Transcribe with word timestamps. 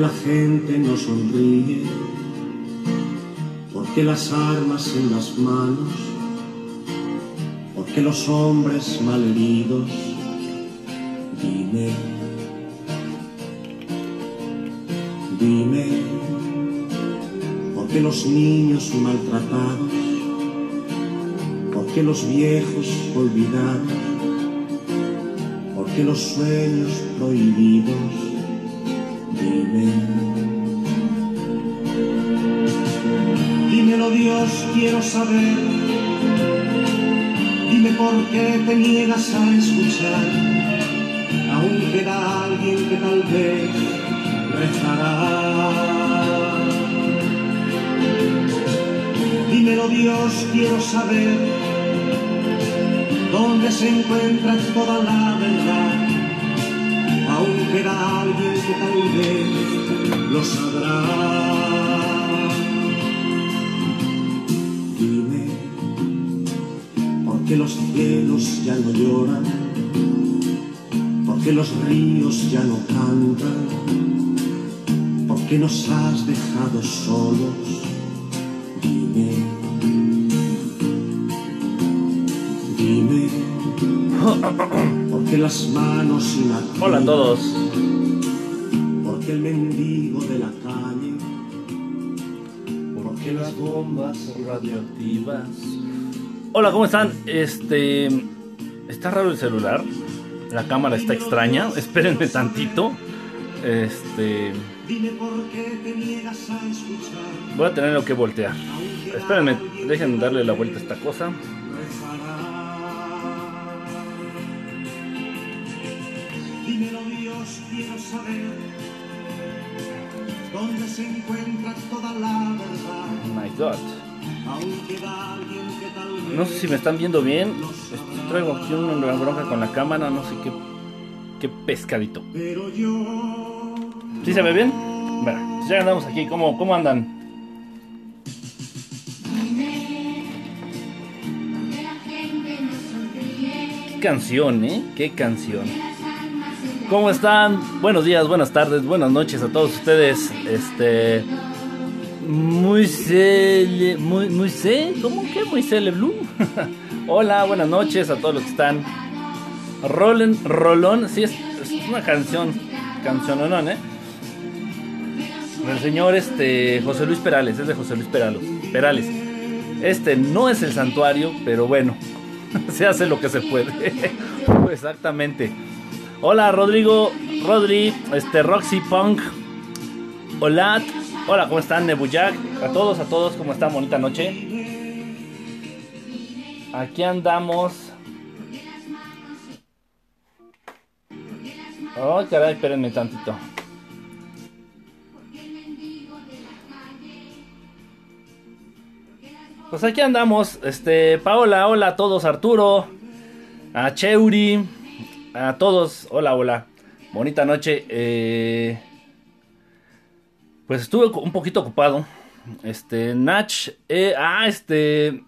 Dime, 0.00 0.08
¿por 0.08 0.16
qué 0.16 0.32
la 0.32 0.32
gente 0.32 0.78
no 0.78 0.96
sonríe? 0.96 1.82
¿Por 3.72 3.86
qué 3.88 4.02
las 4.02 4.32
armas 4.32 4.94
en 4.96 5.10
las 5.10 5.36
manos? 5.36 5.92
¿Por 7.76 7.84
qué 7.86 8.00
los 8.00 8.28
hombres 8.28 9.00
malheridos? 9.02 9.90
Dime, 11.42 11.90
dime, 15.38 15.86
¿por 17.74 17.86
qué 17.88 18.00
los 18.00 18.26
niños 18.26 18.94
maltratados? 18.94 19.92
¿Por 21.74 21.86
qué 21.88 22.02
los 22.02 22.26
viejos 22.26 22.88
olvidados? 23.14 23.92
¿Por 25.74 25.86
qué 25.86 26.04
los 26.04 26.18
sueños 26.18 26.90
prohibidos? 27.18 28.29
Dímelo 33.70 34.10
Dios, 34.10 34.66
quiero 34.74 35.00
saber. 35.00 35.56
Dime 37.70 37.90
por 37.90 38.14
qué 38.32 38.60
te 38.66 38.74
niegas 38.74 39.32
a 39.32 39.50
escuchar. 39.56 40.24
Aún 41.52 41.92
queda 41.92 42.44
alguien 42.44 42.88
que 42.88 42.96
tal 42.96 43.22
vez 43.32 43.70
rezará. 44.58 45.70
Dímelo 49.52 49.88
Dios, 49.88 50.46
quiero 50.52 50.80
saber 50.80 51.38
dónde 53.30 53.70
se 53.70 53.88
encuentra 53.88 54.56
toda 54.74 54.98
la 55.04 55.38
verdad. 55.38 55.99
Queda 57.72 58.20
alguien 58.22 58.54
que 58.54 58.74
tal 58.82 58.98
vez 59.16 59.46
lo 60.32 60.42
sabrá. 60.42 60.96
Dime, 64.98 65.42
¿por 67.24 67.38
qué 67.44 67.54
los 67.56 67.70
cielos 67.70 68.64
ya 68.64 68.74
no 68.74 68.90
lloran? 68.90 69.44
¿Por 71.24 71.38
qué 71.42 71.52
los 71.52 71.70
ríos 71.86 72.50
ya 72.50 72.64
no 72.64 72.78
cantan? 72.88 73.68
¿Por 75.28 75.40
qué 75.46 75.56
nos 75.56 75.88
has 75.90 76.26
dejado 76.26 76.82
solos? 76.82 77.84
Dime, 78.82 79.44
dime, 82.76 83.28
¿por 85.08 85.24
qué 85.24 85.38
las 85.38 85.68
manos 85.68 86.24
sin 86.24 86.50
actividad? 86.50 86.82
Hola 86.82 86.98
a 86.98 87.04
todos. 87.04 87.49
Radioactivas? 94.50 95.48
Hola, 96.52 96.72
¿cómo 96.72 96.84
están? 96.84 97.12
Este. 97.26 98.08
Está 98.88 99.10
raro 99.10 99.30
el 99.30 99.36
celular. 99.36 99.82
La 100.50 100.64
cámara 100.64 100.96
está 100.96 101.14
extraña. 101.14 101.68
Espérenme 101.76 102.26
tantito. 102.26 102.92
Este. 103.64 104.52
Dime 104.88 105.10
por 105.10 105.44
qué 105.50 105.78
te 105.82 105.94
niegas 105.94 106.50
a 106.50 106.66
escuchar. 106.66 107.56
Voy 107.56 107.66
a 107.66 107.74
tener 107.74 108.02
que 108.02 108.12
voltear. 108.12 108.54
Espérenme, 109.14 109.56
déjenme 109.86 110.18
darle 110.18 110.44
la 110.44 110.52
vuelta 110.52 110.78
a 110.78 110.82
esta 110.82 110.96
cosa. 110.96 111.30
Quiero 117.70 117.98
saber 117.98 118.50
dónde 120.52 120.86
se 120.86 121.06
encuentra 121.06 121.74
toda 121.88 122.12
la 122.12 122.56
verdad. 122.58 123.06
Oh 123.24 123.40
my 123.40 123.48
god. 123.56 123.99
No 126.36 126.46
sé 126.46 126.58
si 126.60 126.68
me 126.68 126.76
están 126.76 126.98
viendo 126.98 127.22
bien. 127.22 127.54
Traigo 128.28 128.54
aquí 128.54 128.72
una 128.72 129.12
bronca 129.12 129.42
con 129.42 129.60
la 129.60 129.70
cámara. 129.72 130.10
No 130.10 130.22
sé 130.22 130.30
qué. 130.42 130.52
Qué 131.40 131.48
pescadito. 131.48 132.22
¿Sí 134.24 134.34
se 134.34 134.42
ve 134.42 134.52
bien? 134.52 134.72
Bueno, 135.22 135.56
pues 135.58 135.70
ya 135.70 135.80
andamos 135.80 136.04
aquí. 136.04 136.26
¿Cómo, 136.26 136.56
cómo 136.56 136.74
andan? 136.74 137.18
Qué 143.88 144.00
canción, 144.00 144.64
¿eh? 144.64 144.82
Qué 144.96 145.10
canción. 145.10 145.64
¿Cómo 146.88 147.10
están? 147.10 147.80
Buenos 147.80 148.04
días, 148.04 148.26
buenas 148.26 148.50
tardes, 148.52 148.84
buenas 148.84 149.10
noches 149.10 149.42
a 149.42 149.48
todos 149.48 149.74
ustedes. 149.74 150.32
Este. 150.46 151.24
Muy 152.30 152.86
ce. 152.86 153.66
¿Cómo 155.02 155.22
que? 155.32 155.44
Muy 155.44 155.62
cele 155.64 155.90
Blue. 155.90 156.14
Hola, 157.08 157.42
buenas 157.44 157.68
noches 157.68 158.08
a 158.08 158.16
todos 158.16 158.36
los 158.36 158.44
que 158.44 158.50
están. 158.50 158.84
Rolen, 159.82 160.38
Rolón, 160.44 161.08
sí, 161.08 161.24
es, 161.24 161.32
una 161.88 162.02
canción. 162.02 162.52
Canción, 163.02 163.68
¿eh? 163.68 163.76
El 165.68 165.78
señor 165.80 166.14
este 166.14 166.80
José 166.84 167.04
Luis 167.04 167.18
Perales, 167.18 167.58
es 167.58 167.66
de 167.66 167.74
José 167.74 167.96
Luis 167.96 168.06
Perales. 168.06 168.42
Perales. 168.70 169.06
Este 169.82 170.14
no 170.14 170.48
es 170.48 170.62
el 170.62 170.72
santuario, 170.72 171.32
pero 171.44 171.66
bueno, 171.66 171.96
se 172.72 172.86
hace 172.86 173.06
lo 173.06 173.18
que 173.18 173.28
se 173.28 173.40
puede. 173.40 173.72
Exactamente. 174.70 175.50
Hola 176.20 176.52
Rodrigo, 176.52 177.10
Rodri, 177.44 177.92
este 178.14 178.44
Roxy 178.44 178.80
Punk. 178.88 179.20
Hola, 180.38 180.80
hola, 181.32 181.46
¿cómo 181.46 181.60
están? 181.60 181.86
Nebuyak, 181.86 182.34
a 182.60 182.72
todos, 182.72 182.98
a 182.98 183.04
todos, 183.04 183.34
¿cómo 183.34 183.52
están? 183.52 183.72
Bonita 183.72 183.98
noche. 183.98 184.34
Aquí 186.72 187.04
andamos. 187.04 187.92
Oh, 191.96 192.24
caray, 192.28 192.54
espérenme 192.54 192.90
tantito. 192.90 193.36
Pues 199.70 199.84
aquí 199.84 200.00
andamos, 200.00 200.58
este, 200.64 201.18
Paola, 201.18 201.68
hola 201.68 201.88
a 201.88 201.96
todos, 201.96 202.24
Arturo, 202.24 202.88
a 203.72 203.94
Cheuri, 203.94 204.66
a 205.32 205.54
todos, 205.58 206.08
hola, 206.10 206.34
hola, 206.34 206.66
bonita 207.12 207.44
noche. 207.44 207.84
eh, 207.88 208.89
pues 210.70 210.82
estuve 210.82 211.06
un 211.06 211.32
poquito 211.32 211.58
ocupado, 211.62 212.06
este, 212.62 213.12
Nach, 213.12 213.52
eh, 213.88 214.14
ah, 214.16 214.46
este, 214.46 215.24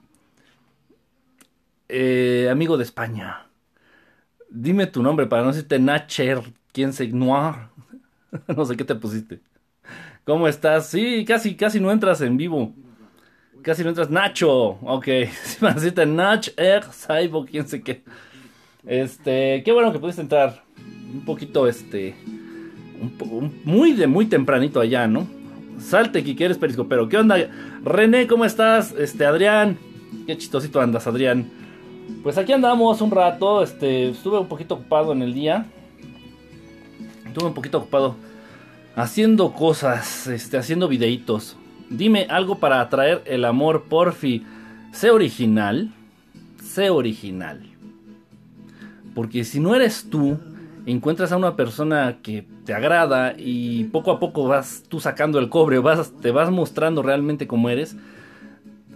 eh, 1.89 2.49
amigo 2.49 2.77
de 2.77 2.85
España, 2.85 3.49
dime 4.49 4.87
tu 4.87 5.03
nombre 5.03 5.27
para 5.27 5.43
no 5.43 5.49
decirte 5.49 5.81
Nacher, 5.81 6.43
quién 6.71 6.93
se, 6.93 7.09
Noir, 7.09 7.57
no 8.57 8.65
sé 8.65 8.77
qué 8.77 8.85
te 8.85 8.95
pusiste. 8.95 9.41
¿Cómo 10.23 10.47
estás? 10.47 10.87
Sí, 10.87 11.25
casi, 11.25 11.57
casi 11.57 11.81
no 11.81 11.91
entras 11.91 12.21
en 12.21 12.37
vivo. 12.37 12.73
Casi 13.63 13.83
no 13.83 13.89
entras. 13.89 14.11
Nacho. 14.11 14.79
Ok. 14.83 15.09
Si 15.43 15.65
me 15.65 15.75
decirte 15.75 16.07
Nach, 16.07 16.47
Er, 16.57 16.85
Saibo, 16.93 17.45
quién 17.45 17.67
sé 17.67 17.83
qué. 17.83 18.05
Este. 18.87 19.65
Qué 19.65 19.73
bueno 19.73 19.93
que 19.93 19.99
pudiste 19.99 20.23
entrar. 20.23 20.63
Un 21.13 21.25
poquito, 21.25 21.67
este. 21.67 22.15
Muy 23.65 23.93
de 23.93 24.07
muy 24.07 24.27
tempranito 24.27 24.81
allá, 24.81 25.07
¿no? 25.07 25.27
Salte, 25.79 26.23
que 26.23 26.37
quieres 26.37 26.59
periscopero. 26.59 27.09
¿Qué 27.09 27.17
onda? 27.17 27.37
René, 27.85 28.27
¿cómo 28.27 28.45
estás? 28.45 28.93
Este, 28.93 29.27
Adrián. 29.27 29.79
Qué 30.27 30.37
chistosito 30.37 30.81
andas, 30.81 31.07
Adrián. 31.07 31.51
Pues 32.23 32.39
aquí 32.39 32.53
andamos 32.53 33.01
un 33.01 33.11
rato. 33.11 33.63
Este. 33.63 34.11
Estuve 34.11 34.39
un 34.39 34.49
poquito 34.49 34.75
ocupado 34.75 35.13
en 35.13 35.23
el 35.23 35.35
día. 35.35 35.67
Estuve 37.27 37.47
un 37.47 37.55
poquito 37.55 37.79
ocupado. 37.79 38.17
Haciendo 38.95 39.53
cosas. 39.53 40.27
Este. 40.29 40.57
Haciendo 40.57 40.89
videitos. 40.89 41.57
Dime 41.91 42.27
algo 42.31 42.59
para 42.59 42.81
atraer 42.81 43.23
el 43.27 43.45
amor, 43.45 43.85
porfi. 43.89 44.45
Sé 44.93 45.11
original. 45.11 45.93
Sé 46.63 46.91
original. 46.91 47.63
Porque 49.15 49.45
si 49.45 49.61
no 49.61 49.75
eres 49.75 50.09
tú, 50.09 50.39
encuentras 50.87 51.33
a 51.33 51.37
una 51.37 51.57
persona 51.57 52.19
que 52.23 52.47
te 52.65 52.75
agrada 52.75 53.35
y 53.37 53.85
poco 53.85 54.11
a 54.13 54.21
poco 54.21 54.47
vas 54.49 54.85
tú 54.89 55.01
sacando 55.01 55.39
el 55.39 55.49
cobre, 55.49 55.79
vas, 55.79 56.13
te 56.21 56.31
vas 56.31 56.51
mostrando 56.51 57.03
realmente 57.03 57.47
cómo 57.47 57.71
eres. 57.71 57.97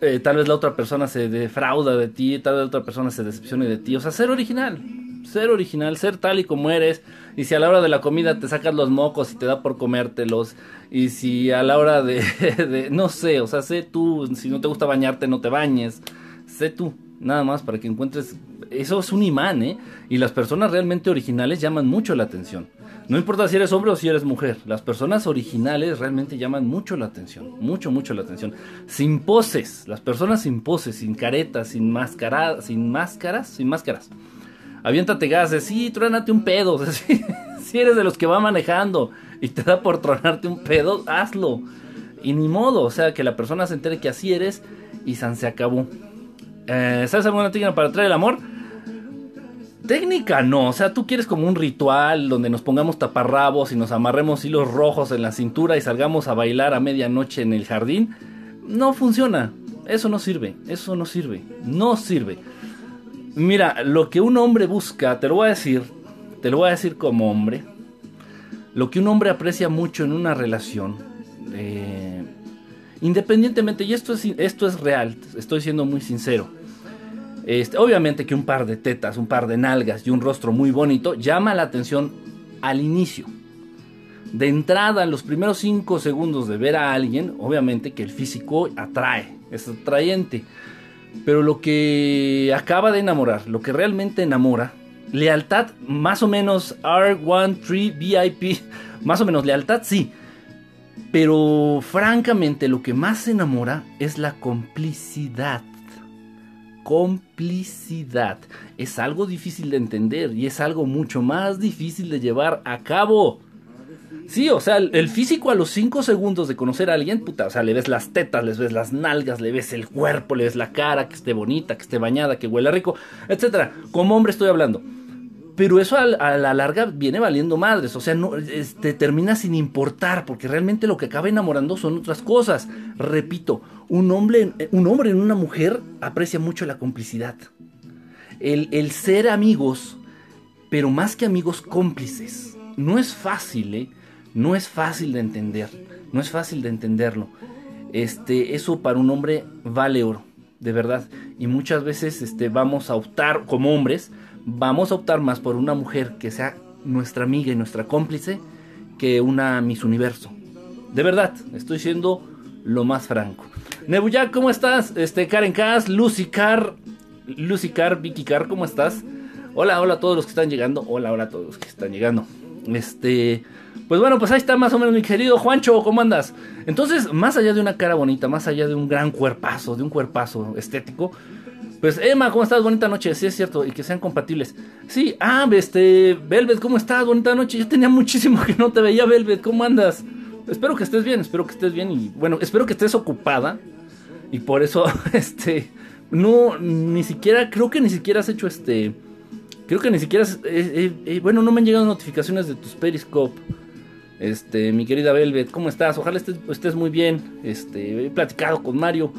eh, 0.00 0.20
tal 0.20 0.36
vez 0.36 0.48
la 0.48 0.54
otra 0.54 0.74
persona 0.76 1.06
se 1.08 1.28
defrauda 1.28 1.96
de 1.96 2.08
ti, 2.08 2.38
tal 2.38 2.54
vez 2.54 2.60
la 2.62 2.66
otra 2.68 2.84
persona 2.84 3.10
se 3.10 3.24
decepcione 3.24 3.66
de 3.66 3.78
ti. 3.78 3.96
O 3.96 4.00
sea, 4.00 4.10
ser 4.10 4.30
original. 4.30 4.82
Ser 5.24 5.50
original, 5.50 5.96
ser 5.96 6.18
tal 6.18 6.38
y 6.38 6.44
como 6.44 6.70
eres. 6.70 7.02
Y 7.36 7.44
si 7.44 7.54
a 7.54 7.58
la 7.60 7.68
hora 7.68 7.80
de 7.80 7.88
la 7.88 8.00
comida 8.00 8.38
te 8.38 8.46
sacas 8.48 8.74
los 8.74 8.90
mocos 8.90 9.32
y 9.32 9.36
te 9.36 9.46
da 9.46 9.62
por 9.62 9.76
comértelos. 9.78 10.54
Y 10.90 11.08
si 11.08 11.50
a 11.50 11.62
la 11.62 11.78
hora 11.78 12.02
de, 12.02 12.22
de- 12.58 12.90
no 12.90 13.08
sé, 13.08 13.40
o 13.40 13.46
sea, 13.46 13.62
sé 13.62 13.82
tú. 13.82 14.28
Si 14.36 14.48
no 14.50 14.60
te 14.60 14.68
gusta 14.68 14.86
bañarte, 14.86 15.26
no 15.26 15.40
te 15.40 15.48
bañes. 15.48 16.02
Sé 16.46 16.70
tú. 16.70 16.94
Nada 17.18 17.44
más 17.44 17.62
para 17.62 17.78
que 17.80 17.88
encuentres... 17.88 18.36
Eso 18.70 18.98
es 19.00 19.12
un 19.12 19.22
imán, 19.22 19.62
¿eh? 19.62 19.78
Y 20.08 20.18
las 20.18 20.32
personas 20.32 20.70
realmente 20.70 21.10
originales 21.10 21.60
llaman 21.60 21.86
mucho 21.86 22.14
la 22.14 22.24
atención. 22.24 22.68
No 23.08 23.18
importa 23.18 23.46
si 23.46 23.54
eres 23.54 23.72
hombre 23.72 23.92
o 23.92 23.96
si 23.96 24.08
eres 24.08 24.24
mujer, 24.24 24.56
las 24.66 24.82
personas 24.82 25.28
originales 25.28 26.00
realmente 26.00 26.38
llaman 26.38 26.66
mucho 26.66 26.96
la 26.96 27.06
atención, 27.06 27.54
mucho, 27.60 27.92
mucho 27.92 28.14
la 28.14 28.22
atención. 28.22 28.54
Sin 28.88 29.20
poses, 29.20 29.86
las 29.86 30.00
personas 30.00 30.42
sin 30.42 30.60
poses, 30.60 30.96
sin 30.96 31.14
caretas, 31.14 31.68
sin 31.68 31.92
máscaras, 31.92 32.64
sin 32.64 32.90
máscaras, 32.90 33.48
sin 33.48 33.68
máscaras. 33.68 34.10
Aviéntate 34.82 35.28
gases, 35.28 35.64
sí, 35.64 35.90
truénate 35.90 36.32
un 36.32 36.42
pedo. 36.42 36.84
si 37.60 37.78
eres 37.78 37.94
de 37.94 38.02
los 38.02 38.18
que 38.18 38.26
va 38.26 38.40
manejando 38.40 39.12
y 39.40 39.48
te 39.50 39.62
da 39.62 39.82
por 39.82 40.00
tronarte 40.00 40.48
un 40.48 40.64
pedo, 40.64 41.04
hazlo. 41.06 41.60
Y 42.22 42.32
ni 42.32 42.48
modo, 42.48 42.82
o 42.82 42.90
sea, 42.90 43.14
que 43.14 43.22
la 43.22 43.36
persona 43.36 43.68
se 43.68 43.74
entere 43.74 43.98
que 43.98 44.08
así 44.08 44.32
eres 44.32 44.62
y 45.04 45.14
San 45.14 45.36
se 45.36 45.46
acabó. 45.46 45.86
Eh, 46.66 47.06
¿Sabes 47.08 47.26
alguna 47.26 47.50
técnica 47.50 47.74
para 47.74 47.92
traer 47.92 48.06
el 48.06 48.12
amor? 48.12 48.38
Técnica 49.86 50.42
no, 50.42 50.68
o 50.68 50.72
sea, 50.72 50.92
tú 50.92 51.06
quieres 51.06 51.26
como 51.26 51.46
un 51.46 51.54
ritual 51.54 52.28
donde 52.28 52.50
nos 52.50 52.60
pongamos 52.62 52.98
taparrabos 52.98 53.70
y 53.70 53.76
nos 53.76 53.92
amarremos 53.92 54.44
hilos 54.44 54.72
rojos 54.72 55.12
en 55.12 55.22
la 55.22 55.30
cintura 55.30 55.76
y 55.76 55.80
salgamos 55.80 56.26
a 56.26 56.34
bailar 56.34 56.74
a 56.74 56.80
medianoche 56.80 57.42
en 57.42 57.52
el 57.52 57.66
jardín. 57.66 58.16
No 58.66 58.94
funciona, 58.94 59.52
eso 59.86 60.08
no 60.08 60.18
sirve, 60.18 60.56
eso 60.66 60.96
no 60.96 61.06
sirve, 61.06 61.44
no 61.64 61.96
sirve. 61.96 62.38
Mira, 63.36 63.84
lo 63.84 64.10
que 64.10 64.20
un 64.20 64.36
hombre 64.38 64.66
busca, 64.66 65.20
te 65.20 65.28
lo 65.28 65.36
voy 65.36 65.46
a 65.46 65.50
decir, 65.50 65.82
te 66.42 66.50
lo 66.50 66.58
voy 66.58 66.68
a 66.68 66.72
decir 66.72 66.96
como 66.96 67.30
hombre, 67.30 67.64
lo 68.74 68.90
que 68.90 68.98
un 68.98 69.06
hombre 69.06 69.30
aprecia 69.30 69.68
mucho 69.68 70.04
en 70.04 70.12
una 70.12 70.34
relación, 70.34 70.96
eh, 71.52 72.15
independientemente, 73.00 73.84
y 73.84 73.94
esto 73.94 74.14
es, 74.14 74.24
esto 74.24 74.66
es 74.66 74.80
real, 74.80 75.16
estoy 75.36 75.60
siendo 75.60 75.84
muy 75.84 76.00
sincero, 76.00 76.48
este, 77.46 77.78
obviamente 77.78 78.26
que 78.26 78.34
un 78.34 78.44
par 78.44 78.66
de 78.66 78.76
tetas, 78.76 79.16
un 79.16 79.28
par 79.28 79.46
de 79.46 79.56
nalgas 79.56 80.04
y 80.04 80.10
un 80.10 80.20
rostro 80.20 80.50
muy 80.50 80.72
bonito 80.72 81.14
llama 81.14 81.54
la 81.54 81.62
atención 81.62 82.12
al 82.60 82.80
inicio. 82.80 83.26
De 84.32 84.48
entrada, 84.48 85.04
en 85.04 85.12
los 85.12 85.22
primeros 85.22 85.58
5 85.58 86.00
segundos 86.00 86.48
de 86.48 86.56
ver 86.56 86.74
a 86.74 86.92
alguien, 86.92 87.36
obviamente 87.38 87.92
que 87.92 88.02
el 88.02 88.10
físico 88.10 88.68
atrae, 88.76 89.38
es 89.52 89.68
atrayente. 89.68 90.42
Pero 91.24 91.42
lo 91.42 91.60
que 91.60 92.52
acaba 92.54 92.90
de 92.90 92.98
enamorar, 92.98 93.46
lo 93.46 93.60
que 93.60 93.72
realmente 93.72 94.24
enamora, 94.24 94.72
lealtad 95.12 95.68
más 95.86 96.24
o 96.24 96.28
menos 96.28 96.76
R13 96.82 97.96
VIP, 97.96 98.60
más 99.04 99.20
o 99.20 99.24
menos 99.24 99.46
lealtad 99.46 99.82
sí. 99.84 100.12
Pero 101.18 101.80
francamente 101.80 102.68
lo 102.68 102.82
que 102.82 102.92
más 102.92 103.26
enamora 103.26 103.84
es 103.98 104.18
la 104.18 104.34
complicidad 104.34 105.62
complicidad. 106.82 108.38
Es 108.76 108.98
algo 108.98 109.24
difícil 109.26 109.70
de 109.70 109.78
entender 109.78 110.34
y 110.34 110.44
es 110.44 110.60
algo 110.60 110.84
mucho 110.84 111.22
más 111.22 111.58
difícil 111.58 112.10
de 112.10 112.20
llevar 112.20 112.60
a 112.66 112.80
cabo. 112.80 113.40
Sí, 114.28 114.50
o 114.50 114.60
sea, 114.60 114.76
el 114.76 115.08
físico 115.08 115.50
a 115.50 115.54
los 115.54 115.70
5 115.70 116.02
segundos 116.02 116.48
de 116.48 116.54
conocer 116.54 116.90
a 116.90 116.94
alguien, 116.94 117.24
puta, 117.24 117.46
o 117.46 117.50
sea, 117.50 117.62
le 117.62 117.72
ves 117.72 117.88
las 117.88 118.10
tetas, 118.10 118.44
le 118.44 118.52
ves 118.52 118.72
las 118.72 118.92
nalgas, 118.92 119.40
le 119.40 119.52
ves 119.52 119.72
el 119.72 119.88
cuerpo, 119.88 120.34
le 120.34 120.44
ves 120.44 120.54
la 120.54 120.72
cara, 120.72 121.08
que 121.08 121.14
esté 121.14 121.32
bonita, 121.32 121.76
que 121.76 121.82
esté 121.82 121.96
bañada, 121.96 122.38
que 122.38 122.46
huela 122.46 122.70
rico, 122.70 122.94
etcétera. 123.26 123.72
Como 123.90 124.14
hombre 124.14 124.32
estoy 124.32 124.50
hablando. 124.50 124.82
Pero 125.56 125.80
eso 125.80 125.96
a, 125.96 126.06
la 126.06 126.54
larga 126.54 126.84
viene 126.84 127.18
valiendo 127.18 127.56
madres, 127.56 127.96
o 127.96 128.00
sea, 128.00 128.14
no, 128.14 128.36
este, 128.36 128.92
termina 128.92 129.34
sin 129.34 129.54
importar, 129.54 130.26
porque 130.26 130.48
realmente 130.48 130.86
lo 130.86 130.98
que 130.98 131.06
acaba 131.06 131.30
enamorando 131.30 131.78
son 131.78 131.96
otras 131.96 132.20
cosas. 132.20 132.68
Repito, 132.98 133.62
un 133.88 134.10
hombre, 134.10 134.52
un 134.70 134.86
hombre 134.86 135.10
en 135.10 135.16
una 135.16 135.34
mujer 135.34 135.80
aprecia 136.02 136.38
mucho 136.38 136.66
la 136.66 136.78
complicidad. 136.78 137.36
El, 138.38 138.90
ser 138.90 139.30
amigos, 139.30 139.96
pero 140.70 140.90
más 140.90 141.16
que 141.16 141.24
amigos 141.24 141.62
cómplices. 141.62 142.58
No 142.76 142.98
es 142.98 143.14
fácil, 143.14 143.74
¿eh? 143.74 143.90
No 144.34 144.54
es 144.54 144.68
fácil 144.68 145.12
de 145.12 145.20
entender, 145.20 145.70
no 146.12 146.20
es 146.20 146.28
fácil 146.28 146.60
de 146.60 146.68
entenderlo. 146.68 147.28
Este, 147.94 148.54
eso 148.54 148.80
para 148.80 148.98
un 148.98 149.08
hombre 149.08 149.44
vale 149.64 150.04
oro, 150.04 150.22
de 150.60 150.72
verdad. 150.72 151.08
Y 151.38 151.46
muchas 151.46 151.82
veces 151.82 152.20
este, 152.20 152.50
vamos 152.50 152.90
a 152.90 152.94
optar 152.94 153.46
como 153.46 153.74
hombres 153.74 154.10
vamos 154.46 154.92
a 154.92 154.94
optar 154.94 155.20
más 155.20 155.40
por 155.40 155.56
una 155.56 155.74
mujer 155.74 156.14
que 156.18 156.30
sea 156.30 156.56
nuestra 156.84 157.24
amiga 157.24 157.52
y 157.52 157.56
nuestra 157.56 157.84
cómplice 157.84 158.38
que 158.96 159.20
una 159.20 159.60
Miss 159.60 159.84
Universo. 159.84 160.30
De 160.92 161.02
verdad, 161.02 161.34
estoy 161.52 161.78
siendo 161.78 162.22
lo 162.64 162.84
más 162.84 163.06
franco. 163.08 163.44
Nebuya, 163.86 164.30
¿cómo 164.30 164.48
estás? 164.48 164.96
Este, 164.96 165.26
Karen 165.26 165.52
Kass, 165.52 165.88
Lucy 165.88 166.26
Car, 166.26 166.74
Lucy 167.26 167.70
Car, 167.70 168.00
Vicky 168.00 168.24
Car, 168.24 168.48
¿cómo 168.48 168.64
estás? 168.64 169.02
Hola, 169.54 169.80
hola 169.80 169.94
a 169.94 170.00
todos 170.00 170.16
los 170.16 170.26
que 170.26 170.30
están 170.30 170.48
llegando. 170.48 170.84
Hola, 170.88 171.12
hola 171.12 171.24
a 171.24 171.28
todos 171.28 171.46
los 171.46 171.58
que 171.58 171.68
están 171.68 171.92
llegando. 171.92 172.24
Este, 172.66 173.42
pues 173.88 174.00
bueno, 174.00 174.18
pues 174.18 174.30
ahí 174.30 174.38
está 174.38 174.56
más 174.56 174.72
o 174.72 174.78
menos 174.78 174.94
mi 174.94 175.02
querido 175.02 175.38
Juancho, 175.38 175.82
¿cómo 175.82 176.00
andas? 176.00 176.34
Entonces, 176.66 177.12
más 177.12 177.36
allá 177.36 177.52
de 177.52 177.60
una 177.60 177.76
cara 177.76 177.94
bonita, 177.94 178.28
más 178.28 178.46
allá 178.46 178.68
de 178.68 178.74
un 178.74 178.88
gran 178.88 179.10
cuerpazo, 179.10 179.76
de 179.76 179.82
un 179.82 179.90
cuerpazo 179.90 180.54
estético, 180.56 181.12
pues, 181.80 181.98
Emma, 181.98 182.30
¿cómo 182.30 182.42
estás? 182.42 182.62
Bonita 182.62 182.88
noche. 182.88 183.14
Sí, 183.14 183.26
es 183.26 183.36
cierto. 183.36 183.64
Y 183.64 183.72
que 183.72 183.82
sean 183.82 183.98
compatibles. 183.98 184.54
Sí, 184.88 185.16
ah, 185.20 185.48
este, 185.52 186.18
Velvet, 186.28 186.60
¿cómo 186.60 186.76
estás? 186.76 187.04
Bonita 187.04 187.34
noche. 187.34 187.58
Yo 187.58 187.68
tenía 187.68 187.88
muchísimo 187.88 188.42
que 188.44 188.54
no 188.54 188.72
te 188.72 188.80
veía, 188.80 189.04
Velvet. 189.06 189.40
¿Cómo 189.40 189.64
andas? 189.64 190.04
Espero 190.48 190.76
que 190.76 190.84
estés 190.84 191.04
bien, 191.04 191.20
espero 191.20 191.46
que 191.46 191.52
estés 191.52 191.72
bien. 191.72 191.90
Y 191.90 192.12
bueno, 192.14 192.38
espero 192.40 192.66
que 192.66 192.72
estés 192.72 192.94
ocupada. 192.94 193.58
Y 194.30 194.38
por 194.40 194.62
eso, 194.62 194.84
este, 195.12 195.70
no, 196.10 196.58
ni 196.58 197.02
siquiera, 197.02 197.50
creo 197.50 197.70
que 197.70 197.80
ni 197.80 197.90
siquiera 197.90 198.20
has 198.20 198.28
hecho 198.28 198.46
este. 198.46 198.94
Creo 199.66 199.80
que 199.80 199.90
ni 199.90 199.98
siquiera, 199.98 200.24
eh, 200.24 200.36
eh, 200.44 200.92
eh, 201.06 201.20
bueno, 201.20 201.42
no 201.42 201.50
me 201.50 201.60
han 201.60 201.66
llegado 201.66 201.84
notificaciones 201.84 202.46
de 202.46 202.54
tus 202.54 202.72
Periscope. 202.72 203.40
Este, 204.20 204.72
mi 204.72 204.86
querida 204.86 205.12
Velvet, 205.12 205.50
¿cómo 205.50 205.68
estás? 205.68 205.98
Ojalá 205.98 206.20
estés 206.48 206.74
muy 206.74 206.90
bien. 206.90 207.40
Este, 207.42 208.06
he 208.06 208.10
platicado 208.10 208.62
con 208.62 208.78
Mario 208.78 209.12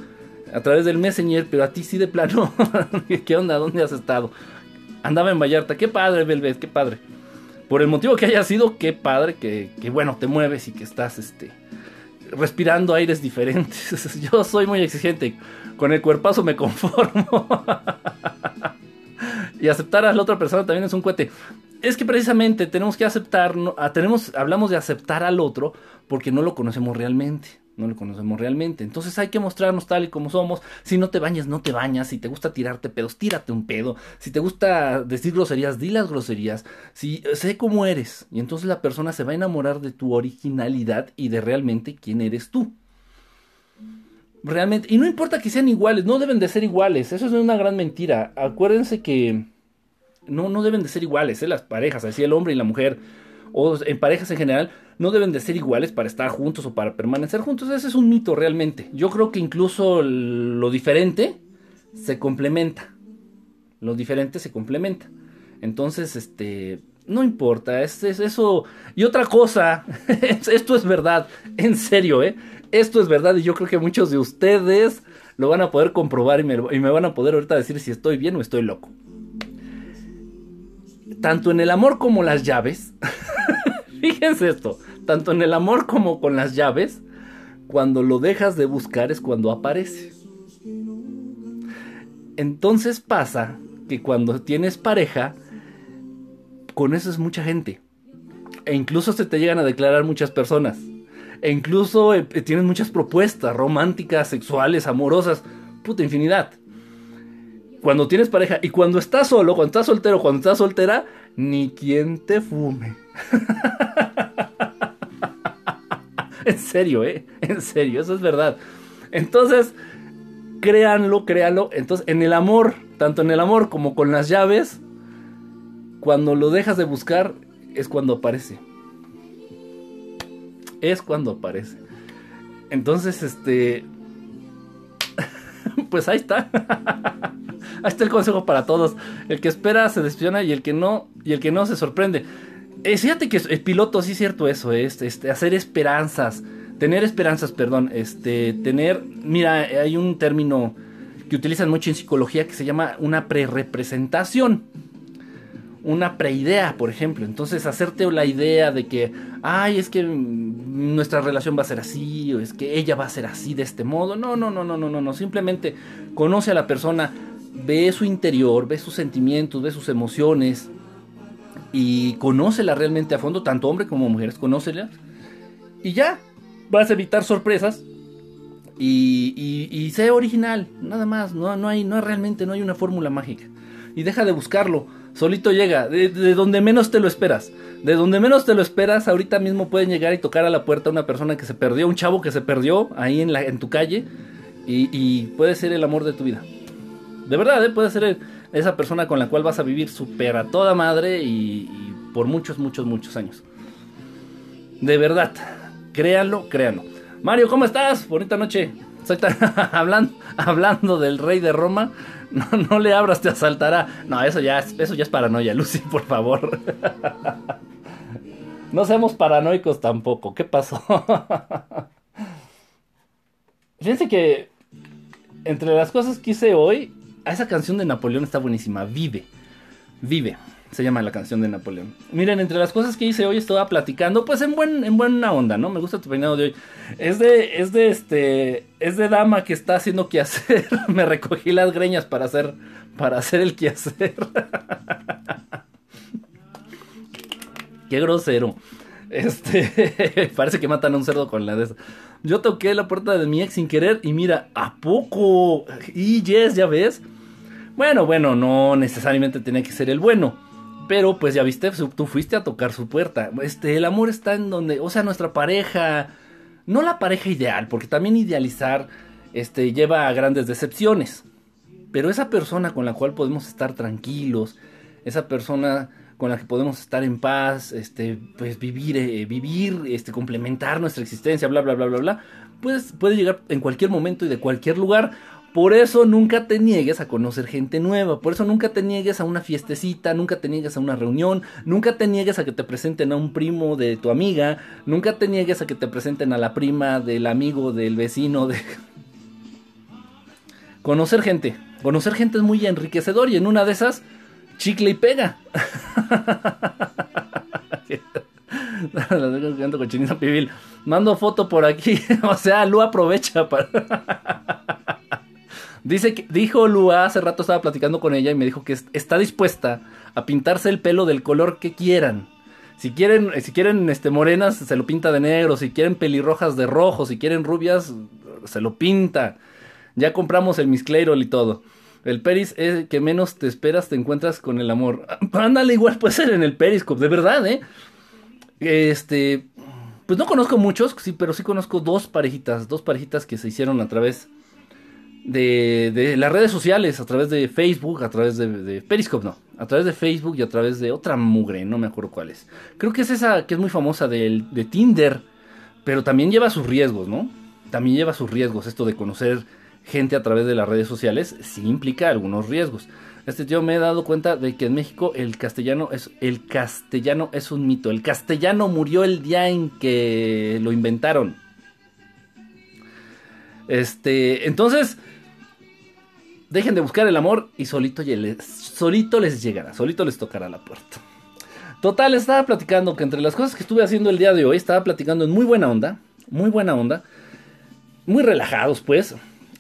a 0.54 0.62
través 0.62 0.86
del 0.86 0.98
Messenger, 0.98 1.46
pero 1.50 1.64
a 1.64 1.72
ti 1.72 1.84
sí 1.84 1.98
de 1.98 2.08
plano. 2.08 2.54
¿Qué 3.26 3.36
onda? 3.36 3.58
¿Dónde 3.58 3.84
has 3.84 3.92
estado? 3.92 4.32
Andaba 5.04 5.32
en 5.32 5.40
Vallarta. 5.40 5.78
Qué 5.78 5.88
padre, 5.88 6.24
Belved, 6.24 6.58
qué 6.58 6.68
padre. 6.68 7.00
Por 7.68 7.82
el 7.82 7.88
motivo 7.88 8.16
que 8.16 8.26
haya 8.26 8.44
sido, 8.44 8.78
qué 8.78 8.94
padre 8.94 9.36
que, 9.36 9.70
que 9.82 9.90
bueno, 9.90 10.18
te 10.20 10.28
mueves 10.28 10.68
y 10.68 10.72
que 10.72 10.84
estás 10.84 11.20
este, 11.20 11.52
respirando 12.32 12.94
aires 12.94 13.22
diferentes. 13.22 14.22
Yo 14.32 14.44
soy 14.44 14.68
muy 14.68 14.82
exigente. 14.82 15.36
Con 15.76 15.92
el 15.92 16.02
cuerpazo 16.02 16.44
me 16.44 16.56
conformo. 16.56 17.48
y 19.60 19.68
aceptar 19.68 20.06
a 20.06 20.14
la 20.14 20.22
otra 20.22 20.40
persona 20.40 20.66
también 20.66 20.86
es 20.86 20.94
un 20.94 21.02
cohete. 21.02 21.30
Es 21.82 21.96
que 21.98 22.06
precisamente 22.06 22.66
tenemos 22.66 22.98
que 22.98 23.06
aceptar, 23.06 23.54
tenemos, 23.94 24.34
hablamos 24.36 24.72
de 24.72 24.78
aceptar 24.78 25.24
al 25.24 25.40
otro 25.40 25.74
porque 26.08 26.32
no 26.32 26.42
lo 26.42 26.56
conocemos 26.56 26.98
realmente 26.98 27.60
no 27.78 27.88
lo 27.88 27.96
conocemos 27.96 28.40
realmente. 28.40 28.84
Entonces 28.84 29.18
hay 29.20 29.30
que 29.30 29.40
mostrarnos 29.40 29.86
tal 29.86 30.06
y 30.06 30.08
como 30.10 30.30
somos. 30.30 30.62
Si 30.84 30.98
no 30.98 31.10
te 31.10 31.20
bañas, 31.20 31.48
no 31.48 31.62
te 31.62 31.72
bañas. 31.72 32.08
Si 32.08 32.18
te 32.18 32.28
gusta 32.28 32.54
tirarte 32.54 32.90
pedos, 32.90 33.18
tírate 33.18 33.52
un 33.52 33.66
pedo. 33.66 33.96
Si 34.18 34.32
te 34.32 34.40
gusta 34.40 35.04
decir 35.04 35.34
groserías, 35.34 35.80
di 35.80 35.92
las 35.92 36.10
groserías. 36.10 36.66
Si 36.94 37.24
sé 37.34 37.56
cómo 37.56 37.86
eres. 37.86 38.26
Y 38.32 38.40
entonces 38.40 38.68
la 38.68 38.82
persona 38.82 39.14
se 39.14 39.24
va 39.24 39.32
a 39.32 39.36
enamorar 39.36 39.80
de 39.80 39.92
tu 39.92 40.14
originalidad 40.14 41.12
y 41.16 41.30
de 41.30 41.40
realmente 41.40 41.96
quién 41.96 42.22
eres 42.22 42.50
tú. 42.50 42.74
Realmente, 44.44 44.88
y 44.92 44.98
no 44.98 45.06
importa 45.06 45.40
que 45.40 45.50
sean 45.50 45.70
iguales, 45.70 46.06
no 46.06 46.20
deben 46.20 46.40
de 46.40 46.48
ser 46.48 46.64
iguales. 46.64 47.14
Eso 47.14 47.28
es 47.28 47.32
una 47.32 47.58
gran 47.58 47.76
mentira. 47.76 48.34
Acuérdense 48.36 49.02
que 49.02 49.46
no, 50.26 50.50
no 50.50 50.64
deben 50.64 50.82
de 50.82 50.90
ser 50.90 51.04
iguales, 51.04 51.44
¿eh? 51.44 51.48
las 51.48 51.62
parejas, 51.62 52.06
así 52.06 52.24
el 52.24 52.34
hombre 52.34 52.54
y 52.54 52.56
la 52.56 52.64
mujer 52.64 52.98
o 53.54 53.78
en 53.84 54.00
parejas 54.00 54.30
en 54.32 54.38
general, 54.38 54.72
no 55.00 55.12
deben 55.12 55.32
de 55.32 55.40
ser 55.40 55.56
iguales 55.56 55.92
para 55.92 56.08
estar 56.08 56.30
juntos 56.30 56.66
o 56.66 56.74
para 56.74 56.96
permanecer 56.96 57.42
juntos. 57.42 57.70
Ese 57.70 57.88
es 57.88 57.96
un 57.96 58.10
mito 58.10 58.36
realmente. 58.36 58.90
Yo 58.94 59.10
creo 59.10 59.32
que 59.32 59.40
incluso 59.40 60.02
lo 60.02 60.70
diferente 60.72 61.38
se 61.94 62.20
complementa. 62.20 62.94
Lo 63.80 63.96
diferente 63.96 64.40
se 64.40 64.52
complementa. 64.52 65.08
Entonces, 65.62 66.16
este, 66.16 66.82
no 67.08 67.24
importa, 67.24 67.82
es, 67.82 68.04
eso. 68.04 68.66
Y 68.96 69.04
otra 69.04 69.26
cosa, 69.26 69.86
esto 70.52 70.76
es 70.76 70.86
verdad, 70.86 71.28
en 71.58 71.76
serio, 71.76 72.24
¿eh? 72.24 72.36
Esto 72.72 73.02
es 73.02 73.08
verdad 73.08 73.36
y 73.36 73.44
yo 73.44 73.54
creo 73.54 73.70
que 73.70 73.78
muchos 73.78 74.12
de 74.12 74.18
ustedes 74.18 75.02
lo 75.38 75.48
van 75.48 75.62
a 75.62 75.72
poder 75.72 75.94
comprobar 75.94 76.42
y 76.42 76.44
me, 76.44 76.56
y 76.72 76.80
me 76.80 76.90
van 76.90 77.06
a 77.06 77.14
poder 77.14 77.36
ahorita 77.36 77.56
decir 77.56 77.80
si 77.80 77.92
estoy 77.92 78.18
bien 78.18 78.36
o 78.36 78.42
estoy 78.42 78.62
loco. 78.62 78.90
Tanto 81.22 81.52
en 81.52 81.62
el 81.62 81.70
amor 81.70 81.98
como 81.98 82.24
las 82.24 82.44
llaves, 82.44 82.94
Fíjense 84.08 84.48
esto, 84.48 84.80
tanto 85.06 85.34
en 85.34 85.42
el 85.42 85.54
amor 85.54 85.86
como 85.86 86.22
con 86.22 86.38
las 86.38 86.56
llaves, 86.56 87.02
cuando 87.68 88.04
lo 88.04 88.20
dejas 88.20 88.56
de 88.56 88.66
buscar 88.66 89.12
es 89.12 89.20
cuando 89.20 89.52
aparece. 89.52 90.14
Entonces 92.38 93.02
pasa 93.02 93.58
que 93.90 94.02
cuando 94.02 94.42
tienes 94.42 94.78
pareja, 94.78 95.36
conoces 96.74 97.20
mucha 97.20 97.44
gente. 97.44 97.82
E 98.64 98.76
incluso 98.76 99.12
se 99.12 99.26
te 99.26 99.40
llegan 99.40 99.60
a 99.60 99.66
declarar 99.66 100.06
muchas 100.06 100.32
personas. 100.32 100.78
E 101.42 101.52
incluso 101.52 102.14
eh, 102.14 102.24
tienes 102.24 102.64
muchas 102.64 102.90
propuestas 102.90 103.54
románticas, 103.58 104.30
sexuales, 104.30 104.88
amorosas. 104.88 105.44
Puta 105.84 106.02
infinidad. 106.04 106.54
cuando 107.82 108.08
tienes 108.08 108.30
pareja 108.30 108.60
y 108.62 108.70
cuando 108.70 109.00
estás 109.00 109.28
solo, 109.28 109.54
cuando 109.54 109.68
estás 109.68 109.86
soltero, 109.86 110.22
cuando 110.22 110.40
estás 110.40 110.60
soltera, 110.60 111.06
ni 111.36 111.72
quien 111.72 112.20
te 112.20 112.40
fume. 112.40 113.07
en 116.46 116.60
serio, 116.60 117.04
¿eh? 117.04 117.26
En 117.42 117.62
serio, 117.62 118.02
eso 118.02 118.16
es 118.16 118.22
verdad. 118.22 118.58
Entonces, 119.12 119.74
créanlo, 120.62 121.26
créanlo. 121.26 121.70
Entonces, 121.74 122.06
en 122.08 122.22
el 122.22 122.34
amor, 122.34 122.76
tanto 122.98 123.22
en 123.22 123.32
el 123.32 123.40
amor 123.40 123.70
como 123.70 123.96
con 123.96 124.12
las 124.12 124.30
llaves, 124.30 124.80
cuando 126.00 126.36
lo 126.36 126.50
dejas 126.50 126.78
de 126.78 126.84
buscar, 126.84 127.34
es 127.76 127.88
cuando 127.88 128.14
aparece. 128.14 128.60
Es 130.82 131.02
cuando 131.02 131.32
aparece. 131.32 131.78
Entonces, 132.70 133.24
este. 133.24 133.86
pues 135.90 136.08
ahí 136.08 136.18
está. 136.18 136.50
ahí 137.84 137.88
está 137.88 138.04
el 138.04 138.10
consejo 138.10 138.46
para 138.46 138.66
todos. 138.66 138.96
El 139.30 139.42
que 139.42 139.48
espera 139.48 139.90
se 139.90 140.02
despiona 140.02 140.44
y 140.44 140.52
el 140.52 140.62
que 140.62 140.74
no, 140.74 141.08
y 141.24 141.34
el 141.34 141.40
que 141.40 141.52
no 141.52 141.66
se 141.66 141.76
sorprende. 141.76 142.26
Eh, 142.84 142.98
fíjate 142.98 143.30
que 143.30 143.38
el 143.38 143.62
piloto, 143.62 144.02
sí 144.02 144.12
es 144.14 144.18
cierto 144.18 144.48
eso, 144.48 144.72
es 144.72 145.02
este, 145.02 145.32
hacer 145.32 145.54
esperanzas. 145.54 146.44
Tener 146.80 147.04
esperanzas, 147.04 147.52
perdón. 147.52 147.90
Este, 147.94 148.54
tener. 148.54 149.04
Mira, 149.04 149.62
hay 149.62 149.98
un 149.98 150.20
término 150.20 150.76
que 151.30 151.36
utilizan 151.36 151.70
mucho 151.70 151.90
en 151.90 151.96
psicología 151.96 152.48
que 152.48 152.54
se 152.54 152.66
llama 152.66 152.96
una 153.00 153.28
pre-representación 153.28 154.64
una 155.88 156.18
preidea, 156.18 156.76
por 156.78 156.90
ejemplo. 156.90 157.26
Entonces, 157.26 157.66
hacerte 157.66 158.12
la 158.12 158.26
idea 158.26 158.74
de 158.74 158.88
que, 158.88 159.14
ay, 159.42 159.78
es 159.78 159.90
que 159.90 160.04
nuestra 160.04 161.22
relación 161.22 161.58
va 161.58 161.62
a 161.62 161.66
ser 161.66 161.80
así, 161.80 162.34
o 162.34 162.42
es 162.42 162.54
que 162.54 162.78
ella 162.78 162.96
va 162.96 163.06
a 163.06 163.10
ser 163.10 163.26
así 163.26 163.54
de 163.54 163.64
este 163.64 163.86
modo. 163.86 164.18
No, 164.18 164.36
no, 164.36 164.52
no, 164.52 164.66
no, 164.66 164.76
no, 164.76 164.90
no, 164.90 165.00
no. 165.00 165.14
Simplemente 165.14 165.76
conoce 166.14 166.52
a 166.52 166.56
la 166.56 166.68
persona, 166.68 167.14
ve 167.54 167.90
su 167.94 168.04
interior, 168.04 168.68
ve 168.68 168.78
sus 168.78 168.96
sentimientos, 168.96 169.62
ve 169.62 169.72
sus 169.72 169.88
emociones 169.88 170.70
y 171.72 172.14
conócela 172.14 172.76
realmente 172.76 173.16
a 173.16 173.20
fondo, 173.20 173.44
tanto 173.44 173.70
hombre 173.70 173.88
como 173.88 174.10
mujeres, 174.10 174.38
conócelas. 174.38 174.90
Y 175.84 175.94
ya, 175.94 176.20
vas 176.70 176.90
a 176.90 176.94
evitar 176.94 177.24
sorpresas. 177.24 177.84
Y, 178.80 179.34
y, 179.36 179.94
y 179.98 180.10
original, 180.10 180.68
nada 180.82 181.06
más. 181.06 181.34
No, 181.34 181.56
no 181.56 181.68
hay, 181.68 181.84
no 181.84 182.00
realmente, 182.02 182.46
no 182.46 182.54
hay 182.54 182.62
una 182.62 182.76
fórmula 182.76 183.10
mágica. 183.10 183.46
Y 183.96 184.04
deja 184.04 184.26
de 184.26 184.32
buscarlo 184.32 184.88
solito 185.18 185.52
llega, 185.52 185.88
de, 185.88 186.10
donde 186.36 186.62
menos 186.62 186.92
te 186.92 187.00
lo 187.00 187.08
esperas. 187.08 187.52
De 187.84 187.96
donde 187.96 188.20
menos 188.20 188.46
te 188.46 188.54
lo 188.54 188.62
esperas, 188.62 189.08
ahorita 189.08 189.40
mismo 189.40 189.70
pueden 189.70 189.90
llegar 189.90 190.14
y 190.14 190.20
tocar 190.20 190.46
a 190.46 190.50
la 190.50 190.64
puerta 190.64 190.90
una 190.90 191.06
persona 191.06 191.38
que 191.38 191.46
se 191.46 191.54
perdió, 191.54 191.88
un 191.88 191.96
chavo 191.96 192.22
que 192.22 192.32
se 192.32 192.42
perdió 192.42 192.90
ahí 192.96 193.22
en, 193.22 193.34
la, 193.34 193.42
en 193.42 193.58
tu 193.58 193.70
calle 193.70 194.06
y, 194.68 195.34
puede 195.38 195.56
ser 195.56 195.74
el 195.74 195.84
amor 195.84 196.04
de 196.04 196.14
tu 196.14 196.24
vida. 196.24 196.44
De 197.28 197.36
verdad, 197.36 197.64
¿eh? 197.66 197.70
puede 197.70 197.90
ser 197.90 198.20
esa 198.54 198.76
persona 198.76 199.08
con 199.08 199.20
la 199.20 199.30
cual 199.30 199.44
vas 199.44 199.60
a 199.60 199.64
vivir 199.64 199.90
súper 199.90 200.38
a 200.38 200.46
toda 200.46 200.74
madre 200.74 201.22
y, 201.24 201.70
por 202.14 202.28
muchos, 202.28 202.58
muchos, 202.58 202.86
muchos 202.86 203.16
años. 203.18 203.44
De 204.82 204.98
verdad, 204.98 205.32
créanlo, 205.94 206.50
créanlo. 206.50 206.84
Mario, 207.24 207.48
¿cómo 207.48 207.66
estás? 207.66 208.08
Bonita 208.08 208.38
noche. 208.38 208.72
Estoy 209.02 209.18
hablando, 209.72 210.14
hablando 210.38 211.00
del 211.00 211.18
rey 211.18 211.40
de 211.40 211.52
Roma. 211.52 211.92
No, 212.30 212.46
no 212.70 212.80
le 212.80 212.94
abras, 212.94 213.22
te 213.22 213.30
asaltará. 213.30 213.88
No, 214.08 214.22
eso 214.24 214.40
ya, 214.40 214.60
eso 214.60 214.94
ya 214.94 215.04
es 215.04 215.10
paranoia, 215.10 215.54
Lucy, 215.54 215.80
por 215.80 216.04
favor. 216.04 216.60
No 218.72 218.86
seamos 218.86 219.14
paranoicos 219.14 219.80
tampoco. 219.80 220.34
¿Qué 220.34 220.44
pasó? 220.44 220.84
Fíjense 223.80 224.08
que 224.10 224.50
entre 225.46 225.74
las 225.74 225.92
cosas 225.92 226.20
que 226.20 226.32
hice 226.32 226.54
hoy, 226.54 226.94
esa 227.32 227.48
canción 227.48 227.78
de 227.78 227.86
Napoleón 227.86 228.24
está 228.24 228.40
buenísima. 228.40 228.86
Vive. 228.86 229.26
Vive 230.02 230.38
se 230.72 230.84
llama 230.84 231.02
la 231.02 231.12
canción 231.12 231.42
de 231.42 231.48
Napoleón. 231.48 231.94
Miren, 232.12 232.40
entre 232.40 232.58
las 232.58 232.74
cosas 232.74 232.98
que 232.98 233.06
hice 233.06 233.26
hoy 233.26 233.38
estaba 233.38 233.68
platicando, 233.68 234.26
pues 234.26 234.42
en 234.42 234.54
buen, 234.54 234.84
en 234.84 234.98
buena 234.98 235.32
onda, 235.32 235.58
¿no? 235.58 235.70
Me 235.70 235.80
gusta 235.80 236.02
tu 236.02 236.10
peinado 236.10 236.36
de 236.36 236.44
hoy. 236.46 236.56
Es 236.98 237.20
de, 237.20 237.62
es 237.62 237.72
de 237.72 237.90
este, 237.90 238.66
es 238.80 238.98
de 238.98 239.08
dama 239.10 239.44
que 239.44 239.54
está 239.54 239.76
haciendo 239.76 240.10
quehacer. 240.10 240.68
Me 240.88 241.06
recogí 241.06 241.52
las 241.52 241.72
greñas 241.74 242.06
para 242.06 242.26
hacer, 242.26 242.54
para 242.98 243.18
hacer 243.18 243.42
el 243.42 243.56
quehacer. 243.56 244.16
Qué 247.90 248.00
grosero. 248.02 248.56
Este, 249.10 250.30
parece 250.36 250.60
que 250.60 250.68
matan 250.68 250.94
a 250.94 250.98
un 250.98 251.06
cerdo 251.06 251.30
con 251.30 251.46
la 251.46 251.56
de 251.56 251.64
esa. 251.66 251.76
Yo 252.24 252.42
toqué 252.42 252.74
la 252.74 252.90
puerta 252.90 253.18
de 253.18 253.26
mi 253.26 253.42
ex 253.42 253.54
sin 253.54 253.70
querer 253.70 254.02
y 254.04 254.12
mira, 254.12 254.50
¿a 254.54 254.76
poco? 254.76 255.66
Y 255.94 256.22
yes, 256.24 256.56
ya 256.56 256.66
ves. 256.66 257.02
Bueno, 257.78 258.08
bueno, 258.08 258.36
no 258.36 258.76
necesariamente 258.76 259.40
tenía 259.40 259.62
que 259.62 259.72
ser 259.72 259.92
el 259.92 260.00
bueno. 260.00 260.36
Pero 260.88 261.20
pues 261.20 261.36
ya 261.36 261.44
viste, 261.44 261.70
tú 261.96 262.08
fuiste 262.08 262.36
a 262.36 262.44
tocar 262.44 262.74
su 262.74 262.90
puerta. 262.90 263.30
Este, 263.44 263.78
el 263.78 263.86
amor 263.86 264.10
está 264.10 264.34
en 264.34 264.50
donde, 264.50 264.80
o 264.80 264.90
sea, 264.90 265.04
nuestra 265.04 265.32
pareja, 265.32 266.08
no 266.66 266.82
la 266.82 266.98
pareja 266.98 267.30
ideal, 267.30 267.68
porque 267.68 267.88
también 267.88 268.18
idealizar 268.18 268.88
este 269.34 269.74
lleva 269.74 270.08
a 270.08 270.14
grandes 270.14 270.48
decepciones. 270.48 271.24
Pero 271.92 272.10
esa 272.10 272.32
persona 272.32 272.72
con 272.72 272.84
la 272.84 272.94
cual 272.94 273.14
podemos 273.14 273.48
estar 273.48 273.74
tranquilos, 273.74 274.58
esa 275.06 275.28
persona 275.28 275.90
con 276.18 276.32
la 276.32 276.38
que 276.38 276.46
podemos 276.46 276.80
estar 276.80 277.04
en 277.04 277.20
paz, 277.20 277.74
este, 277.74 278.18
pues 278.40 278.58
vivir, 278.58 278.98
eh, 278.98 279.26
vivir, 279.26 279.84
este, 279.88 280.12
complementar 280.12 280.82
nuestra 280.82 281.04
existencia, 281.04 281.48
bla, 281.48 281.62
bla, 281.62 281.76
bla, 281.76 281.86
bla, 281.86 282.00
bla, 282.00 282.24
pues 282.60 282.92
puede 282.98 283.16
llegar 283.16 283.42
en 283.50 283.60
cualquier 283.60 283.92
momento 283.92 284.26
y 284.26 284.30
de 284.30 284.40
cualquier 284.40 284.80
lugar 284.80 285.12
por 285.58 285.74
eso 285.74 286.06
nunca 286.06 286.46
te 286.46 286.60
niegues 286.60 287.00
a 287.00 287.08
conocer 287.08 287.48
gente 287.48 287.80
nueva, 287.80 288.20
por 288.20 288.34
eso 288.34 288.46
nunca 288.46 288.70
te 288.70 288.84
niegues 288.84 289.20
a 289.20 289.24
una 289.24 289.42
fiestecita, 289.42 290.14
nunca 290.14 290.36
te 290.36 290.50
niegues 290.50 290.78
a 290.78 290.80
una 290.80 290.96
reunión, 290.96 291.42
nunca 291.66 291.98
te 291.98 292.06
niegues 292.06 292.38
a 292.38 292.46
que 292.46 292.52
te 292.52 292.64
presenten 292.64 293.12
a 293.12 293.16
un 293.16 293.34
primo 293.34 293.76
de 293.76 293.98
tu 293.98 294.12
amiga, 294.12 294.60
nunca 294.86 295.14
te 295.14 295.28
niegues 295.28 295.64
a 295.64 295.66
que 295.66 295.74
te 295.74 295.88
presenten 295.88 296.32
a 296.32 296.38
la 296.38 296.54
prima 296.54 297.00
del 297.00 297.26
amigo 297.26 297.72
del 297.72 297.96
vecino 297.96 298.46
de... 298.46 298.56
conocer 300.84 301.24
gente, 301.24 301.56
conocer 301.82 302.14
gente 302.14 302.38
es 302.38 302.44
muy 302.44 302.64
enriquecedor 302.68 303.32
y 303.32 303.38
en 303.38 303.48
una 303.48 303.66
de 303.66 303.72
esas, 303.72 304.04
chicle 304.60 304.92
y 304.92 304.94
pega. 304.94 305.40
Mando 310.86 311.18
foto 311.18 311.50
por 311.50 311.66
aquí. 311.66 312.00
o 312.22 312.36
sea, 312.36 312.64
Lu 312.68 312.80
aprovecha 312.82 313.50
para. 313.50 314.77
Dice 315.88 316.14
que, 316.14 316.28
dijo 316.30 316.68
Lua, 316.68 317.06
hace 317.06 317.22
rato 317.22 317.44
estaba 317.44 317.62
platicando 317.62 318.02
con 318.02 318.14
ella 318.14 318.32
y 318.32 318.36
me 318.36 318.44
dijo 318.44 318.66
que 318.66 318.74
está 318.92 319.18
dispuesta 319.18 319.80
a 320.16 320.26
pintarse 320.26 320.68
el 320.68 320.82
pelo 320.82 321.06
del 321.06 321.24
color 321.24 321.60
que 321.60 321.76
quieran. 321.76 322.28
Si 322.78 322.92
quieren, 322.92 323.32
si 323.42 323.54
quieren 323.54 323.90
este, 323.90 324.10
morenas, 324.10 324.58
se 324.58 324.76
lo 324.76 324.86
pinta 324.86 325.14
de 325.14 325.22
negro. 325.22 325.56
Si 325.56 325.72
quieren 325.72 325.96
pelirrojas, 325.96 326.58
de 326.58 326.68
rojo. 326.68 327.06
Si 327.06 327.18
quieren 327.18 327.46
rubias, 327.46 327.94
se 328.44 328.60
lo 328.60 328.76
pinta. 328.76 329.38
Ya 329.96 330.12
compramos 330.12 330.60
el 330.60 330.68
miscleirol 330.68 331.22
y 331.22 331.28
todo. 331.28 331.64
El 332.04 332.22
peris 332.22 332.54
es 332.58 332.90
que 332.90 333.00
menos 333.00 333.36
te 333.36 333.48
esperas, 333.48 333.88
te 333.88 333.96
encuentras 333.96 334.42
con 334.42 334.60
el 334.60 334.70
amor. 334.70 335.08
Ándale, 335.32 335.72
igual 335.72 336.00
puede 336.00 336.14
ser 336.14 336.32
en 336.32 336.44
el 336.44 336.58
periscope, 336.58 337.00
de 337.00 337.08
verdad, 337.08 337.48
¿eh? 337.48 337.62
Este, 338.60 339.46
pues 340.06 340.20
no 340.20 340.26
conozco 340.26 340.58
muchos, 340.58 340.94
sí, 341.00 341.14
pero 341.14 341.32
sí 341.32 341.44
conozco 341.44 341.80
dos 341.80 342.08
parejitas, 342.08 342.68
dos 342.68 342.82
parejitas 342.82 343.26
que 343.26 343.38
se 343.38 343.48
hicieron 343.48 343.80
a 343.80 343.88
través 343.88 344.28
de, 345.28 346.16
las 346.18 346.32
redes 346.32 346.52
sociales, 346.52 347.00
a 347.00 347.06
través 347.06 347.30
de 347.30 347.48
Facebook, 347.48 348.04
a 348.04 348.10
través 348.10 348.38
de, 348.38 348.82
Periscope, 348.82 349.26
no, 349.26 349.38
a 349.58 349.68
través 349.68 349.86
de 349.86 349.94
Facebook 349.94 350.38
y 350.38 350.42
a 350.42 350.50
través 350.50 350.80
de 350.80 350.92
otra 350.92 351.18
mugre, 351.18 351.66
no 351.66 351.78
me 351.78 351.88
acuerdo 351.88 352.12
cuál 352.12 352.30
es. 352.30 352.48
Creo 352.78 352.94
que 352.94 353.02
es 353.02 353.10
esa 353.10 353.46
que 353.46 353.54
es 353.54 353.60
muy 353.60 353.70
famosa 353.70 354.08
de, 354.08 354.44
de 354.52 354.66
Tinder, 354.66 355.22
pero 355.84 356.04
también 356.04 356.32
lleva 356.32 356.50
sus 356.50 356.66
riesgos, 356.66 357.08
¿no? 357.08 357.30
También 357.70 357.98
lleva 357.98 358.14
sus 358.14 358.32
riesgos 358.32 358.68
esto 358.68 358.86
de 358.86 358.96
conocer 358.96 359.44
gente 359.84 360.16
a 360.16 360.24
través 360.24 360.46
de 360.46 360.56
las 360.56 360.68
redes 360.68 360.88
sociales, 360.88 361.36
sí 361.42 361.62
implica 361.66 362.10
algunos 362.10 362.50
riesgos. 362.50 362.88
Este 363.26 363.46
tío 363.46 363.62
me 363.62 363.76
he 363.76 363.80
dado 363.80 364.06
cuenta 364.06 364.38
de 364.38 364.56
que 364.56 364.68
en 364.68 364.74
México 364.74 365.12
el 365.14 365.38
castellano 365.38 365.90
es 365.92 366.10
el 366.22 366.46
castellano 366.46 367.30
es 367.34 367.52
un 367.52 367.68
mito. 367.68 367.92
El 367.92 368.02
castellano 368.02 368.70
murió 368.70 369.04
el 369.04 369.22
día 369.22 369.50
en 369.50 369.70
que 369.70 370.60
lo 370.62 370.72
inventaron. 370.72 371.36
Este, 373.68 374.48
entonces, 374.48 374.98
Dejen 376.50 376.76
de 376.76 376.82
buscar 376.82 377.08
el 377.08 377.18
amor 377.18 377.50
y 377.58 377.66
solito, 377.66 378.04
les, 378.04 379.44
llegará, 379.44 379.74
solito 379.74 380.06
les 380.06 380.18
tocará 380.18 380.48
la 380.48 380.64
puerta. 380.64 380.98
Total, 381.82 382.14
estaba 382.14 382.46
platicando 382.46 382.96
que 382.96 383.04
entre 383.04 383.22
las 383.22 383.36
cosas 383.36 383.56
que 383.56 383.64
estuve 383.64 383.84
haciendo 383.84 384.10
el 384.10 384.18
día 384.18 384.34
de 384.34 384.46
hoy, 384.46 384.56
estaba 384.56 384.84
platicando 384.84 385.26
en 385.26 385.32
muy 385.32 385.46
buena 385.46 385.70
onda, 385.70 386.00
muy 386.30 386.50
buena 386.50 386.74
onda, 386.74 387.04
muy 388.06 388.24
relajados 388.24 388.82
pues, 388.82 389.16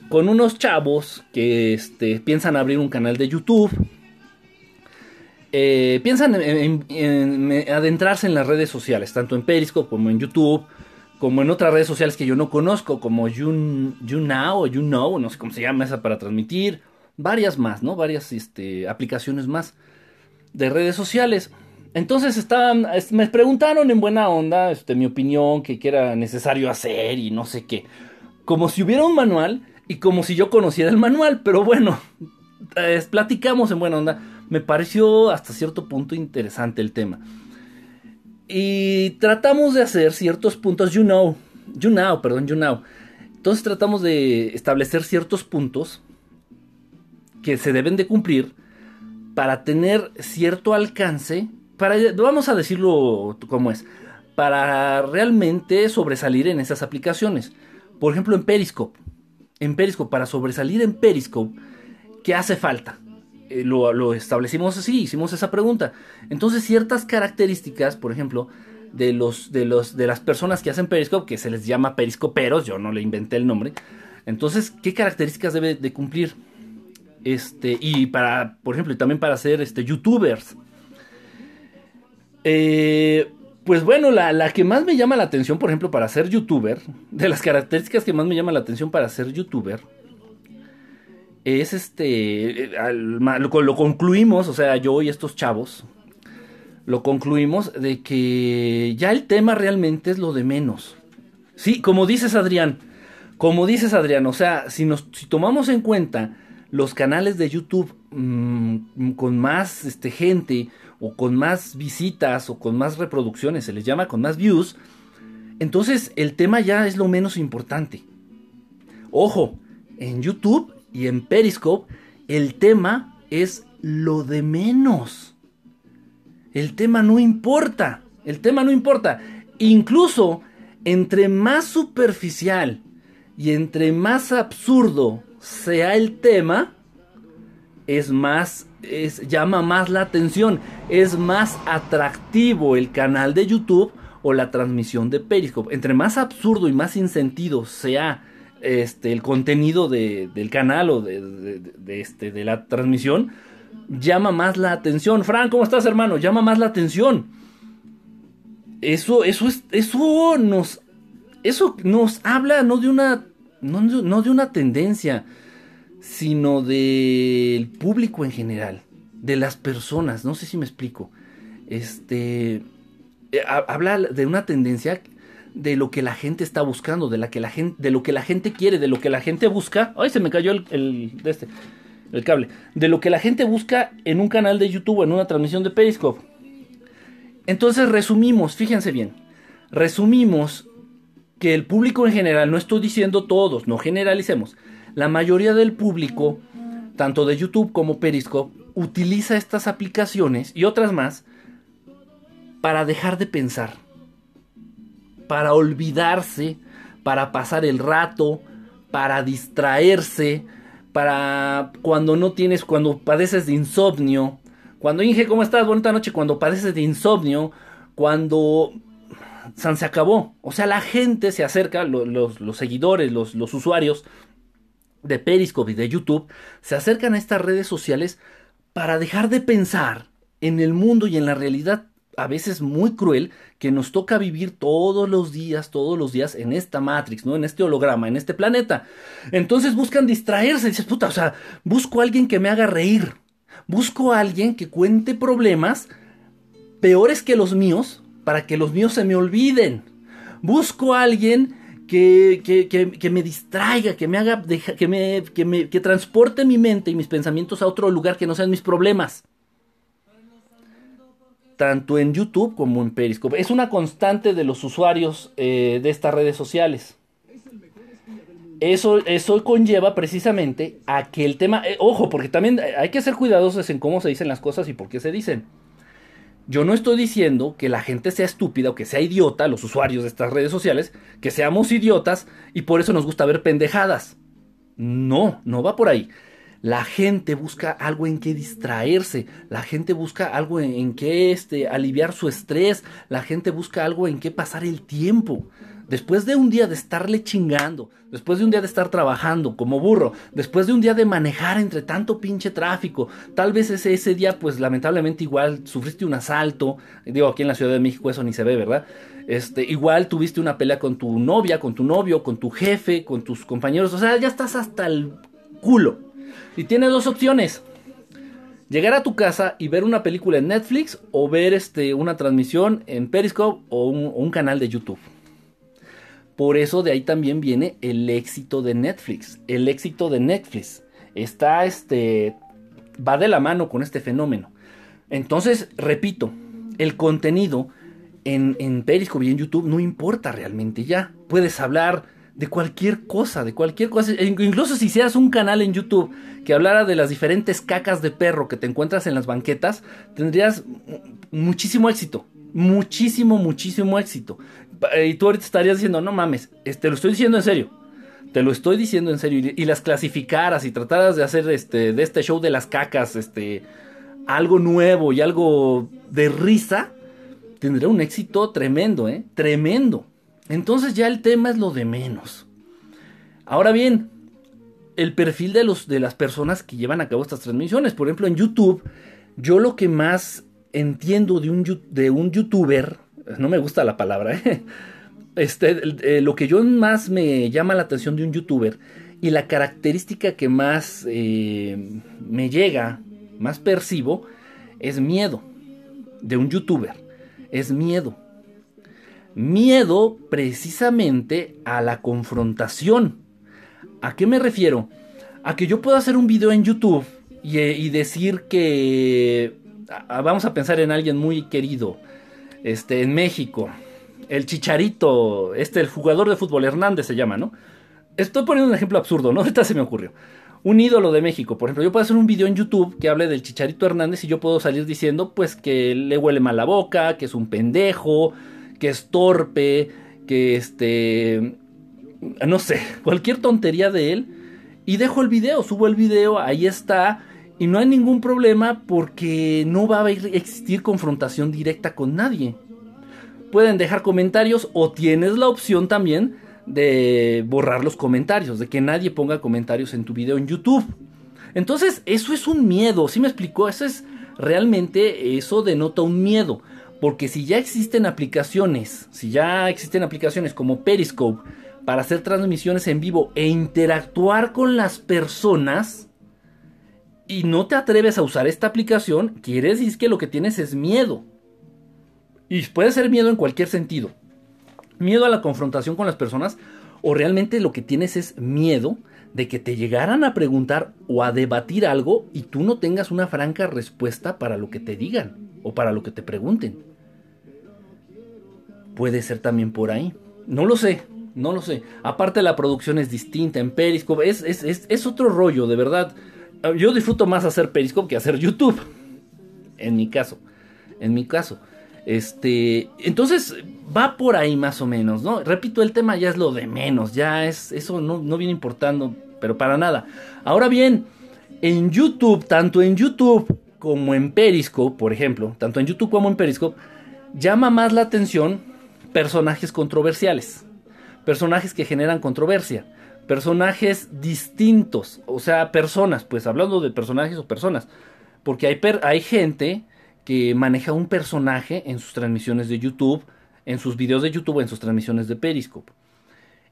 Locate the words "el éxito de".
327.81-328.73, 329.47-330.19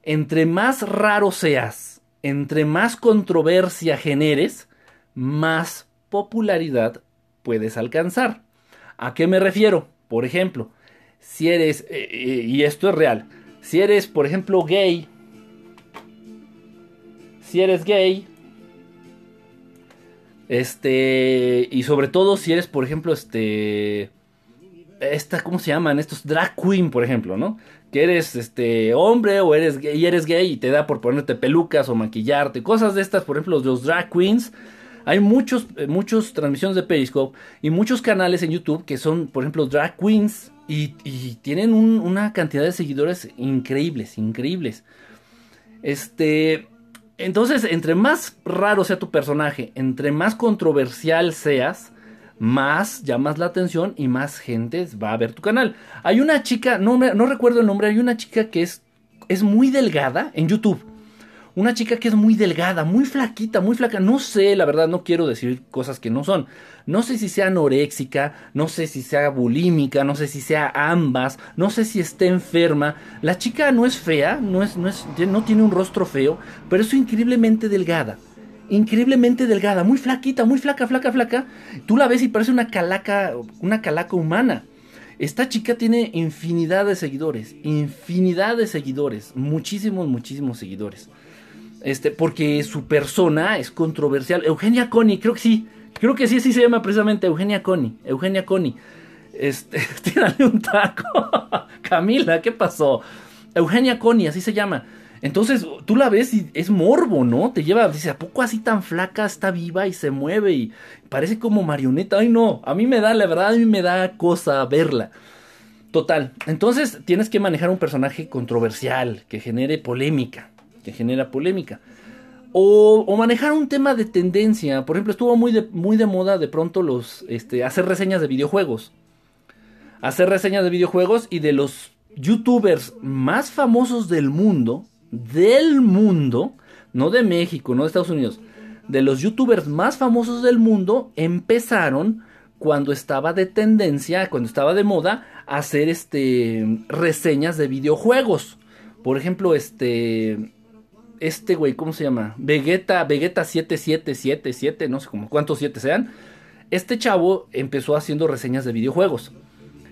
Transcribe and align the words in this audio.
Entre 0.04 0.46
más 0.46 0.82
raro 0.82 1.32
seas, 1.32 2.02
entre 2.24 2.66
más 2.66 2.98
controversia 2.98 3.96
generes, 3.96 4.68
más 5.14 5.88
popularidad 6.10 7.02
puedes 7.46 7.78
alcanzar. 7.78 8.42
¿A 8.98 9.14
qué 9.14 9.28
me 9.28 9.40
refiero? 9.40 9.88
Por 10.10 10.26
ejemplo, 10.26 10.72
si 11.20 11.48
eres, 11.50 11.86
eh, 11.90 12.10
eh, 12.12 12.44
y 12.46 12.64
esto 12.64 12.90
es 12.90 12.96
real, 12.96 13.28
si 13.62 13.82
eres, 13.82 14.08
por 14.08 14.26
ejemplo, 14.26 14.64
gay, 14.64 15.08
si 17.42 17.62
eres 17.62 17.86
gay, 17.86 18.28
este, 20.50 21.68
y 21.72 21.84
sobre 21.84 22.08
todo 22.08 22.36
si 22.36 22.52
eres, 22.52 22.68
por 22.68 22.84
ejemplo, 22.84 23.14
este, 23.14 24.10
esta, 25.00 25.42
¿cómo 25.42 25.60
se 25.60 25.72
llaman? 25.72 26.00
Estos 26.00 26.26
drag 26.26 26.56
queen, 26.56 26.90
por 26.90 27.04
ejemplo, 27.04 27.38
¿no? 27.38 27.58
Que 27.92 28.04
eres, 28.04 28.36
este, 28.36 28.94
hombre 28.94 29.40
o 29.42 29.56
eres 29.56 29.78
gay, 29.78 29.98
y 29.98 30.06
eres 30.06 30.26
gay 30.26 30.52
y 30.52 30.58
te 30.58 30.70
da 30.70 30.88
por 30.88 31.02
ponerte 31.02 31.36
pelucas 31.36 31.90
o 31.90 31.96
maquillarte, 31.96 32.64
cosas 32.64 32.96
de 32.96 33.02
estas, 33.02 33.24
por 33.24 33.38
ejemplo, 33.38 33.60
los 33.60 33.84
drag 33.84 34.10
queens, 34.10 34.52
hay 35.06 35.20
muchos, 35.20 35.68
eh, 35.78 35.88
muchos 35.88 36.34
transmisiones 36.34 36.76
de 36.76 36.84
Periscope 36.84 37.38
y 37.62 37.70
muchos 37.70 38.02
canales 38.02 38.42
en 38.44 38.52
YouTube 38.52 38.86
que 38.86 38.98
son, 38.98 39.28
por 39.28 39.44
ejemplo, 39.44 39.68
drag 39.68 39.96
queens 39.98 40.52
y, 40.68 40.88
tienen 41.44 41.74
una 41.74 42.34
cantidad 42.34 42.64
de 42.64 42.72
seguidores 42.72 43.30
increíbles, 43.38 44.18
increíbles. 44.18 44.84
Este, 45.84 46.68
entonces, 47.20 47.64
entre 47.66 47.94
más 47.94 48.38
raro 48.44 48.84
sea 48.84 48.98
tu 48.98 49.12
personaje, 49.12 49.72
entre 49.76 50.12
más 50.12 50.34
controversial 50.34 51.34
seas, 51.34 51.92
más 52.40 53.04
llamas 53.04 53.38
la 53.38 53.46
atención 53.46 53.94
y 53.96 54.08
más 54.08 54.40
gente 54.40 54.88
va 55.02 55.14
a 55.14 55.18
ver 55.18 55.34
tu 55.34 55.44
canal. 55.44 55.76
Hay 56.02 56.20
una 56.20 56.42
chica, 56.42 56.80
no, 56.80 56.98
no 56.98 57.26
recuerdo 57.28 57.60
el 57.60 57.68
nombre, 57.68 57.88
hay 57.88 58.00
una 58.00 58.18
chica 58.18 58.50
que 58.50 58.64
es, 58.64 58.82
es 59.28 59.44
muy 59.44 59.70
delgada 59.70 60.32
en 60.34 60.48
YouTube 60.48 60.95
una 61.56 61.74
chica 61.74 61.98
que 61.98 62.10
es 62.10 62.16
muy 62.16 62.36
delgada, 62.36 62.84
muy 62.84 63.06
flaquita, 63.06 63.62
muy 63.62 63.76
flaca. 63.76 64.00
No 64.00 64.20
sé, 64.20 64.56
la 64.56 64.66
verdad, 64.66 64.88
no 64.88 65.04
quiero 65.04 65.26
decir 65.26 65.64
cosas 65.72 66.00
que 66.00 66.10
no 66.10 66.24
son. 66.24 66.48
No 66.86 67.02
sé 67.02 67.18
si 67.18 67.30
sea 67.30 67.48
anoréxica, 67.48 68.52
no 68.54 68.68
sé 68.68 68.88
si 68.88 69.02
sea 69.02 69.30
bulímica, 69.30 70.04
no 70.04 70.16
sé 70.16 70.28
si 70.28 70.42
sea 70.42 70.72
ambas, 70.76 71.40
no 71.56 71.70
sé 71.70 71.86
si 71.86 72.00
esté 72.00 72.28
enferma. 72.28 72.96
La 73.22 73.38
chica 73.38 73.72
no 73.72 73.86
es 73.86 73.98
fea, 73.98 74.38
no, 74.42 74.64
es, 74.64 74.76
no, 74.78 74.88
es, 74.90 75.06
no 75.18 75.44
tiene 75.44 75.64
un 75.64 75.72
rostro 75.72 76.06
feo, 76.06 76.38
pero 76.70 76.84
es 76.84 76.94
increíblemente 76.94 77.70
delgada. 77.70 78.18
increíblemente 78.70 79.48
delgada, 79.48 79.84
muy 79.84 79.98
flaquita, 79.98 80.46
muy 80.46 80.60
flaca, 80.60 80.88
flaca, 80.88 81.12
flaca. 81.12 81.48
Tú 81.86 81.98
la 81.98 82.08
ves 82.08 82.22
y 82.22 82.28
parece 82.28 82.52
una 82.52 82.68
calaca, 82.68 83.34
una 83.62 83.82
calaca 83.82 84.16
humana. 84.16 84.66
Esta 85.18 85.48
chica 85.48 85.76
tiene 85.76 86.12
infinidad 86.14 86.86
de 86.86 86.96
seguidores, 86.96 87.56
infinidad 87.64 88.58
de 88.58 88.68
seguidores, 88.68 89.32
muchísimos, 89.36 90.08
muchísimos 90.08 90.58
seguidores. 90.60 91.10
Este, 91.86 92.10
porque 92.10 92.64
su 92.64 92.86
persona 92.86 93.60
es 93.60 93.70
controversial. 93.70 94.44
Eugenia 94.44 94.90
Coni, 94.90 95.20
creo 95.20 95.36
que 95.36 95.40
sí, 95.40 95.68
creo 95.94 96.16
que 96.16 96.28
sí, 96.28 96.40
sí 96.40 96.52
se 96.52 96.62
llama 96.62 96.82
precisamente 96.82 97.28
Eugenia 97.28 97.62
Coni, 97.62 97.96
Eugenia 98.04 98.44
Coni. 98.44 98.76
Este, 99.38 99.80
tírale 100.02 100.46
un 100.46 100.60
taco. 100.60 101.04
Camila, 101.84 102.42
¿qué 102.42 102.52
pasó? 102.52 103.02
Eugenia 103.54 104.00
Coni, 104.00 104.26
así 104.26 104.42
se 104.42 104.52
llama. 104.52 104.84
Entonces 105.22 105.64
tú 105.86 105.96
la 105.96 106.10
ves 106.10 106.34
y 106.34 106.50
es 106.56 106.72
morbo, 106.72 107.24
¿no? 107.24 107.52
Te 107.52 107.64
lleva, 107.64 107.88
dice, 107.88 108.10
¿a 108.10 108.18
poco 108.18 108.42
así 108.42 108.58
tan 108.58 108.82
flaca 108.82 109.24
está 109.24 109.52
viva 109.52 109.86
y 109.86 109.94
se 109.94 110.10
mueve 110.10 110.54
y 110.54 110.72
parece 111.10 111.38
como 111.38 111.62
marioneta? 111.62 112.18
Ay, 112.18 112.30
no, 112.30 112.64
a 112.66 112.74
mí 112.74 112.88
me 112.88 113.00
da, 113.00 113.14
la 113.14 113.28
verdad, 113.28 113.54
a 113.54 113.58
mí 113.58 113.66
me 113.66 113.84
da 113.84 114.18
cosa 114.18 114.66
verla. 114.66 115.12
Total, 115.92 116.34
entonces 116.48 117.02
tienes 117.06 117.30
que 117.30 117.40
manejar 117.40 117.70
un 117.70 117.78
personaje 117.78 118.28
controversial, 118.28 119.24
que 119.30 119.40
genere 119.40 119.78
polémica, 119.78 120.50
que 120.86 120.94
genera 120.94 121.32
polémica. 121.32 121.82
O, 122.54 123.18
manejar 123.18 123.52
un 123.52 123.68
tema 123.68 123.96
de 123.96 124.06
tendencia. 124.06 124.86
Por 124.86 124.96
ejemplo, 124.96 125.12
estuvo 125.12 125.36
muy 125.36 125.52
de, 125.52 125.68
muy 125.72 125.98
de 125.98 126.06
moda 126.06 126.38
de 126.38 126.48
pronto 126.48 126.82
los, 126.82 127.26
este, 127.28 127.66
hacer 127.66 127.86
reseñas 127.86 128.22
de 128.22 128.28
videojuegos. 128.28 128.94
Hacer 130.00 130.30
reseñas 130.30 130.64
de 130.64 130.70
videojuegos 130.70 131.28
y 131.30 131.40
de 131.40 131.52
los 131.52 131.92
youtubers 132.16 132.94
más 133.02 133.52
famosos 133.52 134.08
del 134.08 134.30
mundo, 134.30 134.86
del 135.12 135.82
mundo, 135.82 136.54
no 136.94 137.10
de 137.10 137.24
México, 137.24 137.76
no 137.76 137.84
de 137.84 137.88
Estados 137.88 138.10
Unidos, 138.10 138.40
de 138.88 139.02
los 139.02 139.20
youtubers 139.20 139.68
más 139.68 139.98
famosos 139.98 140.42
del 140.42 140.58
mundo 140.58 141.12
empezaron 141.18 142.24
cuando 142.58 142.94
estaba 142.94 143.34
de 143.34 143.48
tendencia, 143.48 144.30
cuando 144.30 144.48
estaba 144.48 144.74
de 144.74 144.86
moda, 144.86 145.28
hacer 145.46 145.90
este 145.90 146.86
reseñas 146.88 147.58
de 147.58 147.68
videojuegos. 147.68 148.58
Por 149.04 149.18
ejemplo, 149.18 149.56
este 149.56 150.55
este 151.20 151.56
güey, 151.56 151.76
¿cómo 151.76 151.94
se 151.94 152.04
llama? 152.04 152.36
Vegeta, 152.38 153.04
Vegeta 153.04 153.44
7777, 153.44 154.90
no 154.90 155.00
sé 155.00 155.08
cómo 155.10 155.30
cuántos 155.30 155.60
7 155.60 155.80
sean. 155.80 156.12
Este 156.72 156.98
chavo 156.98 157.48
empezó 157.52 157.96
haciendo 157.96 158.28
reseñas 158.28 158.66
de 158.66 158.74
videojuegos. 158.74 159.32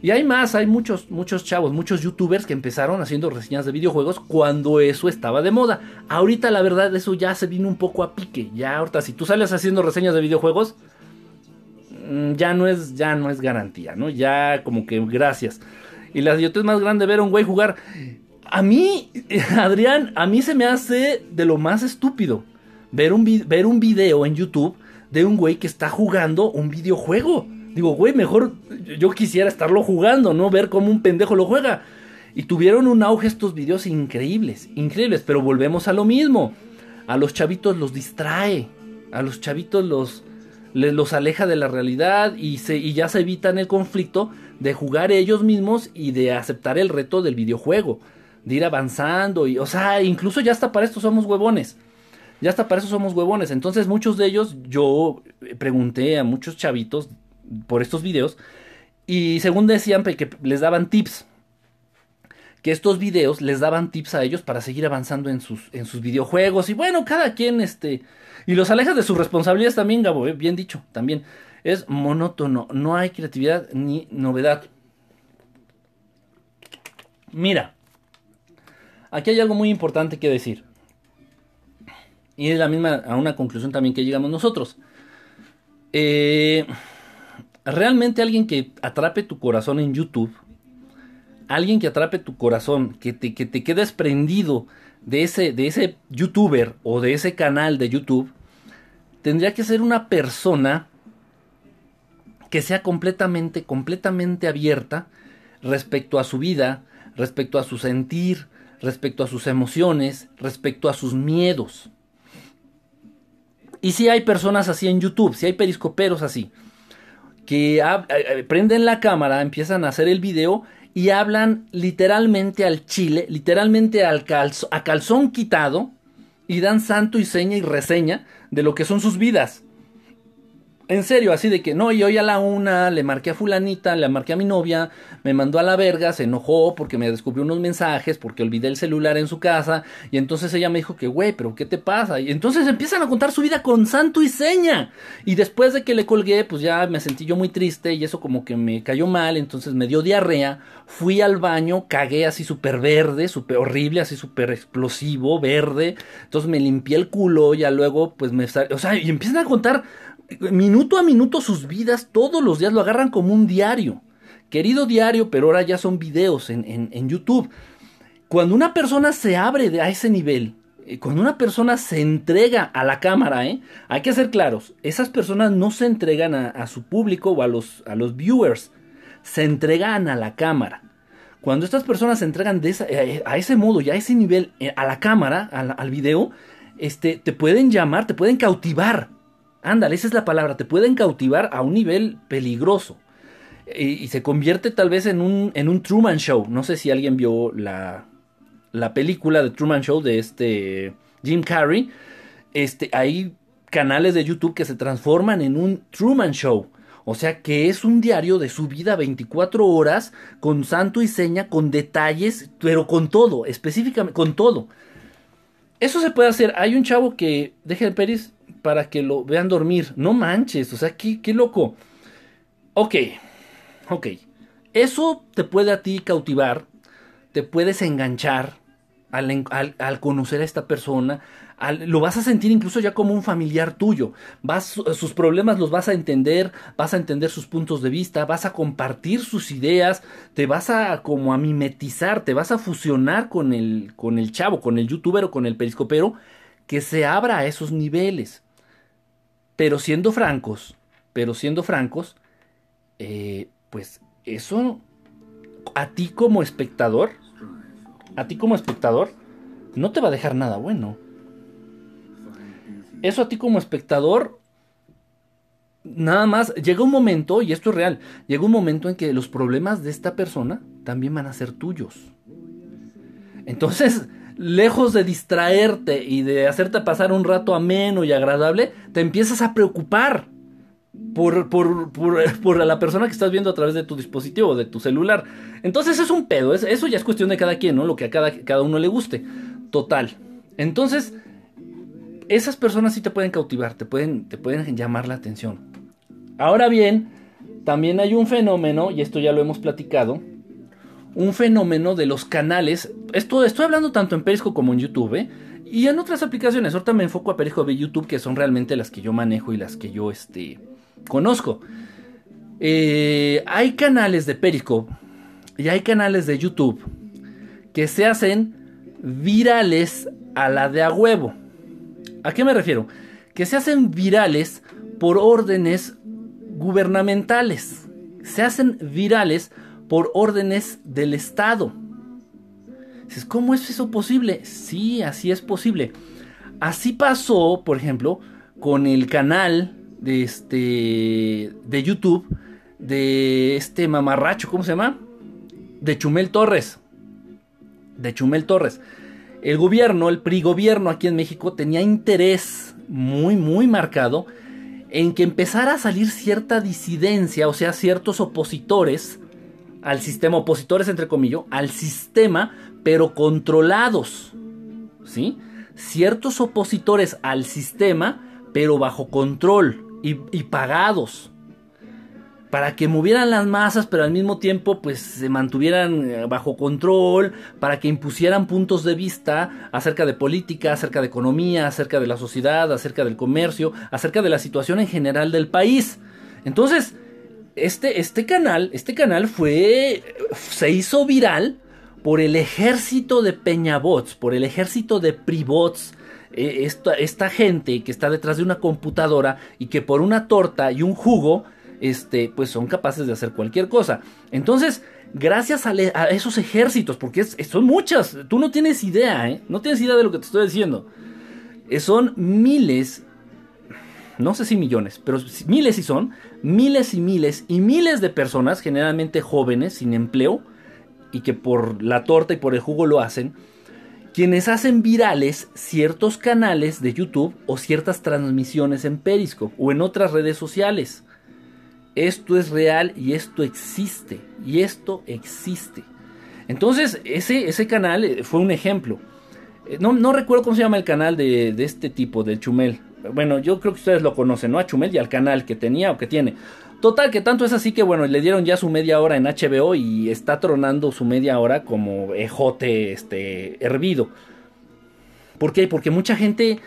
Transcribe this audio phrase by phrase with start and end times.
[0.02, 4.20] Y hay más, hay muchos, muchos chavos, muchos youtubers que empezaron haciendo reseñas de videojuegos
[4.20, 5.80] cuando eso estaba de moda.
[6.10, 8.50] Ahorita la verdad eso ya se vino un poco a pique.
[8.54, 10.76] Ya ahorita si tú sales haciendo reseñas de videojuegos,
[12.10, 14.10] mm, ya no es, ya no es garantía, ¿no?
[14.10, 15.62] Ya como que gracias.
[16.14, 17.78] Y la idiotez más grande ver a un güey jugar.
[18.54, 19.10] A mí,
[19.58, 22.44] Adrián, a mí se me hace de lo más estúpido
[22.92, 24.76] ver un, ver un video en YouTube
[25.10, 27.48] de un güey que está jugando un videojuego.
[27.74, 28.52] Digo, güey, mejor
[29.00, 30.52] yo quisiera estarlo jugando, ¿no?
[30.52, 31.82] Ver cómo un pendejo lo juega.
[32.36, 36.54] Y tuvieron un auge estos videos increíbles, increíbles, pero volvemos a lo mismo.
[37.08, 38.68] A los chavitos los distrae,
[39.12, 40.24] a los chavitos los,
[40.76, 45.12] los aleja de la realidad y, se, y ya se evitan el conflicto de jugar
[45.12, 48.00] ellos mismos y de aceptar el reto del videojuego,
[48.46, 51.78] de ir avanzando y, o sea, incluso ya hasta para esto somos huevones.
[52.42, 53.52] Ya hasta para eso somos huevones.
[53.52, 55.24] Entonces muchos de ellos, yo
[55.58, 57.10] pregunté a muchos chavitos
[57.68, 58.38] por estos videos.
[59.08, 61.26] Y según decían que les daban tips.
[62.62, 66.02] Que estos videos les daban tips a ellos para seguir avanzando en sus, en sus
[66.02, 66.70] videojuegos.
[66.70, 68.02] Y bueno, cada quien este.
[68.46, 71.24] Y los aleja de sus responsabilidades también, Gabo, eh, bien dicho, también.
[71.64, 74.66] Es monótono, no hay creatividad ni novedad.
[77.32, 77.74] Mira,
[79.14, 80.64] aquí hay algo muy importante que decir.
[82.36, 84.78] Y es la misma, a una conclusión también que llegamos nosotros.
[85.94, 86.66] Eh,
[87.64, 90.34] realmente alguien que atrape tu corazón en YouTube,
[91.48, 94.66] alguien que atrape tu corazón, que te, que te quedes prendido
[95.06, 98.32] de ese, de ese youtuber o de ese canal de YouTube,
[99.22, 100.88] tendría que ser una persona
[102.50, 105.08] que sea completamente, completamente abierta
[105.62, 106.84] respecto a su vida,
[107.16, 108.48] respecto a su sentir,
[108.84, 111.90] respecto a sus emociones, respecto a sus miedos.
[113.82, 116.52] Y si hay personas así en YouTube, si hay periscoperos así,
[117.46, 122.86] que eh, eh, prenden la cámara, empiezan a hacer el video y hablan literalmente al
[122.86, 124.26] chile, literalmente al
[124.70, 125.92] a calzón quitado
[126.48, 129.64] y dan santo y seña y reseña de lo que son sus vidas.
[130.94, 133.96] En serio, así de que no, y hoy a la una le marqué a fulanita,
[133.96, 134.92] le marqué a mi novia,
[135.24, 138.78] me mandó a la verga, se enojó porque me descubrió unos mensajes, porque olvidé el
[138.78, 142.20] celular en su casa, y entonces ella me dijo que, güey, pero ¿qué te pasa?
[142.20, 144.92] Y entonces empiezan a contar su vida con santo y seña.
[145.26, 148.20] Y después de que le colgué, pues ya me sentí yo muy triste y eso
[148.20, 152.80] como que me cayó mal, entonces me dio diarrea, fui al baño, cagué así súper
[152.80, 158.32] verde, súper horrible, así súper explosivo, verde, entonces me limpié el culo, ya luego pues
[158.32, 158.46] me...
[158.46, 159.86] O sea, y empiezan a contar
[160.40, 164.02] minuto a minuto sus vidas, todos los días lo agarran como un diario.
[164.50, 167.50] Querido diario, pero ahora ya son videos en, YouTube.
[168.28, 172.84] Cuando una persona se abre a ese nivel, eh, cuando una persona se entrega a
[172.84, 173.62] la cámara, ¿eh?
[173.88, 177.84] hay que ser claros, esas personas no se entregan a, su público o a los,
[177.88, 178.72] a los viewers,
[179.24, 180.84] se entregan a la cámara.
[181.42, 184.86] Cuando estas personas se entregan de eh, a ese modo y a ese nivel a
[184.86, 186.32] la cámara, al, al video,
[186.78, 189.10] este, te pueden llamar, te pueden cautivar.
[189.64, 192.98] Ándale, esa es la palabra, te pueden cautivar a un nivel peligroso.
[193.74, 196.46] Y, se convierte tal vez en un, en un Truman Show.
[196.50, 198.06] No sé si alguien vio la,
[198.74, 201.90] la película de Truman Show de este Jim Carrey.
[202.54, 203.36] Este, hay
[203.70, 206.68] canales de YouTube que se transforman en un Truman Show.
[207.06, 211.50] O sea que es un diario de su vida 24 horas, con santo y seña,
[211.50, 214.68] con detalles, pero con todo, específicamente, con todo.
[215.80, 216.54] Eso se puede hacer.
[216.56, 219.94] Hay un chavo que, deje el peris, para que lo vean dormir.
[219.96, 221.76] No manches, o sea, qué, qué loco.
[222.74, 222.96] Ok,
[223.92, 224.08] ok.
[224.74, 226.66] Eso te puede a ti cautivar,
[227.32, 228.56] te puedes enganchar
[229.12, 231.22] al, conocer a esta persona,
[231.86, 234.14] lo vas a sentir incluso ya como un familiar tuyo.
[234.42, 238.46] Vas, sus problemas los vas a entender, vas a entender sus puntos de vista, vas
[238.46, 240.02] a compartir sus ideas,
[240.34, 244.60] te vas a como a mimetizar, te vas a fusionar con el, con el chavo,
[244.60, 246.16] con el youtuber o con el periscopero
[246.66, 248.43] que se abra a esos niveles.
[249.56, 250.76] Pero siendo francos,
[251.14, 252.16] pero siendo francos,
[253.00, 254.80] eh, pues eso
[255.76, 257.12] a ti como espectador,
[258.16, 259.12] a ti como espectador,
[259.76, 260.98] no te va a dejar nada bueno.
[263.02, 264.40] Eso a ti como espectador,
[265.84, 269.28] nada más, llega un momento, y esto es real, llega un momento en que los
[269.28, 272.14] problemas de esta persona también van a ser tuyos.
[273.46, 274.08] Entonces,
[274.38, 279.54] lejos de distraerte y de hacerte pasar un rato ameno y agradable, te empiezas a
[279.54, 280.28] preocupar
[281.14, 284.80] por, por, por, la persona que estás viendo a través de tu dispositivo, de tu
[284.80, 285.24] celular.
[285.64, 287.86] Entonces es un pedo, eso ya es cuestión de cada quien, ¿no?
[287.86, 289.24] Lo que a cada, cada uno le guste.
[289.70, 290.12] Total.
[290.58, 291.14] Entonces,
[292.30, 295.60] esas personas sí te pueden cautivar, te pueden, te pueden llamar la atención.
[296.38, 297.10] Ahora bien,
[297.64, 300.22] también hay un fenómeno, y esto ya lo hemos platicado,
[301.16, 302.92] un fenómeno de los canales.
[303.14, 305.30] Esto estoy hablando tanto en Periscope como en YouTube, ¿eh?
[305.66, 306.74] Y en otras aplicaciones.
[306.74, 309.58] Ahorita me enfoco a Periscope y YouTube, que son realmente las que yo manejo y
[309.58, 310.60] las que yo este,
[311.08, 311.62] conozco.
[312.60, 314.94] Eh, hay canales de Periscope
[315.58, 316.84] y hay canales de YouTube
[317.74, 318.56] que se hacen
[319.02, 321.34] virales a la de a huevo.
[322.24, 322.88] ¿A qué me refiero?
[323.34, 324.64] Que se hacen virales
[325.00, 325.96] por órdenes
[326.56, 327.88] gubernamentales.
[328.24, 329.52] Se hacen virales
[329.94, 331.72] por órdenes del Estado.
[333.28, 334.44] ¿Cómo es eso posible?
[334.44, 335.94] Sí, así es posible.
[336.60, 338.20] Así pasó, por ejemplo,
[338.60, 342.26] con el canal de este de YouTube
[342.80, 344.98] de este mamarracho, ¿cómo se llama?
[345.80, 346.80] De Chumel Torres.
[347.96, 348.82] De Chumel Torres.
[349.44, 354.26] El gobierno, el PRI gobierno aquí en México tenía interés muy muy marcado
[354.90, 359.20] en que empezara a salir cierta disidencia, o sea, ciertos opositores
[359.84, 364.34] al sistema, opositores entre comillas, al sistema, pero controlados.
[365.06, 365.38] ¿Sí?
[365.76, 371.32] Ciertos opositores al sistema, pero bajo control y, pagados.
[372.50, 377.34] Para que movieran las masas, pero al mismo tiempo pues se mantuvieran eh, bajo control,
[377.60, 382.18] para que impusieran puntos de vista acerca de política, acerca de economía, acerca de la
[382.18, 386.00] sociedad, acerca del comercio, acerca de la situación en general del país.
[386.46, 386.96] Entonces,
[387.56, 391.58] este, este canal, este canal fue, se hizo viral
[392.04, 395.94] por el ejército de peñabots, por el ejército de pribots,
[396.34, 400.72] eh, esta, esta, gente que está detrás de una computadora y que por una torta
[400.72, 401.46] y un jugo,
[401.80, 404.02] este, pues son capaces de hacer cualquier cosa.
[404.32, 405.74] Entonces, gracias a,
[406.10, 409.42] esos ejércitos, porque son muchas, tú no tienes idea, ¿eh?
[409.48, 410.88] no tienes idea de lo que te estoy diciendo.
[411.70, 413.04] Eh, son miles
[414.18, 416.12] no sé si millones, pero miles y son,
[416.44, 420.44] miles y miles y miles de personas, generalmente jóvenes, sin empleo,
[421.12, 423.34] y que por la torta y por el jugo lo hacen,
[424.14, 430.12] quienes hacen virales ciertos canales de YouTube o ciertas transmisiones en Periscope o en otras
[430.12, 431.04] redes sociales.
[431.96, 434.20] Esto es real y esto existe.
[434.46, 435.84] Y esto existe.
[436.48, 439.00] Entonces, ese, ese canal eh, fue un ejemplo.
[439.68, 442.80] Eh, no, no, recuerdo cómo se llama el canal de, de este tipo, del Chumel.
[443.12, 444.60] Bueno, yo creo que ustedes lo conocen, ¿no?
[444.60, 446.36] A Chumel y al canal que tenía o que tiene.
[446.82, 449.74] Total, que tanto es así que, bueno, le dieron ya su media hora en HBO
[449.74, 454.10] y está tronando su media hora como ejote, este, hervido.
[455.38, 455.68] ¿Por qué?
[455.68, 456.60] Porque mucha gente,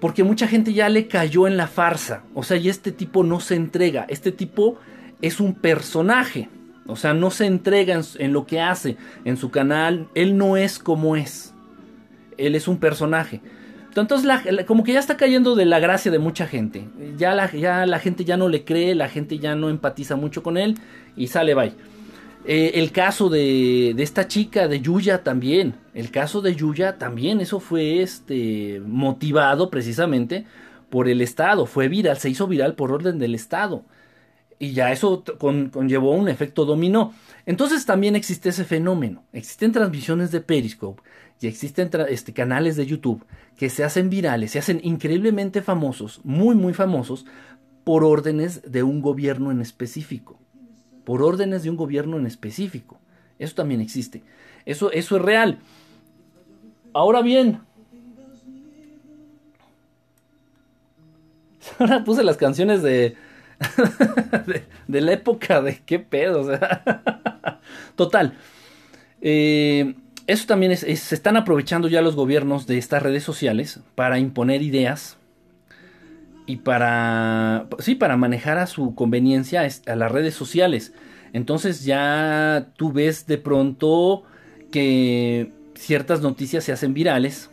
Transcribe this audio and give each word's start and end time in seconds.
porque 0.00 0.24
mucha 0.24 0.48
gente 0.48 0.72
ya 0.72 0.88
le 0.88 1.06
cayó 1.06 1.46
en 1.46 1.56
la 1.56 1.68
farsa. 1.68 2.24
O 2.34 2.42
sea, 2.42 2.56
y 2.56 2.68
este 2.68 2.90
tipo 2.90 3.22
no 3.22 3.38
se 3.38 3.54
entrega. 3.54 4.04
Este 4.08 4.32
tipo 4.32 4.78
es 5.20 5.38
un 5.38 5.54
personaje. 5.54 6.48
O 6.88 6.96
sea, 6.96 7.14
no 7.14 7.30
se 7.30 7.46
entrega 7.46 7.94
en, 7.94 8.02
en 8.18 8.32
lo 8.32 8.46
que 8.46 8.60
hace 8.60 8.96
en 9.24 9.36
su 9.36 9.52
canal. 9.52 10.08
Él 10.16 10.36
no 10.36 10.56
es 10.56 10.80
como 10.80 11.14
es. 11.14 11.54
Él 12.36 12.56
es 12.56 12.66
un 12.66 12.78
personaje. 12.78 13.40
Entonces, 14.00 14.28
como 14.66 14.84
que 14.84 14.94
ya 14.94 15.00
está 15.00 15.16
cayendo 15.16 15.54
de 15.54 15.66
la 15.66 15.78
gracia 15.78 16.10
de 16.10 16.18
mucha 16.18 16.46
gente. 16.46 16.88
Ya 17.18 17.34
la, 17.34 17.48
gente 17.98 18.24
ya 18.24 18.36
no 18.36 18.48
le 18.48 18.64
cree, 18.64 18.94
la 18.94 19.08
gente 19.08 19.38
ya 19.38 19.54
no 19.54 19.68
empatiza 19.68 20.16
mucho 20.16 20.42
con 20.42 20.56
él 20.56 20.78
y 21.16 21.26
sale 21.26 21.54
bye. 21.54 21.74
Eh, 22.44 22.72
el 22.74 22.90
caso 22.90 23.28
de, 23.28 23.92
de, 23.94 24.02
esta 24.02 24.26
chica, 24.26 24.66
de 24.66 24.80
Yuya 24.80 25.22
también. 25.22 25.74
El 25.94 26.10
caso 26.10 26.40
de 26.40 26.54
Yuya 26.54 26.98
también, 26.98 27.40
eso 27.40 27.60
fue 27.60 28.02
este, 28.02 28.80
motivado 28.84 29.70
precisamente 29.70 30.46
por 30.88 31.08
el 31.08 31.20
Estado. 31.20 31.66
Fue 31.66 31.88
viral, 31.88 32.16
se 32.16 32.30
hizo 32.30 32.46
viral 32.46 32.74
por 32.74 32.92
orden 32.92 33.18
del 33.18 33.34
Estado. 33.34 33.84
Y 34.58 34.72
ya 34.72 34.92
eso 34.92 35.22
conllevó 35.38 36.12
un 36.12 36.28
efecto 36.28 36.64
dominó. 36.64 37.12
Entonces 37.46 37.84
también 37.84 38.16
existe 38.16 38.48
ese 38.48 38.64
fenómeno. 38.64 39.24
Existen 39.32 39.72
transmisiones 39.72 40.30
de 40.30 40.40
Periscope 40.40 41.02
y 41.40 41.48
existen 41.48 41.90
este, 42.08 42.32
canales 42.32 42.76
de 42.76 42.86
YouTube 42.86 43.24
que 43.56 43.70
se 43.70 43.84
hacen 43.84 44.10
virales, 44.10 44.52
se 44.52 44.58
hacen 44.58 44.80
increíblemente 44.82 45.62
famosos, 45.62 46.20
muy, 46.24 46.54
muy 46.54 46.74
famosos, 46.74 47.26
por 47.84 48.04
órdenes 48.04 48.62
de 48.70 48.82
un 48.82 49.00
gobierno 49.00 49.50
en 49.50 49.60
específico. 49.60 50.38
Por 51.04 51.22
órdenes 51.22 51.62
de 51.62 51.70
un 51.70 51.76
gobierno 51.76 52.18
en 52.18 52.26
específico. 52.26 53.00
Eso 53.38 53.54
también 53.56 53.80
existe. 53.80 54.22
Eso, 54.64 54.92
eso 54.92 55.16
es 55.16 55.22
real. 55.22 55.58
Ahora 56.92 57.22
bien, 57.22 57.60
Ahora 61.78 62.04
puse 62.04 62.22
las 62.24 62.36
canciones 62.36 62.82
de, 62.82 63.16
de, 64.86 65.00
la 65.00 65.12
época 65.12 65.62
de 65.62 65.80
qué 65.84 65.98
pedo. 65.98 66.40
O 66.40 66.44
sea. 66.46 67.60
Total. 67.96 68.34
Eh, 69.20 69.94
eso 70.32 70.46
también 70.46 70.72
es, 70.72 70.80
se 70.80 71.14
están 71.14 71.36
aprovechando 71.36 71.88
ya 71.88 72.02
los 72.02 72.16
gobiernos 72.16 72.66
de 72.66 72.78
estas 72.78 73.02
redes 73.02 73.22
sociales 73.22 73.80
para 73.94 74.18
imponer 74.18 74.62
ideas 74.62 75.18
y 76.46 76.56
para, 76.56 77.66
sí, 77.78 77.94
para 77.94 78.16
manejar 78.16 78.58
a 78.58 78.66
su 78.66 78.94
conveniencia 78.94 79.66
a 79.86 79.96
las 79.96 80.10
redes 80.10 80.34
sociales. 80.34 80.92
Entonces 81.32 81.84
ya 81.84 82.68
tú 82.76 82.92
ves 82.92 83.26
de 83.26 83.38
pronto 83.38 84.24
que 84.70 85.52
ciertas 85.74 86.20
noticias 86.20 86.64
se 86.64 86.72
hacen 86.72 86.94
virales. 86.94 87.50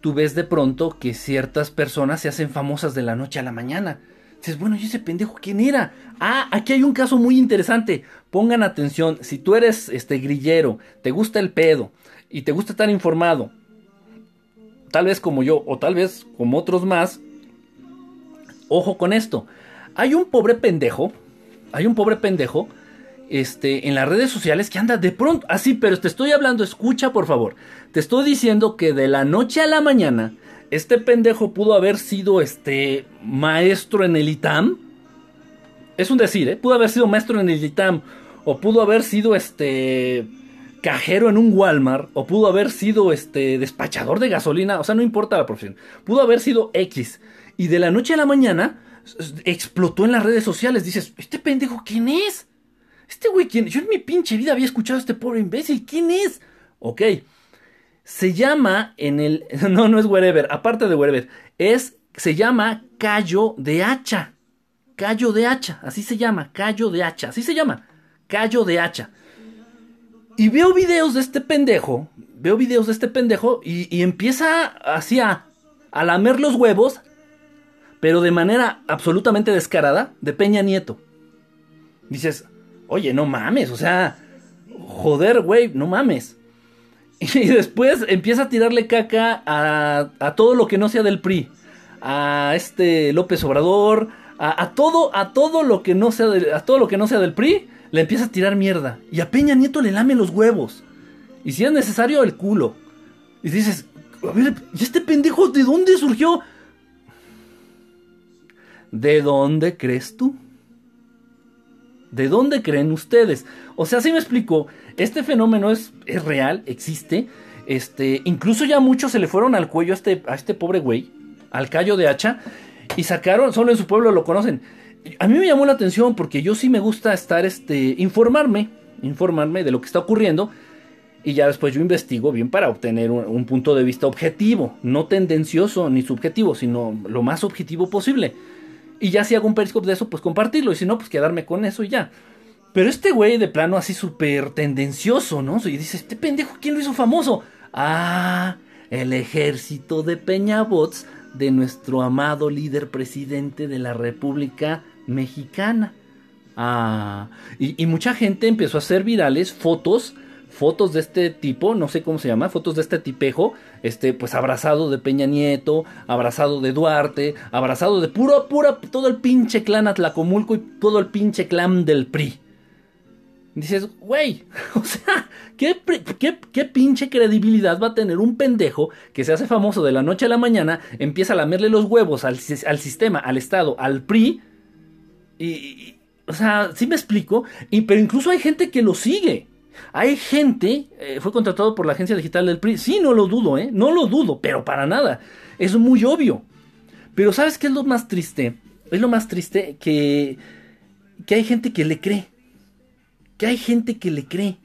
Tú 0.00 0.14
ves 0.14 0.34
de 0.34 0.44
pronto 0.44 0.98
que 0.98 1.14
ciertas 1.14 1.70
personas 1.70 2.20
se 2.20 2.28
hacen 2.28 2.50
famosas 2.50 2.94
de 2.94 3.02
la 3.02 3.16
noche 3.16 3.38
a 3.38 3.42
la 3.42 3.52
mañana. 3.52 4.00
Dices, 4.44 4.60
bueno, 4.60 4.76
¿y 4.76 4.84
ese 4.84 4.98
pendejo 4.98 5.38
quién 5.40 5.58
era? 5.58 5.94
Ah, 6.20 6.48
aquí 6.50 6.74
hay 6.74 6.82
un 6.82 6.92
caso 6.92 7.16
muy 7.16 7.38
interesante. 7.38 8.04
Pongan 8.30 8.62
atención, 8.62 9.16
si 9.22 9.38
tú 9.38 9.54
eres 9.54 9.88
este 9.88 10.18
grillero, 10.18 10.78
te 11.00 11.12
gusta 11.12 11.40
el 11.40 11.50
pedo 11.50 11.92
y 12.28 12.42
te 12.42 12.52
gusta 12.52 12.72
estar 12.74 12.90
informado, 12.90 13.50
tal 14.90 15.06
vez 15.06 15.18
como 15.18 15.42
yo 15.42 15.64
o 15.66 15.78
tal 15.78 15.94
vez 15.94 16.26
como 16.36 16.58
otros 16.58 16.84
más, 16.84 17.20
ojo 18.68 18.98
con 18.98 19.14
esto. 19.14 19.46
Hay 19.94 20.12
un 20.12 20.26
pobre 20.26 20.56
pendejo, 20.56 21.10
hay 21.72 21.86
un 21.86 21.94
pobre 21.94 22.16
pendejo 22.16 22.68
este, 23.30 23.88
en 23.88 23.94
las 23.94 24.06
redes 24.06 24.30
sociales 24.30 24.68
que 24.68 24.78
anda 24.78 24.98
de 24.98 25.10
pronto, 25.10 25.46
así, 25.48 25.72
pero 25.72 25.98
te 25.98 26.08
estoy 26.08 26.32
hablando, 26.32 26.64
escucha 26.64 27.14
por 27.14 27.24
favor. 27.24 27.56
Te 27.92 28.00
estoy 28.00 28.26
diciendo 28.26 28.76
que 28.76 28.92
de 28.92 29.08
la 29.08 29.24
noche 29.24 29.62
a 29.62 29.66
la 29.66 29.80
mañana 29.80 30.34
este 30.70 30.98
pendejo 30.98 31.52
pudo 31.52 31.74
haber 31.74 31.98
sido 31.98 32.40
este 32.40 33.06
maestro 33.22 34.04
en 34.04 34.16
el 34.16 34.28
ITAM. 34.28 34.78
Es 35.96 36.10
un 36.10 36.18
decir, 36.18 36.48
¿eh? 36.48 36.56
Pudo 36.56 36.74
haber 36.74 36.90
sido 36.90 37.06
maestro 37.06 37.40
en 37.40 37.48
el 37.48 37.64
ITAM. 37.64 38.02
O 38.44 38.60
pudo 38.60 38.82
haber 38.82 39.02
sido 39.02 39.34
este 39.34 40.26
cajero 40.82 41.28
en 41.28 41.38
un 41.38 41.52
Walmart. 41.56 42.10
O 42.14 42.26
pudo 42.26 42.48
haber 42.48 42.70
sido 42.70 43.12
este 43.12 43.58
despachador 43.58 44.18
de 44.20 44.28
gasolina. 44.28 44.80
O 44.80 44.84
sea, 44.84 44.94
no 44.94 45.02
importa 45.02 45.38
la 45.38 45.46
profesión. 45.46 45.76
Pudo 46.04 46.20
haber 46.20 46.40
sido 46.40 46.70
X. 46.74 47.20
Y 47.56 47.68
de 47.68 47.78
la 47.78 47.90
noche 47.90 48.14
a 48.14 48.16
la 48.18 48.26
mañana 48.26 48.80
explotó 49.44 50.04
en 50.04 50.12
las 50.12 50.24
redes 50.24 50.44
sociales. 50.44 50.84
Dices, 50.84 51.12
¿este 51.16 51.38
pendejo 51.38 51.82
quién 51.84 52.08
es? 52.08 52.46
Este 53.08 53.28
güey, 53.28 53.46
¿quién? 53.46 53.66
Yo 53.66 53.80
en 53.80 53.88
mi 53.88 53.98
pinche 53.98 54.36
vida 54.36 54.52
había 54.52 54.64
escuchado 54.64 54.98
a 54.98 55.00
este 55.00 55.14
pobre 55.14 55.40
imbécil. 55.40 55.84
¿Quién 55.84 56.10
es? 56.10 56.40
Ok. 56.78 57.02
Se 58.04 58.32
llama 58.32 58.94
en 58.96 59.20
el. 59.20 59.44
No, 59.70 59.88
no 59.88 59.98
es 59.98 60.06
wherever, 60.06 60.46
aparte 60.50 60.88
de 60.88 60.94
wherever. 60.94 61.28
Es. 61.58 61.96
Se 62.16 62.34
llama 62.34 62.84
callo 62.98 63.54
de 63.58 63.82
hacha. 63.82 64.34
Callo 64.96 65.32
de 65.32 65.46
hacha, 65.46 65.80
así 65.82 66.02
se 66.02 66.16
llama, 66.16 66.50
callo 66.52 66.88
de 66.88 67.02
hacha, 67.02 67.30
así 67.30 67.42
se 67.42 67.54
llama, 67.54 67.86
callo 68.28 68.64
de 68.64 68.78
hacha. 68.78 69.10
Y 70.36 70.50
veo 70.50 70.72
videos 70.72 71.14
de 71.14 71.20
este 71.20 71.40
pendejo, 71.40 72.08
veo 72.16 72.56
videos 72.56 72.86
de 72.86 72.92
este 72.92 73.08
pendejo 73.08 73.60
y, 73.64 74.02
empieza 74.02 74.66
así 74.66 75.18
a, 75.18 75.46
a 75.90 76.04
lamer 76.04 76.38
los 76.38 76.54
huevos, 76.54 77.00
pero 77.98 78.20
de 78.20 78.30
manera 78.30 78.82
absolutamente 78.86 79.50
descarada, 79.50 80.12
de 80.20 80.32
Peña 80.32 80.62
Nieto. 80.62 81.00
Dices, 82.08 82.44
oye, 82.86 83.12
no 83.12 83.26
mames, 83.26 83.70
o 83.70 83.76
sea, 83.76 84.16
joder, 84.86 85.40
güey, 85.40 85.72
no 85.74 85.88
mames. 85.88 86.36
Y 87.34 87.48
después 87.48 88.04
empieza 88.08 88.44
a 88.44 88.48
tirarle 88.48 88.86
caca 88.86 89.42
a, 89.46 90.34
todo 90.36 90.54
lo 90.54 90.66
que 90.66 90.78
no 90.78 90.88
sea 90.88 91.02
del 91.02 91.20
PRI. 91.20 91.48
A 92.00 92.52
este 92.54 93.12
López 93.12 93.42
Obrador. 93.44 94.08
A, 94.36 94.72
todo, 94.74 95.14
a 95.16 95.32
todo 95.32 95.62
lo 95.62 95.82
que 95.82 95.94
no 95.94 96.10
sea 96.10 96.26
a 96.54 96.60
todo 96.64 96.78
lo 96.78 96.88
que 96.88 96.96
no 96.96 97.06
sea 97.06 97.20
del 97.20 97.34
PRI. 97.34 97.68
Le 97.92 98.02
empieza 98.02 98.24
a 98.24 98.28
tirar 98.28 98.56
mierda. 98.56 98.98
Y 99.10 99.20
a 99.20 99.30
Peña 99.30 99.54
Nieto 99.54 99.80
le 99.80 99.92
lame 99.92 100.14
los 100.14 100.30
huevos. 100.30 100.82
Y 101.44 101.52
si 101.52 101.64
es 101.64 101.72
necesario, 101.72 102.22
el 102.22 102.34
culo. 102.34 102.74
Y 103.42 103.50
dices, 103.50 103.86
a 104.22 104.38
¿y 104.74 104.82
este 104.82 105.00
pendejo 105.00 105.48
de 105.48 105.62
dónde 105.62 105.96
surgió? 105.96 106.40
¿De 108.90 109.22
dónde 109.22 109.76
crees 109.76 110.16
tú? 110.16 110.34
¿De 112.14 112.28
dónde 112.28 112.62
creen 112.62 112.92
ustedes? 112.92 113.44
O 113.74 113.86
sea, 113.86 114.00
si 114.00 114.12
me 114.12 114.18
explico, 114.18 114.68
este 114.96 115.24
fenómeno 115.24 115.72
es, 115.72 115.92
es 116.06 116.24
real, 116.24 116.62
existe. 116.66 117.26
Este, 117.66 118.22
incluso 118.24 118.64
ya 118.64 118.78
muchos 118.78 119.10
se 119.10 119.18
le 119.18 119.26
fueron 119.26 119.56
al 119.56 119.68
cuello 119.68 119.92
a 119.92 119.96
este, 119.96 120.22
a 120.28 120.36
este 120.36 120.54
pobre 120.54 120.78
güey, 120.78 121.10
al 121.50 121.70
callo 121.70 121.96
de 121.96 122.06
hacha, 122.06 122.38
y 122.96 123.02
sacaron, 123.02 123.52
solo 123.52 123.72
en 123.72 123.76
su 123.76 123.86
pueblo 123.86 124.12
lo 124.12 124.22
conocen. 124.22 124.60
A 125.18 125.26
mí 125.26 125.38
me 125.38 125.46
llamó 125.46 125.66
la 125.66 125.72
atención 125.72 126.14
porque 126.14 126.40
yo 126.40 126.54
sí 126.54 126.68
me 126.68 126.78
gusta 126.78 127.12
estar, 127.12 127.44
este, 127.44 127.96
informarme, 127.98 128.68
informarme 129.02 129.64
de 129.64 129.72
lo 129.72 129.80
que 129.80 129.86
está 129.86 129.98
ocurriendo. 129.98 130.50
Y 131.24 131.32
ya 131.32 131.48
después 131.48 131.74
yo 131.74 131.80
investigo 131.80 132.30
bien 132.30 132.48
para 132.48 132.68
obtener 132.68 133.10
un, 133.10 133.24
un 133.24 133.44
punto 133.44 133.74
de 133.74 133.82
vista 133.82 134.06
objetivo, 134.06 134.76
no 134.82 135.06
tendencioso 135.06 135.90
ni 135.90 136.02
subjetivo, 136.02 136.54
sino 136.54 136.96
lo 137.08 137.22
más 137.22 137.42
objetivo 137.42 137.90
posible. 137.90 138.34
Y 139.00 139.10
ya 139.10 139.24
si 139.24 139.34
hago 139.34 139.46
un 139.46 139.54
periscope 139.54 139.86
de 139.86 139.92
eso, 139.92 140.08
pues 140.08 140.22
compartirlo. 140.22 140.72
Y 140.72 140.76
si 140.76 140.86
no, 140.86 140.98
pues 140.98 141.08
quedarme 141.08 141.44
con 141.44 141.64
eso 141.64 141.82
y 141.82 141.88
ya. 141.88 142.10
Pero 142.72 142.88
este 142.90 143.12
güey 143.12 143.38
de 143.38 143.48
plano 143.48 143.76
así 143.76 143.94
súper 143.94 144.50
tendencioso, 144.50 145.42
¿no? 145.42 145.58
Y 145.64 145.76
dice, 145.76 145.96
este 145.96 146.16
pendejo, 146.16 146.56
¿quién 146.60 146.74
lo 146.74 146.80
hizo 146.80 146.92
famoso? 146.92 147.42
Ah, 147.72 148.56
el 148.90 149.12
ejército 149.12 150.02
de 150.02 150.16
Peñabots 150.16 151.06
de 151.34 151.50
nuestro 151.50 152.02
amado 152.02 152.50
líder 152.50 152.90
presidente 152.90 153.68
de 153.68 153.78
la 153.78 153.94
República 153.94 154.82
Mexicana. 155.06 155.92
Ah, 156.56 157.28
y, 157.58 157.80
y 157.80 157.86
mucha 157.86 158.14
gente 158.14 158.48
empezó 158.48 158.78
a 158.78 158.80
hacer 158.80 159.04
virales 159.04 159.52
fotos 159.52 160.14
fotos 160.54 160.92
de 160.92 161.00
este 161.00 161.30
tipo, 161.30 161.74
no 161.74 161.88
sé 161.88 162.02
cómo 162.02 162.18
se 162.18 162.28
llama, 162.28 162.48
fotos 162.48 162.76
de 162.76 162.82
este 162.82 162.98
tipejo, 162.98 163.54
este, 163.84 164.14
pues 164.14 164.34
abrazado 164.34 164.90
de 164.90 164.96
Peña 164.96 165.26
Nieto, 165.26 165.84
abrazado 166.06 166.62
de 166.62 166.72
Duarte, 166.72 167.34
abrazado 167.52 168.00
de 168.00 168.08
puro, 168.08 168.48
puro, 168.48 168.76
todo 168.90 169.08
el 169.08 169.16
pinche 169.16 169.62
clan 169.62 169.86
Atlacomulco 169.86 170.54
y 170.54 170.58
todo 170.80 170.98
el 170.98 171.08
pinche 171.08 171.48
clan 171.48 171.84
del 171.84 172.06
PRI. 172.06 172.40
Dices, 173.54 173.90
güey, 174.00 174.44
o 174.74 174.82
sea, 174.82 175.28
¿qué, 175.58 175.76
¿qué, 176.18 176.64
pinche 176.64 177.10
credibilidad 177.10 177.78
va 177.78 177.88
a 177.88 177.94
tener 177.94 178.18
un 178.18 178.36
pendejo 178.36 178.88
que 179.12 179.22
se 179.22 179.34
hace 179.34 179.46
famoso 179.46 179.84
de 179.84 179.92
la 179.92 180.02
noche 180.02 180.24
a 180.24 180.30
la 180.30 180.38
mañana, 180.38 180.80
empieza 180.98 181.34
a 181.34 181.36
lamerle 181.36 181.68
los 181.68 181.84
huevos 181.84 182.24
al, 182.24 182.38
al 182.66 182.78
sistema, 182.78 183.18
al 183.18 183.36
Estado, 183.36 183.76
al 183.78 184.02
PRI? 184.02 184.40
Y, 185.38 185.96
o 186.26 186.32
sea, 186.32 186.70
sí 186.74 186.86
me 186.86 186.94
explico, 186.94 187.44
y, 187.68 187.82
pero 187.82 188.00
incluso 188.00 188.30
hay 188.30 188.38
gente 188.38 188.70
que 188.70 188.80
lo 188.80 188.94
sigue. 188.94 189.46
Hay 189.92 190.16
gente, 190.16 190.88
eh, 190.98 191.18
fue 191.20 191.32
contratado 191.32 191.74
por 191.74 191.86
la 191.86 191.92
agencia 191.92 192.16
digital 192.16 192.46
del 192.46 192.58
PRI. 192.58 192.78
Sí, 192.78 193.00
no 193.00 193.12
lo 193.12 193.26
dudo, 193.26 193.58
¿eh? 193.58 193.70
No 193.72 193.92
lo 193.92 194.06
dudo, 194.06 194.40
pero 194.40 194.64
para 194.64 194.86
nada. 194.86 195.20
Es 195.58 195.76
muy 195.76 196.04
obvio. 196.04 196.42
Pero 197.14 197.32
¿sabes 197.32 197.58
qué 197.58 197.68
es 197.68 197.72
lo 197.72 197.84
más 197.84 198.08
triste? 198.08 198.56
Es 198.90 199.00
lo 199.00 199.08
más 199.08 199.28
triste 199.28 199.76
que, 199.78 200.38
que 201.26 201.34
hay 201.36 201.44
gente 201.44 201.72
que 201.72 201.84
le 201.84 202.00
cree. 202.00 202.28
Que 203.36 203.46
hay 203.46 203.56
gente 203.56 203.98
que 203.98 204.10
le 204.10 204.26
cree. 204.26 204.58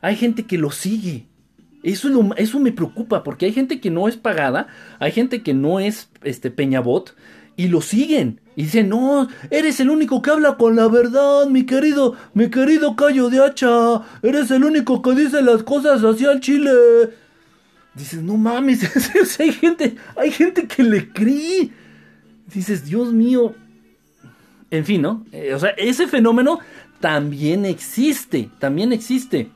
Hay 0.00 0.16
gente 0.16 0.44
que 0.44 0.58
lo 0.58 0.70
sigue. 0.70 1.26
Eso, 1.82 2.08
eso 2.36 2.58
me 2.58 2.72
preocupa 2.72 3.22
porque 3.22 3.46
hay 3.46 3.52
gente 3.52 3.80
que 3.80 3.90
no 3.90 4.08
es 4.08 4.16
pagada, 4.16 4.66
hay 4.98 5.12
gente 5.12 5.42
que 5.42 5.54
no 5.54 5.78
es 5.78 6.10
este 6.24 6.50
Peñabot 6.50 7.14
y 7.56 7.68
lo 7.68 7.80
siguen. 7.80 8.40
Y 8.56 8.62
dicen, 8.62 8.88
no, 8.88 9.28
eres 9.50 9.80
el 9.80 9.90
único 9.90 10.22
que 10.22 10.30
habla 10.30 10.56
con 10.56 10.76
la 10.76 10.88
verdad, 10.88 11.46
mi 11.46 11.66
querido, 11.66 12.16
mi 12.32 12.48
querido 12.48 12.96
Cayo 12.96 13.28
de 13.28 13.44
Hacha. 13.44 14.00
Eres 14.22 14.50
el 14.50 14.64
único 14.64 15.02
que 15.02 15.14
dice 15.14 15.42
las 15.42 15.62
cosas 15.62 16.02
hacia 16.02 16.32
el 16.32 16.40
chile. 16.40 16.70
Dices, 17.92 18.22
no 18.22 18.38
mames, 18.38 18.80
hay 19.40 19.52
gente, 19.52 19.96
hay 20.16 20.30
gente 20.30 20.66
que 20.66 20.82
le 20.82 21.12
cree. 21.12 21.70
Dices, 22.46 22.86
Dios 22.86 23.12
mío. 23.12 23.54
En 24.70 24.86
fin, 24.86 25.02
¿no? 25.02 25.26
Eh, 25.32 25.52
o 25.52 25.58
sea, 25.58 25.70
ese 25.76 26.06
fenómeno 26.08 26.58
también 26.98 27.66
existe, 27.66 28.48
también 28.58 28.90
existe. 28.94 29.50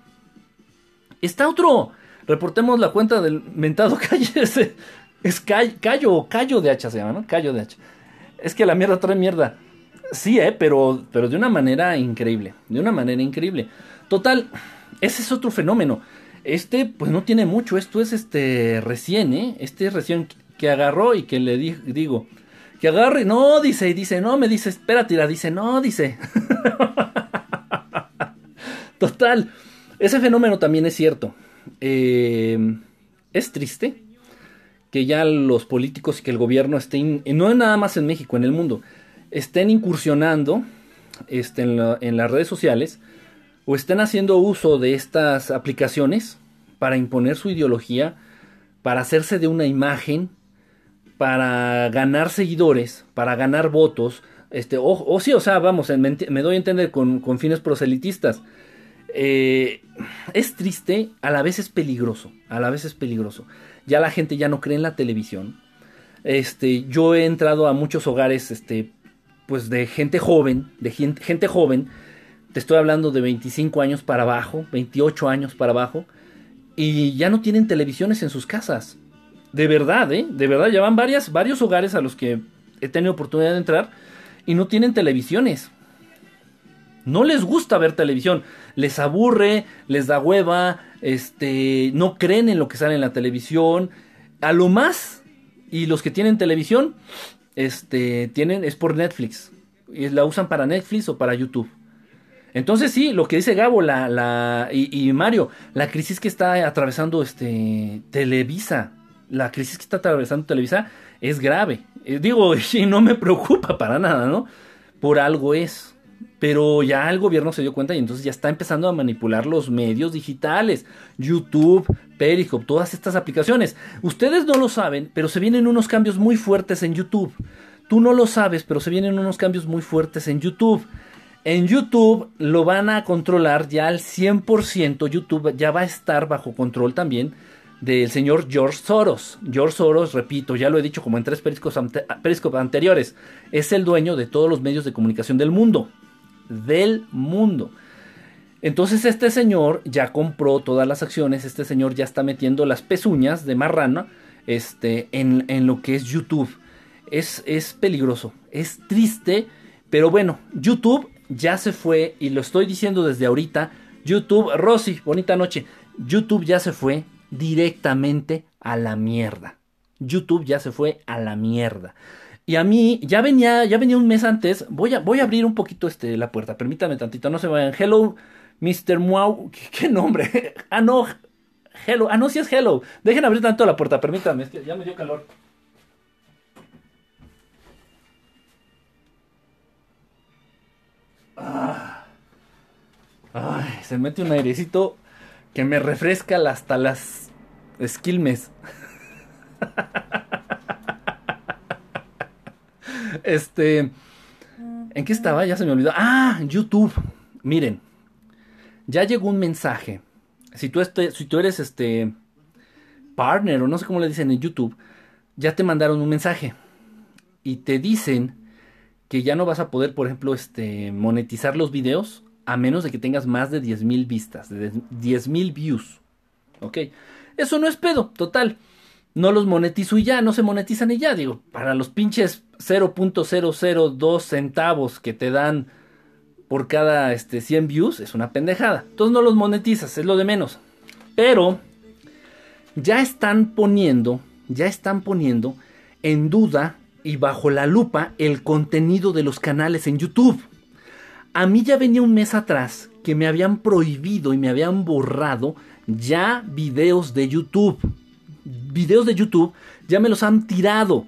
Está 1.22 1.48
otro. 1.48 1.92
Reportemos 2.26 2.78
la 2.78 2.90
cuenta 2.90 3.22
del 3.22 3.42
mentado 3.55 3.98
calle. 4.11 4.42
Es 5.22 5.40
callo, 5.40 6.26
callo 6.28 6.61
de 6.61 6.70
hacha 6.70 6.90
se 6.90 6.98
llama, 6.98 7.12
¿no? 7.14 7.26
Callo 7.26 7.55
de 7.55 7.62
hacha. 7.62 7.78
Es 8.43 8.55
que 8.55 8.66
la 8.66 8.74
mierda 8.74 8.99
trae 9.01 9.16
mierda. 9.16 9.57
Sí, 10.12 10.38
eh, 10.38 10.53
pero, 10.53 11.05
pero 11.12 11.28
de 11.28 11.36
una 11.36 11.49
manera 11.49 11.97
increíble. 11.97 12.55
De 12.68 12.80
una 12.80 12.93
manera 12.93 13.22
increíble. 13.22 13.68
Total, 14.09 14.49
ese 15.01 15.22
es 15.22 15.32
otro 15.32 15.51
fenómeno. 15.51 16.01
Este, 16.43 16.86
pues 16.86 17.11
no 17.11 17.22
tiene 17.22 17.47
mucho. 17.47 17.78
Esto 17.78 18.01
es 18.01 18.12
este 18.12 18.80
recién, 18.80 19.32
¿eh? 19.34 19.57
Este 19.61 19.86
es 19.86 19.93
recién 19.93 20.28
que 20.59 20.70
agarró 20.70 21.14
y 21.14 21.22
que 21.24 21.38
le 21.38 21.57
digo. 21.57 22.26
Que 22.80 22.88
agarre, 22.88 23.24
no, 23.24 23.61
dice, 23.61 23.88
y 23.91 23.93
dice, 23.93 24.20
no, 24.20 24.38
me 24.38 24.49
dice, 24.49 24.70
espérate, 24.70 25.14
la 25.14 25.26
dice, 25.26 25.51
no, 25.51 25.80
dice. 25.82 26.18
Total, 28.99 29.53
ese 29.99 30.18
fenómeno 30.18 30.59
también 30.59 30.86
es 30.86 30.95
cierto. 30.97 31.34
Eh, 31.80 32.59
es 33.32 33.53
triste 33.53 34.03
que 34.91 35.07
ya 35.07 35.24
los 35.24 35.64
políticos 35.64 36.20
y 36.20 36.22
que 36.22 36.30
el 36.30 36.38
gobierno 36.38 36.76
estén, 36.76 37.22
no 37.26 37.55
nada 37.55 37.76
más 37.76 37.97
en 37.97 38.07
México, 38.07 38.36
en 38.36 38.45
el 38.45 38.53
mundo, 38.53 38.82
estén 39.30 39.70
incursionando 39.70 40.64
este, 41.28 41.62
en, 41.62 42.16
las 42.16 42.30
redes 42.30 42.49
sociales 42.49 43.01
o 43.66 43.76
estén 43.76 44.01
haciendo 44.01 44.38
uso 44.38 44.78
de 44.78 44.95
estas 44.95 45.51
aplicaciones 45.51 46.38
para 46.78 46.97
imponer 46.97 47.36
su 47.36 47.51
ideología, 47.51 48.16
para 48.82 49.03
hacerse 49.03 49.38
de 49.38 49.47
una 49.47 49.66
imagen, 49.66 50.30
para 51.18 51.88
ganar 51.91 52.30
seguidores, 52.30 53.05
para 53.14 53.36
ganar 53.36 53.68
votos, 53.68 54.22
este, 54.51 54.76
o, 54.80 55.20
sí, 55.20 55.32
o 55.32 55.41
sea, 55.41 55.61
vamos, 55.61 55.91
me, 55.91 56.43
doy 56.43 56.55
a 56.55 56.59
entender 56.59 56.91
con, 56.91 57.38
fines 57.38 57.61
proselitistas. 57.61 58.43
Eh, 59.14 59.82
es 60.32 60.57
triste, 60.57 61.11
a 61.20 61.30
la 61.30 61.43
vez 61.43 61.59
es 61.59 61.68
peligroso, 61.68 62.32
a 62.49 62.59
la 62.59 62.70
vez 62.70 62.84
es 62.84 62.95
peligroso. 62.95 63.47
Ya 63.91 63.99
la 63.99 64.11
gente 64.11 64.36
ya 64.36 64.49
no 64.49 64.61
cree 64.61 64.76
en 64.76 64.82
la 64.82 64.95
televisión. 64.95 65.61
Este, 66.22 66.84
yo 66.84 67.16
he 67.16 67.24
entrado 67.24 67.66
a 67.66 67.72
muchos 67.72 68.07
hogares, 68.07 68.53
este, 68.53 68.93
pues 69.47 69.68
de 69.68 69.86
gente 69.86 70.20
joven, 70.20 70.70
de 70.78 70.93
gente, 70.93 71.24
gente 71.24 71.49
joven, 71.49 71.88
te 72.53 72.61
estoy 72.61 72.76
hablando 72.76 73.11
de 73.11 73.20
25 73.20 73.80
años 73.80 74.03
para 74.03 74.22
abajo, 74.22 74.64
28 74.70 75.28
años 75.28 75.57
para 75.57 75.72
abajo, 75.72 76.05
y 76.76 77.16
ya 77.16 77.30
no 77.30 77.41
tienen 77.41 77.66
televisiones 77.66 78.22
en 78.22 78.30
sus 78.30 78.47
casas. 78.47 78.97
De 79.53 79.66
verdad, 79.66 80.12
¿eh? 80.12 80.24
De 80.30 80.47
verdad, 80.47 80.68
ya 80.68 80.80
van 80.80 80.95
varios 80.95 81.61
hogares 81.61 81.97
a 81.97 82.01
los 82.01 82.14
que 82.14 82.41
he 82.80 82.88
tenido 82.88 83.12
oportunidad 83.12 83.51
de 83.51 83.59
entrar 83.59 83.91
y 84.47 84.55
no 84.55 84.68
tienen 84.68 84.95
televisiones. 84.95 85.72
No 87.05 87.24
les 87.24 87.44
gusta 87.44 87.78
ver 87.78 87.92
televisión, 87.92 88.42
les 88.74 88.98
aburre, 88.98 89.64
les 89.88 90.07
da 90.07 90.18
hueva, 90.18 90.80
este, 91.01 91.90
no 91.94 92.16
creen 92.16 92.48
en 92.48 92.59
lo 92.59 92.68
que 92.68 92.76
sale 92.76 92.94
en 92.94 93.01
la 93.01 93.12
televisión. 93.12 93.90
A 94.40 94.53
lo 94.53 94.68
más, 94.68 95.22
y 95.70 95.86
los 95.86 96.03
que 96.03 96.11
tienen 96.11 96.38
televisión, 96.38 96.94
este, 97.57 98.28
tienen, 98.28 98.64
es 98.64 98.76
por 98.76 98.96
Netflix. 98.96 99.53
Y 99.92 100.09
la 100.09 100.24
usan 100.24 100.48
para 100.48 100.66
Netflix 100.66 101.09
o 101.09 101.18
para 101.18 101.34
YouTube. 101.34 101.68
Entonces 102.53 102.92
sí, 102.92 103.12
lo 103.12 103.28
que 103.28 103.36
dice 103.36 103.55
Gabo 103.55 103.80
la, 103.80 104.09
la, 104.09 104.68
y, 104.72 105.12
Mario, 105.12 105.51
la 105.74 105.88
crisis 105.88 106.18
que 106.18 106.28
está 106.28 106.66
atravesando 106.66 107.22
este, 107.22 108.03
Televisa, 108.11 108.92
la 109.28 109.53
crisis 109.53 109.78
que 109.78 109.82
está 109.82 109.98
atravesando 109.98 110.46
Televisa 110.46 110.90
es 111.20 111.38
grave. 111.38 111.82
Eh, 112.05 112.18
digo, 112.18 112.55
no 112.86 113.01
me 113.01 113.14
preocupa 113.14 113.78
para 113.78 113.98
nada, 113.98 114.26
¿no? 114.26 114.46
Por 115.01 115.18
algo 115.18 115.55
es. 115.55 115.94
Pero 116.41 116.82
ya 116.82 117.09
el 117.11 117.20
gobierno 117.20 117.53
se 117.53 117.62
dio 117.62 117.72
cuenta 117.72 117.95
y 117.95 117.99
entonces 117.99 118.24
ya 118.24 118.32
está 118.32 118.49
empezando 118.49 118.88
a 118.88 118.93
manipular 118.93 119.47
los 119.47 119.70
medios 119.70 120.12
digitales, 120.12 120.86
YouTube, 121.18 121.86
Periscope, 122.18 122.64
todas 122.64 122.95
estas 122.95 123.14
aplicaciones. 123.14 123.76
Ustedes 124.03 124.47
no 124.47 124.55
lo 124.55 124.68
saben, 124.68 125.11
pero 125.14 125.28
se 125.28 125.38
vienen 125.38 125.68
unos 125.68 125.86
cambios 125.86 126.18
muy 126.18 126.36
fuertes 126.36 126.82
en 126.82 126.95
YouTube. 126.95 127.32
Tú 127.88 128.01
no 128.01 128.12
lo 128.12 128.26
sabes, 128.26 128.64
pero 128.64 128.80
se 128.80 128.91
vienen 128.91 129.18
unos 129.18 129.36
cambios 129.36 129.66
muy 129.66 129.82
fuertes 129.82 130.26
en 130.26 130.41
YouTube. 130.41 130.84
En 131.45 131.66
YouTube 131.66 132.30
lo 132.38 132.64
van 132.64 132.91
a 132.91 133.05
controlar 133.05 133.68
ya 133.68 133.86
al 133.86 133.99
100%. 133.99 135.09
YouTube 135.09 135.55
ya 135.57 135.70
va 135.70 135.80
a 135.80 135.84
estar 135.84 136.26
bajo 136.26 136.55
control 136.55 136.95
también 136.95 137.34
del 137.80 138.11
señor 138.11 138.47
George 138.49 138.78
Soros. 138.78 139.38
George 139.51 139.76
Soros, 139.76 140.12
repito, 140.12 140.57
ya 140.57 140.70
lo 140.70 140.78
he 140.78 140.82
dicho 140.82 141.03
como 141.03 141.18
en 141.18 141.24
tres 141.24 141.41
periscopes 141.43 142.61
anteriores, 142.61 143.16
es 143.53 143.72
el 143.72 143.84
dueño 143.84 144.16
de 144.16 144.26
todos 144.26 144.49
los 144.49 144.61
medios 144.61 144.84
de 144.84 144.93
comunicación 144.93 145.38
del 145.38 145.51
mundo. 145.51 145.88
Del 146.51 147.07
mundo. 147.11 147.70
Entonces 148.61 149.07
este 149.07 149.30
señor 149.30 149.80
ya 149.86 150.12
compró 150.12 150.61
todas 150.61 150.86
las 150.86 151.03
acciones, 151.03 151.46
este 151.46 151.64
señor 151.64 151.94
ya 151.94 152.05
está 152.05 152.22
metiendo 152.22 152.66
las 152.66 152.82
pezuñas 152.82 153.46
de 153.46 153.55
marrana 153.55 154.09
este, 154.46 155.09
en, 155.12 155.46
en 155.48 155.66
lo 155.66 155.80
que 155.80 155.94
es 155.94 156.05
YouTube. 156.05 156.51
Es, 157.11 157.42
es 157.46 157.72
peligroso, 157.72 158.34
es 158.51 158.80
triste, 158.86 159.46
pero 159.88 160.11
bueno, 160.11 160.38
YouTube 160.53 161.09
ya 161.30 161.57
se 161.57 161.72
fue, 161.72 162.16
y 162.20 162.30
lo 162.30 162.40
estoy 162.40 162.66
diciendo 162.66 163.03
desde 163.03 163.26
ahorita, 163.26 163.72
YouTube, 164.05 164.53
Rosy, 164.57 165.01
bonita 165.05 165.36
noche, 165.36 165.66
YouTube 165.98 166.44
ya 166.44 166.61
se 166.61 166.72
fue 166.72 167.05
directamente 167.30 168.44
a 168.61 168.76
la 168.76 168.96
mierda. 168.96 169.57
YouTube 169.98 170.44
ya 170.44 170.59
se 170.59 170.72
fue 170.72 171.01
a 171.07 171.18
la 171.18 171.36
mierda. 171.36 171.94
Y 172.51 172.57
a 172.57 172.64
mí 172.64 172.98
ya 173.05 173.22
venía, 173.22 173.64
ya 173.64 173.78
venía 173.78 173.96
un 173.96 174.09
mes 174.09 174.24
antes. 174.24 174.66
Voy 174.68 174.92
a, 174.92 174.98
voy 174.98 175.20
a 175.20 175.22
abrir 175.22 175.44
un 175.44 175.55
poquito 175.55 175.86
este, 175.86 176.16
la 176.16 176.32
puerta. 176.32 176.57
Permítame 176.57 176.96
tantito, 176.96 177.30
no 177.30 177.38
se 177.38 177.46
vayan. 177.46 177.72
Hello, 177.78 178.16
Mr. 178.59 178.98
Wow. 178.98 179.53
¿Qué, 179.70 179.88
nombre? 179.88 180.55
ah, 180.68 180.80
no. 180.80 181.07
Hello. 181.86 182.09
Ah, 182.11 182.16
no, 182.16 182.28
sí 182.28 182.40
es 182.40 182.53
Hello. 182.53 182.82
Dejen 183.05 183.24
abrir 183.24 183.40
tanto 183.40 183.64
la 183.64 183.76
puerta, 183.76 184.01
permítame. 184.01 184.48
ya 184.66 184.74
me 184.74 184.84
dio 184.84 184.96
calor. 184.96 185.28
Ah. 191.36 192.05
Se 193.84 193.96
mete 193.96 194.22
un 194.22 194.32
airecito 194.32 194.96
que 195.55 195.64
me 195.64 195.78
refresca 195.78 196.36
hasta 196.51 196.76
las 196.78 197.30
esquilmes. 197.78 198.51
este, 203.35 203.91
¿en 204.95 205.05
qué 205.05 205.12
estaba? 205.12 205.47
Ya 205.47 205.57
se 205.57 205.64
me 205.64 205.72
olvidó. 205.72 205.93
Ah, 205.95 206.41
YouTube. 206.47 206.93
Miren, 207.43 207.81
ya 208.87 209.05
llegó 209.05 209.28
un 209.28 209.39
mensaje. 209.39 210.01
Si 210.55 210.68
tú, 210.68 210.81
este, 210.81 211.11
si 211.12 211.24
tú 211.26 211.39
eres 211.39 211.61
este 211.61 212.12
partner 213.14 213.62
o 213.62 213.68
no 213.68 213.78
sé 213.78 213.87
cómo 213.87 214.01
le 214.01 214.09
dicen 214.09 214.31
en 214.31 214.41
YouTube, 214.41 214.76
ya 215.37 215.55
te 215.55 215.62
mandaron 215.62 216.01
un 216.01 216.09
mensaje 216.09 216.55
y 217.43 217.57
te 217.57 217.78
dicen 217.78 218.35
que 219.09 219.22
ya 219.22 219.37
no 219.37 219.45
vas 219.47 219.61
a 219.61 219.70
poder, 219.70 219.95
por 219.95 220.07
ejemplo, 220.07 220.35
este, 220.35 220.93
monetizar 220.93 221.57
los 221.57 221.70
videos 221.70 222.24
a 222.47 222.57
menos 222.57 222.85
de 222.85 222.91
que 222.91 222.99
tengas 222.99 223.26
más 223.26 223.51
de 223.51 223.62
10.000 223.62 224.07
vistas, 224.07 224.49
de 224.49 224.72
10.000 224.72 225.53
views. 225.53 226.01
¿Ok? 226.61 226.78
Eso 227.37 227.59
no 227.59 227.68
es 227.68 227.76
pedo, 227.76 228.12
total. 228.16 228.59
No 229.15 229.33
los 229.33 229.47
monetizo 229.47 229.99
y 229.99 230.05
ya, 230.05 230.23
no 230.23 230.33
se 230.33 230.43
monetizan 230.43 230.91
y 230.91 230.99
ya. 230.99 231.15
Digo, 231.15 231.41
para 231.53 231.75
los 231.75 231.89
pinches 231.89 232.45
0.002 232.59 234.21
centavos 234.21 235.01
que 235.01 235.13
te 235.13 235.31
dan 235.31 235.67
por 236.49 236.69
cada 236.69 237.13
este, 237.13 237.41
100 237.41 237.69
views, 237.69 238.01
es 238.01 238.15
una 238.15 238.33
pendejada. 238.33 238.85
Entonces 238.91 239.13
no 239.13 239.23
los 239.23 239.35
monetizas, 239.35 239.97
es 239.99 240.05
lo 240.05 240.17
de 240.17 240.25
menos. 240.25 240.59
Pero 241.15 241.61
ya 242.77 243.01
están 243.01 243.55
poniendo, 243.55 244.21
ya 244.49 244.67
están 244.67 245.03
poniendo 245.03 245.55
en 246.03 246.31
duda 246.31 246.77
y 247.03 247.17
bajo 247.17 247.51
la 247.51 247.67
lupa 247.67 248.13
el 248.19 248.43
contenido 248.43 249.13
de 249.13 249.23
los 249.23 249.41
canales 249.41 249.87
en 249.87 249.99
YouTube. 249.99 250.41
A 251.33 251.47
mí 251.47 251.63
ya 251.63 251.77
venía 251.77 252.03
un 252.03 252.15
mes 252.15 252.35
atrás 252.35 252.91
que 253.05 253.15
me 253.15 253.27
habían 253.27 253.59
prohibido 253.59 254.35
y 254.35 254.39
me 254.39 254.49
habían 254.49 254.85
borrado 254.85 255.55
ya 255.87 256.45
videos 256.47 257.15
de 257.15 257.29
YouTube. 257.29 257.79
Videos 258.72 259.07
de 259.07 259.14
YouTube 259.14 259.53
ya 259.86 260.01
me 260.01 260.09
los 260.09 260.22
han 260.22 260.46
tirado. 260.46 261.07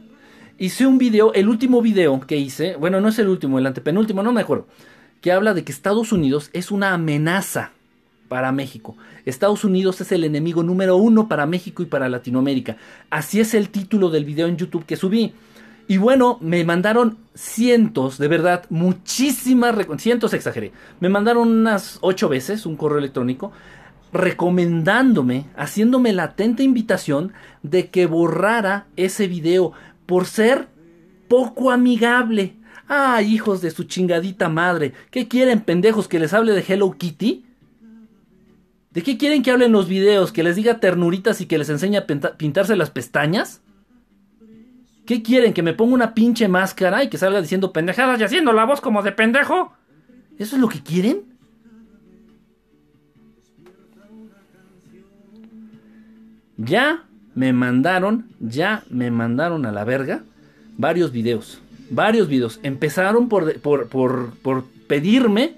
Hice 0.59 0.87
un 0.87 0.99
video, 0.99 1.33
el 1.35 1.49
último 1.49 1.83
video 1.83 2.21
que 2.21 2.37
hice, 2.37 2.77
bueno, 2.77 3.01
no 3.01 3.09
es 3.09 3.19
el 3.19 3.29
último, 3.29 3.59
el 3.59 3.67
antepenúltimo, 3.67 4.23
no 4.23 4.33
me 4.33 4.43
acuerdo, 4.43 4.67
que 5.21 5.33
habla 5.33 5.55
de 5.55 5.65
que 5.65 5.73
Estados 5.73 6.13
Unidos 6.13 6.51
es 6.53 6.71
una 6.71 6.95
amenaza 6.95 7.73
para 8.29 8.53
México. 8.53 8.97
Estados 9.27 9.65
Unidos 9.65 10.01
es 10.01 10.13
el 10.13 10.25
enemigo 10.25 10.63
número 10.63 10.97
uno 10.97 11.29
para 11.29 11.47
México 11.47 11.83
y 11.83 11.87
para 11.87 12.09
Latinoamérica. 12.09 12.77
Así 13.11 13.41
es 13.41 13.55
el 13.55 13.71
título 13.71 14.09
del 14.09 14.25
video 14.25 14.47
en 14.47 14.57
YouTube 14.57 14.87
que 14.87 14.97
subí. 14.97 15.35
Y 15.89 15.99
bueno, 15.99 16.39
me 16.41 16.65
mandaron 16.65 17.19
cientos, 17.35 18.19
de 18.19 18.29
verdad, 18.29 18.65
muchísimas, 18.71 19.75
cientos 19.99 20.33
exageré. 20.33 20.73
Me 21.01 21.09
mandaron 21.09 21.49
unas 21.49 21.99
ocho 22.01 22.29
veces 22.29 22.67
un 22.67 22.77
correo 22.77 22.99
electrónico 22.99 23.53
recomendándome, 24.13 25.47
haciéndome 25.57 26.13
la 26.13 26.25
atenta 26.25 26.63
invitación 26.63 27.33
de 27.63 27.89
que 27.89 28.07
borrara 28.07 28.87
ese 28.97 29.27
video 29.27 29.73
por 30.07 30.27
ser 30.27 30.69
poco 31.29 31.71
amigable. 31.71 32.57
Ah, 32.89 33.23
hijos 33.23 33.63
de 33.63 33.71
su 33.71 33.85
chingadita 33.85 34.49
madre, 34.49 34.93
¿qué 35.11 35.29
quieren 35.29 35.61
pendejos 35.61 36.09
que 36.09 36.19
les 36.19 36.35
hable 36.35 36.53
de 36.53 36.65
Hello 36.67 36.93
Kitty? 36.93 37.47
¿De 38.91 39.03
qué 39.03 39.17
quieren 39.17 39.43
que 39.43 39.51
hablen 39.51 39.73
los 39.73 39.89
videos? 39.89 40.33
¿Que 40.33 40.43
les 40.43 40.57
diga 40.57 40.79
ternuritas 40.79 41.41
y 41.41 41.47
que 41.47 41.57
les 41.57 41.71
enseñe 41.71 41.97
a 41.97 42.07
pintarse 42.07 42.77
las 42.77 42.91
pestañas? 42.91 43.63
¿Qué 45.07 45.23
quieren? 45.23 45.55
¿Que 45.55 45.63
me 45.63 45.73
ponga 45.73 45.95
una 45.95 46.13
pinche 46.13 46.47
máscara 46.49 47.03
y 47.03 47.09
que 47.09 47.17
salga 47.17 47.41
diciendo 47.41 47.73
pendejadas 47.73 48.21
y 48.21 48.25
haciendo 48.25 48.53
la 48.53 48.67
voz 48.67 48.83
como 48.83 49.03
de 49.03 49.13
pendejo? 49.13 49.73
¿Eso 50.39 50.57
es 50.57 50.61
lo 50.61 50.69
que 50.69 50.83
quieren? 50.83 51.32
Ya 56.65 57.05
me 57.35 57.53
mandaron, 57.53 58.29
ya 58.39 58.85
me 58.89 59.11
mandaron 59.11 59.67
a 59.67 59.73
la 59.73 59.83
verga 59.85 60.23
varios 60.79 61.11
videos. 61.11 61.61
Varios 61.91 62.29
videos. 62.29 62.61
Empezaron 62.63 63.29
por, 63.29 63.59
por, 63.61 63.89
por, 63.89 64.31
por 64.43 64.65
pedirme, 64.87 65.57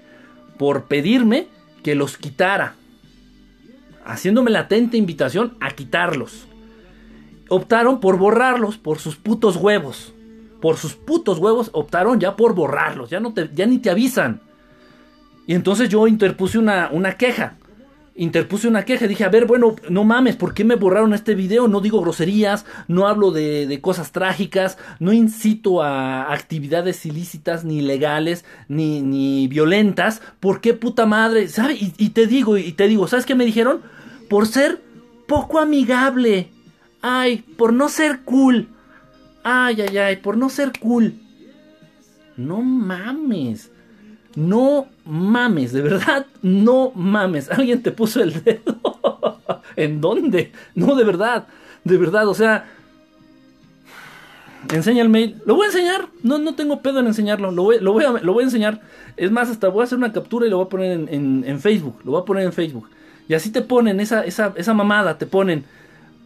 por 0.57 0.85
pedirme 0.85 1.47
que 1.83 1.93
los 1.93 2.17
quitara. 2.17 2.73
Haciéndome 4.03 4.49
la 4.49 4.61
atenta 4.61 4.97
invitación 4.97 5.55
a 5.59 5.71
quitarlos. 5.71 6.47
optaron 7.49 7.99
por 7.99 8.17
borrarlos 8.17 8.77
por 8.77 8.97
sus 8.97 9.15
putos 9.15 9.57
huevos. 9.57 10.11
Por 10.59 10.77
sus 10.77 10.95
putos 10.95 11.37
huevos 11.37 11.69
optaron 11.73 12.19
ya 12.19 12.35
por 12.35 12.55
borrarlos, 12.55 13.11
ya, 13.11 13.19
no 13.19 13.33
te, 13.33 13.51
ya 13.53 13.67
ni 13.67 13.77
te 13.77 13.91
avisan. 13.91 14.41
Y 15.45 15.53
entonces 15.53 15.87
yo 15.89 16.07
interpuse 16.07 16.57
una, 16.57 16.89
una 16.91 17.15
queja 17.15 17.57
interpuse 18.15 18.67
una 18.67 18.85
queja. 18.85 19.07
Dije, 19.07 19.23
a 19.23 19.29
ver, 19.29 19.45
bueno, 19.45 19.75
no 19.89 20.03
mames, 20.03 20.35
¿por 20.35 20.53
qué 20.53 20.63
me 20.63 20.75
borraron 20.75 21.13
este 21.13 21.35
video? 21.35 21.67
No 21.67 21.81
digo 21.81 22.01
groserías, 22.01 22.65
no 22.87 23.07
hablo 23.07 23.31
de, 23.31 23.79
cosas 23.81 24.11
trágicas, 24.11 24.77
no 24.99 25.13
incito 25.13 25.83
a 25.83 26.33
actividades 26.33 27.05
ilícitas, 27.05 27.65
ni 27.65 27.81
legales, 27.81 28.45
ni, 28.67 29.01
ni 29.01 29.47
violentas. 29.47 30.21
¿Por 30.39 30.61
qué 30.61 30.73
puta 30.73 31.05
madre? 31.05 31.47
¿Sabes? 31.49 31.81
Y, 31.81 31.93
y, 31.97 32.09
te 32.09 32.25
digo, 32.25 32.57
y 32.57 32.71
te 32.71 32.87
digo, 32.87 33.07
¿sabes 33.07 33.25
qué 33.25 33.35
me 33.35 33.45
dijeron? 33.45 33.81
Por 34.29 34.47
ser 34.47 34.81
poco 35.27 35.59
amigable. 35.59 36.49
Ay, 37.01 37.43
por 37.57 37.73
no 37.73 37.89
ser 37.89 38.21
cool. 38.21 38.69
Ay, 39.43 39.81
ay, 39.81 39.97
ay, 39.97 40.15
por 40.17 40.37
no 40.37 40.49
ser 40.49 40.71
cool. 40.79 41.19
No 42.37 42.61
mames. 42.61 43.71
No 44.35 44.87
mames, 45.05 45.71
de 45.71 45.81
verdad, 45.81 46.25
no 46.41 46.91
mames. 46.93 47.49
Alguien 47.49 47.81
te 47.81 47.91
puso 47.91 48.21
el 48.21 48.43
dedo. 48.43 48.77
¿En 49.75 50.01
dónde? 50.01 50.51
No, 50.75 50.95
de 50.95 51.03
verdad, 51.03 51.47
de 51.83 51.97
verdad, 51.97 52.27
o 52.27 52.33
sea. 52.33 52.65
Enseña 54.73 55.03
el 55.03 55.09
mail. 55.09 55.41
Lo 55.45 55.55
voy 55.55 55.65
a 55.65 55.67
enseñar. 55.67 56.07
No, 56.23 56.37
no 56.37 56.55
tengo 56.55 56.81
pedo 56.81 56.99
en 56.99 57.07
enseñarlo. 57.07 57.51
Lo 57.51 57.63
voy, 57.63 57.79
lo 57.79 57.93
voy, 57.93 58.03
a, 58.03 58.11
lo 58.11 58.33
voy 58.33 58.43
a 58.43 58.45
enseñar. 58.45 58.81
Es 59.15 59.31
más, 59.31 59.49
hasta 59.49 59.69
voy 59.69 59.81
a 59.81 59.83
hacer 59.85 59.97
una 59.97 60.11
captura 60.11 60.47
y 60.47 60.49
lo 60.49 60.57
voy 60.57 60.65
a 60.65 60.69
poner 60.69 60.91
en, 61.09 61.59
Facebook. 61.61 61.99
Lo 62.03 62.11
voy 62.11 62.21
a 62.21 62.25
poner 62.25 62.43
en 62.43 62.53
Facebook. 62.53 62.89
Y 63.27 63.35
así 63.35 63.51
te 63.51 63.61
ponen 63.61 63.99
esa, 63.99 64.25
esa, 64.25 64.53
esa 64.57 64.73
mamada. 64.73 65.17
Te 65.17 65.27
ponen. 65.27 65.65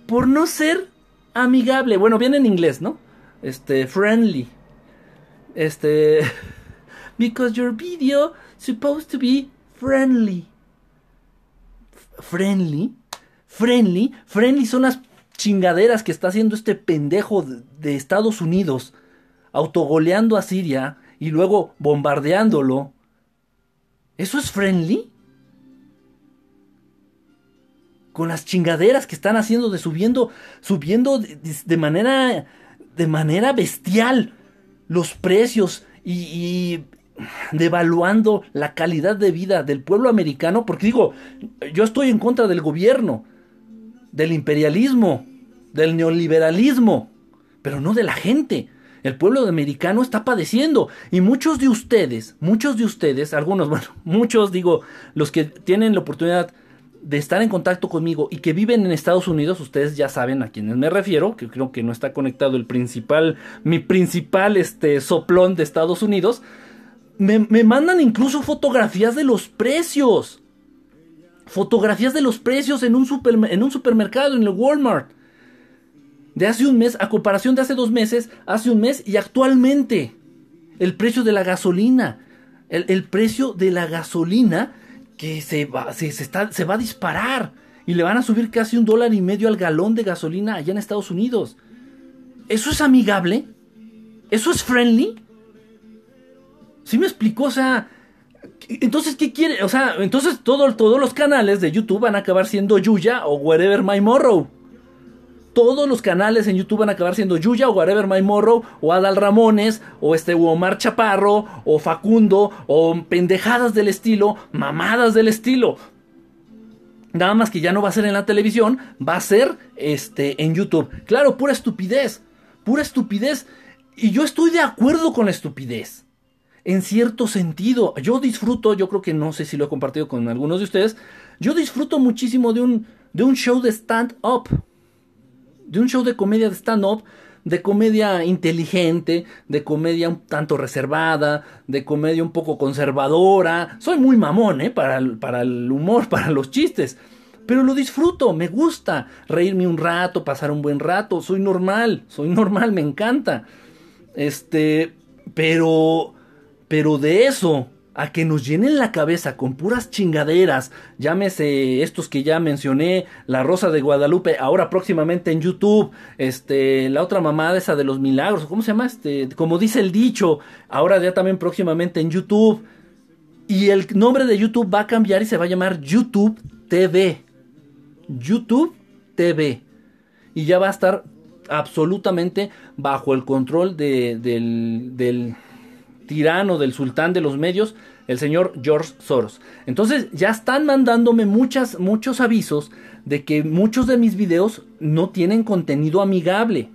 Por 0.08 0.28
no 0.28 0.48
ser 0.48 0.88
amigable. 1.34 1.98
Bueno, 1.98 2.18
viene 2.18 2.38
en 2.38 2.46
inglés, 2.46 2.82
¿no? 2.82 2.98
Este, 3.44 3.86
friendly. 3.88 4.48
Este. 5.54 6.22
because 7.20 7.56
your 7.56 7.72
video 7.72 8.34
supposed 8.58 9.12
to 9.12 9.20
be 9.20 9.52
friendly. 9.76 10.48
friendly, 12.22 12.94
friendly, 13.48 14.14
friendly 14.26 14.66
son 14.66 14.84
las 14.84 15.00
chingaderas 15.38 16.04
que 16.04 16.12
está 16.12 16.28
haciendo 16.28 16.56
este 16.56 16.76
pendejo 16.76 17.44
de, 17.44 17.96
Estados 17.96 18.42
Unidos, 18.42 18.94
autogoleando 19.52 20.38
a 20.38 20.42
Siria 20.42 20.98
y 21.20 21.30
luego 21.30 21.74
bombardeándolo. 21.80 22.94
¿Eso 24.18 24.38
es 24.38 24.52
friendly? 24.52 25.10
Con 28.12 28.28
las 28.28 28.44
chingaderas 28.44 29.08
que 29.08 29.16
están 29.16 29.38
haciendo 29.38 29.70
de 29.70 29.78
subiendo, 29.78 30.30
subiendo 30.60 31.20
de, 31.20 31.78
manera, 31.78 32.46
de 32.98 33.08
manera 33.08 33.54
bestial 33.54 34.34
los 34.88 35.14
precios 35.14 35.86
y 36.04 36.82
devaluando 37.52 38.44
la 38.54 38.74
calidad 38.74 39.16
de 39.16 39.32
vida 39.32 39.64
del 39.64 39.82
pueblo 39.84 40.10
americano, 40.10 40.66
porque 40.66 40.88
digo, 40.88 41.14
yo 41.74 41.84
estoy 41.84 42.10
en 42.10 42.20
contra 42.20 42.48
del 42.48 42.62
gobierno, 42.62 43.24
del 44.12 44.32
imperialismo, 44.32 45.26
del 45.74 45.96
neoliberalismo, 45.96 47.10
pero 47.62 47.82
no 47.82 47.94
de 47.94 48.04
la 48.04 48.14
gente. 48.14 48.70
El 49.04 49.16
pueblo 49.16 49.48
americano 49.48 50.02
está 50.02 50.26
padeciendo 50.26 50.90
y 51.10 51.22
muchos 51.22 51.58
de 51.60 51.70
ustedes, 51.70 52.36
muchos 52.40 52.78
de 52.78 52.86
ustedes, 52.86 53.34
algunos, 53.34 53.70
bueno, 53.70 53.86
muchos 54.04 54.52
digo, 54.52 54.82
los 55.14 55.32
que 55.32 55.46
tienen 55.46 55.94
la 55.94 56.02
oportunidad 56.02 56.52
de 57.02 57.18
estar 57.18 57.42
en 57.42 57.50
contacto 57.50 57.88
conmigo 57.88 58.28
y 58.30 58.38
que 58.38 58.52
viven 58.52 58.86
en 58.86 58.92
Estados 58.92 59.28
Unidos, 59.30 59.62
ustedes 59.62 59.96
ya 59.96 60.10
saben 60.10 60.44
a 60.44 60.50
quienes 60.50 60.76
me 60.76 60.90
refiero, 60.90 61.38
que 61.38 61.48
creo 61.48 61.72
que 61.72 61.82
no 61.82 61.94
está 61.94 62.12
conectado 62.12 62.58
el 62.58 62.66
principal, 62.66 63.38
mi 63.64 63.80
principal 63.80 64.58
este 64.58 65.00
soplón 65.00 65.56
de 65.56 65.64
Estados 65.64 66.04
Unidos, 66.04 66.42
me, 67.20 67.64
mandan 67.66 68.00
incluso 68.00 68.42
fotografías 68.42 69.14
de 69.14 69.26
los 69.26 69.50
precios. 69.50 70.42
Fotografías 71.46 72.14
de 72.14 72.22
los 72.22 72.40
precios 72.40 72.82
en 72.82 72.96
un, 72.96 73.08
en 73.50 73.62
un 73.62 73.72
supermercado, 73.72 74.38
en 74.38 74.44
el 74.44 74.50
Walmart. 74.50 75.12
De 76.34 76.48
hace 76.48 76.66
un 76.66 76.78
mes, 76.78 76.96
a 77.00 77.10
comparación 77.10 77.56
de 77.56 77.62
hace 77.62 77.76
dos 77.76 77.92
meses, 77.92 78.30
hace 78.46 78.70
un 78.72 78.80
mes 78.80 79.04
y 79.06 79.18
actualmente. 79.18 80.16
El 80.80 80.96
precio 80.96 81.24
de 81.24 81.34
la 81.34 81.44
gasolina. 81.44 82.20
El, 82.70 83.04
precio 83.04 83.52
de 83.54 83.72
la 83.72 83.88
gasolina 83.88 84.74
que 85.18 85.42
se 85.42 85.66
va, 85.66 85.92
se, 85.92 86.08
está, 86.08 86.52
se 86.54 86.64
va 86.64 86.76
a 86.76 86.78
disparar. 86.78 87.52
Y 87.86 87.96
le 87.96 88.04
van 88.04 88.16
a 88.16 88.24
subir 88.24 88.50
casi 88.50 88.78
un 88.78 88.86
dólar 88.86 89.14
y 89.14 89.20
medio 89.20 89.50
al 89.50 89.58
galón 89.58 89.94
de 89.94 90.04
gasolina 90.04 90.56
allá 90.56 90.72
en 90.72 90.78
Estados 90.78 91.12
Unidos. 91.12 91.58
¿Eso 92.48 92.70
es 92.70 92.80
amigable? 92.80 93.48
¿Eso 94.32 94.52
es 94.52 94.64
friendly? 94.64 95.22
¿Sí 96.90 96.98
me 96.98 97.06
explicó? 97.06 97.44
O 97.44 97.52
sea, 97.52 97.88
entonces, 98.68 99.16
¿qué 99.16 99.32
quiere? 99.32 99.64
O 99.64 99.70
sea, 99.70 99.98
entonces 100.00 100.40
todo, 100.42 100.76
todos 100.76 101.00
los 101.00 101.14
canales 101.14 101.62
de 101.62 101.72
YouTube 101.72 102.00
van 102.00 102.16
a 102.16 102.20
acabar 102.20 102.48
siendo 102.48 102.80
Yuya 102.80 103.28
o 103.28 103.36
Wherever 103.36 103.84
My 103.84 104.02
Morrow. 104.02 104.48
Todos 105.54 105.88
los 105.88 106.02
canales 106.02 106.48
en 106.48 106.56
YouTube 106.56 106.80
van 106.80 106.90
a 106.90 106.94
acabar 106.94 107.14
siendo 107.14 107.38
Yuya 107.38 107.70
o 107.70 107.74
Wherever 107.74 108.08
My 108.08 108.24
Morrow 108.24 108.64
o 108.82 108.92
Adal 108.92 109.18
Ramones 109.18 109.84
o 110.02 110.16
este 110.16 110.34
Omar 110.34 110.80
Chaparro 110.80 111.46
o 111.64 111.78
Facundo 111.78 112.50
o 112.66 113.04
pendejadas 113.04 113.76
del 113.76 113.88
estilo, 113.88 114.38
mamadas 114.52 115.14
del 115.14 115.28
estilo. 115.28 115.78
Nada 117.14 117.36
más 117.36 117.52
que 117.52 117.62
ya 117.62 117.72
no 117.72 117.84
va 117.84 117.90
a 117.90 117.92
ser 117.92 118.06
en 118.06 118.14
la 118.14 118.26
televisión, 118.26 118.80
va 119.08 119.16
a 119.16 119.22
ser 119.22 119.60
este 119.76 120.44
en 120.44 120.56
YouTube. 120.56 120.90
Claro, 121.06 121.38
pura 121.38 121.54
estupidez, 121.54 122.24
pura 122.64 122.82
estupidez 122.82 123.46
y 123.96 124.10
yo 124.10 124.24
estoy 124.24 124.50
de 124.50 124.62
acuerdo 124.62 125.14
con 125.14 125.26
la 125.26 125.32
estupidez 125.32 126.09
en 126.64 126.82
cierto 126.82 127.28
sentido. 127.28 127.94
Yo 128.02 128.20
disfruto, 128.20 128.74
yo 128.74 128.90
creo 128.90 129.02
que 129.02 129.14
no 129.14 129.34
sé 129.34 129.46
si 129.46 129.58
lo 129.58 129.66
he 129.66 129.70
compartido 129.70 130.08
con 130.08 130.28
algunos 130.28 130.60
de 130.60 130.66
ustedes, 130.66 130.98
yo 131.40 131.54
disfruto 131.54 132.00
muchísimo 132.00 132.54
de 132.54 132.62
un, 132.62 132.88
de 133.14 133.24
un 133.24 133.36
show 133.36 133.62
de 133.62 133.72
stand-up, 133.72 134.50
de 135.66 135.80
un 135.80 135.88
show 135.88 136.04
de 136.04 136.16
comedia 136.16 136.50
de 136.50 136.56
stand-up, 136.56 137.04
de 137.46 137.62
comedia 137.62 138.24
inteligente, 138.24 139.26
de 139.48 139.64
comedia 139.64 140.10
un 140.10 140.26
tanto 140.26 140.58
reservada, 140.58 141.44
de 141.68 141.86
comedia 141.86 142.24
un 142.24 142.32
poco 142.32 142.58
conservadora. 142.58 143.78
Soy 143.80 143.98
muy 143.98 144.18
mamón, 144.18 144.62
¿eh? 144.62 144.70
Para 144.70 145.00
para 145.20 145.42
el 145.42 145.72
humor, 145.72 146.10
para 146.10 146.32
los 146.32 146.52
chistes. 146.52 146.98
Pero 147.46 147.64
lo 147.64 147.74
disfruto, 147.74 148.32
me 148.34 148.48
gusta 148.48 149.08
reírme 149.28 149.66
un 149.66 149.78
rato, 149.78 150.24
pasar 150.24 150.52
un 150.52 150.62
buen 150.62 150.80
rato. 150.80 151.22
Soy 151.22 151.40
normal, 151.40 152.04
soy 152.08 152.30
normal, 152.30 152.72
me 152.72 152.82
encanta. 152.82 153.46
Este, 154.14 154.94
pero 155.34 156.14
pero 156.70 156.98
de 156.98 157.26
eso 157.26 157.68
a 157.96 158.14
que 158.14 158.24
nos 158.24 158.46
llenen 158.46 158.78
la 158.78 158.94
cabeza 158.94 159.36
con 159.36 159.56
puras 159.56 159.90
chingaderas, 159.90 160.72
llámese 160.98 161.82
estos 161.82 162.08
que 162.08 162.24
ya 162.24 162.40
mencioné, 162.40 163.08
La 163.28 163.44
Rosa 163.44 163.72
de 163.72 163.82
Guadalupe, 163.82 164.38
ahora 164.40 164.70
próximamente 164.70 165.32
en 165.32 165.42
YouTube, 165.42 165.92
este, 166.18 166.88
la 166.88 167.04
otra 167.04 167.20
mamada 167.20 167.58
esa 167.58 167.76
de 167.76 167.84
los 167.84 168.00
milagros, 168.00 168.46
¿cómo 168.46 168.62
se 168.62 168.68
llama? 168.68 168.86
Este, 168.86 169.28
como 169.36 169.58
dice 169.58 169.82
el 169.82 169.92
dicho, 169.92 170.40
ahora 170.70 170.98
ya 171.00 171.14
también 171.14 171.38
próximamente 171.38 172.00
en 172.00 172.10
YouTube. 172.10 172.64
Y 173.48 173.70
el 173.70 173.88
nombre 173.96 174.26
de 174.26 174.38
YouTube 174.38 174.74
va 174.74 174.82
a 174.82 174.88
cambiar 174.88 175.24
y 175.24 175.26
se 175.26 175.36
va 175.36 175.44
a 175.46 175.50
llamar 175.50 175.82
YouTube 175.82 176.40
TV. 176.70 177.24
YouTube 178.08 178.76
TV. 179.16 179.62
Y 180.36 180.46
ya 180.46 180.60
va 180.60 180.68
a 180.68 180.72
estar 180.72 181.04
absolutamente 181.50 182.52
bajo 182.78 183.14
el 183.14 183.26
control 183.26 183.76
de, 183.76 184.20
del, 184.22 184.92
del 184.94 185.36
tirano, 186.10 186.58
del 186.58 186.74
sultán 186.74 187.14
de 187.14 187.22
los 187.22 187.38
medios, 187.38 187.76
el 188.08 188.18
señor 188.18 188.54
George 188.64 188.94
Soros. 188.98 189.40
Entonces 189.68 190.08
ya 190.12 190.32
están 190.32 190.66
mandándome 190.66 191.28
muchas, 191.28 191.80
muchos 191.80 192.20
avisos 192.20 192.72
de 193.06 193.24
que 193.24 193.44
muchos 193.44 193.86
de 193.86 193.98
mis 193.98 194.16
videos 194.16 194.64
no 194.80 195.10
tienen 195.10 195.44
contenido 195.44 196.02
amigable. 196.02 196.72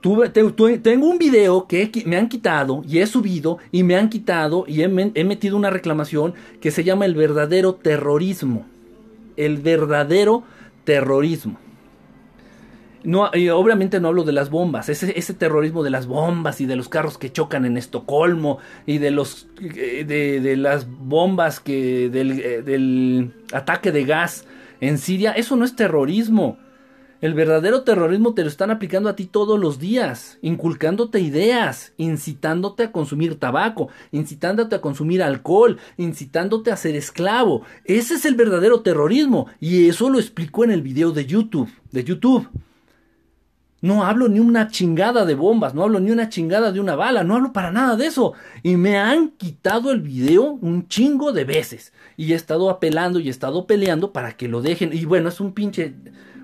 Tengo 0.00 1.06
un 1.08 1.18
video 1.18 1.66
que 1.66 1.90
me 2.06 2.16
han 2.16 2.28
quitado 2.28 2.82
y 2.88 3.00
he 3.00 3.06
subido 3.06 3.58
y 3.72 3.82
me 3.82 3.96
han 3.96 4.08
quitado 4.08 4.64
y 4.68 4.82
he 4.82 4.88
metido 5.24 5.56
una 5.56 5.70
reclamación 5.70 6.34
que 6.60 6.70
se 6.70 6.84
llama 6.84 7.06
el 7.06 7.16
verdadero 7.16 7.74
terrorismo. 7.74 8.66
El 9.36 9.58
verdadero 9.58 10.44
terrorismo. 10.84 11.58
No, 13.02 13.30
y 13.32 13.48
obviamente 13.48 13.98
no 13.98 14.08
hablo 14.08 14.24
de 14.24 14.32
las 14.32 14.50
bombas, 14.50 14.88
ese, 14.90 15.34
terrorismo 15.34 15.82
de 15.82 15.90
las 15.90 16.06
bombas 16.06 16.60
y 16.60 16.66
de 16.66 16.76
los 16.76 16.88
carros 16.88 17.16
que 17.16 17.32
chocan 17.32 17.64
en 17.64 17.78
Estocolmo 17.78 18.58
y 18.84 18.98
de 18.98 19.10
los 19.10 19.48
eh, 19.62 20.04
de, 20.04 20.56
las 20.56 20.86
bombas 20.86 21.60
que 21.60 22.10
del, 22.10 22.40
eh, 22.40 22.62
del 22.62 23.32
ataque 23.52 23.90
de 23.90 24.04
gas 24.04 24.46
en 24.80 24.98
Siria, 24.98 25.32
eso 25.32 25.56
no 25.56 25.64
es 25.64 25.76
terrorismo. 25.76 26.58
El 27.20 27.34
verdadero 27.34 27.82
terrorismo 27.82 28.32
te 28.32 28.42
lo 28.42 28.48
están 28.48 28.70
aplicando 28.70 29.10
a 29.10 29.16
ti 29.16 29.26
todos 29.26 29.60
los 29.60 29.78
días, 29.78 30.38
inculcándote 30.40 31.20
ideas, 31.20 31.92
incitándote 31.98 32.84
a 32.84 32.92
consumir 32.92 33.38
tabaco, 33.38 33.88
incitándote 34.10 34.76
a 34.76 34.80
consumir 34.80 35.22
alcohol, 35.22 35.78
incitándote 35.98 36.70
a 36.70 36.78
ser 36.78 36.96
esclavo. 36.96 37.62
Ese 37.84 38.14
es 38.14 38.24
el 38.24 38.36
verdadero 38.36 38.80
terrorismo 38.80 39.48
y 39.60 39.86
eso 39.90 40.08
lo 40.08 40.18
explicó 40.18 40.64
en 40.64 40.70
el 40.70 40.80
video 40.80 41.12
de 41.12 41.26
YouTube, 41.26 41.70
de 41.92 42.04
YouTube. 42.04 42.48
No 43.82 44.04
hablo 44.04 44.28
ni 44.28 44.40
una 44.40 44.68
chingada 44.68 45.24
de 45.24 45.34
bombas, 45.34 45.74
no 45.74 45.82
hablo 45.82 46.00
ni 46.00 46.10
una 46.10 46.28
chingada 46.28 46.70
de 46.70 46.80
una 46.80 46.96
bala, 46.96 47.24
no 47.24 47.36
hablo 47.36 47.52
para 47.52 47.70
nada 47.70 47.96
de 47.96 48.06
eso. 48.06 48.34
Y 48.62 48.76
me 48.76 48.98
han 48.98 49.30
quitado 49.30 49.90
el 49.90 50.02
video 50.02 50.58
un 50.60 50.86
chingo 50.88 51.32
de 51.32 51.44
veces. 51.44 51.94
Y 52.16 52.32
he 52.32 52.34
estado 52.34 52.68
apelando 52.68 53.20
y 53.20 53.28
he 53.28 53.30
estado 53.30 53.66
peleando 53.66 54.12
para 54.12 54.32
que 54.32 54.48
lo 54.48 54.60
dejen. 54.60 54.92
Y 54.92 55.06
bueno, 55.06 55.30
es 55.30 55.40
un 55.40 55.52
pinche 55.52 55.94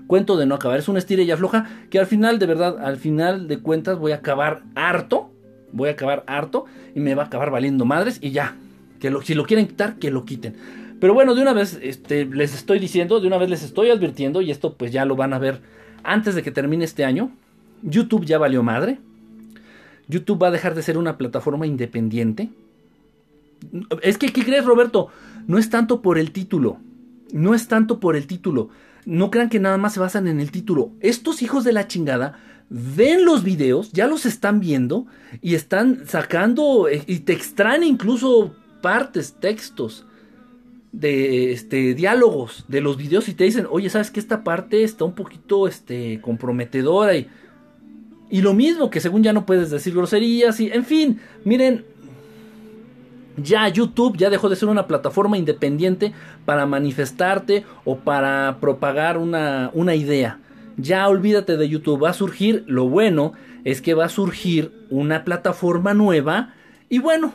cuento 0.07 0.35
de 0.35 0.47
no 0.47 0.55
acabar. 0.55 0.79
Es 0.79 0.87
una 0.87 0.97
estira 0.97 1.21
y 1.21 1.29
afloja 1.29 1.69
que 1.91 1.99
al 1.99 2.07
final, 2.07 2.39
de 2.39 2.47
verdad, 2.47 2.77
al 2.83 2.97
final 2.97 3.47
de 3.47 3.59
cuentas 3.59 3.99
voy 3.99 4.13
a 4.13 4.15
acabar 4.15 4.63
harto. 4.73 5.29
Voy 5.71 5.89
a 5.89 5.91
acabar 5.91 6.23
harto 6.25 6.65
y 6.95 7.01
me 7.01 7.13
va 7.13 7.23
a 7.23 7.25
acabar 7.27 7.51
valiendo 7.51 7.85
madres 7.85 8.17
y 8.19 8.31
ya. 8.31 8.55
Que 8.99 9.13
si 9.23 9.35
lo 9.35 9.45
quieren 9.45 9.67
quitar, 9.67 9.97
que 9.99 10.09
lo 10.09 10.25
quiten. 10.25 10.55
Pero 10.99 11.13
bueno, 11.13 11.35
de 11.35 11.43
una 11.43 11.53
vez 11.53 11.77
este, 11.83 12.25
les 12.25 12.55
estoy 12.55 12.79
diciendo, 12.79 13.19
de 13.19 13.27
una 13.27 13.37
vez 13.37 13.51
les 13.51 13.61
estoy 13.61 13.91
advirtiendo 13.91 14.41
y 14.41 14.49
esto 14.49 14.73
pues 14.73 14.91
ya 14.91 15.05
lo 15.05 15.15
van 15.15 15.33
a 15.33 15.37
ver 15.39 15.61
antes 16.03 16.35
de 16.35 16.43
que 16.43 16.51
termine 16.51 16.85
este 16.85 17.05
año, 17.05 17.31
YouTube 17.81 18.25
ya 18.25 18.37
valió 18.37 18.63
madre. 18.63 18.99
YouTube 20.07 20.41
va 20.41 20.47
a 20.47 20.51
dejar 20.51 20.73
de 20.75 20.83
ser 20.83 20.97
una 20.97 21.17
plataforma 21.17 21.67
independiente. 21.67 22.49
Es 24.01 24.17
que, 24.17 24.27
¿qué 24.27 24.43
crees, 24.43 24.65
Roberto? 24.65 25.09
No 25.47 25.57
es 25.57 25.69
tanto 25.69 26.01
por 26.01 26.17
el 26.17 26.31
título. 26.31 26.77
No 27.33 27.53
es 27.53 27.67
tanto 27.67 27.99
por 27.99 28.15
el 28.15 28.27
título. 28.27 28.69
No 29.05 29.31
crean 29.31 29.49
que 29.49 29.59
nada 29.59 29.77
más 29.77 29.93
se 29.93 29.99
basan 29.99 30.27
en 30.27 30.39
el 30.39 30.51
título. 30.51 30.91
Estos 31.01 31.41
hijos 31.41 31.63
de 31.63 31.73
la 31.73 31.87
chingada 31.87 32.39
ven 32.69 33.25
los 33.25 33.43
videos, 33.43 33.91
ya 33.91 34.07
los 34.07 34.25
están 34.25 34.59
viendo 34.59 35.05
y 35.41 35.55
están 35.55 36.05
sacando 36.05 36.89
eh, 36.89 37.03
y 37.07 37.19
te 37.19 37.33
extraen 37.33 37.83
incluso 37.83 38.55
partes, 38.81 39.35
textos 39.39 40.06
de 40.91 41.51
este, 41.51 41.93
diálogos 41.93 42.65
de 42.67 42.81
los 42.81 42.97
videos 42.97 43.27
y 43.29 43.33
te 43.33 43.43
dicen, 43.43 43.67
oye, 43.69 43.89
¿sabes 43.89 44.11
que 44.11 44.19
esta 44.19 44.43
parte 44.43 44.83
está 44.83 45.05
un 45.05 45.13
poquito 45.13 45.67
este, 45.67 46.19
comprometedora? 46.21 47.15
Y, 47.15 47.27
y 48.29 48.41
lo 48.41 48.53
mismo, 48.53 48.89
que 48.89 48.99
según 48.99 49.23
ya 49.23 49.33
no 49.33 49.45
puedes 49.45 49.69
decir 49.69 49.93
groserías 49.93 50.59
y, 50.59 50.69
en 50.71 50.85
fin, 50.85 51.19
miren, 51.43 51.85
ya 53.37 53.67
YouTube 53.67 54.17
ya 54.17 54.29
dejó 54.29 54.49
de 54.49 54.55
ser 54.55 54.67
una 54.67 54.87
plataforma 54.87 55.37
independiente 55.37 56.13
para 56.45 56.65
manifestarte 56.65 57.63
o 57.85 57.97
para 57.97 58.57
propagar 58.59 59.17
una, 59.17 59.69
una 59.73 59.95
idea. 59.95 60.39
Ya 60.77 61.07
olvídate 61.07 61.57
de 61.57 61.69
YouTube, 61.69 62.03
va 62.03 62.09
a 62.09 62.13
surgir, 62.13 62.63
lo 62.67 62.89
bueno 62.89 63.33
es 63.63 63.81
que 63.81 63.93
va 63.93 64.05
a 64.05 64.09
surgir 64.09 64.71
una 64.89 65.23
plataforma 65.23 65.93
nueva 65.93 66.53
y 66.89 66.99
bueno, 66.99 67.33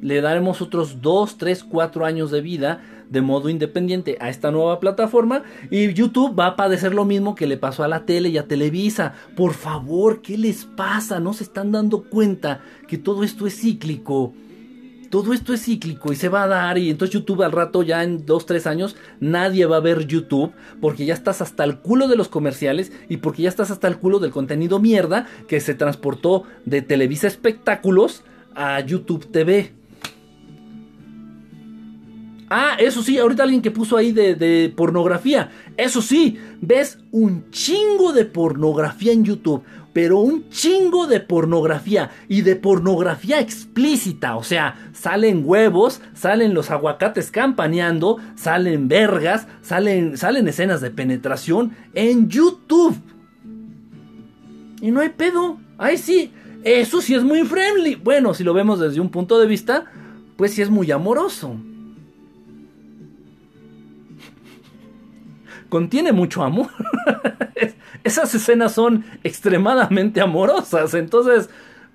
le 0.00 0.20
daremos 0.20 0.60
otros 0.62 1.00
2, 1.00 1.38
3, 1.38 1.64
4 1.64 2.04
años 2.04 2.30
de 2.30 2.40
vida 2.40 2.82
de 3.10 3.22
modo 3.22 3.48
independiente 3.48 4.18
a 4.20 4.28
esta 4.28 4.50
nueva 4.50 4.80
plataforma 4.80 5.42
y 5.70 5.92
YouTube 5.92 6.38
va 6.38 6.48
a 6.48 6.56
padecer 6.56 6.94
lo 6.94 7.04
mismo 7.04 7.34
que 7.34 7.46
le 7.46 7.56
pasó 7.56 7.84
a 7.84 7.88
la 7.88 8.04
tele 8.04 8.28
y 8.28 8.38
a 8.38 8.46
Televisa. 8.46 9.14
Por 9.34 9.54
favor, 9.54 10.20
¿qué 10.20 10.36
les 10.36 10.64
pasa? 10.64 11.20
¿No 11.20 11.32
se 11.32 11.44
están 11.44 11.72
dando 11.72 12.04
cuenta 12.04 12.60
que 12.86 12.98
todo 12.98 13.24
esto 13.24 13.46
es 13.46 13.58
cíclico? 13.60 14.34
Todo 15.10 15.32
esto 15.32 15.54
es 15.54 15.64
cíclico 15.64 16.12
y 16.12 16.16
se 16.16 16.28
va 16.28 16.42
a 16.42 16.48
dar 16.48 16.76
y 16.76 16.90
entonces 16.90 17.14
YouTube 17.14 17.42
al 17.42 17.52
rato 17.52 17.82
ya 17.82 18.04
en 18.04 18.26
2, 18.26 18.44
3 18.44 18.66
años 18.66 18.94
nadie 19.20 19.64
va 19.64 19.76
a 19.76 19.80
ver 19.80 20.06
YouTube 20.06 20.52
porque 20.82 21.06
ya 21.06 21.14
estás 21.14 21.40
hasta 21.40 21.64
el 21.64 21.78
culo 21.78 22.08
de 22.08 22.16
los 22.16 22.28
comerciales 22.28 22.92
y 23.08 23.16
porque 23.16 23.44
ya 23.44 23.48
estás 23.48 23.70
hasta 23.70 23.88
el 23.88 23.96
culo 23.96 24.18
del 24.18 24.32
contenido 24.32 24.80
mierda 24.80 25.26
que 25.46 25.60
se 25.60 25.74
transportó 25.74 26.42
de 26.66 26.82
Televisa 26.82 27.26
Espectáculos 27.26 28.22
a 28.54 28.80
YouTube 28.80 29.30
TV. 29.30 29.77
Ah, 32.50 32.76
eso 32.78 33.02
sí, 33.02 33.18
ahorita 33.18 33.42
alguien 33.42 33.60
que 33.60 33.70
puso 33.70 33.96
ahí 33.96 34.12
de, 34.12 34.72
pornografía. 34.74 35.50
Eso 35.76 36.00
sí, 36.00 36.38
ves 36.60 36.98
un 37.10 37.50
chingo 37.50 38.12
de 38.12 38.24
pornografía 38.24 39.12
en 39.12 39.24
YouTube. 39.24 39.62
Pero 39.92 40.20
un 40.20 40.48
chingo 40.50 41.06
de 41.06 41.20
pornografía. 41.20 42.10
Y 42.28 42.42
de 42.42 42.56
pornografía 42.56 43.40
explícita. 43.40 44.36
O 44.36 44.44
sea, 44.44 44.90
salen 44.92 45.42
huevos, 45.44 46.00
salen 46.14 46.54
los 46.54 46.70
aguacates 46.70 47.30
campaneando, 47.30 48.18
salen 48.36 48.88
vergas, 48.88 49.46
salen, 49.60 50.16
salen 50.16 50.48
escenas 50.48 50.80
de 50.80 50.90
penetración 50.90 51.72
en 51.94 52.28
YouTube. 52.28 52.96
Y 54.80 54.90
no 54.90 55.00
hay 55.00 55.10
pedo. 55.10 55.58
Ahí 55.76 55.98
sí, 55.98 56.32
eso 56.64 57.00
sí 57.02 57.14
es 57.14 57.24
muy 57.24 57.44
friendly. 57.44 57.96
Bueno, 57.96 58.34
si 58.34 58.44
lo 58.44 58.54
vemos 58.54 58.80
desde 58.80 59.00
un 59.00 59.10
punto 59.10 59.38
de 59.38 59.46
vista, 59.46 59.84
pues 60.36 60.54
sí 60.54 60.62
es 60.62 60.70
muy 60.70 60.90
amoroso. 60.90 61.56
Contiene 65.68 66.12
mucho 66.12 66.42
amor. 66.42 66.68
Esas 68.04 68.34
escenas 68.34 68.72
son 68.72 69.04
extremadamente 69.24 70.20
amorosas. 70.20 70.94
Entonces, 70.94 71.50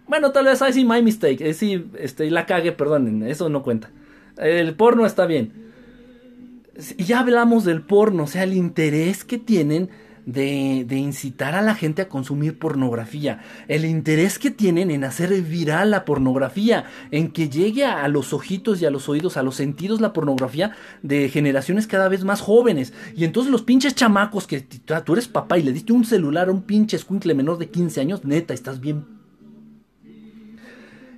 bueno, 0.07 0.31
tal 0.31 0.45
vez 0.45 0.61
ahí 0.61 0.73
sí 0.73 0.85
my 0.85 1.01
mistake. 1.01 1.41
Eh, 1.41 1.53
sí, 1.53 1.85
este, 1.97 2.29
la 2.29 2.45
cague, 2.45 2.71
perdón, 2.71 3.23
eso 3.23 3.49
no 3.49 3.63
cuenta. 3.63 3.89
El 4.37 4.75
porno 4.75 5.05
está 5.05 5.25
bien. 5.25 5.53
Ya 6.97 7.19
hablamos 7.19 7.65
del 7.65 7.81
porno, 7.81 8.23
o 8.23 8.27
sea, 8.27 8.43
el 8.43 8.53
interés 8.53 9.23
que 9.23 9.37
tienen 9.37 9.89
de, 10.25 10.85
incitar 10.95 11.55
a 11.55 11.61
la 11.61 11.75
gente 11.75 12.01
a 12.01 12.09
consumir 12.09 12.57
pornografía, 12.57 13.41
el 13.67 13.85
interés 13.85 14.39
que 14.39 14.51
tienen 14.51 14.91
en 14.91 15.03
hacer 15.03 15.29
viral 15.41 15.91
la 15.91 16.05
pornografía, 16.05 16.85
en 17.11 17.31
que 17.31 17.49
llegue 17.49 17.85
a, 17.85 18.07
los 18.07 18.33
ojitos 18.33 18.81
y 18.81 18.85
a 18.85 18.91
los 18.91 19.09
oídos, 19.09 19.37
a 19.37 19.43
los 19.43 19.55
sentidos 19.55 20.01
la 20.01 20.13
pornografía 20.13 20.75
de 21.01 21.29
generaciones 21.29 21.87
cada 21.87 22.09
vez 22.09 22.23
más 22.23 22.41
jóvenes. 22.41 22.93
Y 23.15 23.25
entonces 23.25 23.51
los 23.51 23.63
pinches 23.63 23.95
chamacos 23.95 24.47
que 24.47 24.61
tú 24.61 25.13
eres 25.13 25.27
papá 25.27 25.57
y 25.57 25.63
le 25.63 25.73
diste 25.73 25.93
un 25.93 26.05
celular 26.05 26.49
a 26.49 26.51
un 26.51 26.63
pinche 26.63 26.97
escuincle 26.97 27.33
menor 27.33 27.57
de 27.57 27.69
15 27.69 28.01
años, 28.01 28.25
neta, 28.25 28.53
estás 28.53 28.79
bien. 28.79 29.05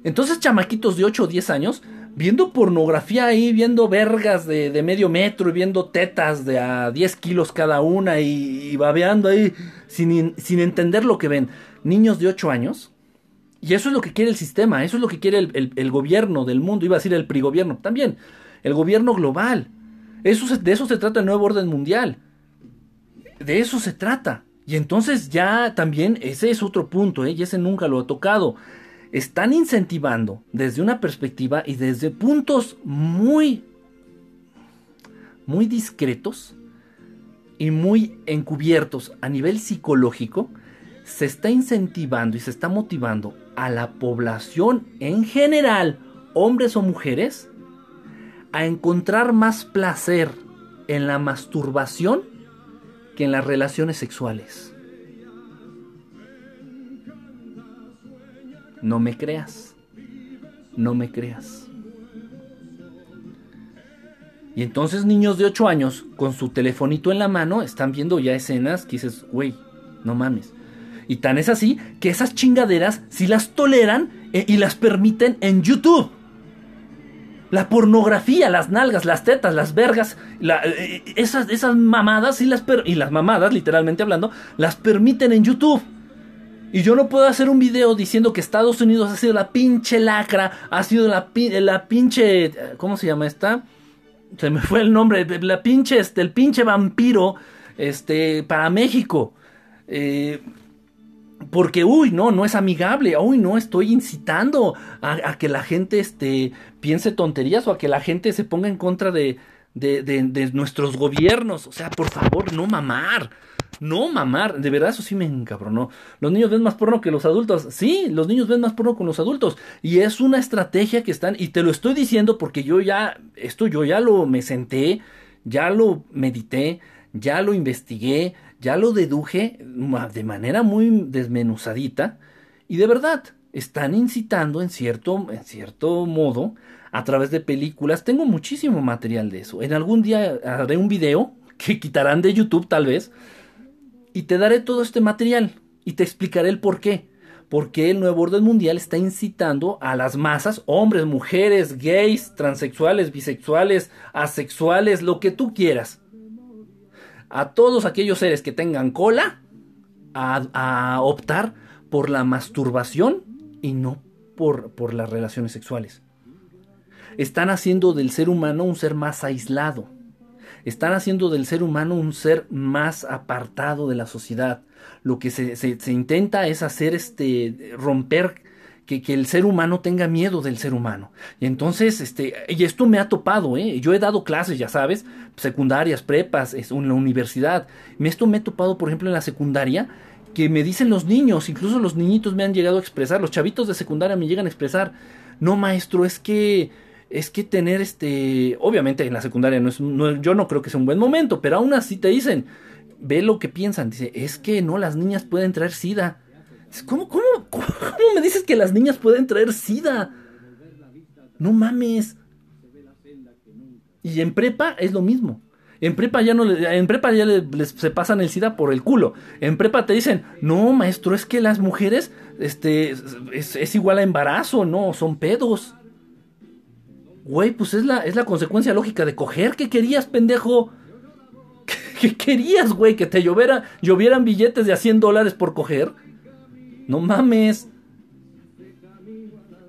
Entonces 0.04 0.40
chamaquitos 0.40 0.98
de 0.98 1.04
8 1.04 1.24
o 1.24 1.28
10 1.28 1.50
años 1.50 1.82
viendo 2.16 2.54
pornografía 2.54 3.26
ahí, 3.26 3.52
viendo 3.52 3.88
vergas 3.90 4.48
de, 4.48 4.82
medio 4.84 5.10
metro 5.10 5.50
y 5.50 5.54
viendo 5.54 5.86
tetas 5.86 6.46
de 6.46 6.60
a 6.60 6.92
10 6.92 7.16
kilos 7.18 7.52
cada 7.52 7.82
una 7.82 8.20
y, 8.22 8.76
babeando 8.78 9.30
ahí 9.30 9.54
sin, 9.88 10.34
sin, 10.38 10.60
entender 10.60 11.04
lo 11.06 11.18
que 11.18 11.28
ven. 11.28 11.50
Niños 11.84 12.18
de 12.20 12.28
8 12.28 12.50
años. 12.50 12.92
Y 13.62 13.74
eso 13.74 13.90
es 13.90 13.94
lo 13.94 14.02
que 14.02 14.14
quiere 14.14 14.32
el 14.32 14.38
sistema, 14.38 14.84
eso 14.84 14.98
es 14.98 15.02
lo 15.02 15.08
que 15.08 15.20
quiere 15.20 15.40
el, 15.40 15.92
gobierno 15.92 16.46
del 16.46 16.60
mundo, 16.60 16.86
iba 16.86 16.96
a 16.96 17.00
decir 17.00 17.14
el 17.14 17.26
prigobierno 17.26 17.80
también, 17.82 18.18
el 18.64 18.74
gobierno 18.74 19.14
global. 19.16 19.70
Eso, 20.24 20.56
de 20.58 20.72
eso 20.72 20.86
se 20.86 20.98
trata 20.98 21.20
el 21.20 21.26
nuevo 21.26 21.46
orden 21.46 21.68
mundial. 21.68 22.18
De 23.40 23.60
eso 23.60 23.80
se 23.80 23.92
trata. 23.92 24.44
Y 24.68 24.76
entonces 24.76 25.30
ya 25.30 25.74
también 25.76 26.18
ese 26.22 26.50
es 26.52 26.64
otro 26.64 26.90
punto, 26.90 27.26
¿eh? 27.26 27.32
y 27.32 27.42
ese 27.42 27.58
nunca 27.58 27.88
lo 27.88 28.00
ha 28.00 28.08
tocado 28.08 28.56
están 29.16 29.54
incentivando 29.54 30.44
desde 30.52 30.82
una 30.82 31.00
perspectiva 31.00 31.64
y 31.66 31.76
desde 31.76 32.12
puntos 32.12 32.76
muy, 32.84 33.64
muy 35.46 35.68
discretos 35.68 36.54
y 37.58 37.72
muy 37.72 38.20
encubiertos 38.26 39.14
a 39.22 39.30
nivel 39.30 39.60
psicológico, 39.60 40.50
se 41.06 41.24
está 41.24 41.50
incentivando 41.50 42.36
y 42.36 42.42
se 42.42 42.50
está 42.52 42.68
motivando 42.68 43.38
a 43.56 43.70
la 43.70 43.94
población 43.94 44.86
en 45.00 45.24
general, 45.24 45.98
hombres 46.34 46.76
o 46.76 46.82
mujeres, 46.82 47.48
a 48.52 48.66
encontrar 48.66 49.32
más 49.32 49.64
placer 49.64 50.30
en 50.90 51.08
la 51.08 51.20
masturbación 51.20 52.24
que 53.16 53.24
en 53.24 53.32
las 53.32 53.46
relaciones 53.46 53.96
sexuales. 53.96 54.75
No 58.86 59.00
me 59.00 59.18
creas. 59.18 59.74
No 60.78 60.94
me 60.94 61.12
creas. 61.12 61.66
Y 64.56 64.62
entonces 64.62 65.06
niños 65.06 65.40
de 65.40 65.46
8 65.46 65.68
años 65.68 66.06
con 66.18 66.34
su 66.34 66.50
telefonito 66.50 67.12
en 67.12 67.18
la 67.18 67.28
mano 67.28 67.64
están 67.64 67.94
viendo 67.94 68.20
ya 68.20 68.36
escenas 68.36 68.86
que 68.86 68.92
dices, 68.92 69.26
güey, 69.32 69.56
no 70.04 70.14
mames. 70.14 70.54
Y 71.08 71.16
tan 71.16 71.40
es 71.40 71.50
así 71.50 71.80
que 72.00 72.10
esas 72.10 72.36
chingaderas 72.36 73.02
si 73.10 73.26
las 73.26 73.56
toleran 73.56 74.12
eh, 74.34 74.46
y 74.48 74.58
las 74.58 74.76
permiten 74.76 75.38
en 75.42 75.64
YouTube. 75.64 76.12
La 77.50 77.70
pornografía, 77.70 78.52
las 78.52 78.70
nalgas, 78.70 79.04
las 79.04 79.24
tetas, 79.24 79.56
las 79.56 79.74
vergas, 79.74 80.16
eh, 80.42 81.02
esas, 81.16 81.50
esas 81.50 81.76
mamadas 81.76 82.40
y 82.40 82.46
las, 82.46 82.64
y 82.86 82.94
las 82.94 83.10
mamadas, 83.10 83.52
literalmente 83.52 84.04
hablando, 84.04 84.30
las 84.58 84.76
permiten 84.76 85.34
en 85.34 85.44
YouTube. 85.44 85.82
Y 86.76 86.84
yo 86.84 86.94
no 86.98 87.08
puedo 87.08 87.26
hacer 87.26 87.50
un 87.50 87.58
video 87.58 87.96
diciendo 87.96 88.34
que 88.34 88.42
Estados 88.42 88.82
Unidos 88.82 89.10
ha 89.10 89.16
sido 89.16 89.32
la 89.32 89.54
pinche 89.54 89.98
lacra, 89.98 90.68
ha 90.70 90.84
sido 90.84 91.08
la, 91.08 91.32
la 91.34 91.88
pinche... 91.88 92.52
¿Cómo 92.76 92.98
se 92.98 93.08
llama 93.08 93.28
esta? 93.28 93.64
Se 94.38 94.50
me 94.50 94.60
fue 94.60 94.82
el 94.82 94.92
nombre, 94.92 95.26
la 95.40 95.64
pinche, 95.64 95.98
este, 95.98 96.20
el 96.20 96.34
pinche 96.34 96.66
vampiro, 96.66 97.36
este, 97.78 98.44
para 98.44 98.70
México. 98.70 99.34
Eh, 99.88 100.42
porque, 101.50 101.86
uy, 101.86 102.12
no, 102.12 102.32
no 102.32 102.44
es 102.44 102.56
amigable, 102.56 103.16
uy, 103.18 103.38
no, 103.38 103.58
estoy 103.58 103.94
incitando 103.94 104.74
a, 105.02 105.38
que 105.38 105.48
la 105.48 105.64
gente, 105.64 106.00
este, 106.00 106.52
piense 106.82 107.14
tonterías 107.14 107.66
o 107.68 107.72
a 107.72 107.78
que 107.78 107.88
la 107.88 108.02
gente 108.02 108.34
se 108.34 108.44
ponga 108.44 108.68
en 108.68 108.76
contra 108.76 109.12
de, 109.12 109.38
de, 109.76 110.04
de, 110.04 110.24
de 110.24 110.52
nuestros 110.52 110.98
gobiernos. 110.98 111.68
O 111.68 111.72
sea, 111.72 111.90
por 111.90 112.10
favor, 112.10 112.52
no 112.52 112.68
mamar. 112.68 113.30
No 113.80 114.10
mamar, 114.12 114.60
de 114.62 114.70
verdad 114.70 114.90
eso 114.90 115.02
sí 115.02 115.16
me 115.16 115.26
encabronó. 115.26 115.90
Los 116.20 116.32
niños 116.32 116.50
ven 116.50 116.64
más 116.64 116.76
porno 116.76 117.02
que 117.02 117.12
los 117.12 117.26
adultos. 117.26 117.68
Sí, 117.70 118.08
los 118.10 118.28
niños 118.28 118.48
ven 118.48 118.62
más 118.62 118.74
porno 118.74 118.96
con 118.96 119.06
los 119.06 119.20
adultos. 119.20 119.58
Y 119.82 120.00
es 120.00 120.22
una 120.22 120.40
estrategia 120.40 121.04
que 121.04 121.12
están, 121.12 121.36
y 121.38 121.50
te 121.50 121.64
lo 121.64 121.72
estoy 121.72 121.94
diciendo 121.94 122.38
porque 122.38 122.64
yo 122.64 122.80
ya, 122.82 123.20
esto 123.36 123.68
yo 123.68 123.84
ya 123.84 124.00
lo 124.00 124.26
me 124.26 124.42
senté, 124.42 125.02
ya 125.44 125.70
lo 125.70 126.04
medité, 126.12 126.80
ya 127.14 127.42
lo 127.42 127.54
investigué, 127.54 128.34
ya 128.60 128.78
lo 128.78 128.92
deduje 128.92 129.60
de 129.60 130.24
manera 130.24 130.64
muy 130.64 130.90
desmenuzadita. 131.08 132.18
Y 132.68 132.78
de 132.78 132.88
verdad, 132.88 133.24
están 133.54 133.96
incitando 133.96 134.62
en 134.62 134.70
cierto, 134.70 135.28
en 135.32 135.44
cierto 135.44 136.06
modo 136.06 136.56
a 136.92 137.04
través 137.04 137.32
de 137.32 137.40
películas. 137.40 138.04
Tengo 138.04 138.26
muchísimo 138.26 138.82
material 138.82 139.30
de 139.30 139.40
eso. 139.40 139.62
En 139.62 139.74
algún 139.74 140.02
día 140.02 140.40
haré 140.44 140.78
un 140.78 140.88
video 140.88 141.34
que 141.58 141.80
quitarán 141.80 142.22
de 142.22 142.34
YouTube 142.34 142.68
tal 142.68 142.86
vez 142.86 143.12
y 144.16 144.24
te 144.24 144.38
daré 144.38 144.62
todo 144.62 144.82
este 144.82 145.02
material 145.02 145.60
y 145.84 145.94
te 145.94 146.04
explicaré 146.04 146.48
el 146.48 146.62
por 146.62 146.80
qué. 146.80 147.10
Porque 147.50 147.92
el 147.92 148.00
nuevo 148.00 148.22
orden 148.22 148.46
mundial 148.46 148.78
está 148.78 148.98
incitando 148.98 149.78
a 149.82 149.98
las 149.98 150.16
masas, 150.16 150.64
hombres, 150.68 151.06
mujeres, 151.06 151.78
gays, 151.78 152.34
transexuales, 152.34 153.12
bisexuales, 153.12 153.92
asexuales, 154.14 155.02
lo 155.02 155.20
que 155.20 155.32
tú 155.32 155.54
quieras. 155.54 156.02
A 157.28 157.54
todos 157.54 157.84
aquellos 157.84 158.20
seres 158.20 158.42
que 158.42 158.54
tengan 158.54 158.92
cola 158.92 159.42
a, 160.14 160.48
a 160.54 161.02
optar 161.02 161.54
por 161.90 162.10
la 162.10 162.24
masturbación 162.24 163.26
y 163.62 163.74
no 163.74 164.02
por, 164.38 164.72
por 164.72 164.94
las 164.94 165.10
relaciones 165.10 165.52
sexuales. 165.52 166.04
Están 167.18 167.50
haciendo 167.50 167.92
del 167.92 168.12
ser 168.12 168.30
humano 168.30 168.64
un 168.64 168.78
ser 168.78 168.96
más 168.96 169.26
aislado 169.26 169.90
están 170.66 170.94
haciendo 170.94 171.30
del 171.30 171.46
ser 171.46 171.64
humano 171.64 171.96
un 171.96 172.14
ser 172.14 172.46
más 172.50 173.04
apartado 173.04 173.88
de 173.90 173.96
la 173.96 174.06
sociedad. 174.06 174.62
Lo 175.04 175.20
que 175.20 175.32
se, 175.32 175.92
intenta 175.92 176.48
es 176.48 176.64
hacer 176.64 176.96
este 176.96 177.74
romper 177.78 178.42
que, 178.86 179.02
el 179.08 179.26
ser 179.26 179.46
humano 179.46 179.80
tenga 179.80 180.08
miedo 180.08 180.42
del 180.42 180.58
ser 180.58 180.74
humano. 180.74 181.12
Y 181.40 181.46
entonces, 181.46 182.02
este, 182.02 182.34
y 182.48 182.64
esto 182.64 182.86
me 182.86 183.00
ha 183.00 183.10
topado, 183.10 183.58
¿eh? 183.58 183.80
Yo 183.80 183.94
he 183.94 184.00
dado 184.00 184.24
clases, 184.24 184.58
ya 184.58 184.68
sabes, 184.68 185.06
secundarias, 185.36 186.02
prepas, 186.02 186.54
en 186.54 186.88
la 186.88 186.94
universidad. 186.94 187.68
Esto 188.00 188.28
me 188.28 188.38
he 188.38 188.42
topado, 188.42 188.78
por 188.78 188.90
ejemplo, 188.90 189.10
en 189.10 189.14
la 189.14 189.22
secundaria, 189.22 189.88
que 190.36 190.50
me 190.50 190.64
dicen 190.64 190.90
los 190.90 191.06
niños, 191.06 191.50
incluso 191.50 191.80
los 191.80 191.96
niñitos 191.96 192.36
me 192.36 192.44
han 192.44 192.54
llegado 192.54 192.78
a 192.78 192.82
expresar, 192.82 193.22
los 193.22 193.32
chavitos 193.32 193.68
de 193.68 193.74
secundaria 193.74 194.16
me 194.16 194.28
llegan 194.28 194.46
a 194.46 194.50
expresar, 194.50 194.94
no 195.40 195.56
maestro, 195.56 196.06
es 196.06 196.20
que 196.20 196.70
es 197.16 197.30
que 197.30 197.46
tener 197.46 197.80
este, 197.80 198.58
obviamente 198.60 199.06
en 199.08 199.14
la 199.14 199.22
secundaria 199.22 199.62
no 199.62 199.70
es, 199.70 199.78
yo 200.22 200.36
no 200.36 200.50
creo 200.50 200.62
que 200.62 200.70
sea 200.70 200.82
un 200.82 200.86
buen 200.86 201.00
momento, 201.00 201.40
pero 201.40 201.56
aún 201.56 201.74
así 201.74 201.96
te 201.96 202.10
dicen, 202.10 202.46
ve 203.00 203.22
lo 203.22 203.40
que 203.40 203.48
piensan, 203.48 203.90
dice, 203.90 204.12
es 204.14 204.38
que 204.38 204.62
no, 204.62 204.78
las 204.78 204.98
niñas 204.98 205.24
pueden 205.24 205.54
traer 205.54 205.72
sida. 205.72 206.20
¿Cómo, 206.86 207.08
cómo, 207.08 207.24
cómo, 207.50 207.66
me 208.16 208.22
dices 208.22 208.44
que 208.44 208.58
las 208.58 208.74
niñas 208.74 208.98
pueden 208.98 209.28
traer 209.28 209.54
sida? 209.54 210.14
No 211.40 211.54
mames. 211.54 212.18
Y 214.04 214.20
en 214.20 214.34
prepa 214.34 214.72
es 214.72 214.92
lo 214.92 215.02
mismo. 215.02 215.42
En 215.80 215.96
prepa 215.96 216.22
ya 216.22 216.34
no 216.34 216.50
en 216.52 216.88
prepa 216.88 217.14
ya 217.14 217.26
les, 217.26 217.70
se 217.70 217.92
pasan 217.92 218.20
el 218.20 218.28
SIDA 218.28 218.58
por 218.58 218.74
el 218.74 218.84
culo. 218.84 219.14
En 219.40 219.56
prepa 219.56 219.86
te 219.86 219.94
dicen, 219.94 220.26
no, 220.42 220.74
maestro, 220.74 221.16
es 221.16 221.26
que 221.26 221.40
las 221.40 221.60
mujeres, 221.60 222.12
este, 222.40 222.90
es, 223.32 223.56
es 223.56 223.76
igual 223.76 224.00
a 224.00 224.04
embarazo, 224.04 224.66
no, 224.66 224.92
son 224.92 225.16
pedos. 225.16 225.76
Güey, 227.26 227.52
pues 227.52 227.74
es 227.74 227.84
la, 227.84 227.98
es 228.00 228.16
la 228.16 228.24
consecuencia 228.24 228.74
lógica 228.76 229.04
de 229.04 229.16
coger. 229.16 229.56
¿Qué 229.56 229.68
querías, 229.68 230.06
pendejo? 230.06 230.70
¿Qué, 232.00 232.16
querías, 232.16 232.72
güey? 232.72 232.96
¿Que 232.96 233.08
te 233.08 233.24
lloviera, 233.24 233.64
llovieran 233.82 234.24
billetes 234.24 234.68
de 234.68 234.74
a 234.74 234.78
100 234.78 235.00
dólares 235.00 235.34
por 235.34 235.56
coger? 235.56 235.92
No 236.88 237.00
mames. 237.00 237.68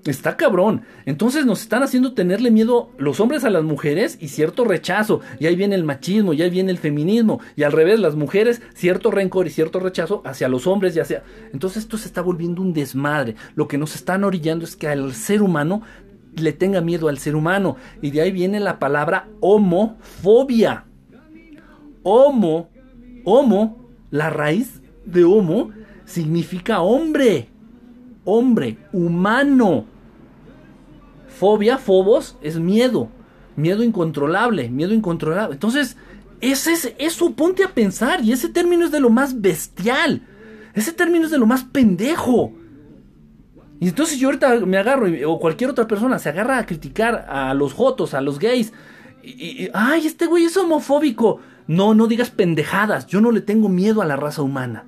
Está 0.04 0.36
cabrón. 0.36 0.82
Entonces 1.06 1.46
nos 1.46 1.62
están 1.62 1.82
haciendo 1.82 2.12
tenerle 2.12 2.50
miedo 2.50 2.90
los 2.98 3.20
hombres 3.20 3.42
a 3.42 3.50
las 3.50 3.64
mujeres 3.64 4.18
y 4.20 4.28
cierto 4.28 4.64
rechazo. 4.64 5.22
Y 5.40 5.46
ahí 5.46 5.56
viene 5.56 5.74
el 5.74 5.82
machismo, 5.82 6.34
y 6.34 6.42
ahí 6.42 6.50
viene 6.50 6.70
el 6.70 6.78
feminismo. 6.78 7.40
Y 7.56 7.62
al 7.62 7.72
revés, 7.72 7.98
las 7.98 8.16
mujeres, 8.16 8.60
cierto 8.74 9.10
rencor 9.10 9.46
y 9.46 9.50
cierto 9.50 9.80
rechazo 9.80 10.20
hacia 10.26 10.48
los 10.48 10.66
hombres 10.66 10.94
y 10.94 11.00
hacia... 11.00 11.24
Entonces 11.52 11.84
esto 11.84 11.96
se 11.96 12.06
está 12.06 12.20
volviendo 12.20 12.60
un 12.60 12.74
desmadre. 12.74 13.34
Lo 13.54 13.66
que 13.66 13.78
nos 13.78 13.94
están 13.94 14.24
orillando 14.24 14.64
es 14.64 14.76
que 14.76 14.88
al 14.88 15.14
ser 15.14 15.42
humano 15.42 15.82
le 16.42 16.52
tenga 16.52 16.80
miedo 16.80 17.08
al 17.08 17.18
ser 17.18 17.36
humano. 17.36 17.76
Y 18.02 18.10
de 18.10 18.20
ahí 18.20 18.30
viene 18.30 18.60
la 18.60 18.78
palabra 18.78 19.28
homofobia. 19.40 20.84
Homo, 22.02 22.68
homo, 23.24 23.78
la 24.10 24.30
raíz 24.30 24.80
de 25.04 25.24
homo 25.24 25.70
significa 26.04 26.80
hombre. 26.80 27.48
Hombre, 28.24 28.78
humano. 28.92 29.84
Fobia, 31.28 31.78
fobos, 31.78 32.36
es 32.42 32.58
miedo. 32.58 33.08
Miedo 33.56 33.82
incontrolable, 33.82 34.68
miedo 34.68 34.94
incontrolable. 34.94 35.54
Entonces, 35.54 35.96
ese 36.40 36.72
es 36.72 36.94
eso, 36.98 37.32
ponte 37.32 37.64
a 37.64 37.72
pensar. 37.72 38.22
Y 38.22 38.32
ese 38.32 38.48
término 38.48 38.84
es 38.84 38.90
de 38.90 39.00
lo 39.00 39.10
más 39.10 39.40
bestial. 39.40 40.22
Ese 40.74 40.92
término 40.92 41.24
es 41.24 41.30
de 41.30 41.38
lo 41.38 41.46
más 41.46 41.64
pendejo. 41.64 42.52
Y 43.78 43.88
entonces 43.88 44.18
yo 44.18 44.28
ahorita 44.28 44.60
me 44.60 44.78
agarro, 44.78 45.06
o 45.26 45.38
cualquier 45.38 45.70
otra 45.70 45.86
persona 45.86 46.18
se 46.18 46.30
agarra 46.30 46.58
a 46.58 46.66
criticar 46.66 47.26
a 47.28 47.52
los 47.54 47.74
jotos, 47.74 48.14
a 48.14 48.20
los 48.20 48.38
gays. 48.38 48.72
Y, 49.22 49.68
ay, 49.74 50.06
este 50.06 50.26
güey 50.26 50.44
es 50.44 50.56
homofóbico. 50.56 51.40
No, 51.66 51.94
no 51.94 52.06
digas 52.06 52.30
pendejadas. 52.30 53.06
Yo 53.06 53.20
no 53.20 53.32
le 53.32 53.40
tengo 53.40 53.68
miedo 53.68 54.00
a 54.00 54.06
la 54.06 54.16
raza 54.16 54.42
humana. 54.42 54.86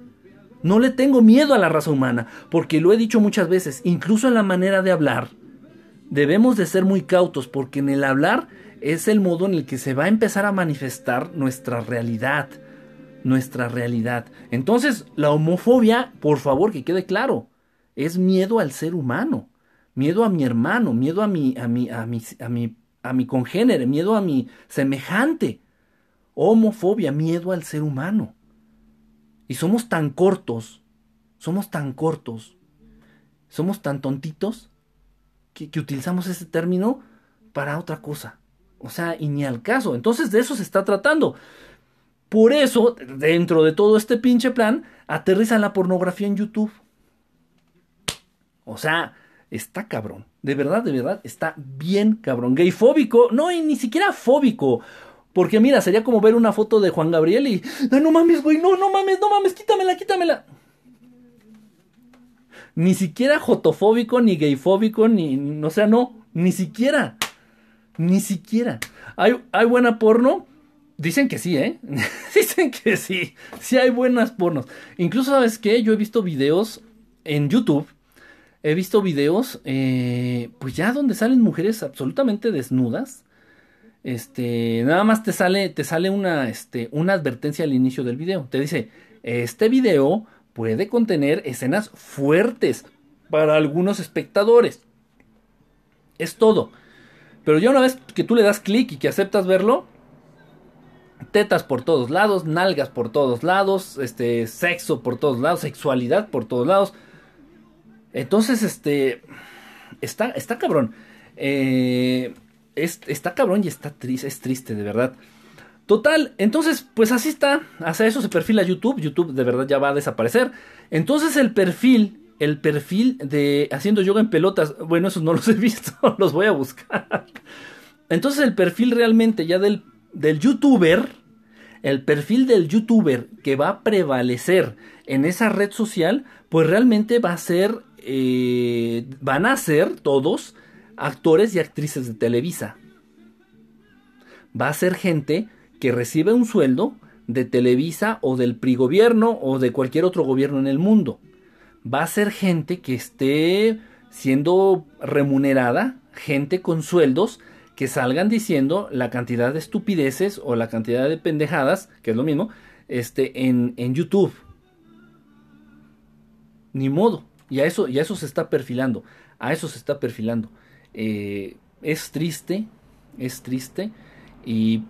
No 0.63 0.79
le 0.79 0.91
tengo 0.91 1.23
miedo 1.23 1.55
a 1.55 1.59
la 1.59 1.69
raza 1.69 1.91
humana, 1.91 2.27
porque 2.51 2.81
lo 2.81 2.93
he 2.93 2.97
dicho 2.97 3.21
muchas 3.21 3.49
veces, 3.49 3.81
incluso 3.85 4.27
en 4.27 4.35
la 4.35 4.43
manera 4.43 4.83
de 4.83 4.91
hablar. 4.91 5.29
Debemos 6.11 6.57
de 6.57 6.67
ser 6.67 6.85
muy 6.85 7.03
cautos, 7.03 7.47
porque 7.47 7.81
en 7.81 7.91
el 7.91 8.03
hablar 8.03 8.49
es 8.81 9.07
el 9.07 9.21
modo 9.21 9.47
en 9.47 9.55
el 9.55 9.67
que 9.67 9.79
se 9.79 9.95
va 9.95 10.05
a 10.05 10.09
empezar 10.09 10.47
a 10.47 10.53
manifestar 10.53 11.33
nuestra 11.35 11.81
realidad. 11.81 12.49
Nuestra 13.23 13.69
realidad. 13.69 14.27
Entonces, 14.51 15.05
la 15.15 15.31
homofobia, 15.31 16.13
por 16.21 16.39
favor, 16.39 16.73
que 16.73 16.85
quede 16.85 17.05
claro 17.05 17.49
es 17.99 18.17
miedo 18.17 18.61
al 18.61 18.71
ser 18.71 18.95
humano, 18.95 19.49
miedo 19.97 20.25
a 20.25 20.29
mi 20.29 20.45
hermano, 20.45 20.95
miedo 20.95 21.21
a 21.21 21.27
mi, 21.27 21.57
a 21.59 21.67
mi, 21.67 21.91
a 21.91 22.07
mi, 22.07 22.23
a 22.39 22.49
mi, 22.49 22.77
a 23.03 23.13
mi 23.13 23.27
congénere, 23.27 23.87
miedo 23.87 24.15
a 24.15 24.21
mi 24.21 24.49
semejante. 24.69 25.61
Homofobia, 26.35 27.11
miedo 27.11 27.51
al 27.51 27.65
ser 27.65 27.83
humano. 27.83 28.37
Y 29.49 29.55
somos 29.55 29.89
tan 29.89 30.11
cortos, 30.11 30.81
somos 31.39 31.73
tan 31.73 31.93
cortos, 31.93 32.57
somos 33.49 33.83
tan 33.83 34.01
tontitos 34.01 34.71
que, 35.53 35.69
que 35.69 35.81
utilizamos 35.81 36.29
ese 36.29 36.45
término 36.45 37.01
para 37.53 37.81
otra 37.81 38.01
cosa. 38.01 38.39
O 38.79 38.91
sea, 38.91 39.17
y 39.19 39.27
ni 39.29 39.45
al 39.45 39.61
caso. 39.61 39.97
Entonces 39.97 40.31
de 40.31 40.39
eso 40.39 40.55
se 40.55 40.63
está 40.63 40.85
tratando. 40.85 41.35
Por 42.29 42.53
eso, 42.53 42.95
dentro 43.17 43.65
de 43.65 43.73
todo 43.73 43.97
este 43.97 44.19
pinche 44.19 44.53
plan, 44.53 44.85
aterriza 45.09 45.59
la 45.59 45.73
pornografía 45.73 46.29
en 46.29 46.37
YouTube. 46.37 46.71
O 48.69 48.77
sea, 48.77 49.15
está 49.51 49.89
cabrón. 49.89 50.27
De 50.43 50.55
verdad, 50.55 50.83
de 50.83 50.93
verdad, 50.93 51.21
está 51.25 51.55
bien 51.57 52.17
cabrón. 52.21 52.55
Gayfóbico, 52.55 53.31
no, 53.33 53.51
y 53.51 53.63
ni 53.63 53.77
siquiera 53.77 54.13
fóbico. 54.13 54.81
Porque 55.33 55.59
mira, 55.59 55.81
sería 55.81 56.05
como 56.05 56.21
ver 56.21 56.35
una 56.35 56.53
foto 56.53 56.79
de 56.79 56.91
Juan 56.91 57.11
Gabriel 57.11 57.47
y. 57.47 57.63
no 57.91 58.13
mames, 58.13 58.43
güey, 58.43 58.59
no, 58.59 58.77
no 58.77 58.91
mames, 58.91 59.19
no 59.21 59.31
mames, 59.31 59.55
quítamela, 59.55 59.97
quítamela. 59.97 60.45
Ni 62.75 62.95
siquiera 62.95 63.41
jotofóbico, 63.41 64.21
ni 64.21 64.37
gayfóbico, 64.37 65.09
ni. 65.09 65.63
O 65.65 65.71
sea, 65.71 65.87
no, 65.87 66.15
ni 66.35 66.53
siquiera. 66.53 67.17
Ni 67.97 68.21
siquiera. 68.21 68.81
¿Hay, 69.17 69.43
hay 69.51 69.67
buena 69.67 69.99
porno? 69.99 70.47
Dicen 70.99 71.29
que 71.29 71.39
sí, 71.39 71.57
¿eh? 71.57 71.79
Dicen 72.35 72.71
que 72.71 72.99
sí. 72.99 73.35
Sí 73.61 73.79
hay 73.79 73.89
buenas 73.89 74.33
pornos. 74.33 74.67
Incluso, 74.99 75.31
¿sabes 75.31 75.59
qué? 75.59 75.83
Yo 75.83 75.95
he 75.95 75.97
visto 75.97 76.23
videos 76.23 76.83
en 77.25 77.49
YouTube 77.49 77.87
He 78.69 78.75
visto 78.75 79.01
videos, 79.01 79.63
eh, 79.65 80.51
pues 80.59 80.77
ya 80.77 80.93
donde 80.93 81.15
salen 81.15 81.41
mujeres 81.41 81.83
absolutamente 81.83 82.53
desnudas. 82.53 83.25
Este, 84.05 84.83
nada 84.85 85.05
más 85.05 85.23
te 85.23 85.33
sale, 85.33 85.71
te 85.71 85.85
sale 85.85 86.11
una, 86.11 86.51
este, 86.51 86.91
una 86.93 87.15
advertencia 87.15 87.65
al 87.65 87.73
inicio 87.73 88.05
del 88.05 88.19
video. 88.19 88.47
Te 88.51 88.61
dice, 88.61 88.91
este 89.23 89.71
video 89.71 90.27
puede 90.53 90.87
contener 90.89 91.41
escenas 91.47 91.89
fuertes 91.95 92.85
para 93.31 93.57
algunos 93.57 94.01
espectadores. 94.01 94.83
Es 96.19 96.37
todo. 96.37 96.71
Pero 97.47 97.59
ya 97.59 97.71
una 97.71 97.81
vez 97.81 97.97
que 98.15 98.23
tú 98.23 98.35
le 98.35 98.43
das 98.43 98.61
clic 98.61 98.93
y 98.93 98.97
que 98.99 99.09
aceptas 99.09 99.47
verlo, 99.47 99.87
tetas 101.31 101.63
por 101.63 101.81
todos 101.81 102.11
lados, 102.11 102.45
nalgas 102.45 102.91
por 102.91 103.11
todos 103.11 103.43
lados, 103.43 103.97
este, 103.97 104.47
sexo 104.47 105.03
por 105.03 105.17
todos 105.17 105.41
lados, 105.41 105.61
sexualidad 105.61 106.29
por 106.29 106.45
todos 106.45 106.67
lados 106.67 106.93
entonces, 108.21 108.63
este. 108.63 109.23
Está, 110.01 110.31
está 110.31 110.59
cabrón. 110.59 110.95
Eh, 111.37 112.35
está 112.75 113.35
cabrón 113.35 113.63
y 113.65 113.69
está 113.69 113.91
triste, 113.91 114.27
es 114.27 114.41
triste, 114.41 114.75
de 114.75 114.83
verdad. 114.83 115.15
Total, 115.87 116.35
entonces, 116.37 116.87
pues 116.95 117.13
así 117.13 117.29
está. 117.29 117.63
Hacia 117.79 118.07
eso 118.07 118.21
se 118.21 118.29
perfila 118.29 118.63
YouTube. 118.63 119.01
YouTube 119.01 119.33
de 119.33 119.45
verdad 119.45 119.67
ya 119.67 119.79
va 119.79 119.91
a 119.91 119.95
desaparecer. 119.95 120.51
Entonces 120.91 121.37
el 121.37 121.53
perfil, 121.55 122.21
el 122.41 122.59
perfil 122.59 123.19
de 123.19 123.69
haciendo 123.73 124.03
yoga 124.03 124.21
en 124.21 124.31
pelotas, 124.31 124.77
bueno, 124.79 125.09
esos 125.09 125.23
no 125.23 125.33
los 125.33 125.49
he 125.49 125.53
visto, 125.55 125.93
los 126.19 126.33
voy 126.33 126.47
a 126.47 126.53
buscar. 126.53 127.27
Entonces 128.09 128.45
el 128.45 128.55
perfil 128.55 128.91
realmente 128.91 129.47
ya 129.47 129.59
del, 129.59 129.83
del 130.13 130.41
youtuber, 130.41 131.09
el 131.83 132.03
perfil 132.03 132.47
del 132.47 132.69
youtuber 132.69 133.29
que 133.43 133.57
va 133.57 133.69
a 133.69 133.83
prevalecer 133.83 134.77
en 135.07 135.25
esa 135.25 135.49
red 135.49 135.71
social, 135.71 136.25
pues 136.49 136.67
realmente 136.67 137.19
va 137.19 137.33
a 137.33 137.39
ser, 137.39 137.79
eh, 138.03 139.07
van 139.21 139.47
a 139.47 139.57
ser 139.57 139.97
todos 140.01 140.55
actores 140.97 141.55
y 141.55 141.59
actrices 141.59 142.07
de 142.07 142.15
Televisa. 142.15 142.77
Va 144.59 144.69
a 144.69 144.75
ser 144.75 144.95
gente 144.95 145.49
que 145.81 145.93
recibe 145.93 146.33
un 146.33 146.45
sueldo 146.45 146.95
de 147.27 147.45
Televisa 147.45 148.19
o 148.23 148.37
del 148.37 148.57
PRI 148.57 148.75
gobierno 148.75 149.39
o 149.41 149.59
de 149.59 149.73
cualquier 149.73 150.05
otro 150.05 150.25
gobierno 150.25 150.59
en 150.59 150.67
el 150.67 150.79
mundo. 150.79 151.21
Va 151.87 152.03
a 152.03 152.07
ser 152.07 152.31
gente 152.31 152.81
que 152.81 152.95
esté 152.95 153.79
siendo 154.11 154.87
remunerada, 155.01 156.01
gente 156.13 156.61
con 156.61 156.83
sueldos 156.83 157.39
que 157.77 157.87
salgan 157.87 158.29
diciendo 158.29 158.89
la 158.91 159.11
cantidad 159.11 159.53
de 159.53 159.61
estupideces 159.61 160.41
o 160.43 160.57
la 160.57 160.69
cantidad 160.69 161.09
de 161.09 161.17
pendejadas, 161.17 161.91
que 162.03 162.11
es 162.11 162.17
lo 162.17 162.25
mismo, 162.25 162.49
este, 162.89 163.47
en, 163.47 163.75
en 163.77 163.95
YouTube. 163.95 164.33
Ni 166.73 166.89
modo. 166.89 167.25
Y 167.51 167.61
a, 167.61 167.65
eso, 167.65 167.89
y 167.89 167.99
a 167.99 168.03
eso 168.03 168.17
se 168.17 168.27
está 168.27 168.51
perfilando. 168.51 169.05
A 169.39 169.53
eso 169.53 169.69
se 169.69 169.79
está 169.79 170.01
perfilando. 170.01 170.51
Eh, 170.95 171.57
es 171.83 172.11
triste. 172.11 172.67
Es 173.19 173.43
triste. 173.43 173.91
Y 174.45 174.83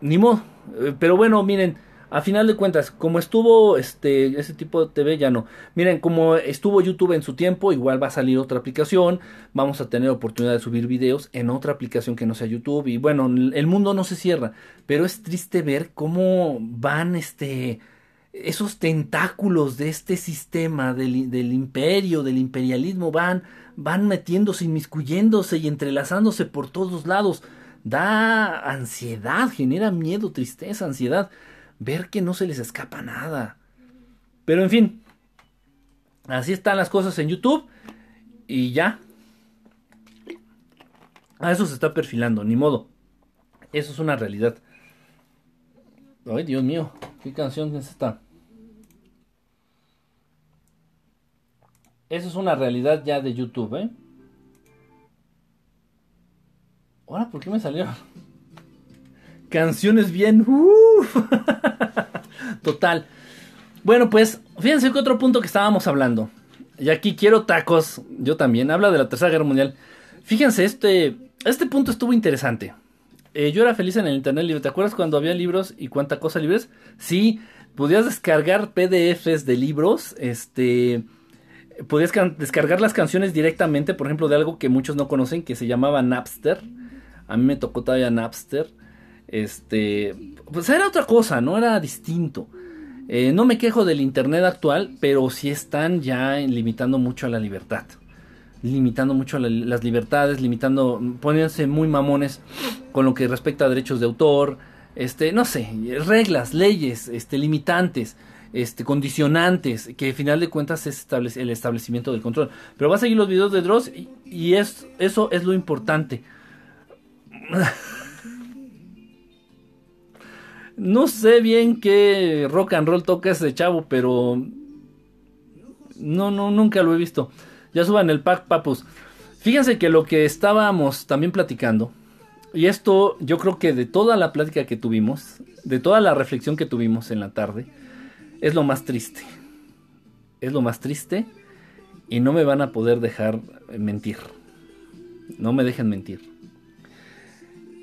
ni 0.00 0.18
modo. 0.18 0.42
Eh, 0.80 0.94
pero 0.98 1.16
bueno, 1.16 1.42
miren, 1.42 1.76
a 2.10 2.22
final 2.22 2.46
de 2.46 2.56
cuentas, 2.56 2.90
como 2.90 3.18
estuvo 3.18 3.76
este 3.76 4.38
ese 4.38 4.52
tipo 4.52 4.84
de 4.84 4.92
TV 4.92 5.16
ya 5.16 5.30
no. 5.30 5.46
Miren, 5.74 6.00
como 6.00 6.36
estuvo 6.36 6.80
YouTube 6.80 7.12
en 7.12 7.22
su 7.22 7.34
tiempo, 7.34 7.72
igual 7.72 8.02
va 8.02 8.08
a 8.08 8.10
salir 8.10 8.38
otra 8.38 8.58
aplicación, 8.58 9.20
vamos 9.52 9.80
a 9.80 9.88
tener 9.88 10.10
oportunidad 10.10 10.54
de 10.54 10.58
subir 10.58 10.86
videos 10.88 11.30
en 11.32 11.50
otra 11.50 11.72
aplicación 11.72 12.16
que 12.16 12.26
no 12.26 12.34
sea 12.34 12.48
YouTube 12.48 12.88
y 12.88 12.98
bueno, 12.98 13.26
el 13.26 13.66
mundo 13.68 13.94
no 13.94 14.02
se 14.04 14.16
cierra, 14.16 14.52
pero 14.86 15.04
es 15.04 15.22
triste 15.22 15.62
ver 15.62 15.90
cómo 15.94 16.58
van 16.60 17.14
este 17.14 17.78
esos 18.32 18.78
tentáculos 18.78 19.76
de 19.76 19.88
este 19.88 20.16
sistema 20.16 20.94
del, 20.94 21.52
imperio, 21.52 22.22
del 22.22 22.38
imperialismo 22.38 23.10
van 23.10 23.42
van 23.76 24.06
metiéndose, 24.06 24.66
inmiscuyéndose 24.66 25.56
y 25.56 25.66
entrelazándose 25.66 26.44
por 26.44 26.68
todos 26.68 27.06
lados 27.06 27.42
da 27.82 28.70
ansiedad, 28.70 29.48
genera 29.50 29.90
miedo, 29.90 30.32
tristeza, 30.32 30.84
ansiedad, 30.84 31.30
ver 31.78 32.10
que 32.10 32.20
no 32.20 32.34
se 32.34 32.46
les 32.46 32.58
escapa 32.58 33.00
nada. 33.00 33.56
Pero 34.44 34.62
en 34.62 34.70
fin, 34.70 35.02
así 36.28 36.52
están 36.52 36.76
las 36.76 36.90
cosas 36.90 37.18
en 37.18 37.28
YouTube 37.28 37.66
y 38.46 38.72
ya. 38.72 39.00
A 41.38 41.52
eso 41.52 41.64
se 41.64 41.72
está 41.72 41.94
perfilando, 41.94 42.44
ni 42.44 42.56
modo. 42.56 42.88
Eso 43.72 43.92
es 43.92 43.98
una 43.98 44.16
realidad. 44.16 44.58
Ay, 46.26 46.44
Dios 46.44 46.62
mío, 46.62 46.92
¿qué 47.22 47.32
canción 47.32 47.74
es 47.76 47.88
esta? 47.88 48.20
Eso 52.10 52.28
es 52.28 52.34
una 52.34 52.54
realidad 52.54 53.02
ya 53.04 53.20
de 53.20 53.34
YouTube, 53.34 53.74
¿eh? 53.76 53.90
Ahora, 57.08 57.30
¿por 57.30 57.40
qué 57.40 57.50
me 57.50 57.58
salieron? 57.58 57.94
Canciones 59.48 60.12
bien. 60.12 60.44
Total. 62.62 63.06
Bueno, 63.82 64.10
pues 64.10 64.40
fíjense 64.58 64.92
que 64.92 64.98
otro 64.98 65.18
punto 65.18 65.40
que 65.40 65.46
estábamos 65.46 65.86
hablando. 65.86 66.30
Y 66.78 66.90
aquí 66.90 67.16
quiero 67.16 67.46
tacos. 67.46 68.02
Yo 68.18 68.36
también. 68.36 68.70
Habla 68.70 68.90
de 68.90 68.98
la 68.98 69.08
Tercera 69.08 69.30
Guerra 69.30 69.44
Mundial. 69.44 69.74
Fíjense, 70.22 70.64
este, 70.64 71.16
este 71.44 71.66
punto 71.66 71.90
estuvo 71.90 72.12
interesante. 72.12 72.74
Eh, 73.34 73.52
yo 73.52 73.62
era 73.62 73.74
feliz 73.74 73.96
en 73.96 74.06
el 74.06 74.16
Internet 74.16 74.44
libre. 74.44 74.60
¿Te 74.60 74.68
acuerdas 74.68 74.94
cuando 74.94 75.16
había 75.16 75.34
libros 75.34 75.74
y 75.78 75.88
cuánta 75.88 76.18
cosa 76.20 76.38
libres? 76.40 76.68
Sí, 76.98 77.40
podías 77.74 78.04
descargar 78.04 78.72
PDFs 78.72 79.46
de 79.46 79.56
libros. 79.56 80.14
Este. 80.18 81.04
Podías 81.88 82.12
descargar 82.36 82.80
las 82.80 82.92
canciones 82.92 83.32
directamente, 83.32 83.94
por 83.94 84.06
ejemplo, 84.06 84.28
de 84.28 84.36
algo 84.36 84.58
que 84.58 84.68
muchos 84.68 84.96
no 84.96 85.08
conocen, 85.08 85.42
que 85.42 85.56
se 85.56 85.66
llamaba 85.66 86.02
Napster. 86.02 86.60
A 87.26 87.36
mí 87.36 87.44
me 87.44 87.56
tocó 87.56 87.82
todavía 87.82 88.10
Napster. 88.10 88.70
Este, 89.28 90.14
pues 90.52 90.68
era 90.68 90.88
otra 90.88 91.06
cosa, 91.06 91.40
no 91.40 91.56
era 91.56 91.78
distinto. 91.80 92.48
Eh, 93.08 93.32
no 93.32 93.44
me 93.44 93.58
quejo 93.58 93.84
del 93.84 94.00
internet 94.00 94.44
actual, 94.44 94.96
pero 95.00 95.30
sí 95.30 95.48
están 95.48 96.02
ya 96.02 96.36
limitando 96.36 96.98
mucho 96.98 97.26
a 97.26 97.30
la 97.30 97.38
libertad. 97.38 97.84
Limitando 98.62 99.14
mucho 99.14 99.38
las 99.38 99.84
libertades, 99.84 100.40
limitando, 100.40 101.00
poniéndose 101.20 101.66
muy 101.66 101.88
mamones 101.88 102.40
con 102.92 103.04
lo 103.04 103.14
que 103.14 103.28
respecta 103.28 103.64
a 103.64 103.68
derechos 103.68 104.00
de 104.00 104.06
autor, 104.06 104.58
este, 104.96 105.32
no 105.32 105.44
sé, 105.44 105.70
reglas, 106.06 106.52
leyes, 106.52 107.08
este, 107.08 107.38
limitantes, 107.38 108.16
este, 108.52 108.84
condicionantes, 108.84 109.90
que 109.96 110.08
al 110.08 110.14
final 110.14 110.40
de 110.40 110.48
cuentas 110.48 110.86
es 110.86 111.06
el 111.36 111.50
establecimiento 111.50 112.12
del 112.12 112.20
control. 112.20 112.50
Pero 112.76 112.90
va 112.90 112.96
a 112.96 112.98
seguir 112.98 113.16
los 113.16 113.28
videos 113.28 113.52
de 113.52 113.62
Dross 113.62 113.88
y, 113.88 114.08
y 114.24 114.54
es, 114.54 114.86
eso 114.98 115.30
es 115.30 115.44
lo 115.44 115.54
importante 115.54 116.22
no 120.76 121.08
sé 121.08 121.40
bien 121.40 121.80
qué 121.80 122.46
rock 122.50 122.74
and 122.74 122.86
roll 122.88 123.02
toca 123.02 123.30
ese 123.30 123.54
chavo, 123.54 123.86
pero 123.88 124.36
no, 125.96 126.30
no, 126.30 126.50
nunca 126.50 126.82
lo 126.82 126.94
he 126.94 126.98
visto. 126.98 127.30
Ya 127.72 127.84
suban 127.84 128.10
el 128.10 128.20
pack, 128.20 128.46
papus. 128.46 128.84
Fíjense 129.38 129.78
que 129.78 129.88
lo 129.88 130.04
que 130.04 130.24
estábamos 130.24 131.06
también 131.06 131.32
platicando, 131.32 131.92
y 132.52 132.66
esto 132.66 133.16
yo 133.20 133.38
creo 133.38 133.58
que 133.58 133.72
de 133.72 133.86
toda 133.86 134.16
la 134.16 134.32
plática 134.32 134.66
que 134.66 134.76
tuvimos, 134.76 135.36
de 135.64 135.78
toda 135.78 136.00
la 136.00 136.14
reflexión 136.14 136.56
que 136.56 136.66
tuvimos 136.66 137.10
en 137.10 137.20
la 137.20 137.30
tarde, 137.30 137.66
es 138.40 138.54
lo 138.54 138.62
más 138.64 138.84
triste. 138.84 139.22
Es 140.40 140.52
lo 140.52 140.62
más 140.62 140.80
triste 140.80 141.26
y 142.08 142.20
no 142.20 142.32
me 142.32 142.44
van 142.44 142.60
a 142.60 142.72
poder 142.72 143.00
dejar 143.00 143.40
mentir. 143.78 144.16
No 145.38 145.52
me 145.52 145.64
dejen 145.64 145.88
mentir. 145.88 146.28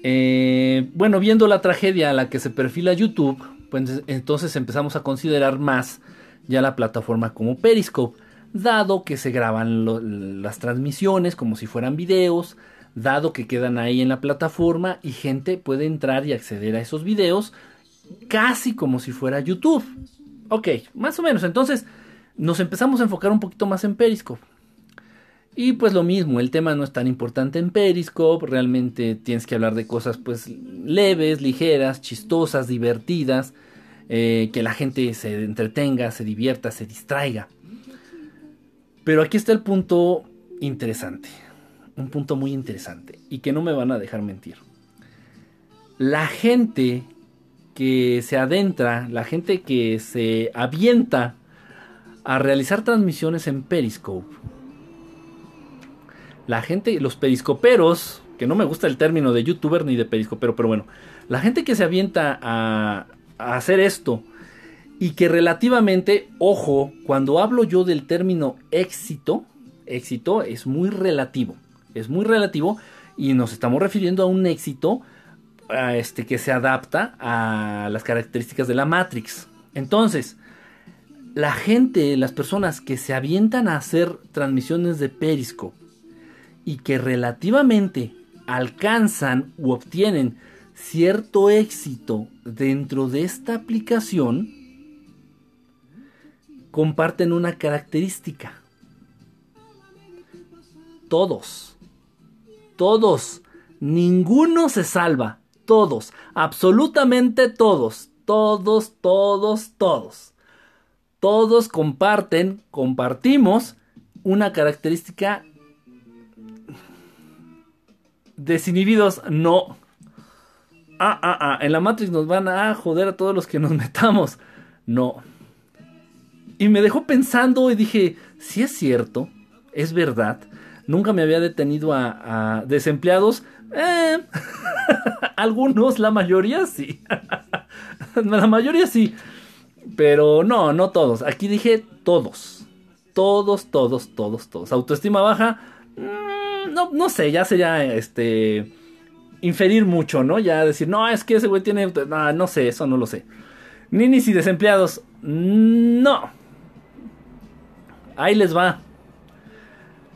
Eh, 0.04 0.90
bueno, 0.94 1.20
viendo 1.20 1.48
la 1.48 1.62
tragedia 1.62 2.10
a 2.10 2.14
la 2.14 2.30
que 2.30 2.40
se 2.40 2.50
perfila 2.50 2.94
YouTube, 2.94 3.42
pues 3.72 4.04
entonces 4.08 4.56
empezamos 4.56 4.96
a 4.96 5.04
considerar 5.04 5.60
más 5.60 6.02
ya 6.48 6.62
la 6.62 6.76
plataforma 6.76 7.34
como 7.34 7.58
Periscope, 7.58 8.20
dado 8.54 9.04
que 9.04 9.18
se 9.18 9.32
graban 9.32 10.42
las 10.42 10.60
transmisiones 10.60 11.36
como 11.36 11.56
si 11.56 11.68
fueran 11.68 11.96
videos, 11.96 12.58
dado 12.96 13.34
que 13.34 13.48
quedan 13.48 13.78
ahí 13.78 14.02
en 14.02 14.10
la 14.10 14.22
plataforma 14.22 15.00
y 15.04 15.12
gente 15.12 15.58
puede 15.58 15.86
entrar 15.86 16.26
y 16.26 16.34
acceder 16.34 16.76
a 16.76 16.82
esos 16.82 17.04
videos 17.04 17.54
casi 18.28 18.76
como 18.76 19.00
si 19.00 19.12
fuera 19.12 19.40
YouTube. 19.40 19.84
Ok, 20.50 20.68
más 20.94 21.20
o 21.20 21.24
menos. 21.24 21.44
Entonces 21.44 21.86
nos 22.36 22.60
empezamos 22.60 23.00
a 23.00 23.04
enfocar 23.04 23.32
un 23.32 23.40
poquito 23.40 23.66
más 23.66 23.84
en 23.84 23.96
Periscope. 23.96 24.42
Y 25.56 25.74
pues 25.74 25.92
lo 25.92 26.04
mismo, 26.04 26.40
el 26.40 26.52
tema 26.52 26.76
no 26.76 26.84
es 26.84 26.94
tan 26.94 27.08
importante 27.08 27.58
en 27.58 27.72
Periscope, 27.72 28.46
realmente 28.46 29.16
tienes 29.16 29.48
que 29.48 29.56
hablar 29.56 29.74
de 29.74 29.88
cosas 29.88 30.18
pues 30.18 30.48
leves, 30.48 31.42
ligeras, 31.42 32.00
chistosas, 32.00 32.68
divertidas, 32.68 33.56
eh, 34.08 34.52
que 34.54 34.62
la 34.62 34.76
gente 34.76 35.12
se 35.16 35.44
entretenga, 35.44 36.12
se 36.12 36.24
divierta, 36.24 36.70
se 36.70 36.86
distraiga. 36.86 37.48
Pero 39.08 39.22
aquí 39.22 39.38
está 39.38 39.54
el 39.54 39.62
punto 39.62 40.26
interesante, 40.60 41.30
un 41.96 42.10
punto 42.10 42.36
muy 42.36 42.52
interesante 42.52 43.20
y 43.30 43.40
que 43.40 43.54
no 43.54 43.62
me 43.62 43.72
van 43.72 43.94
a 43.94 44.00
dejar 44.00 44.22
mentir. 44.22 44.56
La 45.98 46.28
gente 46.28 47.04
que 47.74 48.22
se 48.22 48.36
adentra, 48.36 49.08
la 49.08 49.24
gente 49.24 49.62
que 49.62 50.00
se 50.00 50.52
avienta 50.54 51.36
a 52.26 52.38
realizar 52.38 52.84
transmisiones 52.84 53.48
en 53.48 53.64
Periscope, 53.64 54.36
la 56.46 56.62
gente, 56.62 57.00
los 57.00 57.16
periscoperos, 57.16 58.22
que 58.38 58.46
no 58.46 58.56
me 58.56 58.66
gusta 58.66 58.88
el 58.88 58.98
término 58.98 59.32
de 59.32 59.46
youtuber 59.46 59.86
ni 59.86 59.96
de 59.96 60.04
periscopero, 60.04 60.58
pero 60.58 60.68
bueno, 60.68 60.86
la 61.30 61.40
gente 61.40 61.64
que 61.64 61.76
se 61.76 61.86
avienta 61.86 62.38
a, 62.42 63.08
hacer 63.38 63.80
esto 63.80 64.22
y 65.00 65.12
que 65.12 65.28
relativamente, 65.28 66.30
ojo, 66.40 66.92
cuando 67.06 67.40
hablo 67.40 67.64
yo 67.64 67.84
del 67.84 68.08
término 68.08 68.56
éxito, 68.72 69.46
éxito 69.86 70.42
es 70.44 70.66
muy 70.66 70.90
relativo, 70.90 71.56
es 71.94 72.10
muy 72.10 72.26
relativo 72.26 72.78
y 73.16 73.34
nos 73.34 73.54
estamos 73.54 73.82
refiriendo 73.82 74.24
a 74.24 74.28
un 74.28 74.46
éxito 74.46 75.02
este, 75.70 76.26
que 76.26 76.38
se 76.38 76.52
adapta 76.52 77.16
a 77.20 77.90
las 77.92 78.04
características 78.04 78.68
de 78.68 78.76
la 78.76 78.86
Matrix. 78.86 79.48
Entonces, 79.74 80.38
la 81.36 81.52
gente, 81.52 82.18
las 82.18 82.32
personas 82.32 82.82
que 82.82 82.98
se 82.98 83.14
avientan 83.14 83.68
a 83.68 83.78
hacer 83.78 84.18
transmisiones 84.32 84.98
de 85.00 85.10
Periscope 85.10 85.78
y 86.66 86.78
que 86.78 86.98
relativamente 86.98 88.14
alcanzan 88.48 89.54
u 89.58 89.72
obtienen 89.72 90.38
cierto 90.74 91.50
éxito 91.50 92.28
dentro 92.44 93.10
de 93.10 93.24
esta 93.24 93.56
aplicación, 93.56 94.57
comparten 96.78 97.34
una 97.34 97.58
característica. 97.58 98.54
Todos, 101.10 101.76
todos, 102.76 103.42
ninguno 103.80 104.70
se 104.70 104.84
salva, 104.84 105.40
todos, 105.66 106.14
absolutamente 106.36 107.50
todos, 107.50 108.12
todos, 108.26 108.94
todos, 109.02 109.72
todos. 109.80 110.36
Todos 111.20 111.68
comparten, 111.68 112.62
compartimos 112.70 113.76
una 114.22 114.54
característica 114.54 115.44
desinhibidos, 118.36 119.24
no. 119.32 119.78
Ah, 121.00 121.20
ah, 121.24 121.38
ah, 121.42 121.58
en 121.60 121.72
la 121.72 121.80
Matrix 121.80 122.12
nos 122.12 122.28
van 122.28 122.48
a 122.48 122.76
joder 122.76 123.08
a 123.08 123.18
todos 123.18 123.34
los 123.34 123.48
que 123.48 123.58
nos 123.58 123.72
metamos. 123.72 124.38
No. 124.86 125.24
Y 126.58 126.70
me 126.70 126.82
dejó 126.82 127.06
pensando 127.06 127.70
y 127.70 127.76
dije, 127.76 128.18
si 128.40 128.64
es 128.64 128.72
cierto, 128.72 129.30
es 129.74 129.94
verdad. 129.94 130.40
Nunca 130.88 131.14
me 131.14 131.22
había 131.22 131.40
detenido 131.40 131.94
a, 131.94 132.64
desempleados. 132.66 133.44
Eh, 133.74 134.20
algunos, 135.36 136.00
la 136.00 136.12
mayoría 136.12 136.66
sí. 136.66 137.02
la 138.16 138.48
mayoría 138.48 138.88
sí. 138.88 139.14
Pero 139.96 140.44
no, 140.44 140.74
no 140.74 140.90
todos. 140.90 141.22
Aquí 141.22 141.48
dije 141.48 141.86
todos. 142.04 142.66
Todos, 143.14 143.70
todos, 143.70 144.16
todos, 144.16 144.50
todos. 144.50 144.72
Autoestima 144.72 145.22
baja. 145.22 145.60
Mm, 145.96 146.74
no, 146.74 146.92
no 146.92 147.10
sé, 147.10 147.32
ya 147.32 147.46
sería 147.46 147.84
este. 147.84 148.74
Inferir 149.42 149.86
mucho, 149.86 150.24
¿no? 150.24 150.40
Ya 150.40 150.66
decir, 150.66 150.88
no, 150.88 151.08
es 151.08 151.24
que 151.24 151.36
ese 151.36 151.48
güey 151.48 151.62
tiene. 151.62 151.88
No, 151.88 152.34
no 152.34 152.48
sé, 152.48 152.68
eso 152.68 152.88
no 152.88 152.98
lo 152.98 153.06
sé. 153.06 153.26
Ninis 153.92 154.28
y 154.28 154.34
desempleados. 154.34 155.02
No. 155.22 156.37
Ahí 158.18 158.34
les 158.34 158.56
va. 158.56 158.80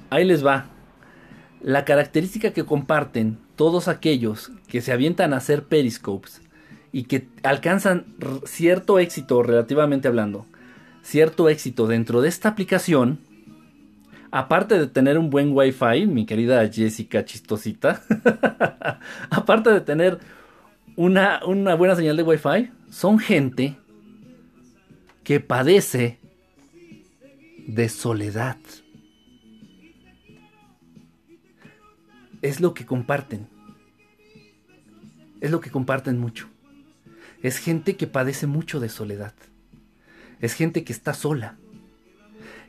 Ahí 0.10 0.26
les 0.26 0.45
va. 0.45 0.66
La 1.62 1.86
característica 1.86 2.52
que 2.52 2.66
comparten 2.66 3.38
todos 3.56 3.88
aquellos 3.88 4.52
que 4.68 4.82
se 4.82 4.91
avientan 4.91 5.34
a 5.34 5.38
hacer 5.38 5.66
periscopes 5.66 6.41
y 6.91 7.04
que 7.04 7.28
alcanzan 7.43 8.06
cierto 8.43 8.97
éxito 8.97 9.43
relativamente 9.43 10.08
hablando, 10.08 10.47
cierto 11.04 11.47
éxito 11.47 11.86
dentro 11.86 12.22
de 12.22 12.30
esta 12.30 12.49
aplicación, 12.49 13.20
aparte 14.32 14.80
de 14.80 14.88
tener 14.88 15.20
un 15.20 15.30
buen 15.30 15.56
wifi, 15.56 16.08
mi 16.08 16.26
querida 16.26 16.68
Jessica 16.68 17.24
chistosita, 17.24 18.02
aparte 19.30 19.70
de 19.70 19.82
tener 19.82 20.18
una, 20.95 21.41
una 21.45 21.76
buena 21.76 21.95
señal 21.95 22.18
de 22.18 22.24
wifi, 22.24 22.72
son 22.89 23.20
gente 23.20 23.78
que 25.24 25.39
padece 25.39 26.20
de 27.68 27.89
soledad. 27.89 28.57
Es 32.41 32.59
lo 32.59 32.74
que 32.74 32.86
comparten. 32.86 33.47
Es 35.41 35.51
lo 35.51 35.62
que 35.62 35.72
comparten 35.72 36.20
mucho. 36.20 36.47
Es 37.41 37.57
gente 37.57 37.95
que 37.95 38.07
padece 38.07 38.47
mucho 38.47 38.80
de 38.80 38.89
soledad. 38.89 39.34
Es 40.39 40.53
gente 40.53 40.84
que 40.84 40.93
está 40.93 41.14
sola. 41.14 41.57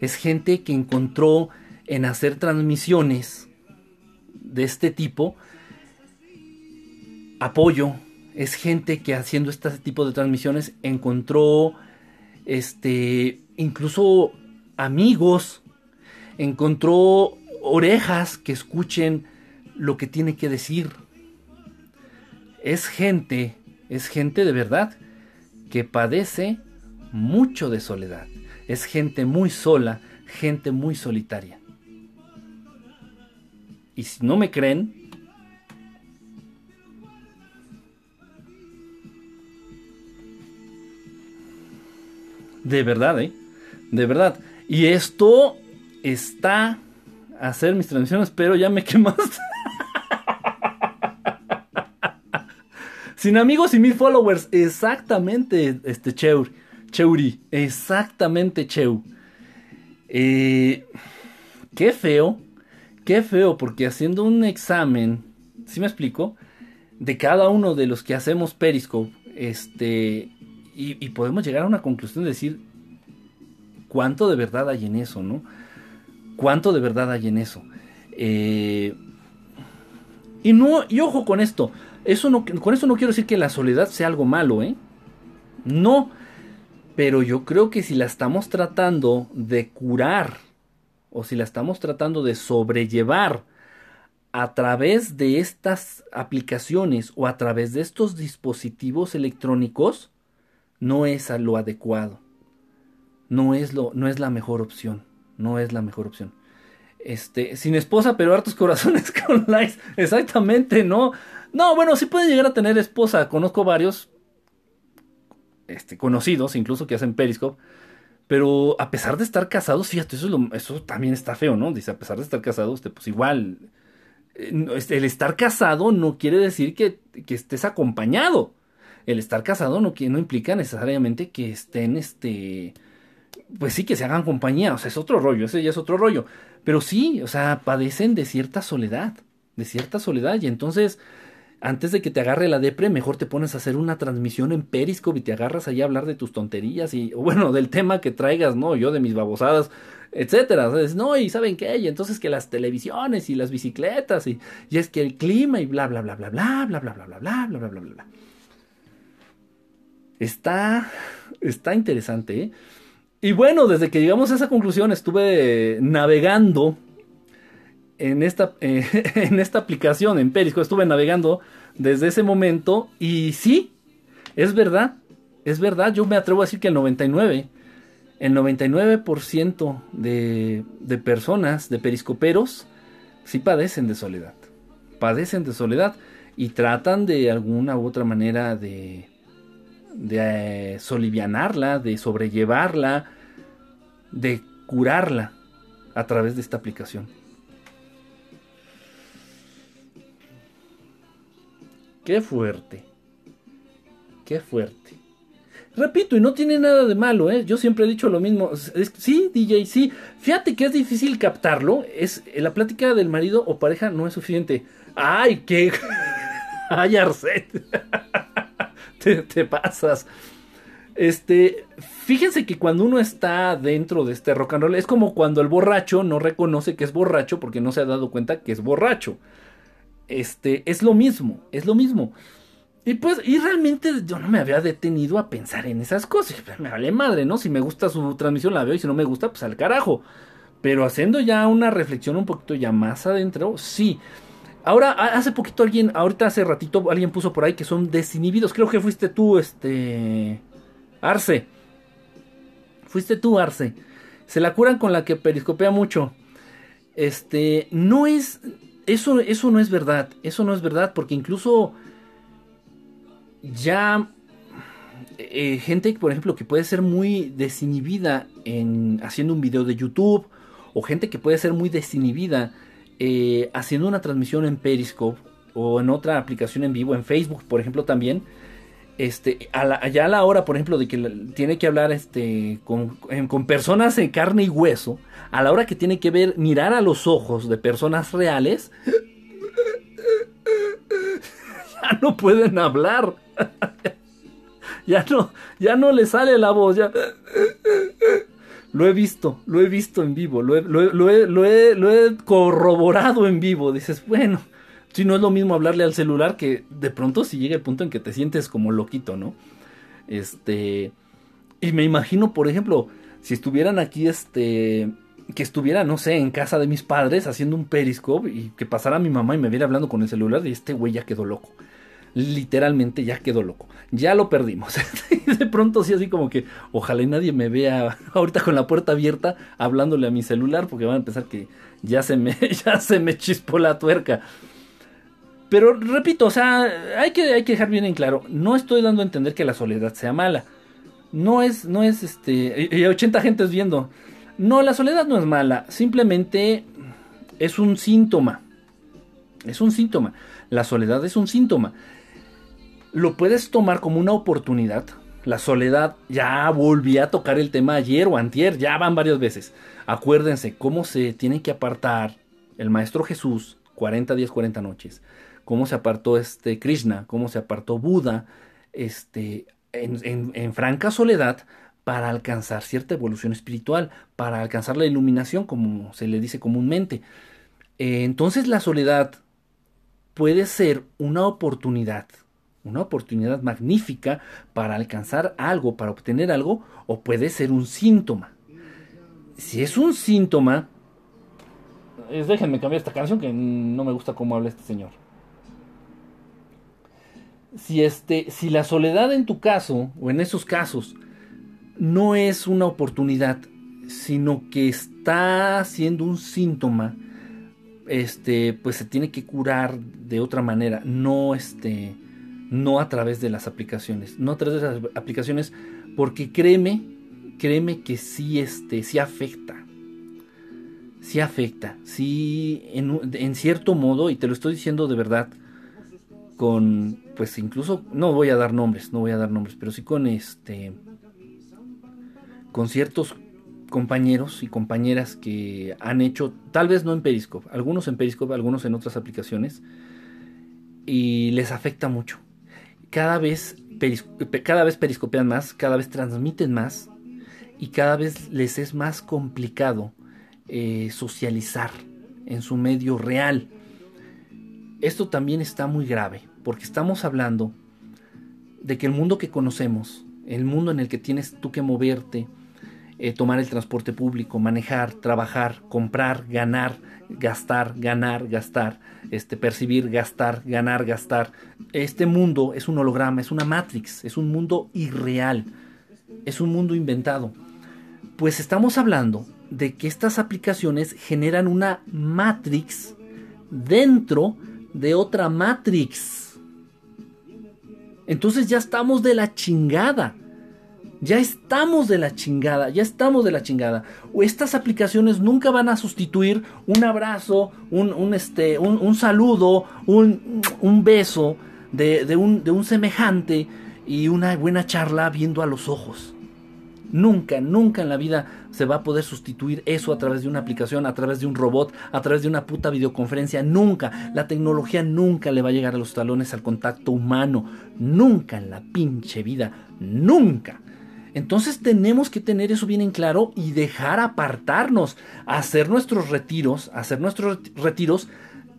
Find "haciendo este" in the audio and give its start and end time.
9.14-9.70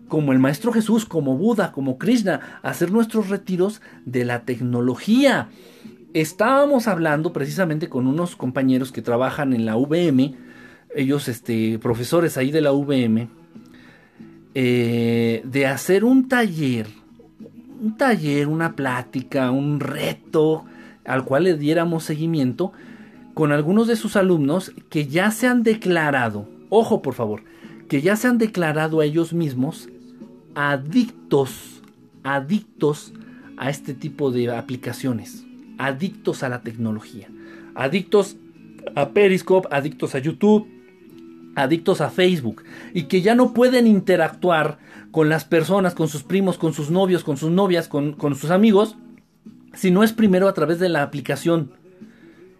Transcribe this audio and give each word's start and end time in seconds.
como 0.08 0.32
el 0.32 0.40
Maestro 0.40 0.72
Jesús, 0.72 1.06
como 1.06 1.38
Buda, 1.38 1.72
como 1.72 1.98
Krishna, 1.98 2.60
hacer 2.62 2.92
nuestros 2.92 3.30
retiros 3.30 3.82
de 4.06 4.26
la 4.26 4.44
tecnología. 4.44 5.50
Estábamos 6.14 6.88
hablando 6.88 7.34
precisamente 7.34 7.90
con 7.90 8.06
unos 8.06 8.36
compañeros 8.36 8.92
que 8.92 9.02
trabajan 9.02 9.54
en 9.54 9.66
la 9.66 9.76
VM, 9.76 10.36
ellos 10.96 11.28
este, 11.28 11.80
profesores 11.80 12.38
ahí 12.38 12.52
de 12.52 12.62
la 12.62 12.72
VM, 12.72 13.28
eh, 14.54 15.42
de 15.44 15.66
hacer 15.66 16.04
un 16.04 16.28
taller, 16.28 16.86
un 17.82 17.98
taller, 17.98 18.48
una 18.48 18.76
plática, 18.76 19.50
un 19.50 19.80
reto 19.80 20.66
al 21.06 21.26
cual 21.26 21.44
le 21.46 21.58
diéramos 21.58 22.04
seguimiento 22.04 22.72
con 23.34 23.52
algunos 23.52 23.88
de 23.88 23.96
sus 23.96 24.16
alumnos 24.16 24.72
que 24.90 25.08
ya 25.08 25.32
se 25.32 25.48
han 25.48 25.64
declarado, 25.64 26.48
ojo 26.70 27.02
por 27.02 27.14
favor, 27.14 27.44
que 27.88 28.02
ya 28.02 28.16
se 28.16 28.28
han 28.28 28.38
declarado 28.38 29.00
a 29.00 29.06
ellos 29.06 29.34
mismos 29.34 29.90
adictos, 30.56 31.82
adictos 32.24 33.14
a 33.58 33.70
este 33.70 33.94
tipo 33.94 34.32
de 34.32 34.56
aplicaciones 34.56 35.46
adictos 35.78 36.44
a 36.44 36.50
la 36.50 36.62
tecnología, 36.62 37.28
adictos 37.76 38.38
a 38.96 39.10
Periscope, 39.10 39.68
adictos 39.72 40.16
a 40.16 40.20
YouTube, 40.20 40.68
adictos 41.56 42.02
a 42.02 42.10
Facebook 42.10 42.64
y 42.94 43.04
que 43.04 43.22
ya 43.22 43.36
no 43.36 43.54
pueden 43.54 43.88
interactuar 43.88 44.80
con 45.12 45.30
las 45.30 45.46
personas, 45.46 45.94
con 45.94 46.08
sus 46.08 46.24
primos, 46.24 46.58
con 46.58 46.74
sus 46.74 46.90
novios, 46.90 47.24
con 47.24 47.38
sus 47.38 47.52
novias, 47.52 47.88
con, 47.88 48.16
sus 48.36 48.50
amigos, 48.50 48.96
si 49.74 49.92
no 49.92 50.04
es 50.04 50.14
primero 50.14 50.48
a 50.48 50.54
través 50.54 50.80
de 50.80 50.90
la 50.90 51.04
aplicación. 51.04 51.72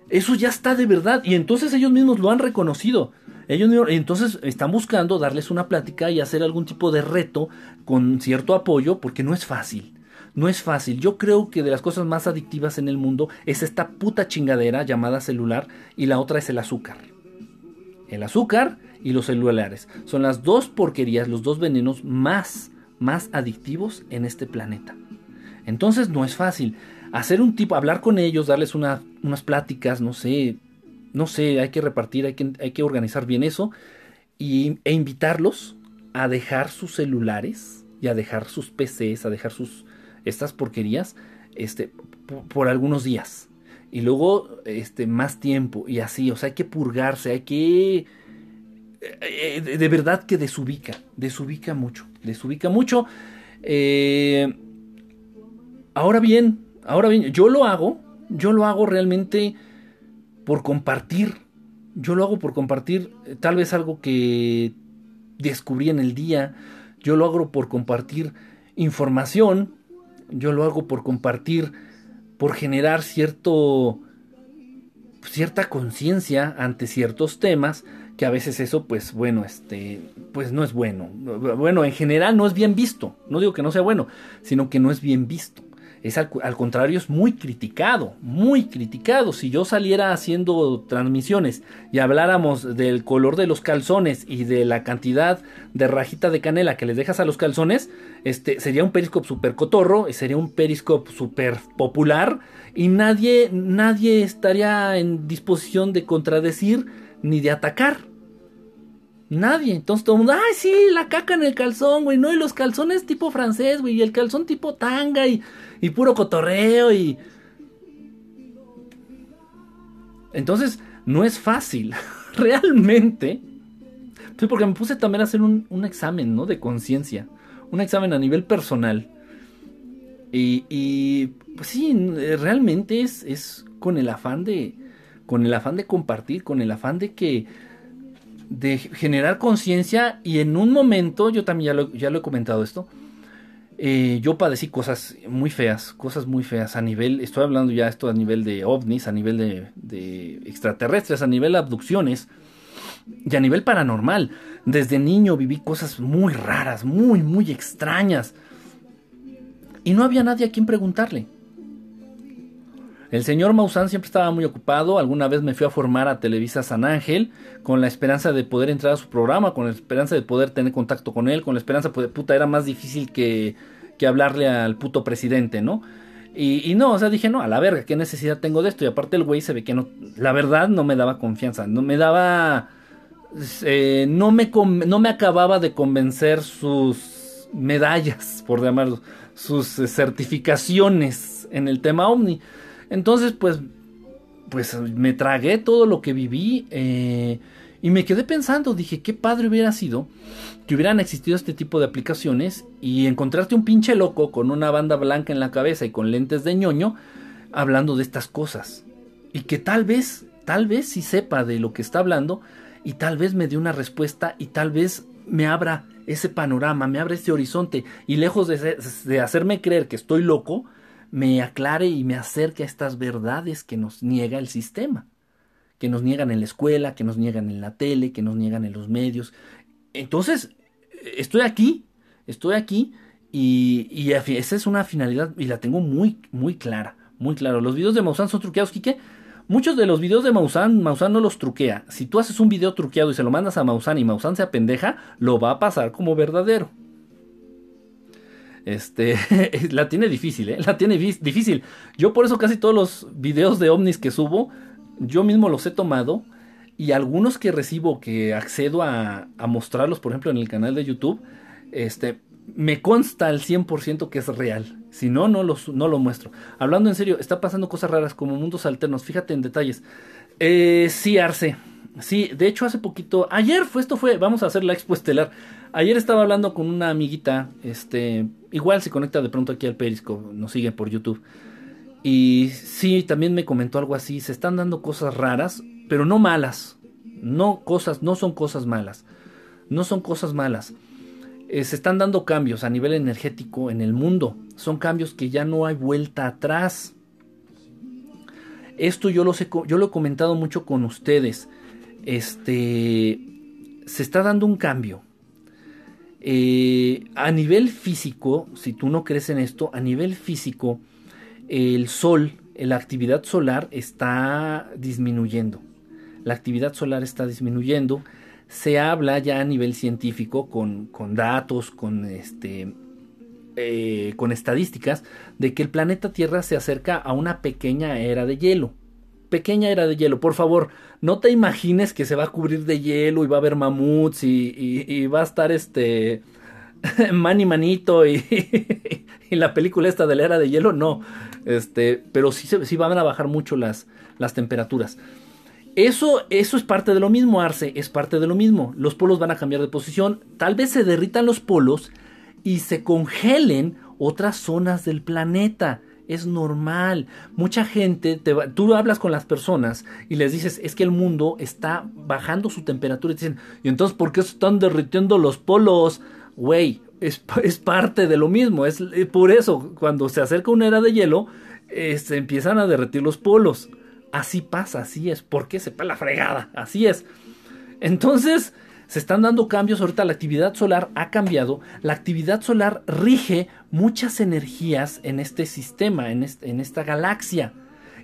Eso 0.10 0.36
ya 0.36 0.50
está 0.50 0.76
de 0.76 0.86
verdad 0.86 1.22
y 1.24 1.36
entonces 1.36 1.74
ellos 1.74 1.92
mismos 1.92 2.20
lo 2.20 2.30
han 2.30 2.40
reconocido. 2.40 3.12
Ellos 3.48 3.72
entonces 3.90 4.40
están 4.42 4.72
buscando 4.72 5.20
darles 5.20 5.52
una 5.52 5.68
plática 5.68 6.12
y 6.12 6.22
hacer 6.22 6.44
algún 6.44 6.66
tipo 6.66 6.92
de 6.92 7.02
reto 7.02 7.50
con 7.86 8.22
cierto 8.22 8.56
apoyo 8.56 9.00
porque 9.00 9.24
no 9.24 9.34
es 9.34 9.46
fácil. 9.46 9.94
No 10.34 10.48
es 10.48 10.62
fácil. 10.62 11.00
Yo 11.00 11.18
creo 11.18 11.50
que 11.50 11.62
de 11.62 11.72
las 11.72 11.82
cosas 11.82 12.06
más 12.06 12.26
adictivas 12.26 12.78
en 12.78 12.88
el 12.88 12.98
mundo 12.98 13.30
es 13.46 13.62
esta 13.62 13.90
puta 13.90 14.28
chingadera 14.28 14.84
llamada 14.84 15.22
celular 15.22 15.68
y 15.96 16.08
la 16.08 16.20
otra 16.20 16.40
es 16.40 16.50
el 16.50 16.58
azúcar. 16.58 16.98
El 18.08 18.24
azúcar 18.24 18.78
y 19.04 19.12
los 19.12 19.26
celulares 19.26 19.88
son 20.06 20.22
las 20.22 20.44
dos 20.44 20.70
porquerías, 20.70 21.28
los 21.28 21.44
dos 21.44 21.60
venenos 21.60 22.04
más, 22.04 22.72
más 23.00 23.30
adictivos 23.34 24.04
en 24.10 24.26
este 24.26 24.46
planeta. 24.46 24.96
Entonces 25.66 26.10
no 26.10 26.26
es 26.26 26.36
fácil. 26.36 26.76
Hacer 27.14 27.42
un 27.42 27.56
tipo, 27.56 27.76
hablar 27.76 28.02
con 28.02 28.18
ellos, 28.18 28.48
darles 28.48 28.76
unas 28.76 29.02
pláticas, 29.46 30.02
no 30.02 30.14
sé, 30.14 30.58
no 31.14 31.28
sé, 31.28 31.60
hay 31.60 31.70
que 31.70 31.80
repartir, 31.80 32.26
hay 32.26 32.34
que, 32.34 32.54
hay 32.60 32.72
que 32.72 32.84
organizar 32.84 33.26
bien 33.28 33.44
eso 33.44 33.72
y, 34.40 34.80
e 34.84 34.94
invitarlos 34.94 35.76
a 36.14 36.28
dejar 36.28 36.70
sus 36.70 36.96
celulares 36.96 37.86
y 38.02 38.08
a 38.08 38.16
dejar 38.16 38.46
sus 38.46 38.72
PCs, 38.72 39.26
a 39.26 39.30
dejar 39.30 39.52
sus, 39.52 39.86
estas 40.26 40.54
porquerías 40.54 41.16
este, 41.56 41.92
por, 42.50 42.68
algunos 42.68 43.04
días. 43.04 43.48
Y 43.92 44.02
luego 44.02 44.60
este, 44.66 45.06
más 45.06 45.40
tiempo 45.40 45.86
y 45.88 46.00
así. 46.00 46.32
O 46.32 46.36
sea, 46.36 46.48
hay 46.48 46.54
que 46.54 46.66
purgarse, 46.66 47.32
hay 47.32 47.42
que... 47.42 48.06
Eh, 49.22 49.62
de 49.62 49.88
verdad 49.88 50.24
que 50.24 50.38
desubica, 50.38 50.98
desubica 51.16 51.74
mucho, 51.76 52.08
desubica 52.24 52.70
mucho. 52.70 53.06
Eh, 53.62 54.52
ahora 55.94 56.20
bien, 56.20 56.60
ahora 56.86 57.10
bien, 57.10 57.32
yo 57.32 57.50
lo 57.50 57.66
hago, 57.66 58.00
yo 58.30 58.52
lo 58.52 58.66
hago 58.66 58.86
realmente 58.86 59.56
por 60.46 60.64
compartir. 60.64 61.44
Yo 61.96 62.16
lo 62.16 62.24
hago 62.24 62.40
por 62.40 62.54
compartir 62.54 63.14
eh, 63.26 63.36
tal 63.40 63.56
vez 63.56 63.74
algo 63.74 64.02
que 64.02 64.74
descubrí 65.38 65.90
en 65.90 66.00
el 66.00 66.16
día. 66.16 66.56
Yo 67.00 67.16
lo 67.16 67.26
hago 67.26 67.52
por 67.52 67.68
compartir 67.68 68.34
información 68.76 69.84
yo 70.30 70.52
lo 70.52 70.64
hago 70.64 70.88
por 70.88 71.04
compartir, 71.04 71.72
por 72.38 72.54
generar 72.54 73.04
cierto 73.04 74.00
cierta 75.26 75.70
conciencia 75.70 76.54
ante 76.58 76.86
ciertos 76.86 77.40
temas 77.40 77.86
que 78.18 78.26
a 78.26 78.30
veces 78.30 78.60
eso 78.60 78.88
pues 78.88 79.14
bueno 79.14 79.46
este 79.46 80.02
pues 80.34 80.52
no 80.52 80.66
es 80.66 80.74
bueno 80.74 81.08
bueno 81.08 81.86
en 81.86 81.94
general 81.94 82.36
no 82.36 82.46
es 82.46 82.54
bien 82.54 82.76
visto 82.76 83.16
no 83.30 83.40
digo 83.40 83.54
que 83.54 83.64
no 83.64 83.72
sea 83.72 83.82
bueno 83.82 84.08
sino 84.42 84.70
que 84.70 84.82
no 84.82 84.92
es 84.92 85.00
bien 85.00 85.30
visto 85.30 85.64
es 86.04 86.18
al, 86.18 86.30
contrario, 86.30 86.98
es 86.98 87.10
muy 87.10 87.32
criticado, 87.32 88.16
muy 88.22 88.66
criticado. 88.66 89.32
Si 89.32 89.50
yo 89.50 89.64
saliera 89.64 90.12
haciendo 90.12 90.82
transmisiones 90.82 91.64
y 91.94 92.00
habláramos 92.00 92.76
del 92.76 93.06
color 93.06 93.38
de 93.38 93.48
los 93.48 93.62
calzones 93.62 94.26
y 94.28 94.44
de 94.44 94.66
la 94.66 94.84
cantidad 94.84 95.40
de 95.74 95.88
rajita 95.88 96.30
de 96.30 96.42
canela 96.42 96.76
que 96.76 96.86
les 96.86 96.98
dejas 96.98 97.22
a 97.22 97.26
los 97.26 97.38
calzones, 97.38 97.90
este 98.26 98.60
sería 98.60 98.84
un 98.84 98.92
periscope 98.92 99.26
super 99.26 99.56
cotorro, 99.56 100.08
sería 100.12 100.36
un 100.36 100.52
periscope 100.52 101.10
super 101.10 101.58
popular 101.78 102.40
y 102.76 102.90
nadie, 102.90 103.50
nadie 103.54 104.24
estaría 104.24 104.98
en 104.98 105.30
disposición 105.30 105.94
de 105.94 106.04
contradecir 106.04 106.86
ni 107.22 107.40
de 107.40 107.52
atacar. 107.52 108.00
Nadie. 109.30 109.74
Entonces 109.74 110.04
todo 110.04 110.18
el 110.18 110.20
mundo, 110.20 110.34
ay, 110.34 110.54
sí, 110.56 110.74
la 110.92 111.08
caca 111.08 111.34
en 111.34 111.44
el 111.44 111.56
calzón, 111.56 112.04
güey, 112.04 112.18
no, 112.18 112.32
y 112.32 112.36
los 112.36 112.54
calzones 112.54 113.06
tipo 113.06 113.32
francés, 113.32 113.82
güey, 113.82 113.96
y 113.96 114.02
el 114.02 114.12
calzón 114.12 114.46
tipo 114.46 114.76
tanga, 114.76 115.26
y 115.26 115.42
y 115.84 115.90
puro 115.90 116.16
cotorreo 116.16 116.94
y... 116.94 117.18
Entonces, 120.32 120.80
no 121.06 121.26
es 121.26 121.38
fácil, 121.38 121.94
realmente. 122.38 123.42
Sí, 124.40 124.48
porque 124.48 124.66
me 124.66 124.72
puse 124.72 124.96
también 124.96 125.20
a 125.20 125.26
hacer 125.26 125.42
un, 125.42 125.84
examen, 125.84 126.38
¿no? 126.38 126.46
De 126.46 126.58
conciencia. 126.62 127.28
Un 127.70 127.82
examen 127.82 128.14
a 128.14 128.18
nivel 128.18 128.46
personal. 128.46 129.10
Y, 130.32 130.64
y, 130.70 131.28
pues 131.58 131.68
sí, 131.68 131.94
realmente 132.40 133.02
es, 133.02 133.24
es 133.24 133.66
con 133.80 133.98
el 133.98 134.08
afán 134.08 134.46
de. 134.46 134.76
Con 135.26 135.46
el 135.46 135.54
afán 135.54 135.76
de 135.76 135.86
compartir, 135.86 136.46
con 136.46 136.62
el 136.62 136.72
afán 136.72 136.98
de 136.98 137.12
que. 137.12 137.46
de 138.50 138.78
generar 138.78 139.38
conciencia. 139.38 140.22
Y 140.24 140.40
en 140.40 140.56
un 140.56 140.72
momento, 140.72 141.30
yo 141.30 141.44
también 141.44 141.76
ya 141.76 141.90
ya 141.94 142.10
lo 142.10 142.20
he 142.20 142.22
comentado 142.22 142.64
esto 142.64 142.88
eh, 143.86 144.22
yo 144.22 144.38
padecí 144.38 144.70
cosas 144.70 145.18
muy 145.28 145.50
feas, 145.50 145.92
cosas 145.92 146.26
muy 146.26 146.46
feas 146.46 146.78
a 146.78 146.82
nivel, 146.82 147.20
estoy 147.20 147.44
hablando 147.44 147.74
ya 147.74 147.90
esto 147.90 148.08
a 148.08 148.14
nivel 148.14 148.46
de 148.46 148.64
ovnis, 148.64 149.10
a 149.10 149.12
nivel 149.12 149.72
de, 149.76 150.38
extraterrestres, 150.46 151.22
a 151.22 151.28
nivel 151.28 151.52
de 151.52 151.58
abducciones 151.58 152.30
y 153.06 153.36
a 153.36 153.42
nivel 153.42 153.64
paranormal. 153.64 154.32
Desde 154.64 155.00
niño 155.00 155.36
viví 155.36 155.58
cosas 155.58 156.00
muy 156.00 156.32
raras, 156.32 156.86
muy, 156.86 157.24
muy 157.24 157.52
extrañas. 157.52 158.36
Y 159.84 159.94
no 159.94 160.06
había 160.06 160.24
nadie 160.24 160.46
a 160.46 160.52
quien 160.54 160.66
preguntarle. 160.66 161.28
El 163.12 163.26
señor 163.26 163.52
Maussan 163.52 163.90
siempre 163.90 164.08
estaba 164.08 164.32
muy 164.32 164.46
ocupado. 164.46 164.98
Alguna 164.98 165.28
vez 165.28 165.44
me 165.44 165.54
fui 165.54 165.68
a 165.68 165.70
formar 165.70 166.08
a 166.08 166.22
Televisa 166.22 166.64
San 166.64 166.86
Ángel 166.86 167.34
con 167.64 167.82
la 167.82 167.88
esperanza 167.88 168.32
de 168.32 168.46
poder 168.46 168.70
entrar 168.70 168.94
a 168.94 168.98
su 168.98 169.10
programa, 169.10 169.54
con 169.54 169.66
la 169.66 169.72
esperanza 169.72 170.16
de 170.16 170.22
poder 170.22 170.52
tener 170.52 170.72
contacto 170.72 171.14
con 171.14 171.28
él, 171.28 171.42
con 171.42 171.54
la 171.54 171.60
esperanza, 171.60 171.90
de 171.90 172.08
puta, 172.08 172.34
era 172.34 172.48
más 172.48 172.64
difícil 172.64 173.12
que, 173.12 173.56
que 173.98 174.08
hablarle 174.08 174.48
al 174.48 174.76
puto 174.76 175.04
presidente, 175.04 175.62
¿no? 175.62 175.82
Y, 176.36 176.74
no, 176.74 176.94
o 176.94 177.00
sea, 177.00 177.12
dije, 177.12 177.30
no, 177.30 177.42
a 177.42 177.48
la 177.48 177.60
verga, 177.60 177.86
¿qué 177.86 177.96
necesidad 177.96 178.40
tengo 178.40 178.64
de 178.64 178.70
esto? 178.70 178.84
Y 178.84 178.88
aparte 178.88 179.18
el 179.18 179.24
güey 179.24 179.40
se 179.42 179.54
ve 179.54 179.64
que 179.64 179.76
no, 179.76 179.90
la 180.18 180.32
verdad 180.32 180.68
no 180.68 180.84
me 180.84 180.96
daba 180.96 181.20
confianza, 181.20 181.68
no 181.68 181.84
me 181.84 181.96
daba, 181.96 182.70
eh, 183.62 184.08
no, 184.10 184.32
me 184.32 184.50
no 184.88 184.98
me 185.00 185.10
acababa 185.10 185.60
de 185.60 185.74
convencer 185.74 186.42
sus 186.42 187.48
medallas, 187.54 188.44
por 188.48 188.64
llamarlo, 188.64 189.00
sus 189.36 189.68
certificaciones 189.68 191.48
en 191.52 191.68
el 191.68 191.82
tema 191.82 192.08
OVNI. 192.08 192.42
Entonces, 192.90 193.34
pues, 193.34 193.60
pues 194.50 194.76
me 194.80 195.14
tragué 195.14 195.60
todo 195.60 195.86
lo 195.86 196.02
que 196.02 196.14
viví. 196.14 196.66
Eh, 196.72 197.40
Y 197.84 197.90
me 197.90 198.06
quedé 198.06 198.24
pensando, 198.24 198.74
dije, 198.74 199.02
qué 199.02 199.14
padre 199.14 199.50
hubiera 199.50 199.74
sido 199.74 200.08
que 200.66 200.76
hubieran 200.76 201.02
existido 201.02 201.36
este 201.36 201.54
tipo 201.54 201.82
de 201.82 201.86
aplicaciones 201.88 202.64
y 202.80 203.08
encontrarte 203.08 203.56
un 203.56 203.66
pinche 203.66 203.94
loco 203.94 204.32
con 204.32 204.52
una 204.52 204.72
banda 204.72 204.96
blanca 204.96 205.34
en 205.34 205.42
la 205.42 205.52
cabeza 205.52 205.84
y 205.84 205.90
con 205.90 206.10
lentes 206.10 206.46
de 206.46 206.56
ñoño 206.56 206.96
hablando 207.52 207.98
de 207.98 208.04
estas 208.04 208.30
cosas. 208.30 208.86
Y 209.34 209.42
que 209.42 209.60
tal 209.60 209.84
vez, 209.84 210.26
tal 210.46 210.66
vez 210.66 210.88
sí 210.88 211.02
sepa 211.02 211.44
de 211.44 211.60
lo 211.60 211.74
que 211.74 211.82
está 211.82 212.00
hablando 212.00 212.40
y 212.86 212.94
tal 212.94 213.18
vez 213.18 213.34
me 213.34 213.50
dé 213.50 213.58
una 213.58 213.74
respuesta 213.74 214.36
y 214.40 214.46
tal 214.46 214.72
vez 214.72 215.06
me 215.28 215.46
abra 215.46 215.84
ese 216.08 216.30
panorama, 216.30 216.88
me 216.88 217.02
abra 217.02 217.16
ese 217.16 217.34
horizonte 217.34 217.84
y 218.08 218.16
lejos 218.16 218.48
de, 218.48 218.78
de 219.04 219.20
hacerme 219.20 219.60
creer 219.60 219.90
que 219.90 219.98
estoy 219.98 220.24
loco, 220.24 220.64
me 221.12 221.42
aclare 221.42 221.88
y 221.88 222.06
me 222.06 222.16
acerque 222.16 222.64
a 222.64 222.66
estas 222.66 222.98
verdades 222.98 223.66
que 223.66 223.76
nos 223.76 224.04
niega 224.04 224.40
el 224.40 224.48
sistema, 224.48 225.06
que 225.84 225.90
nos 225.90 226.02
niegan 226.02 226.32
en 226.32 226.40
la 226.40 226.46
escuela, 226.46 226.96
que 226.96 227.04
nos 227.04 227.18
niegan 227.18 227.50
en 227.50 227.60
la 227.60 227.76
tele, 227.76 228.14
que 228.14 228.22
nos 228.22 228.38
niegan 228.38 228.64
en 228.64 228.72
los 228.72 228.88
medios. 228.88 229.34
Entonces, 229.92 230.52
estoy 231.18 231.42
aquí, 231.42 231.84
estoy 232.26 232.56
aquí 232.56 232.94
y, 233.34 234.14
esa 234.14 234.56
es 234.56 234.66
una 234.66 234.86
finalidad 234.86 235.34
y 235.38 235.44
la 235.44 235.58
tengo 235.58 235.82
muy, 235.82 236.22
muy 236.32 236.56
clara, 236.56 236.96
muy 237.20 237.36
claro. 237.36 237.60
Los 237.60 237.76
videos 237.76 237.96
de 237.96 238.02
Maussan 238.02 238.30
son 238.30 238.40
truqueados, 238.40 238.72
Kike. 238.72 238.98
Muchos 239.50 239.76
de 239.76 239.86
los 239.86 240.00
videos 240.00 240.24
de 240.24 240.32
Maussan, 240.32 240.82
Maussan 240.82 241.12
no 241.12 241.20
los 241.20 241.38
truquea. 241.38 241.84
Si 241.90 242.06
tú 242.06 242.18
haces 242.18 242.40
un 242.40 242.48
video 242.48 242.74
truqueado 242.76 243.12
y 243.12 243.14
se 243.14 243.24
lo 243.24 243.30
mandas 243.30 243.58
a 243.58 243.66
Maussan 243.66 243.98
y 243.98 244.06
Maussan 244.06 244.38
se 244.38 244.44
apendeja, 244.44 244.96
lo 245.20 245.38
va 245.38 245.52
a 245.52 245.60
pasar 245.60 245.92
como 245.92 246.16
verdadero. 246.16 246.70
Este, 248.64 249.18
la 249.72 249.90
tiene 249.90 250.08
difícil, 250.08 250.48
¿eh? 250.48 250.60
La 250.66 250.78
tiene 250.78 250.98
difícil. 250.98 251.62
Yo 251.98 252.14
por 252.14 252.24
eso 252.24 252.38
casi 252.38 252.56
todos 252.56 252.74
los 252.74 253.08
videos 253.14 253.60
de 253.60 253.70
ovnis 253.70 253.98
que 253.98 254.12
subo, 254.12 254.50
yo 255.00 255.24
mismo 255.24 255.50
los 255.50 255.66
he 255.66 255.72
tomado. 255.72 256.24
Y 256.76 256.92
algunos 256.92 257.38
que 257.38 257.52
recibo, 257.52 258.00
que 258.00 258.34
accedo 258.34 258.82
a, 258.82 259.28
mostrarlos, 259.48 260.00
por 260.00 260.12
ejemplo, 260.12 260.32
en 260.32 260.38
el 260.38 260.50
canal 260.50 260.74
de 260.74 260.84
YouTube, 260.84 261.22
este, 261.72 262.20
me 262.56 262.82
consta 262.82 263.28
al 263.28 263.40
100% 263.40 264.10
que 264.10 264.20
es 264.20 264.28
real. 264.28 264.78
Si 264.90 265.10
no, 265.10 265.28
no, 265.28 265.44
los, 265.44 265.70
no 265.70 265.88
lo 265.88 266.00
muestro. 266.00 266.32
Hablando 266.58 266.90
en 266.90 266.96
serio, 266.96 267.18
está 267.20 267.40
pasando 267.42 267.70
cosas 267.70 267.92
raras 267.92 268.16
como 268.16 268.36
mundos 268.36 268.66
alternos. 268.66 269.04
Fíjate 269.04 269.34
en 269.34 269.42
detalles. 269.42 269.84
Eh, 270.40 270.88
sí, 270.90 271.20
Arce. 271.20 271.56
Sí, 272.00 272.32
de 272.36 272.48
hecho 272.48 272.66
hace 272.66 272.80
poquito, 272.80 273.28
ayer 273.30 273.66
fue 273.66 273.80
esto 273.80 273.98
fue, 273.98 274.18
vamos 274.18 274.42
a 274.42 274.48
hacer 274.48 274.64
la 274.64 274.74
expo 274.74 274.96
estelar. 274.96 275.30
Ayer 275.74 275.96
estaba 275.96 276.24
hablando 276.24 276.54
con 276.56 276.68
una 276.68 276.90
amiguita, 276.90 277.50
este, 277.64 278.28
igual 278.52 278.82
se 278.82 278.90
conecta 278.90 279.22
de 279.22 279.30
pronto 279.30 279.52
aquí 279.52 279.68
al 279.68 279.76
Periscope, 279.76 280.34
nos 280.34 280.52
sigue 280.52 280.72
por 280.72 280.90
YouTube. 280.90 281.22
Y 282.04 282.52
sí, 282.54 283.04
también 283.04 283.34
me 283.34 283.46
comentó 283.46 283.80
algo 283.80 283.96
así, 283.96 284.20
se 284.20 284.34
están 284.34 284.58
dando 284.58 284.82
cosas 284.82 285.16
raras, 285.16 285.64
pero 285.88 286.06
no 286.06 286.20
malas. 286.20 286.78
No 287.22 287.62
cosas, 287.64 288.04
no 288.04 288.16
son 288.16 288.34
cosas 288.34 288.66
malas. 288.66 289.06
No 289.70 289.86
son 289.86 290.02
cosas 290.02 290.34
malas. 290.34 290.74
Eh, 291.48 291.64
se 291.64 291.76
están 291.76 291.98
dando 291.98 292.26
cambios 292.26 292.64
a 292.64 292.70
nivel 292.70 292.94
energético 292.94 293.72
en 293.72 293.80
el 293.80 293.94
mundo. 293.94 294.36
Son 294.58 294.78
cambios 294.78 295.14
que 295.14 295.30
ya 295.30 295.46
no 295.46 295.66
hay 295.66 295.76
vuelta 295.76 296.28
atrás. 296.28 296.94
Esto 298.78 299.10
yo 299.10 299.24
lo, 299.24 299.34
sé, 299.34 299.48
yo 299.68 299.78
lo 299.78 299.86
he 299.86 299.90
comentado 299.92 300.36
mucho 300.36 300.66
con 300.66 300.84
ustedes. 300.84 301.48
Este 302.06 303.20
se 303.86 304.04
está 304.04 304.24
dando 304.24 304.46
un 304.46 304.58
cambio. 304.58 305.02
Eh, 306.20 307.04
a 307.16 307.32
nivel 307.32 307.70
físico, 307.70 308.48
si 308.56 308.74
tú 308.74 308.90
no 308.90 309.04
crees 309.04 309.30
en 309.30 309.40
esto, 309.40 309.70
a 309.74 309.80
nivel 309.80 310.16
físico, 310.16 310.80
el 311.54 311.88
sol, 311.88 312.34
la 312.56 312.76
actividad 312.78 313.24
solar 313.24 313.68
está 313.72 314.72
disminuyendo. 314.76 315.62
La 316.24 316.34
actividad 316.34 316.74
solar 316.74 317.04
está 317.04 317.28
disminuyendo 317.28 318.04
se 318.54 318.80
habla 318.80 319.18
ya 319.20 319.40
a 319.40 319.44
nivel 319.44 319.74
científico 319.74 320.48
con, 320.48 321.16
datos, 321.16 321.72
con, 321.72 322.06
este, 322.06 322.74
eh, 323.56 324.14
con 324.16 324.32
estadísticas, 324.32 325.04
de 325.40 325.54
que 325.54 325.64
el 325.64 325.70
planeta 325.70 326.14
Tierra 326.14 326.44
se 326.44 326.56
acerca 326.56 326.98
a 326.98 327.14
una 327.14 327.42
pequeña 327.42 328.00
era 328.00 328.26
de 328.26 328.38
hielo. 328.38 328.74
Pequeña 329.30 329.70
era 329.70 329.88
de 329.88 329.96
hielo, 329.96 330.20
por 330.20 330.36
favor, 330.36 330.70
no 331.02 331.20
te 331.20 331.32
imagines 331.32 331.94
que 331.94 332.06
se 332.06 332.16
va 332.16 332.26
a 332.26 332.32
cubrir 332.32 332.66
de 332.66 332.80
hielo 332.80 333.24
y 333.24 333.28
va 333.28 333.38
a 333.38 333.40
haber 333.40 333.56
mamuts 333.56 334.24
y, 334.24 335.08
va 335.08 335.22
a 335.22 335.24
estar 335.24 335.52
este 335.52 336.22
Manny 337.12 337.46
Manito 337.46 338.06
y, 338.06 339.06
la 339.30 339.54
película 339.54 339.90
esta 339.90 340.06
de 340.06 340.16
la 340.16 340.24
era 340.24 340.40
de 340.40 340.50
hielo, 340.50 340.74
no. 340.74 341.02
Este, 341.46 342.04
pero 342.12 342.32
sí, 342.32 342.48
sí 342.64 342.78
van 342.78 342.98
a 342.98 343.04
bajar 343.04 343.28
mucho 343.28 343.56
las, 343.56 343.88
las 344.18 344.34
temperaturas. 344.34 344.98
Eso, 345.76 346.22
eso 346.30 346.56
es 346.56 346.64
parte 346.64 346.94
de 346.94 347.00
lo 347.00 347.10
mismo, 347.10 347.42
Arce, 347.42 347.74
es 347.76 347.90
parte 347.90 348.20
de 348.20 348.28
lo 348.28 348.36
mismo. 348.36 348.74
Los 348.78 348.94
polos 348.94 349.18
van 349.18 349.32
a 349.32 349.38
cambiar 349.38 349.62
de 349.62 349.68
posición, 349.68 350.24
tal 350.38 350.54
vez 350.54 350.70
se 350.70 350.84
derritan 350.84 351.26
los 351.26 351.40
polos 351.40 351.92
y 352.44 352.60
se 352.60 352.84
congelen 352.84 353.78
otras 353.98 354.38
zonas 354.38 354.86
del 354.86 355.02
planeta. 355.02 355.82
Es 356.08 356.28
normal. 356.28 357.08
Mucha 357.36 357.66
gente, 357.66 358.18
te 358.18 358.36
tú 358.54 358.76
hablas 358.76 359.00
con 359.00 359.12
las 359.12 359.26
personas 359.26 359.86
y 360.10 360.16
les 360.16 360.34
dices, 360.34 360.60
es 360.62 360.76
que 360.76 360.84
el 360.84 360.92
mundo 360.92 361.38
está 361.40 361.90
bajando 361.96 362.50
su 362.50 362.64
temperatura 362.64 363.14
y 363.14 363.16
dicen, 363.16 363.38
¿y 363.64 363.70
entonces 363.70 363.98
por 363.98 364.12
qué 364.12 364.22
se 364.22 364.34
están 364.34 364.60
derritiendo 364.60 365.18
los 365.18 365.38
polos? 365.38 366.02
Güey, 366.36 366.82
es, 367.02 367.20
parte 367.60 368.08
de 368.08 368.18
lo 368.18 368.30
mismo. 368.30 368.66
Es 368.66 368.82
por 369.12 369.32
eso, 369.32 369.74
cuando 369.80 370.10
se 370.10 370.22
acerca 370.22 370.52
una 370.52 370.68
era 370.68 370.82
de 370.82 370.94
hielo, 370.94 371.28
eh, 371.70 371.98
se 371.98 372.18
empiezan 372.18 372.60
a 372.60 372.68
derretir 372.68 373.02
los 373.02 373.18
polos. 373.18 373.70
Así 374.12 374.42
pasa, 374.42 374.82
así 374.82 375.10
es. 375.10 375.24
¿Por 375.24 375.48
qué 375.48 375.60
sepa 375.60 375.84
la 375.84 375.98
fregada? 375.98 376.50
Así 376.54 376.86
es. 376.86 377.06
Entonces, 377.82 378.54
se 378.88 379.00
están 379.00 379.24
dando 379.24 379.48
cambios. 379.48 379.82
Ahorita 379.82 380.06
la 380.06 380.14
actividad 380.14 380.54
solar 380.54 380.90
ha 380.94 381.10
cambiado. 381.10 381.62
La 381.82 381.94
actividad 381.94 382.42
solar 382.42 382.84
rige 382.86 383.48
muchas 383.72 384.20
energías 384.20 385.00
en 385.04 385.20
este 385.20 385.48
sistema, 385.48 386.12
en, 386.12 386.26
en 386.42 386.60
esta 386.60 386.84
galaxia. 386.84 387.54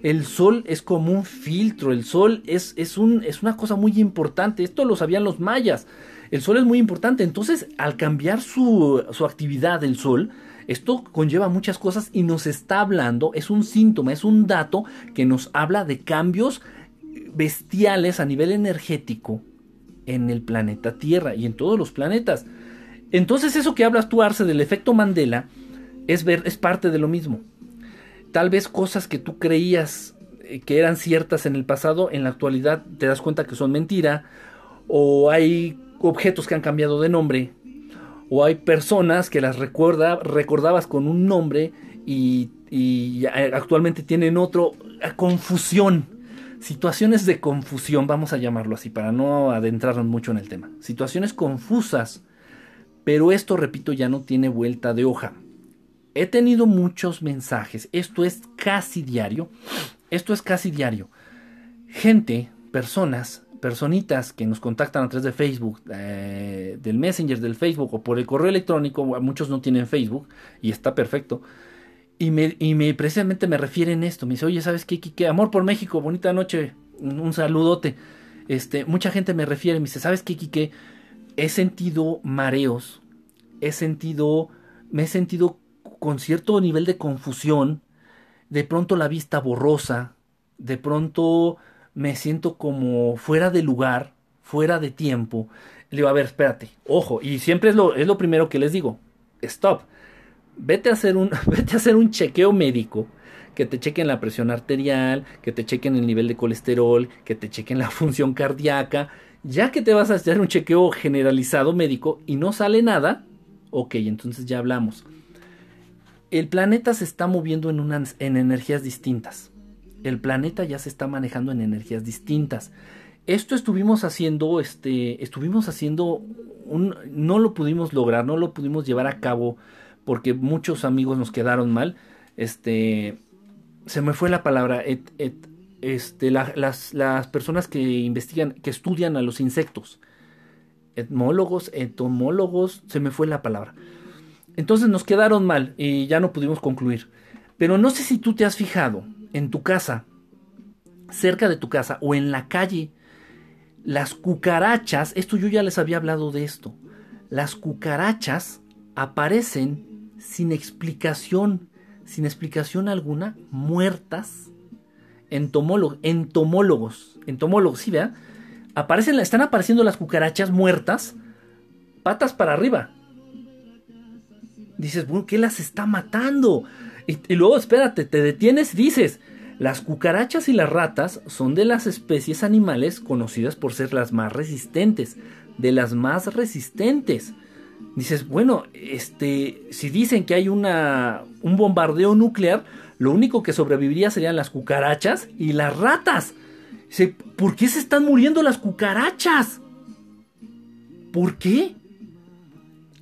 El 0.02 0.26
Sol 0.26 0.64
es 0.66 0.82
como 0.82 1.12
un 1.12 1.26
filtro. 1.26 1.92
El 1.92 2.04
Sol 2.04 2.42
es, 2.48 2.74
es, 2.78 2.98
un, 2.98 3.24
es 3.24 3.44
una 3.44 3.56
cosa 3.56 3.76
muy 3.76 4.00
importante. 4.00 4.64
Esto 4.64 4.86
lo 4.86 4.96
sabían 4.96 5.24
los 5.24 5.40
mayas. 5.40 5.88
El 6.32 6.42
Sol 6.42 6.58
es 6.58 6.66
muy 6.66 6.78
importante. 6.78 7.24
Entonces, 7.24 7.68
al 7.78 7.98
cambiar 7.98 8.42
su, 8.42 9.04
su 9.12 9.26
actividad, 9.26 9.84
el 9.84 9.98
Sol, 9.98 10.30
esto 10.68 11.04
conlleva 11.04 11.50
muchas 11.50 11.80
cosas 11.80 12.10
y 12.14 12.22
nos 12.22 12.46
está 12.46 12.82
hablando, 12.82 13.32
es 13.34 13.50
un 13.50 13.64
síntoma, 13.64 14.14
es 14.14 14.24
un 14.24 14.46
dato 14.46 14.86
que 15.16 15.26
nos 15.26 15.50
habla 15.54 15.84
de 15.84 16.02
cambios 16.02 16.62
bestiales 17.34 18.20
a 18.20 18.26
nivel 18.26 18.52
energético 18.52 19.42
en 20.06 20.30
el 20.30 20.42
planeta 20.42 21.00
Tierra 21.00 21.34
y 21.34 21.48
en 21.48 21.54
todos 21.54 21.78
los 21.80 21.92
planetas. 21.92 22.46
Entonces 23.12 23.56
eso 23.56 23.74
que 23.74 23.84
hablas 23.84 24.10
tú, 24.10 24.22
Arce, 24.22 24.46
del 24.46 24.62
efecto 24.62 24.94
Mandela, 24.94 25.46
es, 26.08 26.24
ver, 26.24 26.44
es 26.46 26.58
parte 26.58 26.92
de 26.92 27.00
lo 27.00 27.08
mismo. 27.08 27.40
Tal 28.32 28.50
vez 28.50 28.68
cosas 28.68 29.08
que 29.08 29.18
tú 29.18 29.40
creías 29.40 30.16
eh, 30.44 30.60
que 30.60 30.78
eran 30.78 30.98
ciertas 30.98 31.46
en 31.46 31.56
el 31.56 31.66
pasado, 31.66 32.10
en 32.12 32.24
la 32.24 32.30
actualidad 32.30 32.84
te 32.98 33.08
das 33.08 33.22
cuenta 33.22 33.46
que 33.46 33.56
son 33.56 33.72
mentira, 33.72 34.26
o 34.88 35.32
hay 35.32 35.80
objetos 36.02 36.48
que 36.48 36.56
han 36.56 36.62
cambiado 36.62 37.02
de 37.02 37.10
nombre, 37.10 37.54
o 38.30 38.46
hay 38.46 38.56
personas 38.56 39.30
que 39.30 39.42
las 39.42 39.58
recuerda, 39.58 40.18
recordabas 40.18 40.88
con 40.88 41.08
un 41.08 41.26
nombre 41.26 41.74
y, 42.06 42.50
actualmente 43.54 44.04
tienen 44.04 44.38
otro. 44.38 44.74
Confusión. 45.16 46.06
Situaciones 46.60 47.26
de 47.26 47.40
confusión, 47.40 48.06
vamos 48.06 48.34
a 48.34 48.38
llamarlo 48.38 48.76
así, 48.76 48.90
para 48.90 49.12
no 49.12 49.52
adentrarnos 49.52 50.06
mucho 50.06 50.32
en 50.32 50.38
el 50.38 50.50
tema. 50.50 50.70
Situaciones 50.80 51.34
confusas. 51.34 52.24
Pero 53.06 53.32
esto, 53.32 53.58
repito, 53.58 53.94
ya 53.94 54.10
no 54.10 54.22
tiene 54.22 54.50
vuelta 54.50 54.94
de 54.94 55.06
hoja. 55.06 55.34
He 56.14 56.26
tenido 56.26 56.66
muchos 56.66 57.22
mensajes. 57.22 57.88
Esto 57.92 58.26
es 58.26 58.42
casi 58.58 59.02
diario. 59.02 59.50
Esto 60.12 60.34
es 60.34 60.42
casi 60.42 60.70
diario. 60.70 61.10
Gente, 61.88 62.52
personas 62.72 63.44
personitas 63.60 64.34
que 64.34 64.46
nos 64.46 64.60
contactan 64.60 65.06
a 65.06 65.10
través 65.10 65.24
de 65.24 65.32
Facebook, 65.32 65.82
eh, 65.92 66.78
del 66.82 66.98
Messenger 66.98 67.40
del 67.40 67.56
Facebook 67.56 67.94
o 67.94 68.02
por 68.02 68.20
el 68.20 68.26
correo 68.26 68.50
electrónico, 68.50 69.06
muchos 69.22 69.50
no 69.50 69.62
tienen 69.62 69.88
Facebook 69.88 70.28
y 70.62 70.72
está 70.72 70.96
perfecto. 70.96 71.42
Y 72.18 72.32
me, 72.32 72.56
y 72.60 72.76
me 72.76 72.94
precisamente 72.94 73.48
me 73.48 73.58
refieren 73.58 74.04
esto, 74.04 74.26
me 74.26 74.34
dice, 74.34 74.46
oye, 74.46 74.62
¿sabes 74.62 74.86
qué, 74.86 75.00
qué, 75.00 75.28
Amor 75.28 75.52
por 75.52 75.64
México, 75.64 76.02
bonita 76.02 76.34
noche, 76.34 76.74
un, 77.00 77.32
saludote. 77.34 77.96
Este, 78.48 78.86
mucha 78.86 79.12
gente 79.12 79.34
me 79.34 79.46
refiere, 79.46 79.80
me 79.80 79.86
dice, 79.86 80.00
¿sabes 80.00 80.24
qué, 80.24 80.36
Kike? 80.36 80.72
He 81.38 81.50
sentido 81.50 82.20
mareos, 82.24 83.02
he 83.62 83.72
sentido, 83.72 84.50
me 84.92 85.04
he 85.04 85.08
sentido 85.08 85.60
con 86.00 86.20
cierto 86.20 86.60
nivel 86.60 86.86
de 86.86 86.98
confusión, 86.98 87.82
de 88.50 88.64
pronto 88.64 88.96
la 88.96 89.08
vista 89.08 89.40
borrosa, 89.40 90.16
de 90.58 90.78
pronto 90.78 91.58
me 92.00 92.16
siento 92.16 92.54
como 92.56 93.18
fuera 93.18 93.50
de 93.50 93.62
lugar, 93.62 94.14
fuera 94.42 94.80
de 94.80 94.90
tiempo. 94.90 95.50
Le 95.90 95.98
digo, 95.98 96.08
a 96.08 96.14
ver, 96.14 96.28
espérate, 96.28 96.70
ojo, 96.88 97.20
y 97.22 97.40
siempre 97.40 97.72
es 97.72 97.76
lo, 97.76 97.94
es 97.94 98.08
lo 98.08 98.18
primero 98.18 98.48
que 98.48 98.58
les 98.58 98.72
digo, 98.72 98.98
stop, 99.42 99.82
vete 100.56 100.90
a 100.90 100.94
hacer 100.94 101.18
un, 101.18 101.30
vete 101.46 101.74
a 101.74 101.76
hacer 101.76 101.98
un 101.98 102.10
chequeo 102.10 102.54
médico, 102.54 103.06
que 103.54 103.66
te 103.66 103.82
chequen 103.82 104.08
la 104.08 104.22
presión 104.22 104.50
arterial, 104.50 105.26
que 105.42 105.52
te 105.52 105.66
chequen 105.66 105.98
el 105.98 106.08
nivel 106.08 106.30
de 106.30 106.38
colesterol, 106.38 107.10
que 107.26 107.36
te 107.36 107.50
chequen 107.50 107.80
la 107.80 107.90
función 107.92 108.34
cardíaca, 108.34 109.10
Ya 109.44 109.70
que 109.74 109.82
te 109.82 109.94
vas 109.94 110.10
a 110.10 110.16
hacer 110.16 110.40
un 110.40 110.48
chequeo 110.48 110.92
generalizado 110.92 111.74
médico 111.74 112.22
y 112.26 112.38
no 112.38 112.54
sale 112.54 112.82
nada, 112.82 113.26
ok, 113.72 113.96
entonces 113.96 114.46
ya 114.46 114.60
hablamos. 114.60 115.04
El 116.32 116.48
planeta 116.48 116.94
se 116.94 117.04
está 117.04 117.28
moviendo 117.28 117.70
en, 117.70 117.82
unas, 117.82 118.16
en 118.20 118.38
energías 118.38 118.84
distintas. 118.84 119.52
El 120.04 120.20
planeta 120.20 120.64
ya 120.64 120.80
se 120.80 120.90
está 120.90 121.08
manejando 121.08 121.52
en 121.52 121.62
energías 121.62 122.04
distintas. 122.04 122.72
Esto 123.28 123.56
estuvimos 123.56 124.04
haciendo, 124.04 124.60
este, 124.60 125.24
estuvimos 125.24 125.70
haciendo 125.70 126.24
no 126.78 127.40
lo 127.40 127.54
pudimos 127.54 127.94
lograr, 127.94 128.26
no 128.26 128.38
lo 128.38 128.54
pudimos 128.54 128.86
llevar 128.86 129.08
a 129.08 129.20
cabo 129.20 129.58
porque 130.06 130.34
muchos 130.34 130.86
amigos 130.86 131.18
nos 131.18 131.32
quedaron 131.32 131.72
mal. 131.72 131.96
Este, 132.38 133.18
se 133.86 134.02
me 134.02 134.14
fue 134.14 134.30
la 134.30 134.44
palabra, 134.44 134.84
este, 135.82 136.32
las, 136.32 136.94
las, 136.94 137.28
personas 137.28 137.68
que 137.68 137.80
investigan, 137.80 138.54
que 138.54 138.70
estudian 138.70 139.18
a 139.18 139.22
los 139.22 139.40
insectos, 139.40 140.00
etmólogos, 140.96 141.72
entomólogos, 141.74 142.84
se 142.88 143.00
me 143.00 143.12
fue 143.12 143.28
la 143.28 143.42
palabra. 143.42 143.74
Entonces 144.56 144.90
nos 144.90 145.04
quedaron 145.04 145.46
mal 145.46 145.74
y 145.78 146.08
ya 146.08 146.20
no 146.20 146.34
pudimos 146.34 146.60
concluir. 146.60 147.10
Pero 147.58 147.78
no 147.78 147.90
sé 147.90 148.04
si 148.04 148.18
tú 148.18 148.34
te 148.34 148.46
has 148.46 148.56
fijado 148.56 149.04
en 149.34 149.50
tu 149.50 149.64
casa, 149.64 150.06
cerca 151.12 151.50
de 151.50 151.58
tu 151.58 151.70
casa 151.70 151.98
o 152.02 152.16
en 152.16 152.32
la 152.32 152.48
calle, 152.48 152.92
las 153.84 154.14
cucarachas, 154.14 155.14
esto 155.16 155.38
yo 155.38 155.48
ya 155.48 155.64
les 155.64 155.78
había 155.78 155.98
hablado 155.98 156.32
de 156.32 156.44
esto, 156.44 156.76
las 157.30 157.56
cucarachas 157.56 158.62
aparecen 158.96 160.12
sin 160.18 160.52
explicación, 160.52 161.70
sin 162.06 162.26
explicación 162.26 162.90
alguna, 162.90 163.38
muertas, 163.52 164.50
entomólogos, 165.30 166.00
entomólogos, 166.02 167.20
entomólogos, 167.26 167.80
¿sí 167.80 167.92
vea? 167.92 168.14
Aparecen, 168.76 169.20
están 169.20 169.42
apareciendo 169.42 169.84
las 169.84 169.98
cucarachas 169.98 170.52
muertas, 170.52 171.16
patas 172.04 172.34
para 172.34 172.54
arriba. 172.54 172.92
Dices, 174.78 175.08
bueno, 175.08 175.26
¿qué 175.26 175.38
las 175.38 175.60
está 175.60 175.86
matando? 175.86 176.64
Y, 177.08 177.36
luego, 177.36 177.58
espérate, 177.58 178.06
te 178.06 178.22
detienes 178.22 178.76
dices, 178.76 179.20
las 179.58 179.82
cucarachas 179.82 180.48
y 180.50 180.54
las 180.54 180.70
ratas 180.70 181.22
son 181.28 181.56
de 181.56 181.66
las 181.66 181.88
especies 181.88 182.44
animales 182.44 183.00
conocidas 183.00 183.56
por 183.56 183.74
ser 183.74 183.94
las 183.94 184.12
más 184.12 184.32
resistentes, 184.32 185.18
de 185.58 185.72
las 185.72 185.94
más 185.94 186.34
resistentes. 186.34 187.34
Dices, 187.96 188.28
bueno, 188.28 188.64
este, 188.74 189.64
si 189.72 189.90
dicen 189.90 190.26
que 190.26 190.36
hay 190.36 190.50
una, 190.50 191.24
un 191.42 191.58
bombardeo 191.58 192.16
nuclear, 192.16 192.64
lo 192.98 193.12
único 193.12 193.44
que 193.44 193.54
sobreviviría 193.54 194.12
serían 194.12 194.36
las 194.36 194.50
cucarachas 194.50 195.28
y 195.38 195.54
las 195.54 195.76
ratas. 195.76 196.34
Dice, 196.90 197.16
¿por 197.36 197.56
qué 197.56 197.68
se 197.68 197.80
están 197.80 198.06
muriendo 198.06 198.44
las 198.44 198.58
cucarachas? 198.58 199.62
¿Por 201.12 201.38
qué? 201.38 201.76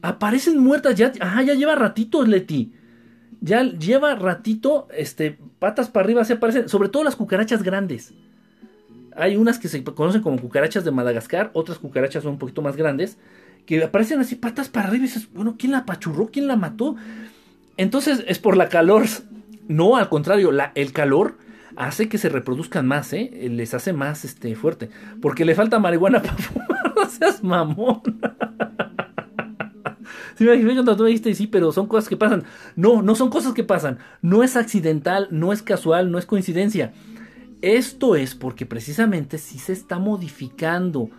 Aparecen 0.02 0.60
muertas 0.60 0.96
ya. 0.96 1.12
Ajá, 1.20 1.42
ya 1.44 1.56
lleva 1.56 1.76
ratitos, 1.76 2.28
Leti. 2.28 2.74
Ya 3.42 3.64
lleva 3.64 4.16
ratito, 4.16 4.88
este, 4.96 5.38
patas 5.60 5.90
para 5.90 6.06
arriba 6.06 6.26
se 6.26 6.34
aparecen, 6.34 6.70
sobre 6.70 6.90
todo 6.90 7.04
las 7.04 7.16
cucarachas 7.16 7.64
grandes. 7.64 8.14
Hay 9.16 9.36
unas 9.36 9.60
que 9.60 9.68
se 9.68 9.84
conocen 9.84 10.22
como 10.22 10.40
cucarachas 10.40 10.84
de 10.84 10.92
Madagascar, 10.92 11.52
otras 11.54 11.80
cucarachas 11.80 12.24
son 12.24 12.34
un 12.34 12.40
poquito 12.40 12.62
más 12.62 12.76
grandes, 12.76 13.18
que 13.66 13.84
aparecen 13.84 14.20
así 14.20 14.36
patas 14.36 14.70
para 14.70 14.88
arriba 14.88 15.06
y 15.06 15.08
dices, 15.08 15.28
bueno, 15.34 15.56
¿quién 15.58 15.72
la 15.72 15.80
apachurró? 15.80 16.30
¿Quién 16.32 16.48
la 16.48 16.56
mató? 16.56 16.96
Entonces 17.76 18.24
es 18.28 18.40
por 18.40 18.58
la 18.58 18.70
calor. 18.70 19.06
No, 19.68 19.98
al 19.98 20.10
contrario, 20.10 20.52
el 20.74 20.92
calor 20.94 21.36
hace 21.76 22.10
que 22.10 22.18
se 22.18 22.30
reproduzcan 22.30 22.88
más, 22.88 23.14
¿eh? 23.14 23.50
Les 23.52 23.74
hace 23.74 23.94
más 23.94 24.26
este, 24.26 24.56
fuerte. 24.56 24.90
Porque 25.22 25.46
le 25.46 25.56
falta 25.56 25.80
marihuana 25.80 26.22
para 26.24 26.38
fumar, 26.38 26.94
no 26.96 27.10
seas 27.10 27.44
mamón. 27.44 28.02
Sí, 30.38 30.46
me 30.46 30.74
cuando 30.74 30.96
tú 30.96 31.06
dijiste, 31.06 31.34
sí, 31.34 31.48
pero 31.48 31.72
son 31.72 31.88
cosas 31.88 32.08
que 32.08 32.16
pasan. 32.16 32.44
No, 32.76 33.02
no 33.02 33.16
son 33.16 33.30
cosas 33.30 33.54
que 33.54 33.64
pasan. 33.64 33.98
No 34.22 34.44
es 34.44 34.56
accidental, 34.56 35.28
no 35.32 35.52
es 35.52 35.64
casual, 35.64 36.12
no 36.12 36.20
es 36.20 36.28
coincidencia. 36.28 36.94
Esto 37.62 38.16
es 38.16 38.36
porque 38.36 38.68
precisamente 38.68 39.40
si 39.40 39.58
se 39.58 39.74
está 39.74 39.98
modificando, 39.98 41.10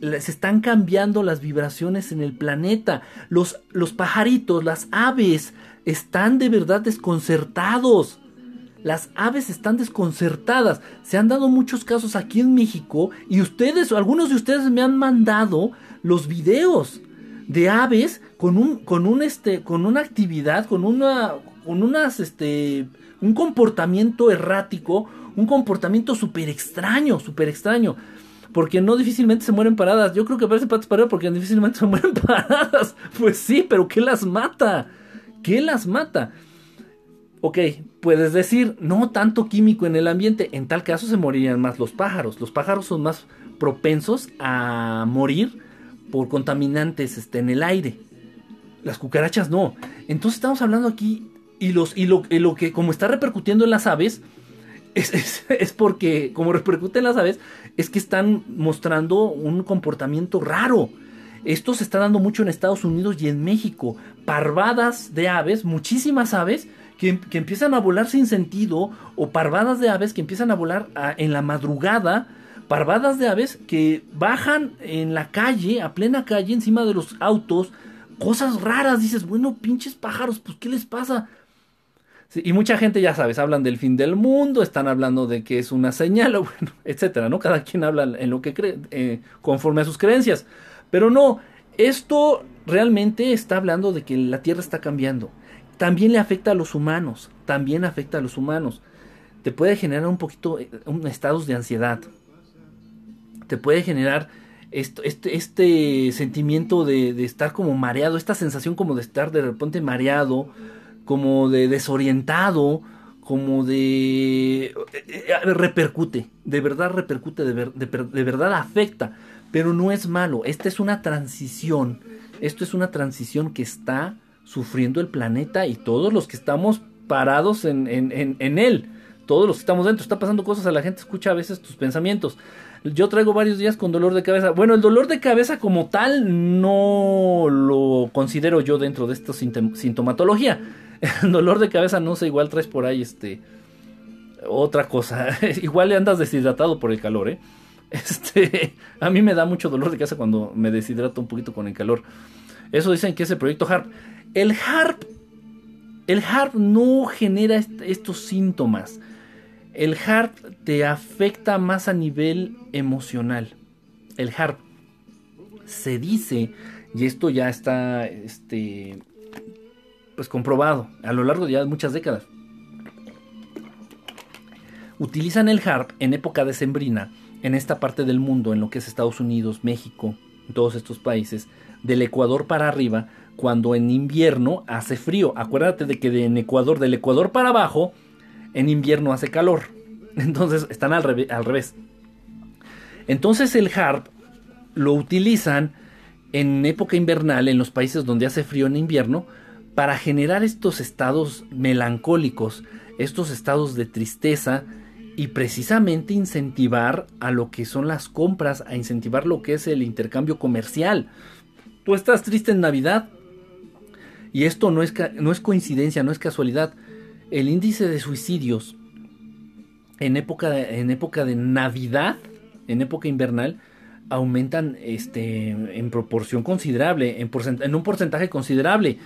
se 0.00 0.30
están 0.30 0.60
cambiando 0.60 1.22
las 1.22 1.40
vibraciones 1.40 2.12
en 2.12 2.20
el 2.20 2.36
planeta. 2.36 3.00
Los, 3.30 3.60
los 3.70 3.94
pajaritos, 3.94 4.62
las 4.62 4.88
aves, 4.90 5.54
están 5.86 6.38
de 6.38 6.50
verdad 6.50 6.82
desconcertados. 6.82 8.20
Las 8.82 9.08
aves 9.14 9.48
están 9.48 9.78
desconcertadas. 9.78 10.82
Se 11.02 11.16
han 11.16 11.28
dado 11.28 11.48
muchos 11.48 11.84
casos 11.84 12.16
aquí 12.16 12.40
en 12.40 12.54
México 12.54 13.10
y 13.30 13.40
ustedes, 13.40 13.92
algunos 13.92 14.28
de 14.28 14.36
ustedes 14.36 14.70
me 14.70 14.82
han 14.82 14.98
mandado 14.98 15.72
los 16.02 16.28
videos 16.28 17.00
de 17.48 17.70
aves 17.70 18.20
con 18.38 18.56
un, 18.56 18.78
con 18.78 19.06
un, 19.06 19.22
este, 19.22 19.62
con 19.62 19.84
una 19.84 20.00
actividad, 20.00 20.66
con 20.66 20.84
una, 20.84 21.34
con 21.66 21.82
unas, 21.82 22.20
este, 22.20 22.88
un 23.20 23.34
comportamiento 23.34 24.30
errático, 24.30 25.06
un 25.36 25.44
comportamiento 25.44 26.14
súper 26.14 26.48
extraño, 26.48 27.20
súper 27.20 27.48
extraño. 27.48 27.96
Porque 28.52 28.80
no 28.80 28.96
difícilmente 28.96 29.44
se 29.44 29.52
mueren 29.52 29.76
paradas. 29.76 30.14
Yo 30.14 30.24
creo 30.24 30.38
que 30.38 30.48
parece 30.48 30.66
patas 30.66 30.86
paradas 30.86 31.10
porque 31.10 31.30
difícilmente 31.30 31.78
se 31.80 31.86
mueren 31.86 32.14
paradas. 32.14 32.94
Pues 33.18 33.36
sí, 33.36 33.66
pero 33.68 33.88
¿qué 33.88 34.00
las 34.00 34.24
mata? 34.24 34.86
¿Qué 35.42 35.60
las 35.60 35.86
mata? 35.86 36.32
Ok, 37.40 37.58
puedes 38.00 38.32
decir, 38.32 38.76
no 38.80 39.10
tanto 39.10 39.48
químico 39.48 39.84
en 39.84 39.96
el 39.96 40.08
ambiente. 40.08 40.48
En 40.52 40.66
tal 40.68 40.84
caso 40.84 41.06
se 41.06 41.16
morirían 41.16 41.60
más 41.60 41.78
los 41.78 41.90
pájaros. 41.90 42.40
Los 42.40 42.50
pájaros 42.52 42.86
son 42.86 43.02
más 43.02 43.26
propensos 43.58 44.28
a 44.38 45.04
morir 45.06 45.60
por 46.10 46.28
contaminantes 46.28 47.18
este, 47.18 47.40
en 47.40 47.50
el 47.50 47.62
aire. 47.62 47.98
Las 48.82 48.98
cucarachas 48.98 49.50
no. 49.50 49.74
Entonces 50.08 50.36
estamos 50.36 50.62
hablando 50.62 50.88
aquí 50.88 51.26
y, 51.58 51.72
los, 51.72 51.96
y 51.96 52.06
lo, 52.06 52.22
lo 52.30 52.54
que 52.54 52.72
como 52.72 52.90
está 52.90 53.08
repercutiendo 53.08 53.64
en 53.64 53.70
las 53.70 53.86
aves 53.86 54.22
es, 54.94 55.44
es, 55.48 55.72
porque 55.72 56.32
como 56.32 56.52
repercute 56.52 56.98
en 56.98 57.04
las 57.04 57.16
aves 57.16 57.38
es 57.76 57.90
que 57.90 57.98
están 57.98 58.44
mostrando 58.48 59.24
un 59.24 59.62
comportamiento 59.62 60.40
raro. 60.40 60.90
Esto 61.44 61.72
se 61.74 61.84
está 61.84 61.98
dando 61.98 62.18
mucho 62.18 62.42
en 62.42 62.48
Estados 62.48 62.84
Unidos 62.84 63.16
y 63.20 63.28
en 63.28 63.44
México. 63.44 63.96
Parvadas 64.24 65.14
de 65.14 65.28
aves, 65.28 65.64
muchísimas 65.64 66.34
aves 66.34 66.68
que, 66.98 67.20
que 67.20 67.38
empiezan 67.38 67.74
a 67.74 67.80
volar 67.80 68.08
sin 68.08 68.26
sentido 68.26 68.90
o 69.14 69.30
parvadas 69.30 69.80
de 69.80 69.88
aves 69.88 70.12
que 70.12 70.20
empiezan 70.20 70.50
a 70.50 70.56
volar 70.56 70.88
en 71.16 71.32
la 71.32 71.42
madrugada 71.42 72.28
parvadas 72.68 73.18
de 73.18 73.28
aves 73.28 73.58
que 73.66 74.04
bajan 74.12 74.72
en 74.80 75.14
la 75.14 75.30
calle, 75.30 75.82
a 75.82 75.94
plena 75.94 76.24
calle, 76.24 76.52
encima 76.52 76.84
de 76.84 76.94
los 76.94 77.16
autos, 77.18 77.72
cosas 78.18 78.60
raras. 78.60 79.00
Dices, 79.00 79.26
bueno, 79.26 79.54
pinches 79.54 79.94
pájaros, 79.94 80.38
pues 80.38 80.58
¿qué 80.58 80.68
les 80.68 80.86
pasa? 80.86 81.28
y 82.34 82.52
mucha 82.52 82.76
gente, 82.76 83.00
ya 83.00 83.14
sabes, 83.14 83.38
hablan 83.38 83.62
del 83.62 83.78
fin 83.78 83.96
del 83.96 84.14
mundo, 84.14 84.62
están 84.62 84.86
hablando 84.86 85.26
de 85.26 85.42
que 85.42 85.58
es 85.58 85.72
una 85.72 85.92
señal, 85.92 86.32
bueno, 86.32 86.74
etcétera, 86.84 87.28
¿no? 87.28 87.38
Cada 87.38 87.64
quien 87.64 87.84
habla 87.84 88.02
en 88.02 88.30
lo 88.30 88.42
que 88.42 88.54
cree, 88.54 88.78
eh, 88.90 89.20
conforme 89.40 89.80
a 89.80 89.84
sus 89.84 89.98
creencias. 89.98 90.44
Pero 90.90 91.10
no, 91.10 91.40
esto 91.78 92.44
realmente 92.66 93.32
está 93.32 93.56
hablando 93.56 93.92
de 93.92 94.02
que 94.02 94.16
la 94.16 94.42
Tierra 94.42 94.60
está 94.60 94.80
cambiando. 94.80 95.30
También 95.78 96.12
le 96.12 96.18
afecta 96.18 96.50
a 96.50 96.54
los 96.54 96.74
humanos, 96.74 97.30
también 97.46 97.84
afecta 97.84 98.18
a 98.18 98.20
los 98.20 98.36
humanos. 98.36 98.82
Te 99.42 99.52
puede 99.52 99.76
generar 99.76 100.06
un 100.06 100.18
poquito, 100.18 100.58
eh, 100.58 100.68
un 100.84 101.06
estados 101.06 101.46
de 101.46 101.54
ansiedad, 101.54 102.00
te 103.46 103.56
puede 103.56 103.82
generar 103.82 104.28
este, 104.70 105.36
este 105.36 106.12
sentimiento 106.12 106.84
de, 106.84 107.24
estar 107.24 107.52
como 107.52 107.74
mareado, 107.74 108.16
esta 108.16 108.34
sensación 108.34 108.74
como 108.74 108.94
de 108.94 109.02
estar 109.02 109.30
de 109.30 109.42
repente 109.42 109.80
mareado, 109.80 110.48
como 111.04 111.48
de 111.48 111.68
desorientado, 111.68 112.82
como 113.20 113.64
de... 113.64 114.74
Eh, 115.06 115.34
repercute, 115.44 116.28
de 116.44 116.60
verdad 116.60 116.90
repercute, 116.90 117.44
de, 117.44 117.54
de 117.54 118.24
verdad 118.24 118.52
afecta, 118.54 119.16
pero 119.50 119.72
no 119.72 119.92
es 119.92 120.06
malo, 120.08 120.44
esta 120.44 120.68
es 120.68 120.80
una 120.80 121.02
transición, 121.02 122.00
esto 122.40 122.64
es 122.64 122.74
una 122.74 122.90
transición 122.90 123.52
que 123.52 123.62
está 123.62 124.16
sufriendo 124.44 125.00
el 125.00 125.08
planeta 125.08 125.66
y 125.66 125.74
todos 125.74 126.12
los 126.12 126.26
que 126.26 126.36
estamos 126.36 126.80
parados 127.06 127.64
en, 127.64 127.86
en, 127.86 128.36
en 128.38 128.58
él, 128.58 128.90
todos 129.26 129.46
los 129.46 129.56
que 129.56 129.60
estamos 129.60 129.86
dentro, 129.86 130.02
está 130.02 130.18
pasando 130.18 130.44
cosas 130.44 130.66
a 130.66 130.72
la 130.72 130.82
gente, 130.82 131.00
escucha 131.00 131.30
a 131.30 131.34
veces 131.34 131.60
tus 131.60 131.76
pensamientos. 131.76 132.38
Yo 132.84 133.08
traigo 133.08 133.32
varios 133.32 133.58
días 133.58 133.76
con 133.76 133.92
dolor 133.92 134.14
de 134.14 134.22
cabeza. 134.22 134.50
Bueno, 134.50 134.74
el 134.74 134.80
dolor 134.80 135.06
de 135.08 135.20
cabeza 135.20 135.58
como 135.58 135.86
tal 135.86 136.60
no 136.60 137.46
lo 137.50 138.10
considero 138.12 138.60
yo 138.60 138.78
dentro 138.78 139.06
de 139.06 139.14
esta 139.14 139.32
sintomatología. 139.32 140.60
El 141.22 141.30
dolor 141.30 141.60
de 141.60 141.68
cabeza 141.68 142.00
no 142.00 142.16
sé, 142.16 142.26
igual 142.26 142.48
traes 142.48 142.66
por 142.66 142.84
ahí 142.84 143.02
este 143.02 143.40
otra 144.48 144.88
cosa. 144.88 145.28
igual 145.62 145.90
le 145.90 145.96
andas 145.96 146.18
deshidratado 146.18 146.78
por 146.78 146.92
el 146.92 147.00
calor, 147.00 147.28
¿eh? 147.28 147.38
Este, 147.90 148.74
a 149.00 149.08
mí 149.08 149.22
me 149.22 149.34
da 149.34 149.46
mucho 149.46 149.70
dolor 149.70 149.90
de 149.90 149.96
cabeza 149.96 150.16
cuando 150.16 150.52
me 150.54 150.70
deshidrato 150.70 151.20
un 151.20 151.26
poquito 151.26 151.52
con 151.52 151.68
el 151.68 151.74
calor. 151.74 152.02
Eso 152.70 152.92
dicen 152.92 153.14
que 153.14 153.22
es 153.22 153.30
el 153.30 153.38
proyecto 153.38 153.66
HARP. 153.66 153.86
El 154.34 154.52
HARP 154.52 155.04
el 156.08 156.22
HARP 156.24 156.54
no 156.54 157.04
genera 157.04 157.62
estos 157.84 158.20
síntomas 158.20 158.98
el 159.78 159.96
HARP 159.96 160.36
te 160.64 160.84
afecta 160.84 161.56
más 161.58 161.86
a 161.86 161.92
nivel 161.92 162.56
emocional. 162.72 163.54
el 164.16 164.32
HARP. 164.36 164.58
Se 165.66 166.00
dice, 166.00 166.50
y 166.94 167.06
esto 167.06 167.30
ya 167.30 167.48
está 167.48 168.06
este, 168.06 168.98
pues 170.16 170.28
comprobado 170.28 170.88
a 171.04 171.12
lo 171.12 171.22
largo 171.22 171.46
de 171.46 171.52
ya 171.52 171.64
muchas 171.64 171.92
décadas, 171.92 172.26
utilizan 174.98 175.48
el 175.48 175.60
HARP 175.64 175.92
en 176.00 176.12
época 176.12 176.44
decembrina 176.44 177.12
en 177.42 177.54
esta 177.54 177.78
parte 177.78 178.04
del 178.04 178.18
mundo, 178.18 178.52
en 178.52 178.60
lo 178.60 178.70
que 178.70 178.78
es 178.78 178.88
Estados 178.88 179.20
Unidos, 179.20 179.60
México, 179.62 180.16
todos 180.54 180.74
estos 180.74 180.98
países, 180.98 181.46
del 181.84 182.02
Ecuador 182.02 182.48
para 182.48 182.66
arriba, 182.66 183.06
cuando 183.36 183.76
en 183.76 183.90
invierno 183.90 184.64
hace 184.66 184.96
frío. 184.96 185.34
Acuérdate 185.36 185.84
de 185.84 186.00
que 186.00 186.24
en 186.24 186.36
Ecuador, 186.36 186.80
del 186.80 186.94
Ecuador 186.94 187.30
para 187.30 187.50
abajo, 187.50 187.92
en 188.54 188.68
invierno 188.68 189.12
hace 189.12 189.28
calor. 189.28 189.62
Entonces 190.16 190.66
están 190.70 190.92
al, 190.92 191.02
revés. 191.02 191.74
Entonces 193.06 193.54
el 193.54 193.70
HARP 193.74 194.06
lo 194.74 194.92
utilizan 194.94 195.72
en 196.32 196.64
época 196.66 196.96
invernal 196.96 197.48
en 197.48 197.58
los 197.58 197.70
países 197.70 198.04
donde 198.04 198.26
hace 198.26 198.44
frío 198.44 198.66
en 198.66 198.76
invierno 198.76 199.26
para 199.74 199.96
generar 199.96 200.44
estos 200.44 200.80
estados 200.80 201.44
melancólicos, 201.50 202.64
estos 202.98 203.30
estados 203.30 203.74
de 203.76 203.86
tristeza 203.86 204.64
y 205.16 205.28
precisamente 205.28 206.14
incentivar 206.14 207.06
a 207.20 207.30
lo 207.30 207.50
que 207.50 207.64
son 207.64 207.88
las 207.88 208.08
compras, 208.08 208.62
a 208.66 208.76
incentivar 208.76 209.26
lo 209.26 209.42
que 209.42 209.54
es 209.54 209.66
el 209.66 209.82
intercambio 209.82 210.38
comercial. 210.38 211.08
Tú 211.84 211.94
estás 211.94 212.22
triste 212.22 212.52
en 212.52 212.60
Navidad, 212.60 213.08
y 214.32 214.44
esto 214.44 214.70
no 214.70 214.82
es, 214.82 214.92
no 215.14 215.32
es 215.32 215.40
coincidencia, 215.40 216.02
no 216.02 216.12
es 216.12 216.18
casualidad. 216.18 216.74
El 217.30 217.48
índice 217.48 217.88
de 217.88 218.00
suicidios 218.00 218.76
en 220.00 220.16
época 220.16 220.50
de, 220.50 220.80
en 220.80 220.90
época 220.90 221.24
de 221.24 221.36
Navidad, 221.36 222.16
en 222.68 222.80
época 222.82 223.08
invernal, 223.08 223.60
aumentan 224.10 224.76
este, 224.80 225.50
en 225.50 225.90
proporción 225.90 226.42
considerable, 226.42 227.20
en, 227.20 227.30
en 227.62 227.74
un 227.74 227.82
porcentaje 227.82 228.28
considerable. 228.28 228.98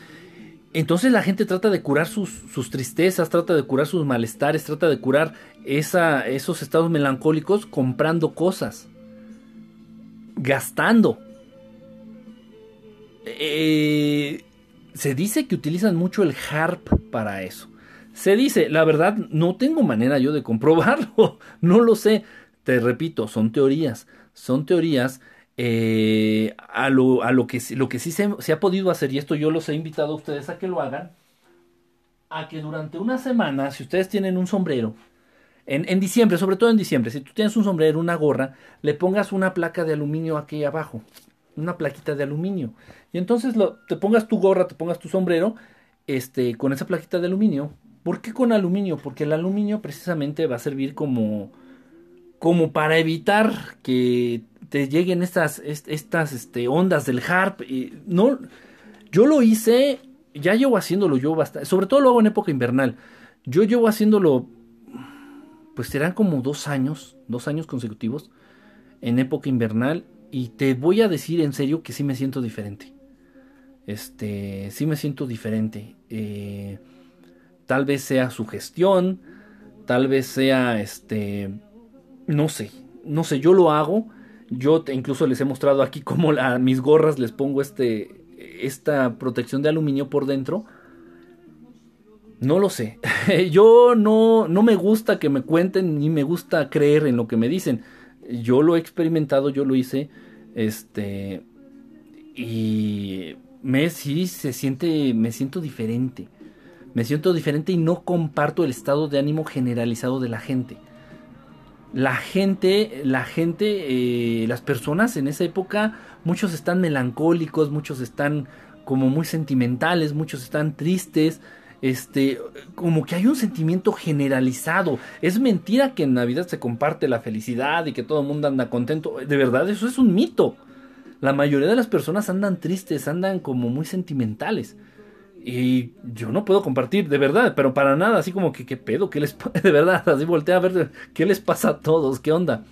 Entonces 0.75 1.13
la 1.13 1.23
gente 1.23 1.45
trata 1.45 1.69
de 1.71 1.83
curar 1.83 2.07
sus, 2.07 2.31
sus, 2.53 2.71
tristezas, 2.71 3.29
trata 3.29 3.55
de 3.55 3.63
curar 3.65 3.87
sus 3.87 4.07
malestares, 4.07 4.65
trata 4.65 4.89
de 4.89 4.99
curar 4.99 5.35
esa, 5.65 6.27
esos 6.27 6.63
estados 6.63 6.91
melancólicos 6.91 7.67
comprando 7.67 8.35
cosas, 8.35 8.89
gastando. 10.37 11.19
Eh, 13.27 14.45
se 14.95 15.15
dice 15.15 15.47
que 15.47 15.55
utilizan 15.55 15.95
mucho 15.97 16.23
el 16.23 16.35
harp 16.51 16.89
para 17.11 17.43
eso. 17.43 17.69
Se 18.23 18.37
dice, 18.37 18.69
la 18.69 18.85
verdad, 18.85 19.17
no 19.17 19.57
tengo 19.57 19.83
manera 19.83 20.17
yo 20.21 20.33
de 20.33 20.45
comprobarlo, 20.45 21.41
no 21.61 21.81
lo 21.81 21.97
sé. 21.97 22.23
Te 22.63 22.79
repito, 22.79 23.27
son 23.27 23.51
teorías, 23.51 24.07
son 24.33 24.65
teorías 24.65 25.21
eh, 25.57 26.55
a, 26.57 26.89
lo, 26.89 27.25
a 27.25 27.33
lo, 27.33 27.49
que, 27.49 27.61
lo 27.75 27.89
que 27.89 27.99
sí 27.99 28.13
se, 28.13 28.53
ha 28.53 28.61
podido 28.61 28.93
hacer, 28.93 29.13
y 29.13 29.19
esto 29.19 29.35
yo 29.35 29.51
los 29.51 29.69
he 29.69 29.75
invitado 29.75 30.13
a 30.13 30.15
ustedes 30.15 30.49
a 30.51 30.59
que 30.61 30.69
lo 30.69 30.81
hagan, 30.81 31.11
a 32.31 32.47
que 32.47 32.61
durante 32.61 32.97
una 32.97 33.19
semana, 33.19 33.73
si 33.73 33.83
ustedes 33.83 34.09
tienen 34.09 34.37
un 34.39 34.47
sombrero, 34.47 34.95
en, 35.67 35.85
en, 35.89 35.99
diciembre, 35.99 36.39
sobre 36.39 36.55
todo 36.55 36.71
en 36.71 36.77
diciembre, 36.77 37.11
si 37.11 37.23
tú 37.23 37.33
tienes 37.35 37.57
un 37.57 37.65
sombrero, 37.65 37.99
una 37.99 38.15
gorra, 38.15 38.55
le 38.83 38.95
pongas 38.95 39.33
una 39.33 39.53
placa 39.53 39.85
de 39.85 39.95
aluminio 39.95 40.39
aquí 40.39 40.63
abajo, 40.63 41.03
una 41.57 41.77
plaquita 41.77 42.15
de 42.15 42.23
aluminio. 42.23 42.73
Y 43.13 43.19
entonces 43.19 43.57
lo, 43.57 43.81
te 43.89 43.97
pongas 43.97 44.29
tu 44.29 44.39
gorra, 44.39 44.69
te 44.69 44.77
pongas 44.77 45.01
tu 45.01 45.09
sombrero, 45.09 45.57
este, 46.07 46.57
con 46.57 46.73
esa 46.73 46.87
plaquita 46.87 47.19
de 47.19 47.27
aluminio. 47.27 47.73
¿Por 48.03 48.21
qué 48.21 48.33
con 48.33 48.53
aluminio? 48.53 48.97
Porque 48.97 49.25
el 49.25 49.33
aluminio 49.33 49.81
precisamente 49.81 50.47
va 50.47 50.57
a 50.57 50.61
servir 50.61 50.95
como, 50.95 51.53
como 52.39 52.73
para 52.73 52.99
evitar 52.99 53.77
que 53.83 54.43
te 54.69 54.89
lleguen 54.89 55.23
estas, 55.23 55.61
estas 55.61 56.33
este, 56.33 56.69
ondas 56.69 57.07
del 57.07 57.21
harp. 57.21 57.61
No, 58.07 58.39
yo 59.11 59.27
lo 59.27 59.43
hice, 59.43 60.01
ya 60.35 60.55
llevo 60.55 60.77
haciéndolo 60.77 61.17
yo 61.17 61.35
bastante, 61.35 61.67
sobre 61.67 61.87
todo 61.87 62.01
lo 62.01 62.11
hago 62.11 62.21
en 62.21 62.27
época 62.27 62.51
invernal. 62.51 62.97
Yo 63.45 63.63
llevo 63.63 63.89
haciéndolo, 63.89 64.47
pues 65.75 65.89
serán 65.89 66.13
como 66.13 66.43
dos 66.43 66.69
años, 66.69 67.17
dos 67.29 67.49
años 67.49 67.67
consecutivos 67.67 68.31
en 69.01 69.19
época 69.19 69.49
invernal. 69.49 70.05
Y 70.31 70.49
te 70.49 70.75
voy 70.75 71.03
a 71.03 71.09
decir 71.09 71.41
en 71.41 71.53
serio 71.53 71.83
que 71.83 71.93
sí 71.93 72.05
me 72.05 72.15
siento 72.15 72.41
diferente 72.41 72.93
este, 73.87 74.71
sí 74.71 74.87
me 74.87 74.97
siento 74.97 75.27
diferente. 75.27 75.95
Eh, 76.09 76.79
tal 77.73 77.87
vez 77.87 78.03
sea 78.03 78.29
su 78.29 78.45
gestión, 78.45 79.23
tal 79.87 80.07
vez 80.07 80.27
sea, 80.27 80.79
este, 80.83 81.59
no 82.27 82.51
sé, 82.51 82.71
no 83.03 83.25
sé, 83.25 83.41
yo 83.41 83.55
lo 83.55 83.71
hago. 83.71 84.11
Yo 84.51 84.85
incluso 84.93 85.27
les 85.27 85.41
he 85.41 85.47
mostrado 85.47 85.81
aquí 85.81 86.01
cómo 86.03 86.33
a 86.33 86.59
mis 86.59 86.83
gorras 86.83 87.19
les 87.19 87.33
pongo 87.33 87.63
este, 87.63 88.27
esta 88.61 89.19
protección 89.19 89.63
de 89.63 89.71
aluminio 89.71 90.11
por 90.11 90.27
dentro. 90.27 90.67
No 92.41 92.59
lo 92.59 92.69
sé. 92.69 92.99
yo 93.51 93.95
no, 93.95 94.49
no 94.49 94.63
me 94.63 94.75
gusta 94.75 95.19
que 95.19 95.31
me 95.31 95.41
cuenten 95.41 95.99
ni 95.99 96.11
me 96.11 96.25
gusta 96.25 96.69
creer 96.69 97.07
en 97.07 97.17
lo 97.17 97.27
que 97.27 97.39
me 97.39 97.49
dicen. 97.49 97.85
Yo 98.29 98.61
lo 98.61 98.77
he 98.77 98.81
experimentado, 98.81 99.49
yo 99.49 99.65
lo 99.65 99.75
hice. 99.75 100.11
Este. 100.55 101.43
Y 102.37 103.37
sí 103.89 104.27
se 104.27 104.53
siente, 104.53 105.15
me 105.15 105.33
siento 105.33 105.63
diferente. 105.63 106.29
Me 106.95 107.05
siento 107.05 107.33
diferente 107.33 107.73
y 107.73 107.77
no 107.77 108.03
comparto 108.03 108.65
el 108.65 108.71
estado 108.71 109.09
de 109.09 109.19
ánimo 109.19 109.45
generalizado 109.45 110.21
de 110.21 110.29
la 110.29 110.41
gente. 110.41 110.77
La 111.93 112.17
gente, 112.17 113.03
la 113.05 113.25
gente, 113.25 114.43
eh, 114.43 114.47
las 114.47 114.61
personas 114.61 115.17
en 115.17 115.29
esa 115.29 115.45
época, 115.45 115.99
muchos 116.25 116.55
están 116.55 116.81
melancólicos, 116.81 117.71
muchos 117.71 118.01
están 118.01 118.49
como 118.85 119.09
muy 119.09 119.25
sentimentales, 119.25 120.15
muchos 120.15 120.43
están 120.43 120.75
tristes, 120.75 121.41
este, 121.83 122.39
como 122.75 123.05
que 123.05 123.15
hay 123.15 123.27
un 123.27 123.37
sentimiento 123.37 123.93
generalizado. 123.93 124.99
Es 125.21 125.39
mentira 125.39 125.95
que 125.95 126.05
en 126.05 126.15
Navidad 126.15 126.47
se 126.47 126.59
comparte 126.59 127.09
la 127.09 127.21
felicidad 127.21 127.87
y 127.87 127.93
que 127.93 128.03
todo 128.03 128.21
el 128.21 128.27
mundo 128.27 128.49
anda 128.49 128.71
contento. 128.71 129.17
De 129.27 129.37
verdad, 129.37 129.69
eso 129.69 129.87
es 129.87 129.99
un 129.99 130.15
mito 130.15 130.57
la 131.23 131.33
mayoría 131.33 131.69
de 131.69 131.77
las 131.77 131.87
personas 131.87 132.29
andan 132.29 132.59
tristes, 132.59 133.07
andan 133.07 133.39
como 133.39 133.69
muy 133.69 133.85
sentimentales. 133.85 134.77
Y 135.45 135.93
yo 136.15 136.31
no 136.31 136.45
puedo 136.45 136.63
compartir, 136.63 137.09
de 137.09 137.19
verdad, 137.19 137.55
pero 137.57 137.75
para 137.75 137.97
nada, 137.97 138.19
así 138.19 138.31
como 138.31 138.53
que, 138.53 138.65
¿qué 138.65 138.77
pedo? 138.77 139.11
¿Qué 139.11 139.19
les 139.19 139.37
De 139.63 139.73
verdad, 139.73 140.09
así 140.09 140.25
voltea 140.25 140.57
a 140.57 140.61
ver 140.61 140.91
qué 141.15 141.27
les 141.27 141.41
pasa 141.41 141.71
a 141.71 141.79
todos, 141.81 142.21
qué 142.21 142.33
onda. 142.33 142.65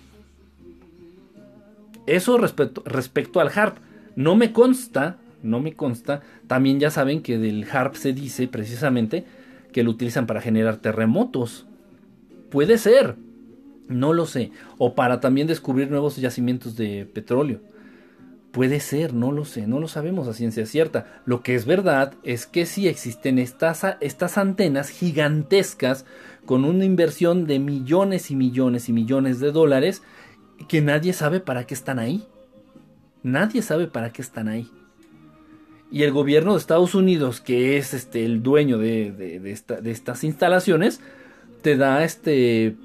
Eso 2.07 2.37
respecto, 2.37 2.81
respecto 2.85 3.39
al 3.39 3.51
harp. 3.53 3.77
No 4.15 4.35
me 4.35 4.51
consta, 4.51 5.17
no 5.43 5.59
me 5.59 5.73
consta. 5.73 6.21
También 6.47 6.79
ya 6.79 6.91
saben 6.91 7.21
que 7.21 7.37
del 7.37 7.67
harp 7.69 7.95
se 7.95 8.13
dice 8.13 8.47
precisamente 8.47 9.25
que 9.71 9.83
lo 9.83 9.91
utilizan 9.91 10.25
para 10.25 10.41
generar 10.41 10.77
terremotos. 10.77 11.65
Puede 12.49 12.77
ser, 12.77 13.15
no 13.87 14.13
lo 14.13 14.25
sé. 14.25 14.51
O 14.77 14.95
para 14.95 15.19
también 15.19 15.47
descubrir 15.47 15.89
nuevos 15.89 16.17
yacimientos 16.17 16.75
de 16.75 17.05
petróleo. 17.05 17.61
Puede 18.51 18.81
ser, 18.81 19.13
no 19.13 19.31
lo 19.31 19.45
sé, 19.45 19.65
no 19.65 19.79
lo 19.79 19.87
sabemos 19.87 20.27
a 20.27 20.33
ciencia 20.33 20.65
cierta. 20.65 21.21
Lo 21.25 21.41
que 21.41 21.55
es 21.55 21.65
verdad 21.65 22.13
es 22.23 22.45
que 22.45 22.65
sí 22.65 22.87
existen 22.87 23.39
estas, 23.39 23.85
estas 24.01 24.37
antenas 24.37 24.89
gigantescas 24.89 26.05
con 26.45 26.65
una 26.65 26.83
inversión 26.83 27.47
de 27.47 27.59
millones 27.59 28.29
y 28.29 28.35
millones 28.35 28.89
y 28.89 28.93
millones 28.93 29.39
de 29.39 29.51
dólares 29.51 30.01
que 30.67 30.81
nadie 30.81 31.13
sabe 31.13 31.39
para 31.39 31.65
qué 31.65 31.73
están 31.73 31.97
ahí. 31.97 32.25
Nadie 33.23 33.61
sabe 33.61 33.87
para 33.87 34.11
qué 34.11 34.21
están 34.21 34.49
ahí. 34.49 34.69
Y 35.89 36.03
el 36.03 36.11
gobierno 36.11 36.53
de 36.53 36.59
Estados 36.59 36.93
Unidos, 36.93 37.39
que 37.39 37.77
es 37.77 37.93
este, 37.93 38.25
el 38.25 38.43
dueño 38.43 38.77
de, 38.77 39.11
de 39.11 39.91
estas 39.91 40.23
instalaciones, 40.23 40.99
te 41.61 41.77
da 41.77 42.03
este, 42.03 42.75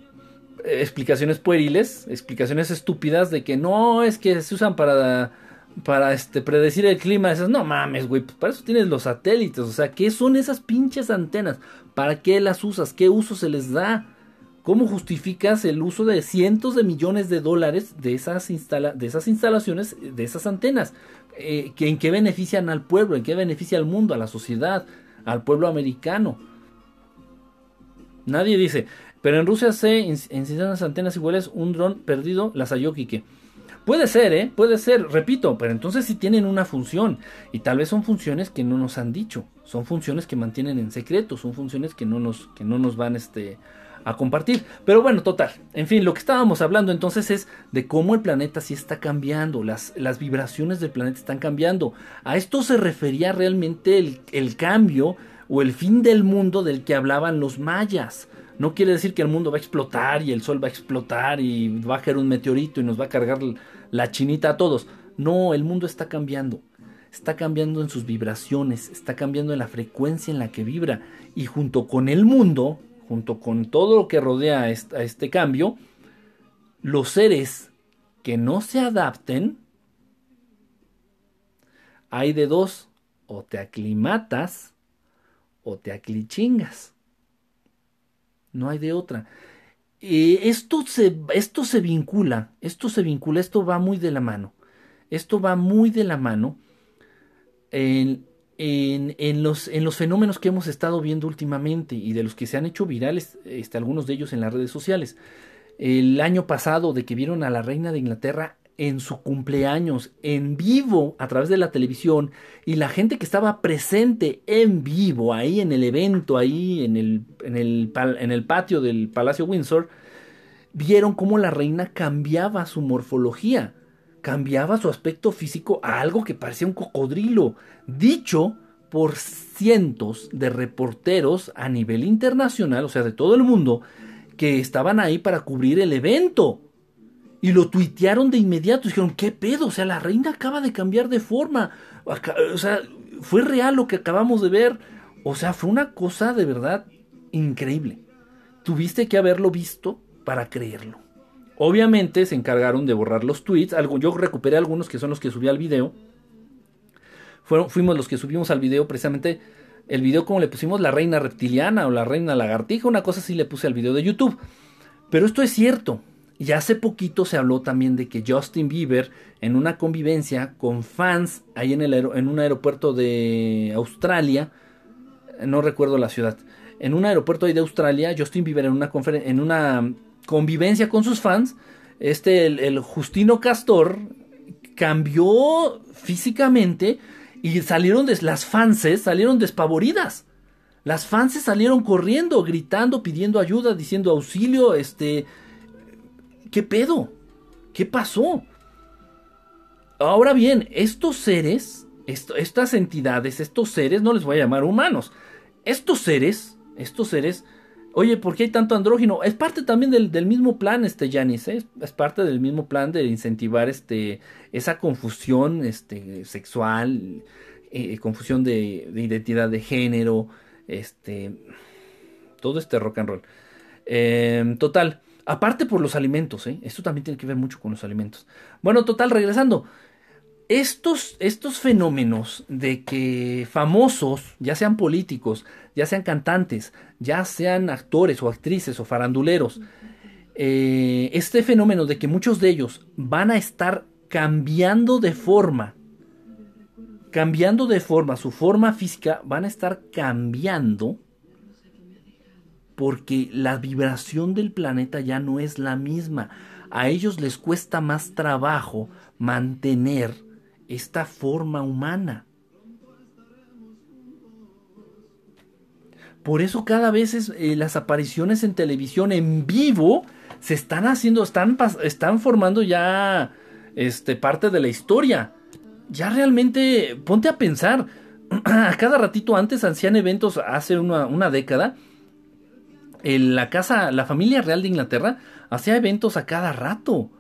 explicaciones 0.65 1.39
pueriles, 1.39 2.07
explicaciones 2.09 2.71
estúpidas 2.71 3.31
de 3.31 3.45
que 3.45 3.57
no, 3.57 4.03
es 4.03 4.19
que 4.19 4.41
se 4.43 4.55
usan 4.55 4.77
para 4.77 5.33
para 5.85 6.13
este 6.13 6.41
predecir 6.41 6.87
el 6.87 6.99
clima, 6.99 7.31
dices, 7.31 7.49
no 7.49 7.65
mames, 7.65 8.09
güey, 8.09 8.23
pues 8.23 8.37
para 8.37 8.53
eso 8.53 8.65
tienes 8.65 8.89
los 8.89 9.03
satélites, 9.03 9.61
o 9.61 9.73
sea, 9.73 9.93
¿qué 9.93 10.11
son 10.11 10.37
esas 10.37 10.61
pinches 10.61 11.11
antenas? 11.11 11.59
¿Para 11.95 12.23
qué 12.23 12.41
las 12.41 12.65
usas? 12.65 12.93
¿Qué 12.93 13.09
uso 13.09 13.35
se 13.35 13.49
les 13.49 13.71
da? 13.73 14.07
¿Cómo 14.63 14.87
justificas 14.89 15.65
el 15.65 15.81
uso 15.83 16.05
de 16.05 16.23
cientos 16.23 16.75
de 16.75 16.83
millones 16.83 17.29
de 17.29 17.41
dólares 17.41 17.95
de 18.01 18.15
esas, 18.15 18.49
de 18.49 19.07
esas 19.07 19.29
instalaciones, 19.29 19.97
de 20.01 20.25
esas 20.25 20.47
antenas? 20.47 20.93
Eh, 21.39 21.73
¿En 21.79 21.99
qué 21.99 22.11
benefician 22.11 22.69
al 22.69 22.83
pueblo? 22.83 23.15
¿En 23.17 23.23
qué 23.23 23.35
beneficia 23.35 23.79
al 23.79 23.85
mundo, 23.85 24.15
a 24.15 24.17
la 24.17 24.27
sociedad, 24.27 24.87
al 25.25 25.45
pueblo 25.45 25.69
americano? 25.69 26.39
Nadie 28.25 28.59
dice, 28.59 28.87
pero 29.23 29.39
en 29.39 29.47
Rusia 29.47 29.73
se 29.73 29.99
incitan 29.99 30.71
las 30.71 30.83
antenas 30.83 31.15
iguales, 31.17 31.49
un 31.53 31.73
dron 31.73 32.01
perdido, 32.01 32.51
las 32.55 32.71
halló 32.71 32.93
Puede 33.87 34.09
ser, 34.09 34.33
¿eh? 34.33 34.51
Puede 34.53 34.79
ser, 34.79 35.07
repito, 35.13 35.57
pero 35.57 35.71
entonces 35.71 36.05
sí 36.05 36.17
tienen 36.17 36.45
una 36.45 36.65
función 36.65 37.21
y 37.53 37.61
tal 37.61 37.79
vez 37.79 37.89
son 37.89 38.03
funciones 38.03 38.51
que 38.51 38.65
no 38.65 38.77
nos 38.79 38.99
han 38.99 39.13
dicho, 39.13 39.45
son 39.63 39.87
funciones 39.87 40.27
que 40.27 40.35
mantienen 40.35 40.81
en 40.81 40.91
secreto, 40.91 41.37
son 41.37 41.55
funciones 41.55 41.95
que 41.95 42.05
no 42.05 42.19
nos, 42.19 42.49
que 42.57 42.65
no 42.65 42.81
nos 42.81 42.97
van 42.97 43.15
este, 43.15 43.59
a 44.05 44.17
compartir. 44.17 44.65
Pero 44.85 45.03
bueno, 45.03 45.23
total. 45.23 45.53
En 45.73 45.87
fin, 45.87 46.05
lo 46.05 46.15
que 46.15 46.19
estábamos 46.19 46.63
hablando 46.63 46.91
entonces 46.91 47.31
es 47.31 47.47
de 47.71 47.87
cómo 47.87 48.17
el 48.17 48.23
planeta 48.23 48.61
sí 48.61 48.75
está 48.75 48.99
cambiando, 48.99 49.63
las, 49.63 49.93
las 49.95 50.19
vibraciones 50.19 50.81
del 50.81 50.91
planeta 50.91 51.21
están 51.21 51.39
cambiando. 51.39 51.93
A 52.25 52.37
esto 52.37 52.65
se 52.65 52.77
refería 52.77 53.31
realmente 53.31 53.99
el, 53.99 54.21
el 54.33 54.57
cambio 54.57 55.17
o 55.49 55.63
el 55.63 55.73
fin 55.73 56.03
del 56.03 56.25
mundo 56.25 56.65
del 56.65 56.83
que 56.83 56.97
hablaban 56.97 57.39
los 57.39 57.61
mayas. 57.61 58.27
No 58.59 58.75
quiere 58.75 58.93
decir 58.93 59.15
que 59.15 59.23
el 59.23 59.29
mundo 59.29 59.51
va 59.51 59.59
a 59.59 59.61
explotar 59.61 60.23
y 60.23 60.33
el 60.33 60.43
sol 60.43 60.61
va 60.61 60.67
a 60.67 60.71
explotar 60.71 61.41
y 61.41 61.69
va 61.81 61.99
a 61.99 62.01
caer 62.01 62.17
un 62.17 62.27
meteorito 62.27 62.81
y 62.81 62.85
nos 62.85 62.99
va 62.99 63.05
a 63.05 63.09
cargar 63.09 63.39
la 63.97 64.11
chinita 64.11 64.51
a 64.51 64.57
todos. 64.57 64.87
No, 65.17 65.55
el 65.55 65.65
mundo 65.65 65.87
está 65.87 66.09
cambiando. 66.09 66.61
Está 67.11 67.37
cambiando 67.37 67.81
en 67.81 67.89
sus 67.89 68.05
vibraciones, 68.05 68.91
está 68.91 69.17
cambiando 69.17 69.53
en 69.53 69.59
la 69.59 69.69
frecuencia 69.69 70.31
en 70.31 70.39
la 70.39 70.53
que 70.53 70.65
vibra. 70.65 71.01
Y 71.35 71.47
junto 71.47 71.87
con 71.87 72.09
el 72.09 72.25
mundo, 72.25 72.79
junto 73.09 73.41
con 73.41 73.67
todo 73.67 73.97
lo 73.97 74.09
que 74.09 74.21
rodea 74.21 74.63
a 74.63 74.71
este 74.71 75.31
cambio, 75.31 75.77
los 76.83 77.09
seres 77.09 77.71
que 78.23 78.37
no 78.37 78.61
se 78.61 78.81
adapten, 78.81 79.59
hay 82.11 82.33
de 82.33 82.47
dos, 82.47 82.89
o 83.27 83.43
te 83.43 83.59
aclimatas 83.59 84.73
o 85.65 85.77
te 85.77 85.93
aclichingas. 85.93 86.93
No 88.53 88.69
hay 88.71 88.79
de 88.79 88.93
otra. 88.93 89.27
Esto, 90.01 90.85
se, 90.87 91.17
esto 91.35 91.65
se 91.65 91.81
vincula, 91.81 92.53
esto 92.61 92.89
se 92.89 93.03
vincula, 93.03 93.41
esto 93.41 93.65
va 93.65 93.79
muy 93.79 93.97
de 93.97 94.11
la 94.11 94.21
mano. 94.21 94.53
Esto 95.11 95.41
va 95.41 95.57
muy 95.57 95.91
de 95.91 96.05
la 96.05 96.17
mano 96.17 96.59
en, 97.71 98.27
en, 98.59 99.43
los, 99.43 99.69
en 99.69 99.85
los 99.85 99.97
fenómenos 99.97 100.39
que 100.39 100.49
hemos 100.49 100.67
estado 100.67 101.01
viendo 101.01 101.27
últimamente 101.27 101.95
y 101.95 102.13
de 102.13 102.23
los 102.23 102.35
que 102.35 102.47
se 102.47 102.57
han 102.57 102.67
hecho 102.67 102.87
virales, 102.87 103.39
este, 103.45 103.79
algunos 103.79 104.07
de 104.07 104.15
ellos 104.15 104.33
en 104.33 104.41
las 104.41 104.53
redes 104.53 104.71
sociales. 104.71 105.17
El 105.79 106.21
año 106.21 106.47
pasado, 106.47 106.93
de 106.93 107.05
que 107.05 107.15
vieron 107.15 107.43
a 107.43 107.51
la 107.51 107.63
reina 107.63 107.93
de 107.93 107.99
Inglaterra 107.99 108.57
en 108.79 109.01
su 109.01 109.23
cumpleaños 109.23 110.13
en 110.23 110.57
vivo 110.57 111.17
a 111.19 111.29
través 111.29 111.49
de 111.49 111.57
la 111.57 111.71
televisión 111.71 112.31
y 112.65 112.77
la 112.77 112.89
gente 112.89 113.19
que 113.19 113.25
estaba 113.25 113.61
presente 113.63 114.43
en 114.47 114.85
vivo 114.85 115.33
ahí 115.33 115.61
en 115.61 115.73
el 115.73 115.85
evento, 115.85 116.37
ahí 116.37 116.85
en 116.85 116.97
el, 116.97 117.23
en 117.43 117.57
el, 117.57 117.93
en 117.95 118.33
el 118.33 118.45
patio 118.45 118.81
del 118.81 119.09
Palacio 119.09 119.47
Windsor, 119.47 119.89
vieron 120.73 121.15
cómo 121.15 121.39
la 121.39 121.51
reina 121.51 121.93
cambiaba 121.93 122.67
su 122.67 122.83
morfología 122.83 123.75
cambiaba 124.27 124.77
su 124.77 124.89
aspecto 124.89 125.31
físico 125.31 125.79
a 125.85 126.01
algo 126.01 126.25
que 126.25 126.35
parecía 126.35 126.67
un 126.67 126.73
cocodrilo, 126.73 127.55
dicho 127.87 128.57
por 128.91 129.15
cientos 129.15 130.29
de 130.33 130.51
reporteros 130.51 131.53
a 131.55 131.69
nivel 131.69 132.03
internacional, 132.03 132.85
o 132.85 132.89
sea, 132.89 133.05
de 133.05 133.13
todo 133.13 133.37
el 133.37 133.45
mundo, 133.45 133.83
que 134.37 134.59
estaban 134.59 134.99
ahí 134.99 135.19
para 135.19 135.43
cubrir 135.43 135.79
el 135.79 135.93
evento. 135.93 136.61
Y 137.47 137.53
lo 137.53 137.69
tuitearon 137.69 138.33
de 138.33 138.39
inmediato. 138.39 138.89
Dijeron, 138.89 139.15
¿qué 139.15 139.31
pedo? 139.31 139.69
O 139.69 139.71
sea, 139.71 139.85
la 139.85 140.01
reina 140.01 140.31
acaba 140.31 140.61
de 140.61 140.73
cambiar 140.73 141.09
de 141.09 141.21
forma. 141.21 141.71
O 142.53 142.59
sea, 142.59 142.81
fue 143.21 143.43
real 143.43 143.77
lo 143.77 143.87
que 143.87 143.95
acabamos 143.95 144.43
de 144.43 144.49
ver. 144.49 144.81
O 145.23 145.37
sea, 145.37 145.53
fue 145.53 145.71
una 145.71 145.95
cosa 145.95 146.33
de 146.33 146.45
verdad 146.45 146.87
increíble. 147.31 148.01
Tuviste 148.65 149.07
que 149.07 149.17
haberlo 149.17 149.53
visto 149.53 150.01
para 150.25 150.51
creerlo. 150.51 150.99
Obviamente 151.57 152.27
se 152.27 152.35
encargaron 152.35 152.85
de 152.85 152.95
borrar 152.95 153.23
los 153.23 153.45
tweets. 153.45 153.77
Yo 154.01 154.11
recuperé 154.17 154.57
algunos 154.57 154.89
que 154.89 154.99
son 154.99 155.11
los 155.11 155.21
que 155.21 155.31
subí 155.31 155.47
al 155.47 155.59
video. 155.59 155.93
Fuimos 157.45 157.97
los 157.97 158.09
que 158.09 158.19
subimos 158.19 158.51
al 158.51 158.59
video 158.59 158.89
precisamente 158.89 159.39
el 159.87 160.03
video 160.03 160.25
como 160.25 160.41
le 160.41 160.49
pusimos 160.49 160.81
la 160.81 160.91
reina 160.91 161.21
reptiliana 161.21 161.87
o 161.87 161.93
la 161.93 162.05
reina 162.05 162.35
lagartija. 162.35 162.89
Una 162.89 163.05
cosa 163.05 163.21
así 163.21 163.37
le 163.37 163.45
puse 163.45 163.69
al 163.69 163.75
video 163.75 163.95
de 163.95 164.03
YouTube. 164.03 164.37
Pero 165.11 165.27
esto 165.27 165.43
es 165.43 165.53
cierto. 165.53 166.01
Y 166.39 166.53
hace 166.53 166.75
poquito 166.75 167.25
se 167.25 167.39
habló 167.39 167.63
también 167.63 167.97
de 167.97 168.09
que 168.09 168.23
Justin 168.27 168.69
Bieber 168.69 169.11
en 169.41 169.57
una 169.57 169.79
convivencia 169.79 170.55
con 170.59 170.83
fans 170.83 171.43
ahí 171.55 171.73
en, 171.73 171.81
el 171.81 171.95
en 171.95 172.29
un 172.29 172.39
aeropuerto 172.39 172.93
de 172.93 173.73
Australia, 173.75 174.51
no 175.41 175.63
recuerdo 175.63 175.99
la 175.99 176.09
ciudad, 176.09 176.37
en 176.79 176.95
un 176.95 177.05
aeropuerto 177.05 177.47
ahí 177.47 177.53
de 177.53 177.61
Australia, 177.61 178.15
Justin 178.17 178.45
Bieber 178.45 178.67
en 178.67 178.73
una, 178.73 178.91
en 179.07 179.41
una 179.41 179.93
convivencia 180.27 180.89
con 180.89 181.05
sus 181.05 181.21
fans, 181.21 181.57
este, 182.01 182.47
el, 182.47 182.81
Justino 182.81 183.41
Castor 183.41 183.99
cambió 184.75 185.81
físicamente 185.95 186.99
y 187.43 187.61
salieron 187.63 188.05
de, 188.07 188.19
las 188.21 188.45
fanses 188.45 189.03
salieron 189.03 189.39
despavoridas. 189.39 190.25
Las 190.85 191.07
fanses 191.07 191.43
salieron 191.43 191.83
corriendo, 191.83 192.43
gritando, 192.45 193.03
pidiendo 193.03 193.41
ayuda, 193.41 193.75
diciendo 193.75 194.13
auxilio, 194.13 194.75
este, 194.75 195.25
¿qué 196.57 196.63
pedo? 196.63 197.13
¿Qué 197.75 197.85
pasó? 197.85 198.43
Ahora 199.99 200.33
bien, 200.33 200.67
estos 200.71 201.17
seres, 201.17 201.87
estas 202.07 202.73
entidades, 202.73 203.41
estos 203.41 203.69
seres, 203.69 204.01
no 204.01 204.15
les 204.15 204.25
voy 204.25 204.37
a 204.37 204.39
llamar 204.39 204.65
humanos, 204.65 205.13
estos 205.67 205.99
seres, 205.99 206.57
estos 206.79 207.09
seres 207.09 207.45
Oye, 207.93 208.19
¿por 208.19 208.37
qué 208.37 208.45
hay 208.45 208.51
tanto 208.51 208.75
andrógino? 208.75 209.23
Es 209.23 209.33
parte 209.33 209.63
también 209.63 209.91
del, 209.91 210.27
mismo 210.27 210.59
plan, 210.59 210.85
este 210.85 211.09
Yanis, 211.09 211.49
¿eh? 211.49 211.63
es 211.81 211.93
parte 211.93 212.25
del 212.25 212.41
mismo 212.41 212.69
plan 212.69 212.93
de 212.93 213.05
incentivar 213.05 213.71
este, 213.71 214.21
esa 214.53 214.79
confusión 214.81 215.65
este, 215.65 216.27
sexual, 216.27 217.23
eh, 217.71 217.97
confusión 217.97 218.45
de, 218.45 218.91
identidad 218.95 219.49
de 219.49 219.61
género, 219.61 220.29
este, 220.69 221.33
todo 222.41 222.59
este 222.59 222.79
rock 222.79 222.99
and 222.99 223.09
roll. 223.09 223.23
Em, 223.87 224.59
total, 224.59 225.01
aparte 225.27 225.67
por 225.67 225.81
los 225.81 225.97
alimentos, 225.97 226.47
¿eh? 226.47 226.59
esto 226.63 226.83
también 226.83 227.05
tiene 227.05 227.19
que 227.19 227.27
ver 227.27 227.37
mucho 227.37 227.61
con 227.61 227.73
los 227.73 227.85
alimentos. 227.85 228.27
Bueno, 228.63 228.85
total, 228.85 229.11
regresando 229.11 229.65
estos, 230.49 231.17
estos 231.19 231.59
fenómenos 231.59 232.45
de 232.49 232.85
que 232.85 233.47
famosos, 233.51 234.37
ya 234.39 234.55
sean 234.55 234.77
políticos, 234.77 235.45
ya 235.75 235.85
sean 235.87 236.03
cantantes, 236.03 236.73
ya 237.01 237.25
sean 237.25 237.69
actores 237.69 238.23
o 238.23 238.29
actrices 238.29 238.79
o 238.79 238.85
faranduleros, 238.85 239.61
eh, 240.37 241.11
este 241.13 241.43
fenómeno 241.43 241.87
de 241.87 241.99
que 241.99 242.09
muchos 242.09 242.41
de 242.41 242.51
ellos 242.51 242.87
van 242.97 243.31
a 243.31 243.37
estar 243.37 243.85
cambiando 244.09 245.01
de 245.01 245.13
forma, 245.13 245.75
cambiando 247.11 247.67
de 247.67 247.81
forma, 247.81 248.17
su 248.17 248.31
forma 248.31 248.73
física, 248.73 249.21
van 249.25 249.45
a 249.45 249.49
estar 249.49 249.81
cambiando 249.93 251.01
porque 252.77 253.29
la 253.33 253.57
vibración 253.57 254.35
del 254.35 254.53
planeta 254.53 255.01
ya 255.01 255.19
no 255.19 255.41
es 255.41 255.59
la 255.59 255.77
misma. 255.77 256.29
A 256.71 256.89
ellos 256.89 257.21
les 257.21 257.39
cuesta 257.39 257.81
más 257.81 258.15
trabajo 258.15 258.89
mantener 259.19 260.15
esta 260.69 261.07
forma 261.07 261.63
humana. 261.63 262.27
Por 266.23 266.43
eso 266.43 266.65
cada 266.65 266.91
vez 266.91 267.31
eh, 267.31 267.57
las 267.57 267.77
apariciones 267.77 268.45
en 268.45 268.55
televisión 268.55 269.13
en 269.13 269.47
vivo 269.47 270.05
se 270.41 270.55
están 270.55 270.87
haciendo, 270.87 271.23
están, 271.23 271.57
están 271.83 272.19
formando 272.19 272.63
ya 272.63 273.33
este, 273.75 274.17
parte 274.17 274.51
de 274.51 274.61
la 274.61 274.69
historia. 274.69 275.33
Ya 275.89 276.11
realmente, 276.11 277.01
ponte 277.05 277.29
a 277.29 277.39
pensar, 277.39 277.87
a 278.45 278.77
cada 278.77 278.99
ratito 278.99 279.37
antes 279.37 279.65
hacían 279.65 279.97
eventos 279.97 280.39
hace 280.39 280.79
una 280.79 281.31
década. 281.31 281.77
En 283.09 283.37
la 283.37 283.51
casa, 283.51 283.93
la 283.93 284.05
familia 284.05 284.43
real 284.43 284.63
de 284.63 284.69
Inglaterra 284.69 285.19
hacía 285.49 285.77
eventos 285.77 286.17
a 286.17 286.27
cada 286.27 286.53
rato 286.53 287.13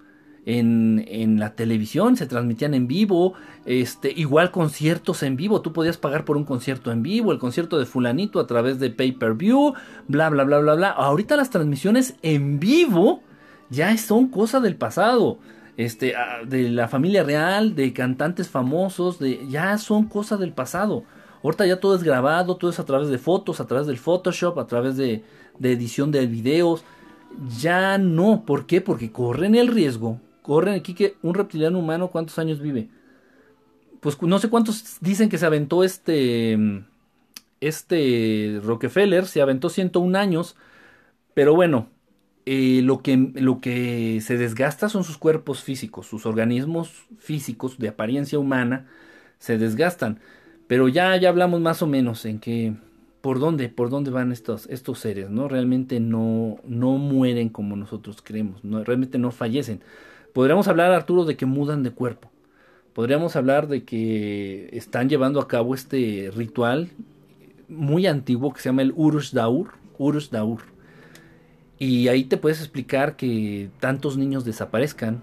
en, 0.45 1.39
la 1.39 1.55
televisión, 1.55 2.17
se 2.17 2.27
transmitían 2.27 2.75
en 2.75 2.89
vivo, 2.89 3.35
este, 3.67 4.11
igual 4.11 4.51
conciertos 4.51 5.23
en 5.23 5.37
vivo, 5.37 5.63
tú 5.63 5.73
podías 5.73 5.97
pagar 5.97 6.25
por 6.25 6.37
un 6.37 6.43
concierto 6.43 6.91
en 6.91 7.05
vivo, 7.05 7.31
el 7.31 7.39
concierto 7.39 7.79
de 7.79 7.87
fulanito 7.87 8.41
a 8.41 8.49
través 8.49 8.81
de 8.81 8.91
pay-per-view, 8.91 9.75
bla, 10.09 10.29
bla, 10.29 10.43
bla, 10.43 10.59
bla, 10.59 10.75
bla. 10.75 10.91
Ahorita 10.91 11.37
las 11.37 11.51
transmisiones 11.51 12.17
en 12.23 12.59
vivo 12.59 13.23
ya 13.71 13.97
son 13.97 14.27
cosa 14.27 14.59
del 14.59 14.75
pasado. 14.75 15.39
Este, 15.77 16.17
ah, 16.17 16.41
de 16.45 16.69
la 16.69 16.89
familia 16.89 17.23
real, 17.23 17.77
de 17.77 17.93
cantantes 17.93 18.49
famosos, 18.49 19.21
de, 19.21 19.47
ya 19.49 19.79
son 19.79 20.07
cosa 20.07 20.37
del 20.37 20.53
pasado. 20.53 21.05
Ahorita 21.45 21.65
ya 21.65 21.79
todo 21.79 21.95
es 21.95 22.03
grabado, 22.03 22.57
todo 22.57 22.73
es 22.73 22.81
a 22.81 22.85
través 22.85 23.09
de 23.09 23.19
fotos, 23.19 23.61
a 23.61 23.69
través 23.69 23.87
del 23.87 23.99
Photoshop, 23.99 24.59
a 24.59 24.67
través 24.67 24.97
de, 24.97 25.23
de 25.59 25.73
edición 25.73 26.11
de 26.11 26.27
videos. 26.27 26.85
Ya 27.59 27.99
no, 27.99 28.45
¿por 28.47 28.67
qué? 28.67 28.81
Porque 28.81 29.13
corren 29.13 29.55
el 29.55 29.69
riesgo 29.69 30.21
corren 30.47 30.75
aquí 30.75 30.95
que 30.95 31.17
un 31.23 31.35
reptiliano 31.35 31.81
humano, 31.81 32.13
¿cuántos 32.13 32.39
años 32.39 32.61
vive? 32.61 32.89
Pues 33.99 34.23
no 34.23 34.39
sé 34.39 34.49
cuántos 34.49 34.99
dicen 35.01 35.29
que 35.29 35.39
se 35.39 35.47
aventó 35.47 35.83
este, 35.83 36.57
este 37.61 38.61
Rockefeller, 38.63 39.27
se 39.27 39.43
aventó 39.43 39.69
101 39.69 40.17
años, 40.17 40.55
pero 41.35 41.57
bueno, 41.57 41.89
eh, 42.47 42.81
lo, 42.85 43.03
que, 43.03 43.33
lo 43.35 43.61
que 43.61 44.21
se 44.21 44.39
desgasta 44.39 44.89
son 44.89 45.03
sus 45.03 45.19
cuerpos 45.19 45.65
físicos, 45.65 46.07
sus 46.07 46.27
organismos 46.27 46.93
físicos 47.19 47.77
de 47.79 47.89
apariencia 47.89 48.39
humana 48.39 48.87
se 49.41 49.59
desgastan, 49.59 50.21
pero 50.69 50.87
ya, 50.87 51.17
ya 51.17 51.29
hablamos 51.29 51.61
más 51.61 51.83
o 51.83 51.89
menos 51.89 52.25
en 52.25 52.39
qué, 52.39 52.77
por 53.27 53.41
dónde, 53.41 53.69
por 53.69 53.91
dónde 53.91 54.13
van 54.13 54.31
estos, 54.31 54.67
estos 54.67 55.01
seres, 55.01 55.31
¿no? 55.31 55.49
Realmente 55.49 55.99
no, 55.99 56.61
no 56.65 56.97
mueren 56.97 57.49
como 57.49 57.75
nosotros 57.75 58.19
creemos, 58.23 58.63
no, 58.63 58.85
realmente 58.85 59.19
no 59.19 59.33
fallecen. 59.33 59.81
Podríamos 60.33 60.69
hablar, 60.69 60.93
Arturo, 60.93 61.25
de 61.25 61.37
que 61.37 61.45
mudan 61.45 61.83
de 61.83 61.91
cuerpo. 61.91 62.31
Podríamos 62.93 63.35
hablar 63.35 63.67
de 63.67 63.83
que 63.83 64.69
están 64.71 65.09
llevando 65.09 65.41
a 65.41 65.49
cabo 65.49 65.75
este 65.75 66.31
ritual 66.37 66.91
muy 67.69 68.07
antiguo 68.07 68.53
que 68.53 68.61
se 68.61 68.69
llama 68.69 68.83
el 68.83 68.93
Urus 68.95 69.33
Daur. 69.33 69.71
Urus 69.99 70.31
Daur. 70.31 70.61
Y 71.81 72.07
ahí 72.07 72.23
te 72.23 72.37
puedes 72.37 72.61
explicar 72.61 73.17
que 73.17 73.71
tantos 73.81 74.17
niños 74.17 74.45
desaparezcan. 74.45 75.21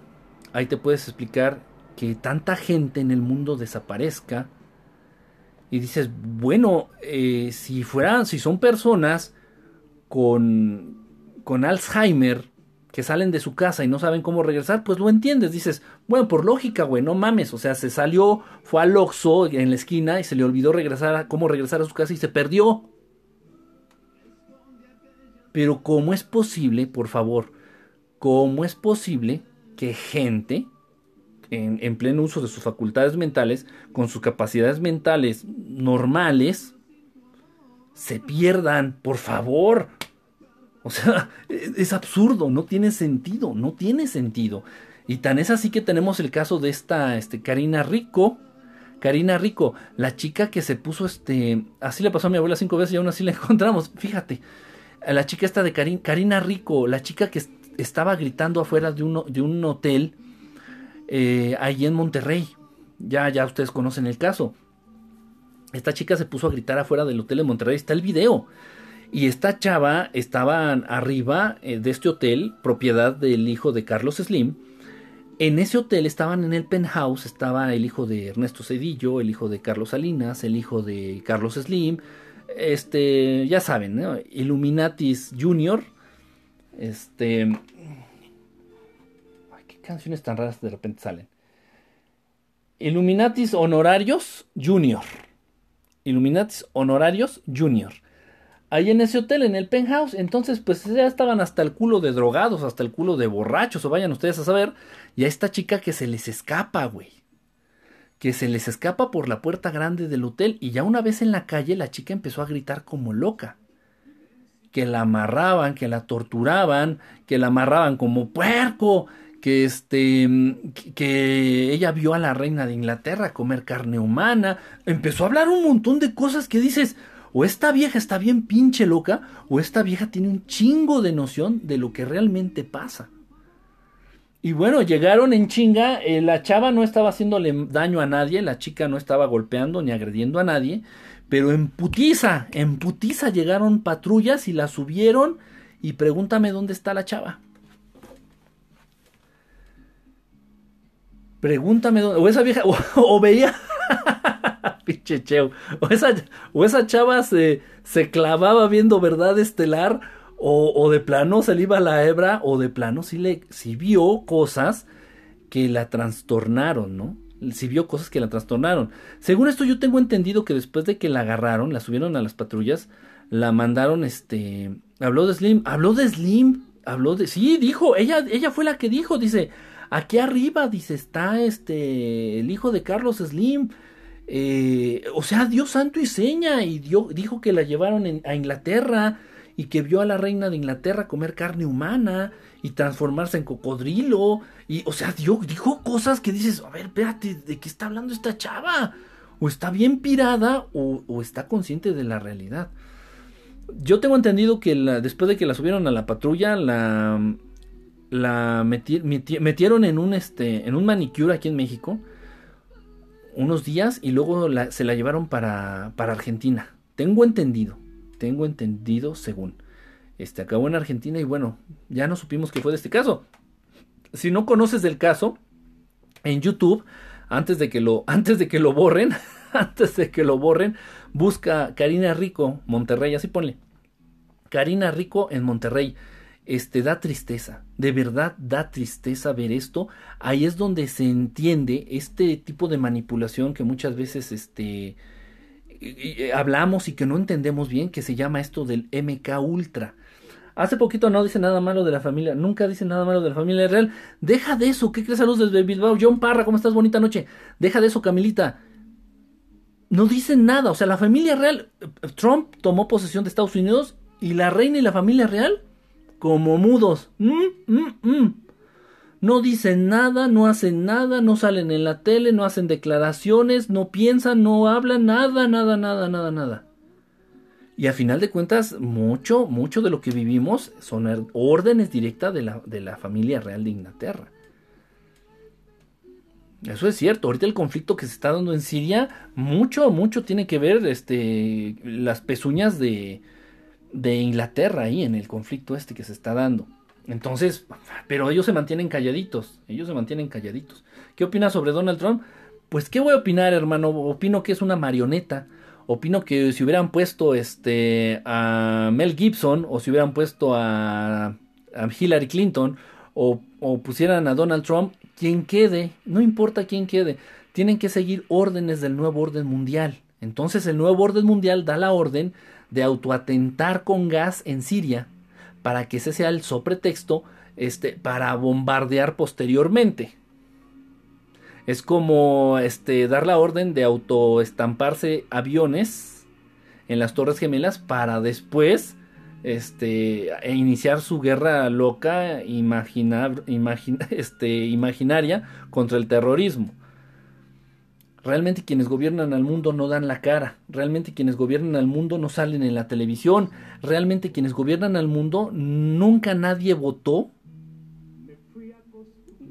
Ahí 0.52 0.66
te 0.66 0.76
puedes 0.76 1.08
explicar 1.08 1.62
que 1.96 2.16
tanta 2.16 2.58
gente 2.58 3.00
en 3.00 3.12
el 3.12 3.22
mundo 3.22 3.56
desaparezca. 3.56 4.48
Y 5.74 5.80
dices, 5.80 6.12
bueno, 6.22 6.90
eh, 7.02 7.50
si 7.52 7.82
fueran, 7.82 8.28
si 8.28 8.38
son 8.38 8.60
personas 8.60 9.34
con, 10.08 11.08
con 11.44 11.66
Alzheimer 11.66 12.52
que 12.92 13.02
salen 13.02 13.32
de 13.32 13.40
su 13.40 13.56
casa 13.56 13.84
y 13.84 13.88
no 13.88 13.98
saben 13.98 14.22
cómo 14.22 14.44
regresar, 14.44 14.84
pues 14.84 15.00
lo 15.00 15.10
entiendes. 15.10 15.52
Dices, 15.52 15.82
bueno, 16.08 16.28
por 16.28 16.46
lógica, 16.46 16.84
güey, 16.84 17.02
no 17.02 17.16
mames. 17.16 17.56
O 17.56 17.58
sea, 17.58 17.74
se 17.74 17.90
salió, 17.90 18.44
fue 18.62 18.84
al 18.84 18.96
Oxxo 18.96 19.48
en 19.48 19.72
la 19.72 19.76
esquina 19.76 20.20
y 20.20 20.24
se 20.24 20.36
le 20.36 20.44
olvidó 20.44 20.74
regresar 20.74 21.16
a, 21.16 21.28
cómo 21.28 21.48
regresar 21.48 21.82
a 21.82 21.86
su 21.86 21.94
casa 21.96 22.14
y 22.14 22.18
se 22.18 22.30
perdió. 22.30 22.88
Pero 25.54 25.82
¿cómo 25.82 26.14
es 26.14 26.24
posible, 26.24 26.86
por 26.86 27.08
favor, 27.08 27.52
cómo 28.20 28.64
es 28.64 28.76
posible 28.76 29.42
que 29.76 29.96
gente 29.96 30.68
en, 31.56 31.80
en, 31.82 31.96
pleno 31.98 32.24
uso 32.24 32.42
de 32.42 32.48
sus 32.48 32.64
facultades 32.64 33.18
mentales, 33.18 33.66
con 33.92 34.10
sus 34.10 34.22
capacidades 34.22 34.80
mentales 34.80 35.46
normales, 35.46 36.76
se 37.94 38.20
pierdan? 38.20 38.98
Por 39.02 39.18
favor, 39.18 39.88
o 40.84 40.90
sea, 40.90 41.30
es 41.50 41.94
absurdo, 41.94 42.50
no 42.50 42.66
tiene 42.66 42.92
sentido, 42.92 43.54
no 43.56 43.74
tiene 43.74 44.08
sentido. 44.08 44.64
Y 45.08 45.18
tan 45.18 45.40
es 45.40 45.50
así 45.50 45.70
que 45.70 45.82
tenemos 45.82 46.20
el 46.20 46.32
caso 46.32 46.60
de 46.60 46.70
esta 46.70 47.18
este, 47.18 47.42
Karina 47.42 47.84
Rico. 47.84 48.38
Karina 49.00 49.38
Rico, 49.38 49.74
la 49.98 50.16
chica 50.16 50.50
que 50.50 50.62
se 50.62 50.76
puso 50.76 51.06
este. 51.06 51.66
Así 51.82 52.04
le 52.04 52.12
pasó 52.12 52.28
a 52.28 52.30
mi 52.30 52.38
abuela 52.38 52.56
cinco 52.56 52.78
veces 52.78 52.94
y 52.94 52.98
aún 52.98 53.08
así 53.08 53.24
la 53.24 53.32
encontramos. 53.34 53.92
Fíjate. 53.98 54.42
La 55.06 55.26
chica 55.26 55.46
esta 55.46 55.64
de 55.64 55.74
Karina 55.74 56.40
Rico, 56.40 56.88
la 56.88 57.02
chica 57.02 57.30
que 57.30 57.44
estaba 57.78 58.16
gritando 58.16 58.62
afuera 58.62 58.94
de 58.94 59.04
de 59.28 59.42
un 59.42 59.66
hotel 59.66 60.16
eh, 61.08 61.56
ahí 61.60 61.86
en 61.86 61.94
Monterrey. 61.94 62.50
Ya, 63.00 63.28
ya 63.30 63.46
ustedes 63.46 63.72
conocen 63.72 64.08
el 64.08 64.18
caso. 64.18 64.54
Esta 65.74 65.94
chica 65.94 66.16
se 66.16 66.26
puso 66.26 66.48
a 66.48 66.52
gritar 66.52 66.78
afuera 66.78 67.06
del 67.06 67.20
hotel 67.20 67.40
de 67.40 67.44
Monterrey. 67.44 67.76
Está 67.76 67.94
el 67.94 68.02
video. 68.02 68.48
Y 69.12 69.28
esta 69.28 69.60
chava 69.60 70.10
estaban 70.14 70.86
arriba 70.88 71.58
eh, 71.62 71.80
de 71.80 71.92
este 71.92 72.10
hotel, 72.10 72.56
propiedad 72.64 73.16
del 73.16 73.48
hijo 73.48 73.72
de 73.72 73.86
Carlos 73.86 74.16
Slim. 74.16 74.56
En 75.40 75.60
ese 75.60 75.78
hotel 75.78 76.06
estaban 76.06 76.44
en 76.44 76.54
el 76.54 76.66
penthouse, 76.66 77.26
estaba 77.26 77.74
el 77.74 77.86
hijo 77.86 78.06
de 78.06 78.28
Ernesto 78.28 78.64
Cedillo, 78.64 79.20
el 79.20 79.30
hijo 79.30 79.50
de 79.50 79.62
Carlos 79.62 79.90
Salinas, 79.90 80.44
el 80.44 80.56
hijo 80.56 80.82
de 80.84 81.22
Carlos 81.26 81.56
Slim, 81.56 81.98
este, 82.56 83.48
ya 83.48 83.60
saben, 83.60 83.96
¿no? 83.96 84.18
Illuminatis 84.32 85.34
Junior, 85.40 85.84
este, 86.78 87.52
canciones 89.84 90.24
tan 90.24 90.38
raras 90.38 90.60
de 90.60 90.70
repente 90.70 91.02
salen. 91.02 91.28
Illuminatis 92.80 93.54
Honorarios 93.54 94.48
Junior. 94.56 95.04
Illuminatis 96.04 96.66
Honorarios 96.74 97.42
Junior 97.46 97.94
ahí 98.74 98.90
en 98.90 99.02
ese 99.02 99.20
hotel, 99.20 99.44
en 99.44 99.56
el 99.56 99.70
penthouse. 99.70 100.16
Entonces, 100.16 100.60
pues 100.60 100.84
ya 100.86 101.06
estaban 101.06 101.40
hasta 101.42 101.62
el 101.62 101.74
culo 101.74 102.00
de 102.00 102.12
drogados, 102.12 102.64
hasta 102.64 102.82
el 102.82 102.92
culo 102.92 103.18
de 103.18 103.28
borrachos, 103.28 103.86
o 103.86 103.90
vayan 103.90 104.12
ustedes 104.12 104.40
a 104.40 104.44
saber. 104.44 104.74
Y 105.16 105.26
a 105.26 105.28
esta 105.28 105.52
chica 105.52 105.80
que 105.80 105.94
se 105.94 106.08
les 106.08 106.28
escapa, 106.28 106.86
güey. 106.86 107.24
Que 108.18 108.34
se 108.34 108.50
les 108.50 108.68
escapa 108.68 109.12
por 109.12 109.30
la 109.30 109.44
puerta 109.44 109.70
grande 109.70 110.08
del 110.08 110.24
hotel. 110.24 110.58
Y 110.60 110.72
ya 110.72 110.84
una 110.84 111.02
vez 111.02 111.22
en 111.22 111.32
la 111.32 111.46
calle, 111.46 111.76
la 111.76 111.92
chica 111.92 112.14
empezó 112.14 112.42
a 112.42 112.48
gritar 112.48 112.84
como 112.84 113.14
loca. 113.14 113.58
Que 114.72 114.88
la 114.88 115.02
amarraban, 115.02 115.76
que 115.76 115.88
la 115.88 116.08
torturaban, 116.08 116.98
que 117.28 117.38
la 117.38 117.48
amarraban 117.48 117.96
como 117.96 118.30
puerco. 118.32 119.06
Que 119.44 119.66
este. 119.66 120.56
que 120.96 121.74
ella 121.74 121.92
vio 121.92 122.14
a 122.14 122.20
la 122.20 122.34
reina 122.34 122.66
de 122.66 122.72
Inglaterra 122.74 123.34
comer 123.34 123.66
carne 123.66 124.00
humana. 124.00 124.60
Empezó 124.86 125.26
a 125.26 125.28
hablar 125.28 125.50
un 125.50 125.64
montón 125.64 126.00
de 126.00 126.14
cosas 126.14 126.48
que 126.48 126.62
dices 126.62 126.96
o 127.34 127.44
esta 127.44 127.72
vieja 127.72 127.98
está 127.98 128.20
bien 128.20 128.44
pinche 128.44 128.86
loca, 128.86 129.22
o 129.50 129.60
esta 129.60 129.82
vieja 129.82 130.12
tiene 130.12 130.30
un 130.30 130.46
chingo 130.46 131.02
de 131.02 131.12
noción 131.12 131.62
de 131.64 131.80
lo 131.80 131.92
que 131.92 132.06
realmente 132.06 132.64
pasa. 132.64 133.10
Y 134.44 134.52
bueno, 134.52 134.82
llegaron 134.84 135.34
en 135.34 135.48
chinga, 135.48 136.02
eh, 136.04 136.22
la 136.22 136.44
chava 136.44 136.72
no 136.72 136.84
estaba 136.84 137.10
haciéndole 137.10 137.52
daño 137.72 138.02
a 138.02 138.06
nadie, 138.06 138.42
la 138.44 138.60
chica 138.60 138.88
no 138.88 138.98
estaba 138.98 139.26
golpeando 139.26 139.82
ni 139.82 139.92
agrediendo 139.92 140.38
a 140.40 140.44
nadie, 140.44 140.84
pero 141.28 141.52
en 141.52 141.70
putiza, 141.70 142.48
en 142.52 142.78
putiza 142.78 143.30
llegaron 143.30 143.82
patrullas 143.82 144.48
y 144.48 144.54
la 144.54 144.68
subieron 144.68 145.38
y 145.82 145.94
pregúntame 145.94 146.52
dónde 146.52 146.74
está 146.74 146.94
la 146.94 147.06
chava. 147.06 147.40
Pregúntame 151.44 152.00
dónde, 152.00 152.22
o 152.22 152.30
esa 152.30 152.42
vieja, 152.42 152.62
o 152.96 153.20
veía, 153.20 153.54
Pinche 154.86 155.22
cheo. 155.26 155.52
O 155.82 155.90
esa, 155.90 156.16
o 156.54 156.64
esa 156.64 156.88
chava 156.88 157.22
se, 157.22 157.62
se 157.84 158.12
clavaba 158.12 158.66
viendo 158.70 159.02
verdad 159.02 159.38
estelar. 159.38 160.00
O, 160.38 160.72
o, 160.74 160.90
de 160.90 161.02
plano 161.02 161.42
se 161.42 161.54
le 161.54 161.64
iba 161.64 161.82
la 161.82 162.06
hebra. 162.06 162.40
O 162.46 162.58
de 162.58 162.70
plano 162.70 163.04
sí, 163.04 163.18
le, 163.18 163.42
sí 163.50 163.76
vio 163.76 164.24
cosas 164.26 164.88
que 165.50 165.68
la 165.68 165.90
trastornaron, 165.90 166.96
¿no? 166.96 167.18
Si 167.52 167.68
vio 167.68 167.88
cosas 167.90 168.10
que 168.10 168.22
la 168.22 168.30
trastornaron. 168.30 168.92
Según 169.20 169.50
esto, 169.50 169.66
yo 169.66 169.80
tengo 169.80 170.00
entendido 170.00 170.46
que 170.46 170.54
después 170.54 170.86
de 170.86 170.98
que 170.98 171.10
la 171.10 171.22
agarraron, 171.22 171.74
la 171.74 171.82
subieron 171.82 172.16
a 172.16 172.22
las 172.22 172.34
patrullas, 172.34 172.88
la 173.30 173.52
mandaron, 173.52 174.06
este. 174.06 174.72
Habló 175.02 175.28
de 175.28 175.34
Slim. 175.34 175.62
Habló 175.66 175.94
de 175.94 176.08
Slim. 176.08 176.64
Habló 176.86 177.18
de. 177.18 177.28
Sí, 177.28 177.58
dijo. 177.58 177.98
Ella, 177.98 178.26
ella 178.32 178.50
fue 178.50 178.64
la 178.64 178.78
que 178.78 178.88
dijo. 178.88 179.18
Dice. 179.18 179.50
Aquí 179.94 180.18
arriba, 180.18 180.68
dice, 180.70 180.96
está 180.96 181.40
este. 181.40 182.40
El 182.40 182.50
hijo 182.50 182.72
de 182.72 182.82
Carlos 182.82 183.18
Slim. 183.18 183.70
Eh, 184.26 185.04
o 185.14 185.22
sea, 185.22 185.46
dio 185.46 185.68
santo 185.68 186.00
y 186.00 186.08
seña 186.08 186.64
y 186.64 186.80
dio, 186.80 187.10
dijo 187.14 187.42
que 187.42 187.54
la 187.54 187.62
llevaron 187.62 188.22
a 188.26 188.34
Inglaterra 188.34 189.20
y 189.56 189.66
que 189.66 189.84
vio 189.84 190.02
a 190.02 190.06
la 190.06 190.18
reina 190.18 190.50
de 190.50 190.56
Inglaterra 190.56 191.08
comer 191.08 191.36
carne 191.36 191.68
humana 191.68 192.32
y 192.64 192.72
transformarse 192.72 193.38
en 193.38 193.44
cocodrilo. 193.44 194.42
Y, 194.68 194.82
o 194.88 194.94
sea, 194.94 195.12
dio, 195.12 195.40
dijo 195.46 195.84
cosas 195.84 196.22
que 196.22 196.32
dices, 196.32 196.64
a 196.66 196.72
ver, 196.72 196.88
espérate, 196.88 197.36
¿de 197.36 197.60
qué 197.60 197.70
está 197.70 197.86
hablando 197.86 198.14
esta 198.14 198.36
chava? 198.36 198.96
O 199.40 199.48
está 199.48 199.70
bien 199.70 200.00
pirada 200.00 200.66
o, 200.74 201.22
está 201.22 201.48
consciente 201.48 201.94
de 201.94 202.04
la 202.04 202.18
realidad. 202.18 202.72
Yo 203.84 204.00
tengo 204.00 204.16
entendido 204.16 204.60
que 204.60 204.74
después 204.74 205.30
de 205.30 205.38
que 205.38 205.46
la 205.46 205.54
subieron 205.54 205.86
a 205.86 205.92
la 205.92 206.08
patrulla, 206.08 206.56
la, 206.56 207.20
la 208.14 208.64
metieron 208.64 209.84
en 209.84 209.98
un, 209.98 210.14
este, 210.14 210.68
en 210.68 210.76
un 210.76 210.86
manicure 210.86 211.34
aquí 211.34 211.48
en 211.48 211.56
México 211.56 212.00
unos 213.36 213.66
días 213.66 213.98
y 214.04 214.12
luego 214.12 214.48
se 214.70 214.84
la 214.84 214.94
llevaron 214.94 215.28
para, 215.28 215.94
para 215.96 216.14
Argentina. 216.14 216.76
Tengo 216.96 217.24
entendido, 217.24 217.76
tengo 218.20 218.46
entendido 218.46 219.16
según. 219.16 219.56
Este 220.20 220.44
acabó 220.44 220.68
en 220.68 220.76
Argentina 220.76 221.20
y 221.20 221.24
bueno, 221.24 221.58
ya 221.90 222.08
no 222.08 222.16
supimos 222.16 222.52
qué 222.52 222.62
fue 222.62 222.72
de 222.72 222.76
este 222.76 222.92
caso. 222.92 223.26
Si 224.14 224.30
no 224.30 224.46
conoces 224.46 224.84
del 224.84 225.00
caso, 225.00 225.40
en 226.24 226.40
YouTube, 226.42 226.86
antes 227.30 227.58
de 227.58 227.70
que 227.70 227.82
lo, 227.82 228.04
antes 228.08 228.38
de 228.38 228.48
que 228.48 228.60
lo 228.60 228.74
borren, 228.74 229.10
antes 229.54 229.96
de 229.96 230.12
que 230.12 230.24
lo 230.24 230.38
borren, 230.38 230.76
busca 231.14 231.74
Karina 231.74 232.14
Rico, 232.14 232.60
Monterrey, 232.68 233.16
así 233.16 233.28
ponle. 233.28 233.58
Karina 234.50 234.92
Rico 234.92 235.30
en 235.32 235.42
Monterrey 235.42 235.96
este 236.46 236.82
da 236.82 237.00
tristeza, 237.00 237.63
de 237.78 237.92
verdad 237.92 238.36
da 238.38 238.72
tristeza 238.72 239.34
ver 239.34 239.52
esto. 239.52 239.88
Ahí 240.20 240.46
es 240.46 240.58
donde 240.58 240.88
se 240.88 241.10
entiende 241.10 241.88
este 241.92 242.38
tipo 242.38 242.68
de 242.68 242.78
manipulación 242.78 243.54
que 243.54 243.64
muchas 243.64 243.96
veces 243.96 244.32
este 244.32 244.96
hablamos 246.34 246.88
y 246.88 246.94
que 246.94 247.06
no 247.06 247.18
entendemos 247.18 247.68
bien, 247.70 247.90
que 247.90 248.02
se 248.02 248.16
llama 248.16 248.40
esto 248.40 248.66
del 248.66 248.88
MK 248.92 249.40
Ultra. 249.42 249.96
Hace 250.56 250.78
poquito 250.78 251.10
no 251.10 251.24
dice 251.24 251.40
nada 251.40 251.60
malo 251.62 251.84
de 251.84 251.92
la 251.92 252.00
familia, 252.00 252.36
nunca 252.36 252.68
dice 252.68 252.86
nada 252.86 253.06
malo 253.06 253.22
de 253.22 253.30
la 253.30 253.36
familia 253.36 253.68
real. 253.68 253.92
Deja 254.22 254.56
de 254.56 254.70
eso, 254.70 254.92
¿qué 254.92 255.04
crees 255.04 255.20
a 255.20 255.26
luz 255.26 255.40
desde 255.40 255.64
Bilbao? 255.64 255.98
John 256.00 256.20
Parra, 256.20 256.46
¿cómo 256.46 256.58
estás? 256.58 256.74
Bonita 256.74 257.00
noche. 257.00 257.26
Deja 257.60 257.82
de 257.82 257.88
eso, 257.88 258.02
Camilita. 258.02 258.60
No 259.90 260.06
dicen 260.06 260.46
nada, 260.46 260.72
o 260.72 260.76
sea, 260.76 260.88
la 260.88 260.98
familia 260.98 261.36
real, 261.36 261.70
Trump 262.16 262.56
tomó 262.62 262.88
posesión 262.88 263.24
de 263.24 263.30
Estados 263.30 263.56
Unidos 263.56 263.96
y 264.22 264.34
la 264.34 264.50
reina 264.50 264.78
y 264.78 264.82
la 264.82 264.92
familia 264.92 265.28
real 265.28 265.62
como 266.24 266.58
mudos. 266.58 267.10
Mm, 267.18 267.48
mm, 267.68 267.96
mm. 268.02 268.34
No 269.20 269.42
dicen 269.42 269.90
nada, 269.90 270.30
no 270.30 270.48
hacen 270.48 270.86
nada, 270.86 271.20
no 271.20 271.36
salen 271.36 271.70
en 271.70 271.84
la 271.84 272.00
tele, 272.02 272.32
no 272.32 272.46
hacen 272.46 272.68
declaraciones, 272.68 273.70
no 273.70 273.90
piensan, 273.90 274.42
no 274.42 274.70
hablan, 274.70 275.06
nada, 275.06 275.50
nada, 275.50 275.76
nada, 275.76 276.08
nada, 276.08 276.32
nada. 276.32 276.66
Y 277.76 277.88
a 277.88 277.92
final 277.92 278.22
de 278.22 278.30
cuentas, 278.30 278.80
mucho, 278.80 279.48
mucho 279.48 279.82
de 279.82 279.90
lo 279.90 280.00
que 280.00 280.12
vivimos 280.12 280.72
son 280.80 281.28
órdenes 281.34 281.92
directas 281.92 282.34
de 282.34 282.44
la, 282.44 282.62
de 282.66 282.80
la 282.80 282.96
familia 282.96 283.42
real 283.42 283.66
de 283.66 283.72
Inglaterra. 283.72 284.32
Eso 286.66 286.88
es 286.88 286.96
cierto. 286.96 287.28
Ahorita 287.28 287.46
el 287.46 287.54
conflicto 287.54 287.98
que 287.98 288.06
se 288.06 288.14
está 288.14 288.32
dando 288.32 288.54
en 288.54 288.62
Siria, 288.62 289.30
mucho, 289.36 289.90
mucho 289.90 290.24
tiene 290.24 290.48
que 290.48 290.58
ver 290.58 290.86
este, 290.88 291.76
las 291.84 292.22
pezuñas 292.22 292.80
de, 292.80 293.22
de 293.94 294.16
Inglaterra 294.16 294.84
ahí 294.84 295.04
en 295.04 295.16
el 295.16 295.28
conflicto 295.28 295.76
este 295.76 295.94
que 295.94 296.04
se 296.04 296.12
está 296.12 296.34
dando. 296.34 296.68
Entonces, 297.08 297.66
pero 298.08 298.30
ellos 298.30 298.46
se 298.46 298.54
mantienen 298.54 298.90
calladitos. 298.90 299.60
Ellos 299.68 299.88
se 299.88 299.94
mantienen 299.94 300.28
calladitos. 300.28 300.84
¿Qué 301.16 301.24
opinas 301.24 301.54
sobre 301.54 301.72
Donald 301.72 302.00
Trump? 302.00 302.24
Pues, 302.70 302.90
¿qué 302.90 303.00
voy 303.00 303.14
a 303.14 303.18
opinar, 303.18 303.54
hermano? 303.54 303.90
Opino 303.90 304.44
que 304.44 304.52
es 304.52 304.62
una 304.62 304.76
marioneta. 304.76 305.48
Opino 305.86 306.24
que 306.24 306.54
si 306.54 306.64
hubieran 306.64 306.92
puesto 306.92 307.36
este 307.36 308.22
a 308.26 308.90
Mel 308.94 309.16
Gibson 309.16 309.66
o 309.70 309.80
si 309.80 309.92
hubieran 309.92 310.14
puesto 310.14 310.56
a, 310.56 311.36
Hillary 312.00 312.28
Clinton 312.28 312.78
o, 313.16 313.42
o 313.60 313.80
pusieran 313.80 314.28
a 314.28 314.36
Donald 314.36 314.64
Trump, 314.64 314.94
quien 315.18 315.46
quede, 315.46 315.92
no 316.06 316.22
importa 316.22 316.66
quién 316.66 316.88
quede, 316.88 317.18
tienen 317.52 317.80
que 317.80 317.90
seguir 317.90 318.26
órdenes 318.30 318.80
del 318.80 318.96
nuevo 318.96 319.22
orden 319.22 319.46
mundial. 319.46 319.98
Entonces 320.22 320.66
el 320.68 320.78
nuevo 320.78 321.04
orden 321.04 321.26
mundial 321.26 321.66
da 321.66 321.78
la 321.78 321.92
orden 321.92 322.34
de 322.74 322.84
autoatentar 322.84 323.84
con 323.84 324.10
gas 324.10 324.42
en 324.46 324.62
Siria 324.62 325.08
para 325.62 325.88
que 325.88 325.98
ese 325.98 326.12
sea 326.12 326.30
el 326.30 326.42
sopretexto 326.42 327.24
este, 327.56 327.94
para 327.94 328.34
bombardear 328.36 329.16
posteriormente. 329.16 330.16
Es 331.66 331.82
como 331.82 332.60
este, 332.60 333.08
dar 333.08 333.26
la 333.26 333.38
orden 333.38 333.74
de 333.74 333.84
autoestamparse 333.84 335.26
aviones 335.30 336.26
en 336.88 337.00
las 337.00 337.14
Torres 337.14 337.40
Gemelas 337.40 337.80
para 337.80 338.20
después 338.20 338.96
este, 339.44 340.32
iniciar 340.50 341.02
su 341.02 341.20
guerra 341.22 341.70
loca, 341.70 342.44
imaginar, 342.44 343.44
este, 344.10 344.66
imaginaria 344.66 345.44
contra 345.70 345.98
el 345.98 346.08
terrorismo. 346.08 346.72
Realmente 348.24 348.64
quienes 348.64 348.88
gobiernan 348.88 349.34
al 349.34 349.44
mundo 349.44 349.74
no 349.74 349.88
dan 349.88 350.08
la 350.08 350.22
cara. 350.22 350.58
Realmente 350.70 351.14
quienes 351.14 351.36
gobiernan 351.36 351.76
al 351.76 351.88
mundo 351.88 352.18
no 352.18 352.30
salen 352.30 352.64
en 352.64 352.74
la 352.74 352.88
televisión. 352.88 353.50
Realmente 353.82 354.32
quienes 354.32 354.54
gobiernan 354.54 354.96
al 354.96 355.10
mundo 355.10 355.52
nunca 355.52 356.34
nadie 356.34 356.74
votó. 356.74 357.32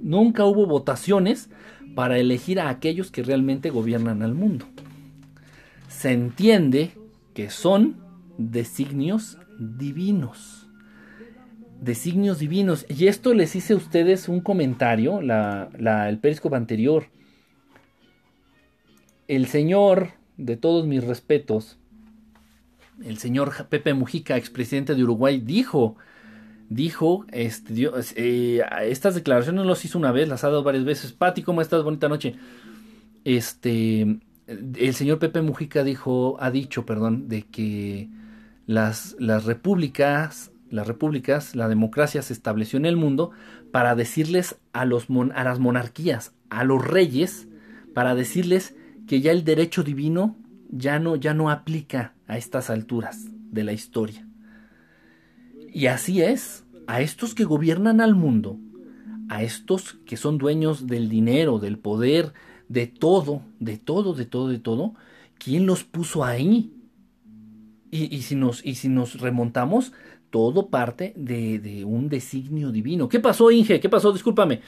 Nunca 0.02 0.46
hubo 0.46 0.66
votaciones 0.66 1.50
para 1.94 2.18
elegir 2.18 2.60
a 2.60 2.70
aquellos 2.70 3.10
que 3.10 3.22
realmente 3.22 3.70
gobiernan 3.70 4.22
al 4.22 4.34
mundo. 4.34 4.66
Se 5.88 6.12
entiende 6.12 6.92
que 7.34 7.50
son 7.50 7.96
designios 8.38 9.38
divinos. 9.58 10.66
Designios 11.80 12.38
divinos. 12.38 12.86
Y 12.88 13.08
esto 13.08 13.34
les 13.34 13.54
hice 13.54 13.74
a 13.74 13.76
ustedes 13.76 14.28
un 14.28 14.40
comentario, 14.40 15.20
la, 15.20 15.68
el 16.08 16.18
periscope 16.18 16.56
anterior. 16.56 17.06
El 19.32 19.46
señor, 19.46 20.10
de 20.36 20.58
todos 20.58 20.86
mis 20.86 21.02
respetos, 21.02 21.78
el 23.02 23.16
señor 23.16 23.66
Pepe 23.70 23.94
Mujica, 23.94 24.36
expresidente 24.36 24.94
de 24.94 25.02
Uruguay, 25.02 25.40
dijo, 25.40 25.96
dijo, 26.68 27.24
este, 27.32 27.88
eh, 28.16 28.62
estas 28.82 29.14
declaraciones 29.14 29.64
los 29.64 29.86
hizo 29.86 29.98
una 29.98 30.12
vez, 30.12 30.28
las 30.28 30.44
ha 30.44 30.48
dado 30.48 30.62
varias 30.62 30.84
veces. 30.84 31.14
Pati, 31.14 31.42
¿cómo 31.42 31.62
estás? 31.62 31.82
Bonita 31.82 32.10
noche. 32.10 32.34
Este, 33.24 34.20
el 34.48 34.94
señor 34.94 35.18
Pepe 35.18 35.40
Mujica 35.40 35.82
dijo, 35.82 36.36
ha 36.38 36.50
dicho, 36.50 36.84
perdón, 36.84 37.30
de 37.30 37.44
que 37.44 38.10
las, 38.66 39.16
las 39.18 39.46
repúblicas, 39.46 40.52
las 40.68 40.86
repúblicas, 40.86 41.56
la 41.56 41.68
democracia 41.68 42.20
se 42.20 42.34
estableció 42.34 42.76
en 42.76 42.84
el 42.84 42.98
mundo 42.98 43.30
para 43.70 43.94
decirles 43.94 44.56
a, 44.74 44.84
los 44.84 45.06
a 45.34 45.44
las 45.44 45.58
monarquías, 45.58 46.34
a 46.50 46.64
los 46.64 46.86
reyes, 46.86 47.48
para 47.94 48.14
decirles 48.14 48.74
que 49.06 49.20
ya 49.20 49.32
el 49.32 49.44
derecho 49.44 49.82
divino 49.82 50.36
ya 50.70 50.98
no, 50.98 51.16
ya 51.16 51.34
no 51.34 51.50
aplica 51.50 52.14
a 52.26 52.38
estas 52.38 52.70
alturas 52.70 53.26
de 53.50 53.64
la 53.64 53.72
historia. 53.72 54.26
Y 55.72 55.86
así 55.86 56.22
es, 56.22 56.64
a 56.86 57.00
estos 57.00 57.34
que 57.34 57.44
gobiernan 57.44 58.00
al 58.00 58.14
mundo, 58.14 58.58
a 59.28 59.42
estos 59.42 59.94
que 60.06 60.16
son 60.16 60.38
dueños 60.38 60.86
del 60.86 61.08
dinero, 61.08 61.58
del 61.58 61.78
poder, 61.78 62.32
de 62.68 62.86
todo, 62.86 63.42
de 63.60 63.76
todo, 63.78 64.14
de 64.14 64.26
todo, 64.26 64.48
de 64.48 64.58
todo, 64.58 64.94
¿quién 65.38 65.66
los 65.66 65.84
puso 65.84 66.24
ahí? 66.24 66.72
Y, 67.90 68.22
si, 68.22 68.36
nos, 68.36 68.64
y 68.64 68.76
si 68.76 68.88
nos 68.88 69.20
remontamos, 69.20 69.92
todo 70.30 70.68
parte 70.68 71.12
de, 71.14 71.84
un 71.84 72.08
designio 72.08 72.72
divino. 72.72 73.06
¿Qué 73.06 73.20
pasó, 73.20 73.50
Inge? 73.50 73.80
¿Qué 73.80 73.90
pasó? 73.90 74.12
Discúlpame. 74.12 74.60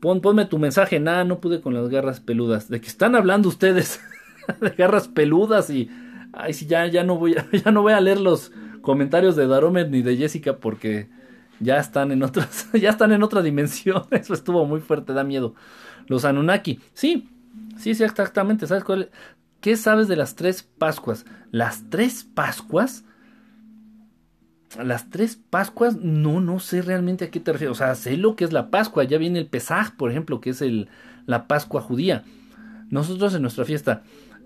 Pon, 0.00 0.20
ponme 0.20 0.44
tu 0.44 0.58
mensaje. 0.58 1.00
Nada, 1.00 1.24
no 1.24 1.40
pude 1.40 1.60
con 1.60 1.74
las 1.74 1.88
garras 1.88 2.20
peludas. 2.20 2.68
¿De 2.68 2.80
qué 2.80 2.88
están 2.88 3.14
hablando 3.14 3.48
ustedes? 3.48 4.00
de 4.60 4.70
garras 4.70 5.08
peludas 5.08 5.70
y... 5.70 5.90
Ay, 6.32 6.52
sí, 6.52 6.66
ya, 6.66 6.86
ya, 6.86 7.02
no 7.02 7.16
voy 7.16 7.34
a, 7.34 7.46
ya 7.64 7.70
no 7.70 7.82
voy 7.82 7.92
a 7.94 8.00
leer 8.00 8.20
los 8.20 8.52
comentarios 8.82 9.36
de 9.36 9.46
Daromet 9.46 9.88
ni 9.88 10.02
de 10.02 10.16
Jessica 10.16 10.58
porque 10.58 11.08
ya 11.60 11.78
están 11.78 12.12
en 12.12 12.22
otras, 12.22 12.68
ya 12.74 12.90
están 12.90 13.12
en 13.12 13.22
otra 13.22 13.42
dimensión. 13.42 14.04
Eso 14.10 14.34
estuvo 14.34 14.64
muy 14.66 14.80
fuerte, 14.80 15.12
da 15.12 15.24
miedo. 15.24 15.54
Los 16.06 16.24
Anunnaki. 16.24 16.80
Sí, 16.92 17.28
sí, 17.78 17.94
sí, 17.94 18.04
exactamente. 18.04 18.66
¿Sabes 18.66 18.84
cuál? 18.84 19.10
¿Qué 19.60 19.76
sabes 19.76 20.08
de 20.08 20.16
las 20.16 20.36
tres 20.36 20.62
Pascuas? 20.62 21.24
Las 21.50 21.88
tres 21.90 22.24
Pascuas. 22.24 23.04
Las 24.84 25.10
tres 25.10 25.38
Pascuas, 25.50 25.96
no, 25.96 26.40
no 26.40 26.58
sé 26.58 26.82
realmente 26.82 27.26
a 27.26 27.30
qué 27.30 27.40
te 27.40 27.52
refieres. 27.52 27.76
O 27.76 27.78
sea, 27.78 27.94
sé 27.94 28.16
lo 28.16 28.36
que 28.36 28.44
es 28.44 28.52
la 28.52 28.70
Pascua. 28.70 29.04
Ya 29.04 29.18
viene 29.18 29.38
el 29.38 29.46
Pesaj, 29.46 29.96
por 29.96 30.10
ejemplo, 30.10 30.40
que 30.40 30.50
es 30.50 30.62
el, 30.62 30.88
la 31.26 31.46
Pascua 31.46 31.80
judía. 31.80 32.24
Nosotros 32.90 33.34
en 33.34 33.42
nuestra 33.42 33.64
fiesta. 33.64 34.02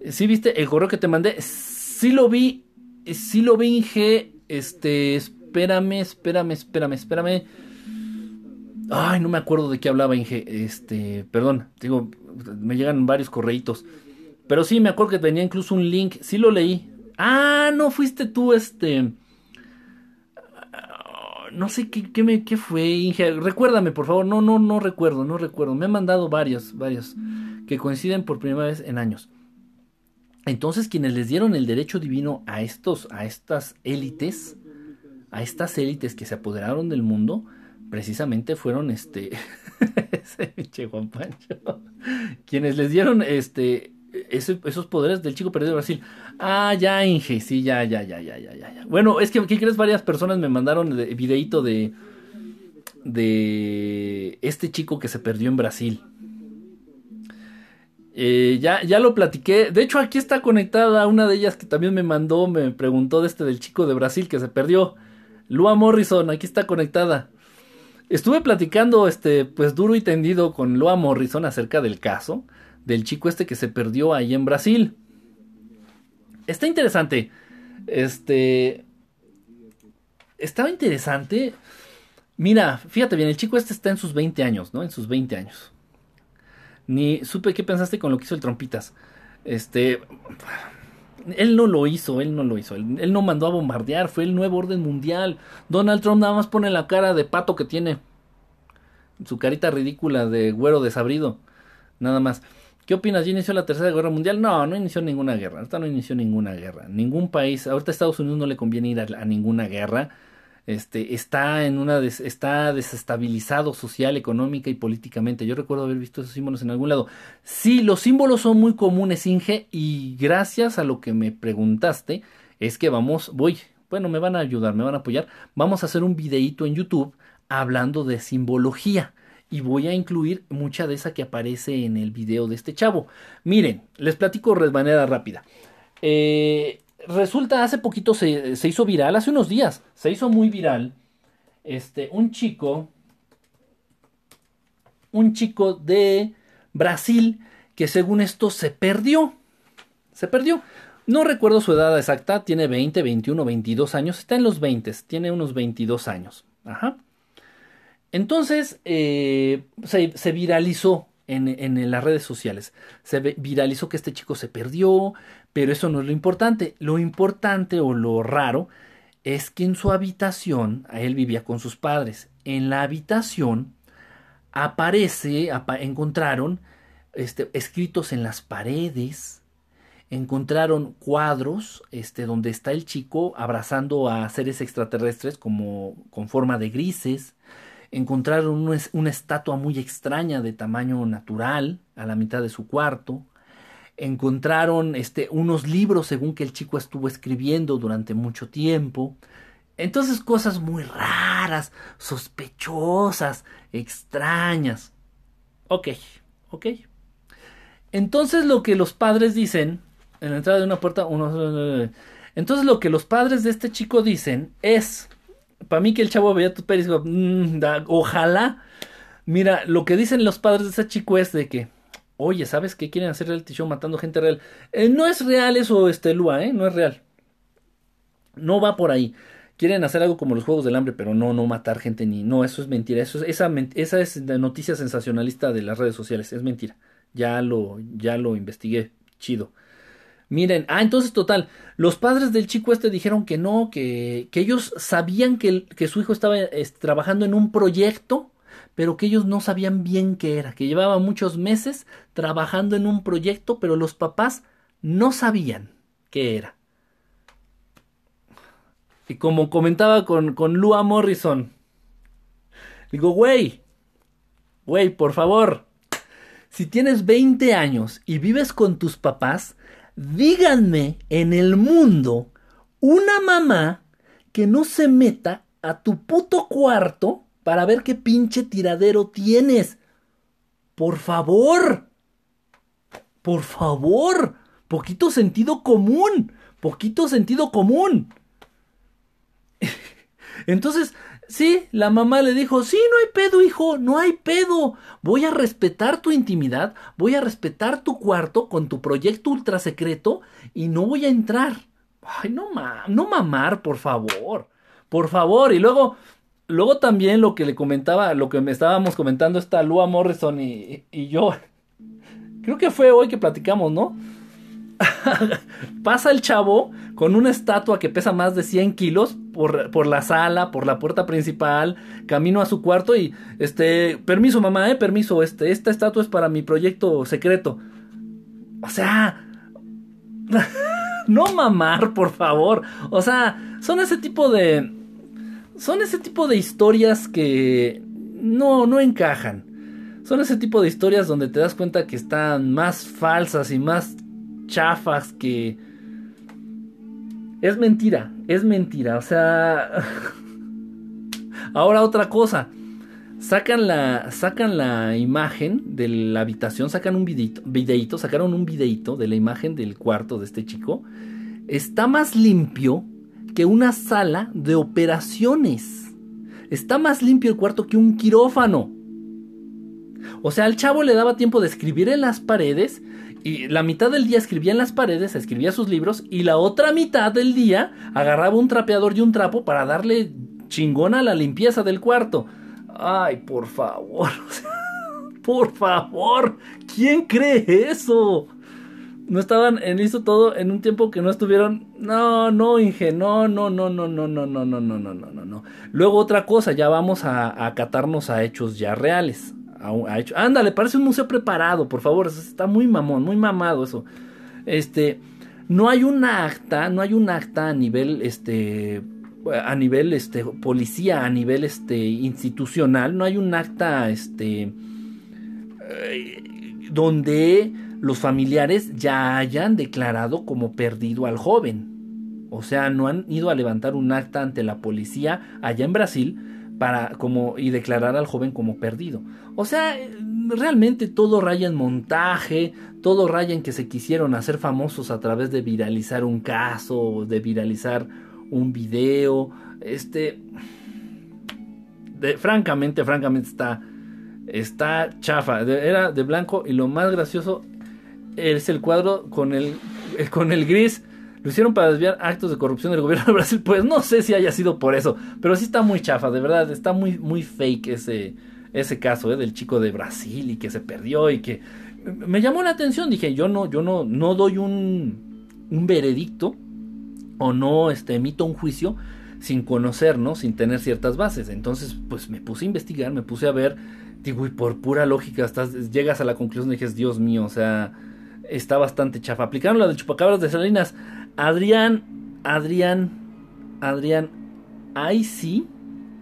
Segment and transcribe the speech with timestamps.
[0.09, 1.41] ¿Sí viste el correo que te mandé?
[1.41, 2.65] Sí lo vi.
[3.07, 4.33] Sí lo vi, Inge.
[4.49, 7.45] Este, espérame, espérame, espérame, espérame.
[8.91, 10.45] Ay, no me acuerdo de qué hablaba Inge.
[10.65, 12.11] Este, perdón, digo,
[12.59, 13.85] me llegan varios correitos.
[14.47, 16.17] Pero sí, me acuerdo que tenía incluso un link.
[16.23, 16.91] Sí lo leí.
[17.17, 19.13] Ah, no fuiste tú, este.
[21.53, 23.33] No sé qué, qué, me, fue, Inge.
[23.33, 24.27] Recuérdame, por favor.
[24.27, 25.75] No, no, no recuerdo, no recuerdo.
[25.75, 27.17] Me han mandado varias, varias
[27.67, 29.29] que coinciden por primera vez en años.
[30.47, 34.57] Entonces, quienes les dieron el derecho divino a estos, a estas élites,
[35.31, 37.45] a estas élites que se apoderaron del mundo,
[37.91, 39.31] precisamente fueron este.
[40.57, 41.83] ese Juan Pancho.
[42.47, 46.03] Quienes les dieron este esos poderes del chico perdido de Brasil.
[46.39, 48.85] Ah, ya, Inge, sí, ya, ya, ya, ya, ya, ya.
[48.87, 49.77] Bueno, es que, ¿qué crees?
[49.77, 51.93] Varias personas me mandaron videito de,
[53.05, 56.01] de este chico que se perdió en Brasil.
[58.15, 59.71] Eh, ya, ya lo platiqué.
[59.71, 63.29] De hecho, aquí está conectada una de ellas que también me mandó, me preguntó de
[63.29, 64.95] este del chico de Brasil que se perdió.
[65.49, 67.31] Lua Morrison, aquí está conectada.
[68.09, 72.45] Estuve platicando, este, pues duro y tendido con Lua Morrison acerca del caso
[72.91, 74.97] del chico este que se perdió ahí en Brasil.
[76.47, 77.31] Está interesante.
[77.87, 78.85] Este.
[80.37, 81.55] Estaba interesante.
[82.37, 84.83] Mira, fíjate bien, el chico este está en sus 20 años, ¿no?
[84.83, 85.71] En sus 20 años.
[86.89, 88.93] Ni supe qué pensaste con lo que hizo el Trompitas.
[89.45, 90.01] Este.
[91.37, 92.75] Él no lo hizo, él no lo hizo.
[92.75, 95.39] Él, él, no mandó a bombardear, fue el nuevo orden mundial.
[95.69, 97.99] Donald Trump nada más pone la cara de pato que tiene.
[99.25, 101.39] Su carita ridícula de güero desabrido.
[102.01, 102.43] Nada más.
[102.91, 103.25] ¿Qué opinas?
[103.25, 104.41] ¿Ya inició la tercera guerra mundial?
[104.41, 105.59] No, no inició ninguna guerra.
[105.59, 106.89] Ahorita no inició ninguna guerra.
[106.89, 110.09] Ningún país, ahorita a Estados Unidos no le conviene ir a, ninguna guerra.
[110.67, 115.47] Este, está en una está desestabilizado social, económica y políticamente.
[115.47, 117.07] Yo recuerdo haber visto esos símbolos en algún lado.
[117.45, 122.23] Sí, los símbolos son muy comunes, Inge, y gracias a lo que me preguntaste,
[122.59, 123.59] es que vamos, voy,
[123.89, 125.29] bueno, me van a ayudar, me van a apoyar.
[125.55, 127.15] Vamos a hacer un videíto en YouTube
[127.49, 129.15] hablando de simbología
[129.51, 133.09] y voy a incluir mucha de esa que aparece en el video de este chavo.
[133.45, 135.43] Miren, les platico de manera rápida.
[136.03, 140.95] Eh, resulta, hace poquito se, se, hizo viral, hace unos días, se hizo muy viral,
[141.65, 142.89] este, un chico,
[145.13, 146.33] un chico de
[146.73, 147.41] Brasil
[147.75, 149.35] que según esto se perdió,
[150.13, 150.63] se perdió.
[151.07, 155.33] No recuerdo su edad exacta, tiene 20, 21, 22 años, está en los 20, tiene
[155.33, 156.45] unos 22 años.
[156.65, 156.99] Ajá.
[158.13, 162.73] Entonces eh, se, viralizó en, las redes sociales.
[163.03, 165.15] Se viralizó que este chico se perdió,
[165.53, 166.75] pero eso no es lo importante.
[166.79, 168.69] Lo importante o lo raro
[169.25, 173.75] es que en su habitación, él vivía con sus padres, en la habitación
[174.53, 175.51] aparece,
[175.81, 176.61] encontraron
[177.13, 179.43] este, escritos en las paredes,
[180.11, 186.71] encontraron cuadros este, donde está el chico abrazando a seres extraterrestres como con forma de
[186.71, 187.35] grises,
[187.91, 193.25] encontraron una, estatua muy extraña de tamaño natural a la mitad de su cuarto,
[193.97, 199.17] encontraron este, unos libros según que el chico estuvo escribiendo durante mucho tiempo,
[199.77, 204.93] entonces cosas muy raras, sospechosas, extrañas.
[205.69, 205.89] Ok,
[206.51, 206.67] ok.
[207.93, 209.81] Entonces lo que los padres dicen,
[210.21, 211.91] en la entrada de una puerta, uno,
[212.35, 215.09] entonces lo que los padres de este chico dicen es,
[215.69, 218.63] para mí que el chavo veía tus peris, mm, ojalá.
[219.27, 221.69] Mira, lo que dicen los padres de ese chico es de que,
[222.17, 224.41] oye, ¿sabes qué quieren hacer reality show matando gente real?
[224.73, 226.53] Eh, no es real eso, este Lua, ¿eh?
[226.53, 227.03] No es real.
[228.37, 229.15] No va por ahí.
[229.57, 232.23] Quieren hacer algo como los Juegos del Hambre, pero no, no matar gente ni...
[232.23, 233.03] No, eso es mentira.
[233.03, 236.33] Eso esa, esa es la noticia sensacionalista de las redes sociales.
[236.33, 236.77] Es mentira.
[237.13, 238.93] Ya lo, ya lo investigué.
[239.19, 239.53] Chido.
[240.31, 244.73] Miren, ah, entonces total, los padres del chico este dijeron que no, que, que ellos
[244.77, 246.37] sabían que, que su hijo estaba
[246.79, 248.31] trabajando en un proyecto,
[248.77, 251.85] pero que ellos no sabían bien qué era, que llevaba muchos meses
[252.15, 254.45] trabajando en un proyecto, pero los papás
[254.83, 255.73] no sabían
[256.11, 256.55] qué era.
[259.09, 261.53] Y como comentaba con, con Lua Morrison,
[262.93, 263.63] digo, güey,
[264.65, 265.67] güey, por favor,
[266.51, 269.57] si tienes 20 años y vives con tus papás,
[269.97, 272.31] díganme en el mundo
[272.81, 273.83] una mamá
[274.33, 279.79] que no se meta a tu puto cuarto para ver qué pinche tiradero tienes.
[280.75, 281.89] Por favor.
[283.23, 284.37] Por favor.
[284.69, 286.33] Poquito sentido común.
[286.61, 288.15] Poquito sentido común.
[290.47, 290.95] Entonces,
[291.31, 294.75] Sí, la mamá le dijo, sí, no hay pedo, hijo, no hay pedo.
[295.01, 300.23] Voy a respetar tu intimidad, voy a respetar tu cuarto con tu proyecto ultra secreto
[300.55, 301.53] y no voy a entrar.
[302.03, 302.49] Ay, no,
[302.89, 304.49] no mamar, por favor.
[304.89, 305.53] Por favor.
[305.53, 305.95] Y luego,
[306.49, 310.83] luego también lo que le comentaba, lo que me estábamos comentando esta Lua Morrison y,
[310.91, 311.31] y yo.
[312.43, 313.97] Creo que fue hoy que platicamos, ¿no?
[315.83, 320.03] pasa el chavo con una estatua que pesa más de 100 kilos por, por, la
[320.03, 321.77] sala, por la puerta principal,
[322.07, 326.29] camino a su cuarto y, este, permiso mamá, eh, permiso, este, esta estatua es para
[326.29, 327.59] mi proyecto secreto.
[328.63, 329.25] O sea,
[331.07, 332.63] no mamar, por favor.
[332.91, 334.71] O sea, son ese tipo de,
[335.57, 337.83] son ese tipo de historias que
[338.21, 339.45] no, no encajan.
[340.05, 343.97] Son ese tipo de historias donde te das cuenta que están más falsas y más
[344.51, 345.57] chafas que...
[347.41, 349.83] Es mentira, es mentira, o sea...
[351.55, 352.49] Ahora otra cosa.
[353.19, 358.97] Sacan la, sacan la imagen de la habitación, sacan un videito, videito, sacaron un videito
[358.97, 360.83] de la imagen del cuarto de este chico.
[361.49, 362.85] Está más limpio
[363.35, 365.93] que una sala de operaciones.
[366.51, 368.71] Está más limpio el cuarto que un quirófano.
[370.23, 372.83] O sea, al chavo le daba tiempo de escribir en las paredes
[373.23, 376.73] y la mitad del día escribía en las paredes, escribía sus libros y la otra
[376.73, 380.13] mitad del día agarraba un trapeador y un trapo para darle
[380.49, 382.27] chingona a la limpieza del cuarto.
[382.75, 384.11] Ay, por favor.
[385.23, 386.39] por favor.
[386.75, 388.29] ¿Quién cree eso?
[389.07, 391.67] No estaban en listo todo en un tiempo que no estuvieron.
[391.79, 395.43] No, no, Inge, no, no, no, no, no, no, no, no, no, no, no, no.
[395.73, 400.17] Luego otra cosa, ya vamos a acatarnos a hechos ya reales ha hecho.
[400.17, 402.07] Ándale, parece un museo preparado, por favor.
[402.07, 403.85] Está muy mamón, muy mamado eso.
[404.47, 405.01] Este,
[405.49, 408.83] no hay un acta, no hay un acta a nivel, este,
[409.45, 412.97] a nivel, este, policía, a nivel, este, institucional.
[412.97, 414.53] No hay un acta, este,
[415.69, 416.23] eh,
[416.71, 422.29] donde los familiares ya hayan declarado como perdido al joven.
[422.31, 426.31] O sea, no han ido a levantar un acta ante la policía allá en Brasil
[426.61, 429.01] para como y declarar al joven como perdido.
[429.35, 429.79] O sea,
[430.29, 435.31] realmente todo raya en montaje, todo raya en que se quisieron hacer famosos a través
[435.31, 437.87] de viralizar un caso, de viralizar
[438.31, 439.31] un video,
[439.63, 440.21] este
[442.19, 443.63] francamente, francamente está
[444.27, 447.41] está chafa, era de blanco y lo más gracioso
[448.17, 449.55] es el cuadro con el
[450.11, 450.85] con el gris
[451.23, 453.43] lo hicieron para desviar actos de corrupción del gobierno de Brasil.
[453.43, 456.51] Pues no sé si haya sido por eso, pero sí está muy chafa, de verdad,
[456.51, 458.15] está muy, muy fake ese,
[458.53, 459.17] ese caso ¿eh?
[459.17, 461.41] del chico de Brasil y que se perdió y que
[461.85, 462.91] me llamó la atención.
[462.91, 466.35] Dije, yo no, yo no, no doy un, un veredicto
[467.19, 468.77] o no este, emito un juicio
[469.19, 470.15] sin conocer, ¿no?
[470.15, 471.29] Sin tener ciertas bases.
[471.29, 473.57] Entonces, pues me puse a investigar, me puse a ver,
[474.03, 477.25] digo, y por pura lógica, estás, llegas a la conclusión de que es Dios mío,
[477.25, 477.73] o sea,
[478.31, 479.25] está bastante chafa.
[479.25, 480.75] Aplicaron la de chupacabras de Salinas.
[481.17, 482.91] Adrián, Adrián,
[483.61, 484.11] Adrián,
[484.75, 485.47] ahí sí,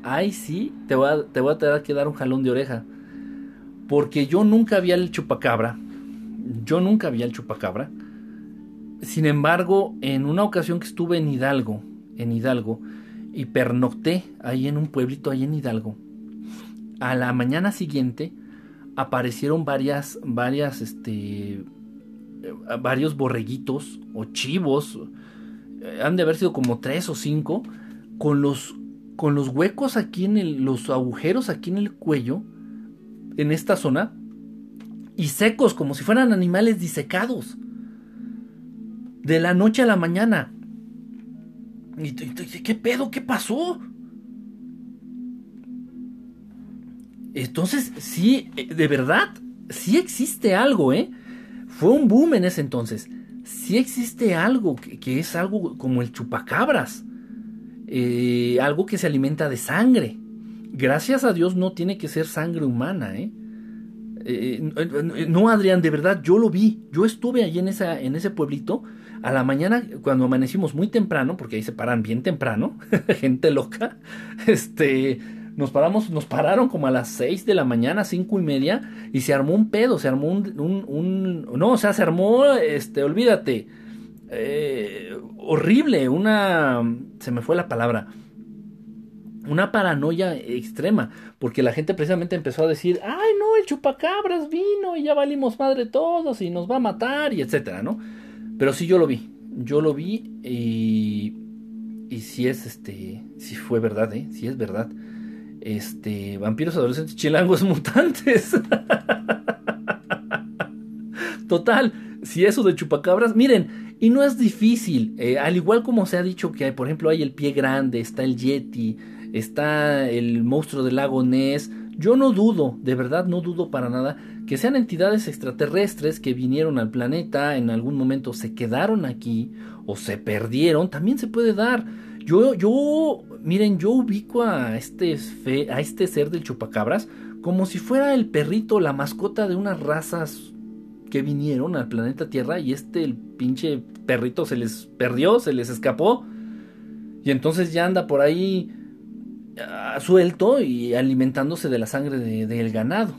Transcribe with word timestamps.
ahí 0.03 0.33
sí, 0.33 0.73
te 0.87 0.95
voy, 0.95 1.09
a, 1.09 1.25
te 1.25 1.41
voy 1.41 1.55
a 1.55 1.59
tener 1.59 1.83
que 1.83 1.95
dar 1.95 2.09
un 2.09 2.15
jalón 2.15 2.43
de 2.43 2.51
oreja. 2.51 2.85
Porque 3.89 4.27
yo 4.27 4.45
nunca 4.45 4.81
vi 4.81 4.93
el 4.93 5.11
chupacabra. 5.11 5.79
Yo 6.65 6.81
nunca 6.81 7.11
vi 7.11 7.23
el 7.23 7.33
chupacabra. 7.33 7.91
Sin 9.03 9.27
embargo, 9.27 9.95
en 10.01 10.27
una 10.27 10.43
ocasión 10.43 10.81
que 10.81 10.87
estuve 10.87 11.19
en 11.19 11.29
Hidalgo, 11.29 11.83
en 12.17 12.33
Hidalgo, 12.33 12.81
y 13.33 13.47
pernocté 13.47 14.25
ahí 14.41 14.67
en 14.67 14.77
un 14.77 14.89
pueblito 14.89 15.31
ahí 15.31 15.45
en 15.45 15.55
Hidalgo, 15.55 15.97
a 17.01 17.15
la 17.15 17.33
mañana 17.33 17.71
siguiente 17.71 18.33
aparecieron 18.97 19.65
varias, 19.65 20.19
varias, 20.25 20.81
este, 20.81 21.65
varios 22.81 23.17
borreguitos 23.17 24.01
o 24.15 24.25
chivos, 24.27 24.99
eh, 25.83 26.01
han 26.03 26.17
de 26.17 26.23
haber 26.23 26.37
sido 26.37 26.53
como 26.53 26.79
tres 26.79 27.09
o 27.09 27.15
cinco, 27.15 27.63
con 28.19 28.43
los, 28.43 28.75
con 29.17 29.35
los 29.35 29.49
huecos 29.49 29.97
aquí 29.97 30.25
en 30.25 30.37
el, 30.37 30.65
los 30.65 30.91
agujeros 30.91 31.49
aquí 31.49 31.71
en 31.71 31.79
el 31.79 31.93
cuello, 31.93 32.43
en 33.37 33.53
esta 33.53 33.77
zona, 33.77 34.13
y 35.17 35.29
secos, 35.29 35.75
como 35.75 35.95
si 35.95 36.05
fueran 36.05 36.33
animales 36.33 36.81
disecados. 36.81 37.57
De 39.23 39.41
la 39.41 39.53
noche 39.53 39.83
a 39.83 39.87
la 39.87 39.97
mañana. 39.97 40.53
Y, 41.99 42.13
¿Qué 42.13 42.75
pedo? 42.75 43.11
¿Qué 43.11 43.21
pasó? 43.21 43.81
Entonces, 47.35 47.93
sí, 47.99 48.51
eh, 48.57 48.73
de 48.73 48.89
verdad, 48.89 49.35
sí 49.69 49.97
existe 49.97 50.55
algo, 50.55 50.93
¿eh? 50.93 51.11
Fue 51.79 51.91
un 51.91 52.09
boom 52.09 52.35
en 52.35 52.45
ese 52.45 52.61
entonces. 52.61 53.09
Si 53.45 53.79
existe 53.79 54.35
algo 54.35 54.75
que, 54.75 55.21
es 55.21 55.37
algo 55.37 55.79
como 55.79 56.03
el 56.03 56.11
chupacabras. 56.11 57.05
Eh, 57.87 58.59
algo 58.61 58.85
que 58.85 58.99
se 58.99 59.07
alimenta 59.07 59.49
de 59.49 59.57
sangre. 59.57 60.17
Gracias 60.73 61.23
a 61.23 61.33
Dios 61.33 61.55
no 61.55 61.75
tiene 61.75 61.97
que 61.97 62.09
ser 62.09 62.27
sangre 62.27 62.65
humana, 62.65 63.17
¿eh? 63.17 63.31
eh 64.25 65.27
no, 65.29 65.51
Adrián, 65.51 65.81
de 65.81 65.91
verdad, 65.91 66.21
yo 66.21 66.37
lo 66.37 66.51
vi. 66.51 66.83
Yo 66.91 67.05
estuve 67.05 67.45
allí 67.45 67.61
en, 67.61 67.69
esa, 67.69 68.01
en 68.01 68.17
ese 68.17 68.31
pueblito 68.31 68.83
a 69.23 69.31
la 69.31 69.45
mañana, 69.45 69.85
cuando 70.03 70.25
amanecimos 70.25 70.75
muy 70.75 70.89
temprano, 70.89 71.37
porque 71.37 71.57
ahí 71.57 71.63
se 71.63 71.73
paran 71.73 72.03
bien 72.03 72.25
temprano, 72.25 72.77
gente 73.21 73.53
loca. 73.53 73.99
Este, 74.49 75.21
nos 75.59 75.73
paramos, 75.73 76.09
nos 76.11 76.25
pararon 76.25 76.69
como 76.69 76.87
a 76.87 76.93
las 76.93 77.09
6 77.09 77.45
de 77.45 77.53
la 77.53 77.65
mañana, 77.65 78.05
cinco 78.05 78.39
y 78.39 78.45
media, 78.45 79.09
y 79.13 79.23
se 79.23 79.35
armó 79.35 79.55
un 79.57 79.71
pedo, 79.71 79.99
se 79.99 80.07
armó 80.07 80.29
un, 80.29 80.55
un, 80.87 81.59
no, 81.59 81.73
o 81.73 81.77
sea, 81.77 81.93
se 81.93 82.01
armó, 82.01 82.45
este, 82.55 83.03
olvídate, 83.03 83.67
eh, 84.31 85.19
horrible, 85.37 86.09
una, 86.09 86.81
se 87.19 87.33
me 87.33 87.43
fue 87.43 87.57
la 87.57 87.67
palabra, 87.67 88.07
una 89.49 89.73
paranoia 89.73 90.37
extrema, 90.37 91.11
porque 91.41 91.65
la 91.65 91.73
gente 91.73 91.93
precisamente 91.93 92.37
empezó 92.37 92.63
a 92.63 92.69
decir, 92.69 93.01
ay 93.03 93.31
no, 93.41 93.57
el 93.57 93.67
chupacabras 93.67 94.49
vino 94.49 94.97
y 94.97 95.03
ya 95.03 95.15
valimos 95.15 95.59
madre 95.59 95.87
todos 95.87 96.41
y 96.41 96.51
nos 96.51 96.71
va 96.71 96.77
a 96.77 96.81
matar 96.81 97.35
y 97.35 97.43
etcétera, 97.43 97.83
¿no? 97.83 97.99
Pero 98.61 98.73
sí 98.73 98.87
yo 98.87 98.97
lo 98.97 99.09
vi, 99.09 99.29
yo 99.57 99.81
lo 99.81 99.93
vi 99.93 100.39
y, 100.45 101.35
y 102.11 102.21
sí 102.21 102.47
es, 102.47 102.65
este, 102.65 103.25
sí 103.39 103.57
fue 103.57 103.81
verdad, 103.81 104.15
¿eh? 104.15 104.29
Sí 104.31 104.47
es 104.47 104.57
verdad 104.57 104.89
este, 105.61 106.39
vampiros 106.39 106.77
adolescentes 106.77 107.17
chilangos 107.17 107.63
mutantes. 107.65 108.57
Total, 111.49 111.93
si 112.23 112.45
eso 112.45 112.63
de 112.63 112.75
chupacabras, 112.75 113.35
miren, 113.35 113.97
y 114.01 114.11
no 114.11 114.23
es 114.23 114.39
difícil, 114.39 115.15
eh, 115.19 115.39
al 115.39 115.57
igual 115.57 115.83
como 115.83 116.07
se 116.07 116.19
ha 116.19 116.23
dicho 116.23 116.53
que 116.53 116.67
hay, 116.67 116.73
por 116.73 116.87
ejemplo, 116.87 117.11
hay 117.11 117.23
el 117.23 117.33
pie 117.33 117.53
grande, 117.53 118.01
está 118.01 118.23
el 118.23 118.37
yeti, 118.37 118.97
está 119.33 120.09
el 120.09 120.45
monstruo 120.45 120.83
del 120.83 120.97
lago 120.97 121.25
Ness, 121.25 121.71
yo 121.97 122.17
no 122.17 122.31
dudo, 122.31 122.79
de 122.81 122.95
verdad 122.95 123.27
no 123.27 123.41
dudo 123.41 123.71
para 123.71 123.89
nada, 123.89 124.17
que 124.47 124.57
sean 124.57 124.77
entidades 124.77 125.27
extraterrestres 125.27 126.21
que 126.21 126.33
vinieron 126.33 126.79
al 126.79 126.91
planeta, 126.91 127.57
en 127.57 127.71
algún 127.71 127.97
momento 127.97 128.33
se 128.33 128.55
quedaron 128.55 129.05
aquí 129.05 129.51
o 129.85 129.97
se 129.97 130.17
perdieron, 130.17 130.91
también 130.91 131.19
se 131.19 131.27
puede 131.27 131.55
dar. 131.55 131.85
Yo, 132.29 132.53
yo 132.53 133.23
miren, 133.43 133.79
yo 133.79 133.91
ubico 133.91 134.43
a 134.43 134.77
este, 134.77 135.17
a 135.73 135.81
este 135.81 136.07
ser 136.07 136.29
del 136.29 136.43
chupacabras 136.43 137.09
como 137.41 137.65
si 137.65 137.79
fuera 137.79 138.13
el 138.13 138.27
perrito, 138.27 138.81
la 138.81 138.93
mascota 138.93 139.49
de 139.49 139.55
unas 139.55 139.81
razas 139.81 140.53
que 141.11 141.23
vinieron 141.23 141.75
al 141.75 141.89
planeta 141.89 142.29
Tierra 142.29 142.59
y 142.59 142.75
este, 142.75 143.03
el 143.03 143.15
pinche 143.15 143.83
perrito 144.05 144.45
se 144.45 144.59
les 144.59 144.91
perdió, 144.99 145.41
se 145.41 145.55
les 145.55 145.71
escapó 145.71 146.27
y 147.25 147.31
entonces 147.31 147.73
ya 147.73 147.87
anda 147.87 148.07
por 148.07 148.21
ahí 148.21 148.75
ah, 149.67 149.97
suelto 149.99 150.61
y 150.61 150.93
alimentándose 150.93 151.71
de 151.71 151.79
la 151.79 151.87
sangre 151.87 152.19
del 152.19 152.71
ganado. 152.73 153.15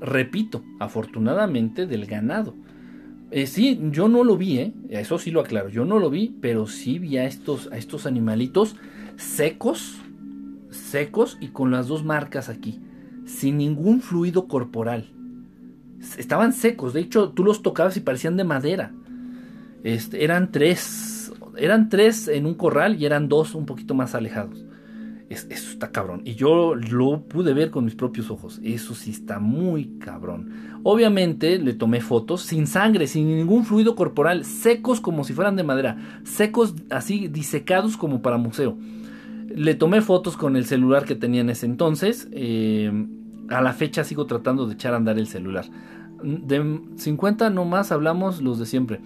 Repito, 0.00 0.64
afortunadamente 0.78 1.84
del 1.86 2.06
ganado. 2.06 2.54
Eh, 3.30 3.46
sí, 3.46 3.78
yo 3.90 4.08
no 4.08 4.24
lo 4.24 4.36
vi, 4.36 4.58
¿eh? 4.58 4.72
eso 4.88 5.18
sí 5.18 5.30
lo 5.30 5.40
aclaro, 5.40 5.68
yo 5.68 5.84
no 5.84 6.00
lo 6.00 6.10
vi, 6.10 6.34
pero 6.40 6.66
sí 6.66 6.98
vi 6.98 7.16
a 7.16 7.26
estos, 7.26 7.70
a 7.70 7.76
estos 7.76 8.06
animalitos 8.06 8.74
secos, 9.16 9.98
secos 10.70 11.38
y 11.40 11.48
con 11.48 11.70
las 11.70 11.86
dos 11.86 12.04
marcas 12.04 12.48
aquí, 12.48 12.80
sin 13.26 13.58
ningún 13.58 14.00
fluido 14.00 14.48
corporal. 14.48 15.12
Estaban 16.18 16.52
secos, 16.52 16.92
de 16.92 17.00
hecho 17.00 17.30
tú 17.30 17.44
los 17.44 17.62
tocabas 17.62 17.96
y 17.96 18.00
parecían 18.00 18.36
de 18.36 18.44
madera. 18.44 18.92
Este, 19.84 20.24
eran 20.24 20.50
tres, 20.50 21.32
eran 21.56 21.88
tres 21.88 22.26
en 22.26 22.46
un 22.46 22.54
corral 22.54 23.00
y 23.00 23.06
eran 23.06 23.28
dos 23.28 23.54
un 23.54 23.64
poquito 23.64 23.94
más 23.94 24.16
alejados. 24.16 24.64
Eso 25.30 25.46
está 25.48 25.92
cabrón. 25.92 26.22
Y 26.24 26.34
yo 26.34 26.74
lo 26.74 27.22
pude 27.22 27.54
ver 27.54 27.70
con 27.70 27.84
mis 27.84 27.94
propios 27.94 28.30
ojos. 28.30 28.60
Eso 28.64 28.94
sí 28.94 29.12
está 29.12 29.38
muy 29.38 29.98
cabrón. 29.98 30.80
Obviamente 30.82 31.58
le 31.58 31.72
tomé 31.72 32.00
fotos 32.00 32.42
sin 32.42 32.66
sangre, 32.66 33.06
sin 33.06 33.28
ningún 33.28 33.64
fluido 33.64 33.94
corporal, 33.94 34.44
secos 34.44 35.00
como 35.00 35.22
si 35.22 35.32
fueran 35.32 35.54
de 35.54 35.62
madera, 35.62 36.20
secos 36.24 36.74
así 36.90 37.28
disecados 37.28 37.96
como 37.96 38.22
para 38.22 38.38
museo. 38.38 38.76
Le 39.54 39.74
tomé 39.74 40.00
fotos 40.00 40.36
con 40.36 40.56
el 40.56 40.64
celular 40.64 41.04
que 41.04 41.14
tenía 41.14 41.42
en 41.42 41.50
ese 41.50 41.66
entonces. 41.66 42.28
Eh, 42.32 42.90
a 43.50 43.60
la 43.60 43.72
fecha 43.72 44.04
sigo 44.04 44.26
tratando 44.26 44.66
de 44.66 44.74
echar 44.74 44.94
a 44.94 44.96
andar 44.96 45.18
el 45.18 45.26
celular. 45.26 45.66
De 46.22 46.80
50 46.96 47.50
nomás 47.50 47.92
hablamos 47.92 48.42
los 48.42 48.58
de 48.58 48.66
siempre. 48.66 49.00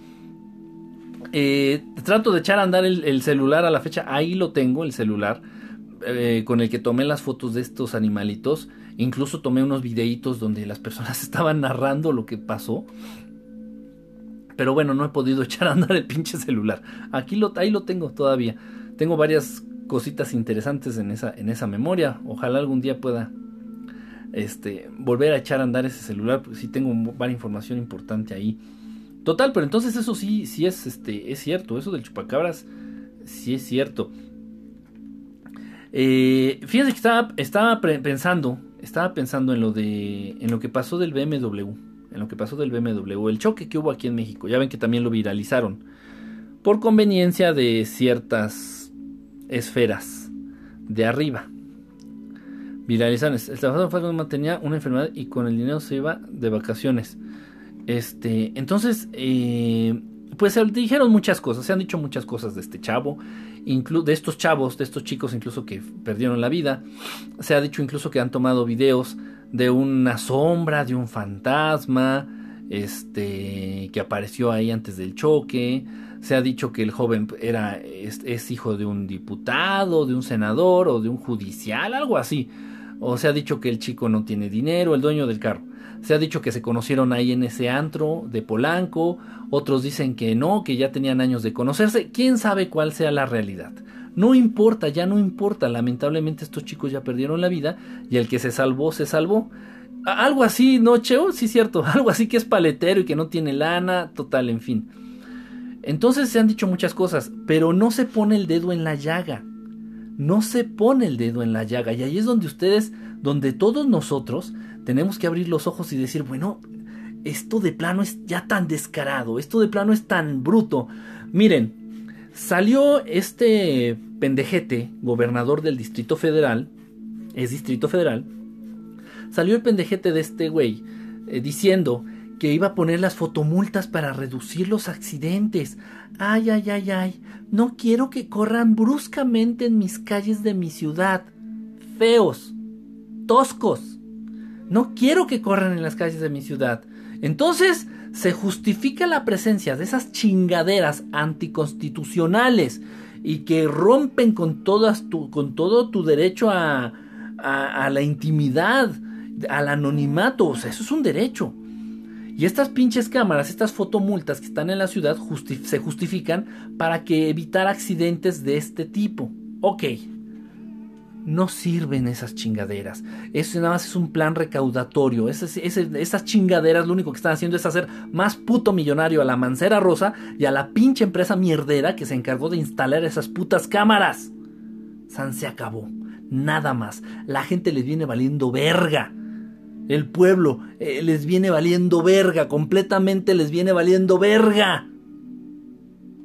Eh, 1.31 1.83
trato 2.03 2.31
de 2.31 2.39
echar 2.39 2.59
a 2.59 2.63
andar 2.63 2.85
el, 2.85 3.21
celular 3.21 3.65
a 3.65 3.71
la 3.71 3.79
fecha. 3.79 4.05
Ahí 4.07 4.35
lo 4.35 4.51
tengo, 4.53 4.83
el 4.83 4.91
celular. 4.91 5.41
Eh, 6.07 6.43
con 6.45 6.61
el 6.61 6.69
que 6.69 6.77
tomé 6.77 7.03
las 7.03 7.23
fotos 7.23 7.55
de 7.55 7.61
estos 7.61 7.95
animalitos. 7.95 8.69
Incluso 8.97 9.41
tomé 9.41 9.63
unos 9.63 9.81
videitos 9.81 10.39
donde 10.39 10.65
las 10.65 10.77
personas 10.77 11.23
estaban 11.23 11.61
narrando 11.61 12.11
lo 12.11 12.25
que 12.25 12.37
pasó. 12.37 12.85
Pero 14.55 14.73
bueno, 14.73 14.93
no 14.93 15.03
he 15.03 15.09
podido 15.09 15.41
echar 15.43 15.67
a 15.67 15.71
andar 15.71 15.93
el 15.93 16.05
pinche 16.05 16.37
celular. 16.37 16.81
Aquí 17.11 17.35
lo, 17.35 17.53
ahí 17.55 17.71
lo 17.71 17.83
tengo 17.83 18.11
todavía. 18.11 18.55
Tengo 18.97 19.17
varias 19.17 19.63
cositas 19.87 20.33
interesantes 20.33 20.97
en 20.97 21.09
esa, 21.09 21.33
en 21.35 21.49
esa 21.49 21.65
memoria. 21.65 22.19
Ojalá 22.25 22.59
algún 22.59 22.81
día 22.81 23.01
pueda 23.01 23.31
este, 24.31 24.89
volver 24.97 25.33
a 25.33 25.37
echar 25.37 25.59
a 25.59 25.63
andar 25.63 25.87
ese 25.87 26.03
celular. 26.03 26.43
Porque 26.43 26.59
sí 26.59 26.67
tengo 26.67 26.93
varias 27.13 27.35
información 27.35 27.79
importante 27.79 28.35
ahí. 28.35 28.59
Total, 29.23 29.53
pero 29.53 29.63
entonces 29.63 29.95
eso 29.95 30.13
sí, 30.13 30.45
sí 30.45 30.67
es, 30.67 30.85
este, 30.85 31.31
es 31.31 31.39
cierto. 31.39 31.79
Eso 31.79 31.89
del 31.91 32.03
chupacabras 32.03 32.67
sí 33.25 33.55
es 33.55 33.63
cierto. 33.63 34.11
Eh, 35.97 36.59
fíjense 36.67 36.91
que 36.91 36.97
estaba, 36.97 37.33
estaba 37.37 37.79
pensando, 37.79 38.59
estaba 38.81 39.13
pensando 39.13 39.53
en 39.53 39.61
lo 39.61 39.71
de, 39.71 40.31
en 40.41 40.51
lo 40.51 40.59
que 40.59 40.67
pasó 40.67 40.97
del 40.97 41.13
BMW, 41.13 41.69
en 42.11 42.19
lo 42.19 42.27
que 42.27 42.35
pasó 42.35 42.57
del 42.57 42.69
BMW, 42.69 43.29
el 43.29 43.39
choque 43.39 43.69
que 43.69 43.77
hubo 43.77 43.91
aquí 43.91 44.07
en 44.07 44.15
México. 44.15 44.49
Ya 44.49 44.57
ven 44.57 44.67
que 44.67 44.77
también 44.77 45.05
lo 45.05 45.09
viralizaron 45.09 45.85
por 46.63 46.81
conveniencia 46.81 47.53
de 47.53 47.85
ciertas 47.85 48.91
esferas 49.47 50.29
de 50.81 51.05
arriba. 51.05 51.47
Viralizaron. 52.87 53.37
El 53.37 53.59
trabajador 53.59 53.89
fue 53.89 54.11
mantenía 54.11 54.59
una 54.61 54.75
enfermedad 54.75 55.11
y 55.13 55.27
con 55.27 55.47
el 55.47 55.55
dinero 55.55 55.79
se 55.79 55.95
iba 55.95 56.19
de 56.27 56.49
vacaciones. 56.49 57.17
Este, 57.87 58.51
entonces, 58.55 59.07
eh, 59.13 60.01
pues 60.37 60.51
se 60.51 60.65
dijeron 60.65 61.09
muchas 61.09 61.39
cosas, 61.39 61.65
se 61.65 61.71
han 61.71 61.79
dicho 61.79 61.97
muchas 61.97 62.25
cosas 62.25 62.53
de 62.53 62.59
este 62.61 62.81
chavo, 62.81 63.17
de 63.65 64.13
estos 64.13 64.37
chavos, 64.37 64.77
de 64.77 64.83
estos 64.83 65.03
chicos 65.03 65.33
incluso 65.33 65.65
que 65.65 65.81
perdieron 66.03 66.39
la 66.39 66.49
vida. 66.49 66.83
Se 67.39 67.55
ha 67.55 67.61
dicho 67.61 67.81
incluso 67.81 68.11
que 68.11 68.19
han 68.19 68.29
tomado 68.29 68.65
videos 68.65 69.17
de 69.51 69.69
una 69.69 70.17
sombra, 70.17 70.85
de 70.85 70.95
un 70.95 71.07
fantasma, 71.07 72.27
este, 72.69 73.89
que 73.91 73.99
apareció 73.99 74.51
ahí 74.51 74.71
antes 74.71 74.97
del 74.97 75.15
choque. 75.15 75.85
Se 76.21 76.35
ha 76.35 76.41
dicho 76.41 76.71
que 76.71 76.83
el 76.83 76.91
joven 76.91 77.27
era, 77.39 77.75
es 77.75 78.51
hijo 78.51 78.77
de 78.77 78.85
un 78.85 79.07
diputado, 79.07 80.05
de 80.05 80.15
un 80.15 80.23
senador 80.23 80.87
o 80.87 80.99
de 80.99 81.09
un 81.09 81.17
judicial, 81.17 81.93
algo 81.93 82.17
así. 82.17 82.49
O 82.99 83.17
se 83.17 83.27
ha 83.27 83.33
dicho 83.33 83.59
que 83.59 83.69
el 83.69 83.79
chico 83.79 84.09
no 84.09 84.25
tiene 84.25 84.49
dinero, 84.49 84.95
el 84.95 85.01
dueño 85.01 85.27
del 85.27 85.39
carro. 85.39 85.61
Se 86.01 86.13
ha 86.13 86.17
dicho 86.17 86.41
que 86.41 86.51
se 86.51 86.61
conocieron 86.61 87.13
ahí 87.13 87.31
en 87.31 87.43
ese 87.43 87.69
antro 87.69 88.25
de 88.29 88.41
Polanco, 88.41 89.17
otros 89.55 89.83
dicen 89.83 90.15
que 90.15 90.35
no, 90.35 90.63
que 90.63 90.75
ya 90.75 90.91
tenían 90.91 91.21
años 91.21 91.41
de 91.41 91.53
conocerse, 91.53 92.09
quién 92.11 92.37
sabe 92.37 92.69
cuál 92.69 92.91
sea 92.91 93.11
la 93.11 93.25
realidad. 93.25 93.71
No 94.15 94.35
importa, 94.35 94.89
ya 94.89 95.05
no 95.05 95.17
importa, 95.17 95.69
lamentablemente 95.69 96.43
estos 96.43 96.65
chicos 96.65 96.91
ya 96.91 97.03
perdieron 97.03 97.41
la 97.41 97.49
vida 97.49 97.77
y 98.09 98.17
el 98.17 98.27
que 98.27 98.39
se 98.39 98.51
salvó, 98.51 98.91
se 98.91 99.05
salvó. 99.05 99.49
Algo 100.05 100.43
así, 100.43 100.79
¿no, 100.79 100.97
Cheo? 100.97 101.31
Sí, 101.31 101.47
cierto, 101.47 101.83
algo 101.93 102.09
así 102.09 102.27
que 102.27 102.37
es 102.37 102.45
paletero 102.45 103.01
y 103.01 103.05
que 103.05 103.15
no 103.15 103.27
tiene 103.27 103.53
lana, 103.53 104.11
total, 104.13 104.49
en 104.49 104.61
fin. 104.61 104.89
Entonces 105.83 106.29
se 106.29 106.39
han 106.39 106.47
dicho 106.47 106.67
muchas 106.67 106.93
cosas, 106.93 107.31
pero 107.45 107.71
no 107.71 107.91
se 107.91 108.05
pone 108.05 108.35
el 108.35 108.47
dedo 108.47 108.71
en 108.71 108.83
la 108.83 108.95
llaga. 108.95 109.43
No 110.17 110.41
se 110.41 110.63
pone 110.63 111.07
el 111.07 111.17
dedo 111.17 111.43
en 111.43 111.53
la 111.53 111.63
llaga. 111.63 111.93
Y 111.93 112.03
ahí 112.03 112.17
es 112.17 112.25
donde 112.25 112.47
ustedes, 112.47 112.91
donde 113.21 113.53
todos 113.53 113.87
nosotros 113.87 114.53
tenemos 114.85 115.19
que 115.19 115.27
abrir 115.27 115.47
los 115.47 115.67
ojos 115.67 115.91
y 115.93 115.97
decir, 115.97 116.23
bueno, 116.23 116.59
esto 117.25 117.59
de 117.59 117.73
plano 117.73 118.01
es 118.01 118.25
ya 118.25 118.47
tan 118.47 118.67
descarado, 118.67 119.39
esto 119.39 119.59
de 119.59 119.67
plano 119.67 119.91
es 119.91 120.07
tan 120.07 120.43
bruto. 120.43 120.87
Miren, 121.31 122.07
salió 122.33 123.03
este 123.05 123.97
pendejete, 124.19 124.91
gobernador 125.01 125.61
del 125.61 125.77
Distrito 125.77 126.15
Federal, 126.15 126.69
es 127.33 127.51
Distrito 127.51 127.89
Federal, 127.89 128.23
salió 129.31 129.55
el 129.55 129.61
pendejete 129.61 130.13
de 130.13 130.21
este 130.21 130.49
güey 130.49 130.83
eh, 131.27 131.41
diciendo 131.41 132.05
que 132.39 132.53
iba 132.53 132.67
a 132.67 132.75
poner 132.75 132.99
las 132.99 133.15
fotomultas 133.15 133.87
para 133.87 134.13
reducir 134.13 134.67
los 134.67 134.87
accidentes. 134.87 135.77
Ay, 136.19 136.49
ay, 136.49 136.69
ay, 136.69 136.91
ay, 136.91 137.21
no 137.51 137.75
quiero 137.77 138.09
que 138.09 138.29
corran 138.29 138.75
bruscamente 138.75 139.65
en 139.65 139.77
mis 139.77 139.99
calles 139.99 140.43
de 140.43 140.53
mi 140.53 140.69
ciudad. 140.69 141.23
Feos, 141.97 142.53
toscos 143.25 143.95
no 144.69 144.95
quiero 144.95 145.27
que 145.27 145.41
corran 145.41 145.73
en 145.73 145.83
las 145.83 145.95
calles 145.95 146.19
de 146.19 146.29
mi 146.29 146.41
ciudad. 146.41 146.83
Entonces 147.25 147.87
se 148.11 148.33
justifica 148.33 149.07
la 149.07 149.25
presencia 149.25 149.75
de 149.75 149.83
esas 149.83 150.11
chingaderas 150.11 151.05
anticonstitucionales 151.11 152.81
y 153.23 153.39
que 153.39 153.67
rompen 153.67 154.33
con, 154.33 154.63
todo 154.63 155.89
tu 155.89 156.03
derecho 156.03 156.51
a, 156.51 156.93
a, 157.39 157.89
la 157.89 158.01
intimidad, 158.03 158.91
al 159.49 159.69
anonimato. 159.69 160.49
O 160.49 160.55
sea, 160.55 160.69
eso 160.69 160.83
es 160.83 160.91
un 160.91 161.01
derecho. 161.01 161.51
Y 162.37 162.45
estas 162.45 162.69
pinches 162.69 163.09
cámaras, 163.09 163.49
estas 163.49 163.71
fotomultas 163.71 164.39
que 164.39 164.45
están 164.45 164.69
en 164.69 164.77
la 164.77 164.85
ciudad 164.85 165.17
se 165.63 165.79
justifican 165.79 166.45
para 166.77 167.03
que 167.05 167.29
evitar 167.29 167.65
accidentes 167.65 168.43
de 168.43 168.57
este 168.57 168.85
tipo. 168.85 169.31
Ok, 169.61 169.83
no 171.25 171.47
sirven 171.47 172.07
esas 172.07 172.35
chingaderas. 172.35 173.03
Eso 173.33 173.59
nada 173.59 173.73
más 173.73 173.85
es 173.85 173.95
un 173.95 174.11
plan 174.11 174.35
recaudatorio. 174.35 175.27
esas 175.27 176.25
chingaderas 176.25 176.85
lo 176.85 176.93
único 176.93 177.11
que 177.11 177.17
están 177.17 177.33
haciendo 177.33 177.57
es 177.57 177.65
hacer 177.65 177.87
más 178.11 178.35
puto 178.35 178.73
millonario 178.73 179.21
a 179.21 179.25
la 179.25 179.35
Mancera 179.35 179.79
Rosa 179.79 180.13
y 180.37 180.45
a 180.45 180.51
la 180.51 180.69
pinche 180.69 181.03
empresa 181.03 181.35
mierdera 181.35 181.95
que 181.95 182.05
se 182.05 182.13
encargó 182.13 182.49
de 182.49 182.57
instalar 182.57 183.03
esas 183.03 183.27
putas 183.27 183.67
cámaras. 183.67 184.31
San 185.07 185.33
se 185.33 185.47
acabó. 185.47 185.89
Nada 186.29 186.73
más. 186.73 187.01
La 187.25 187.43
gente 187.43 187.71
les 187.71 187.85
viene 187.85 188.05
valiendo 188.05 188.51
verga. 188.51 189.11
El 189.87 190.07
pueblo 190.07 190.59
eh, 190.79 191.01
les 191.01 191.25
viene 191.25 191.49
valiendo 191.49 192.03
verga. 192.03 192.47
Completamente 192.47 193.33
les 193.33 193.49
viene 193.49 193.71
valiendo 193.71 194.19
verga. 194.19 194.87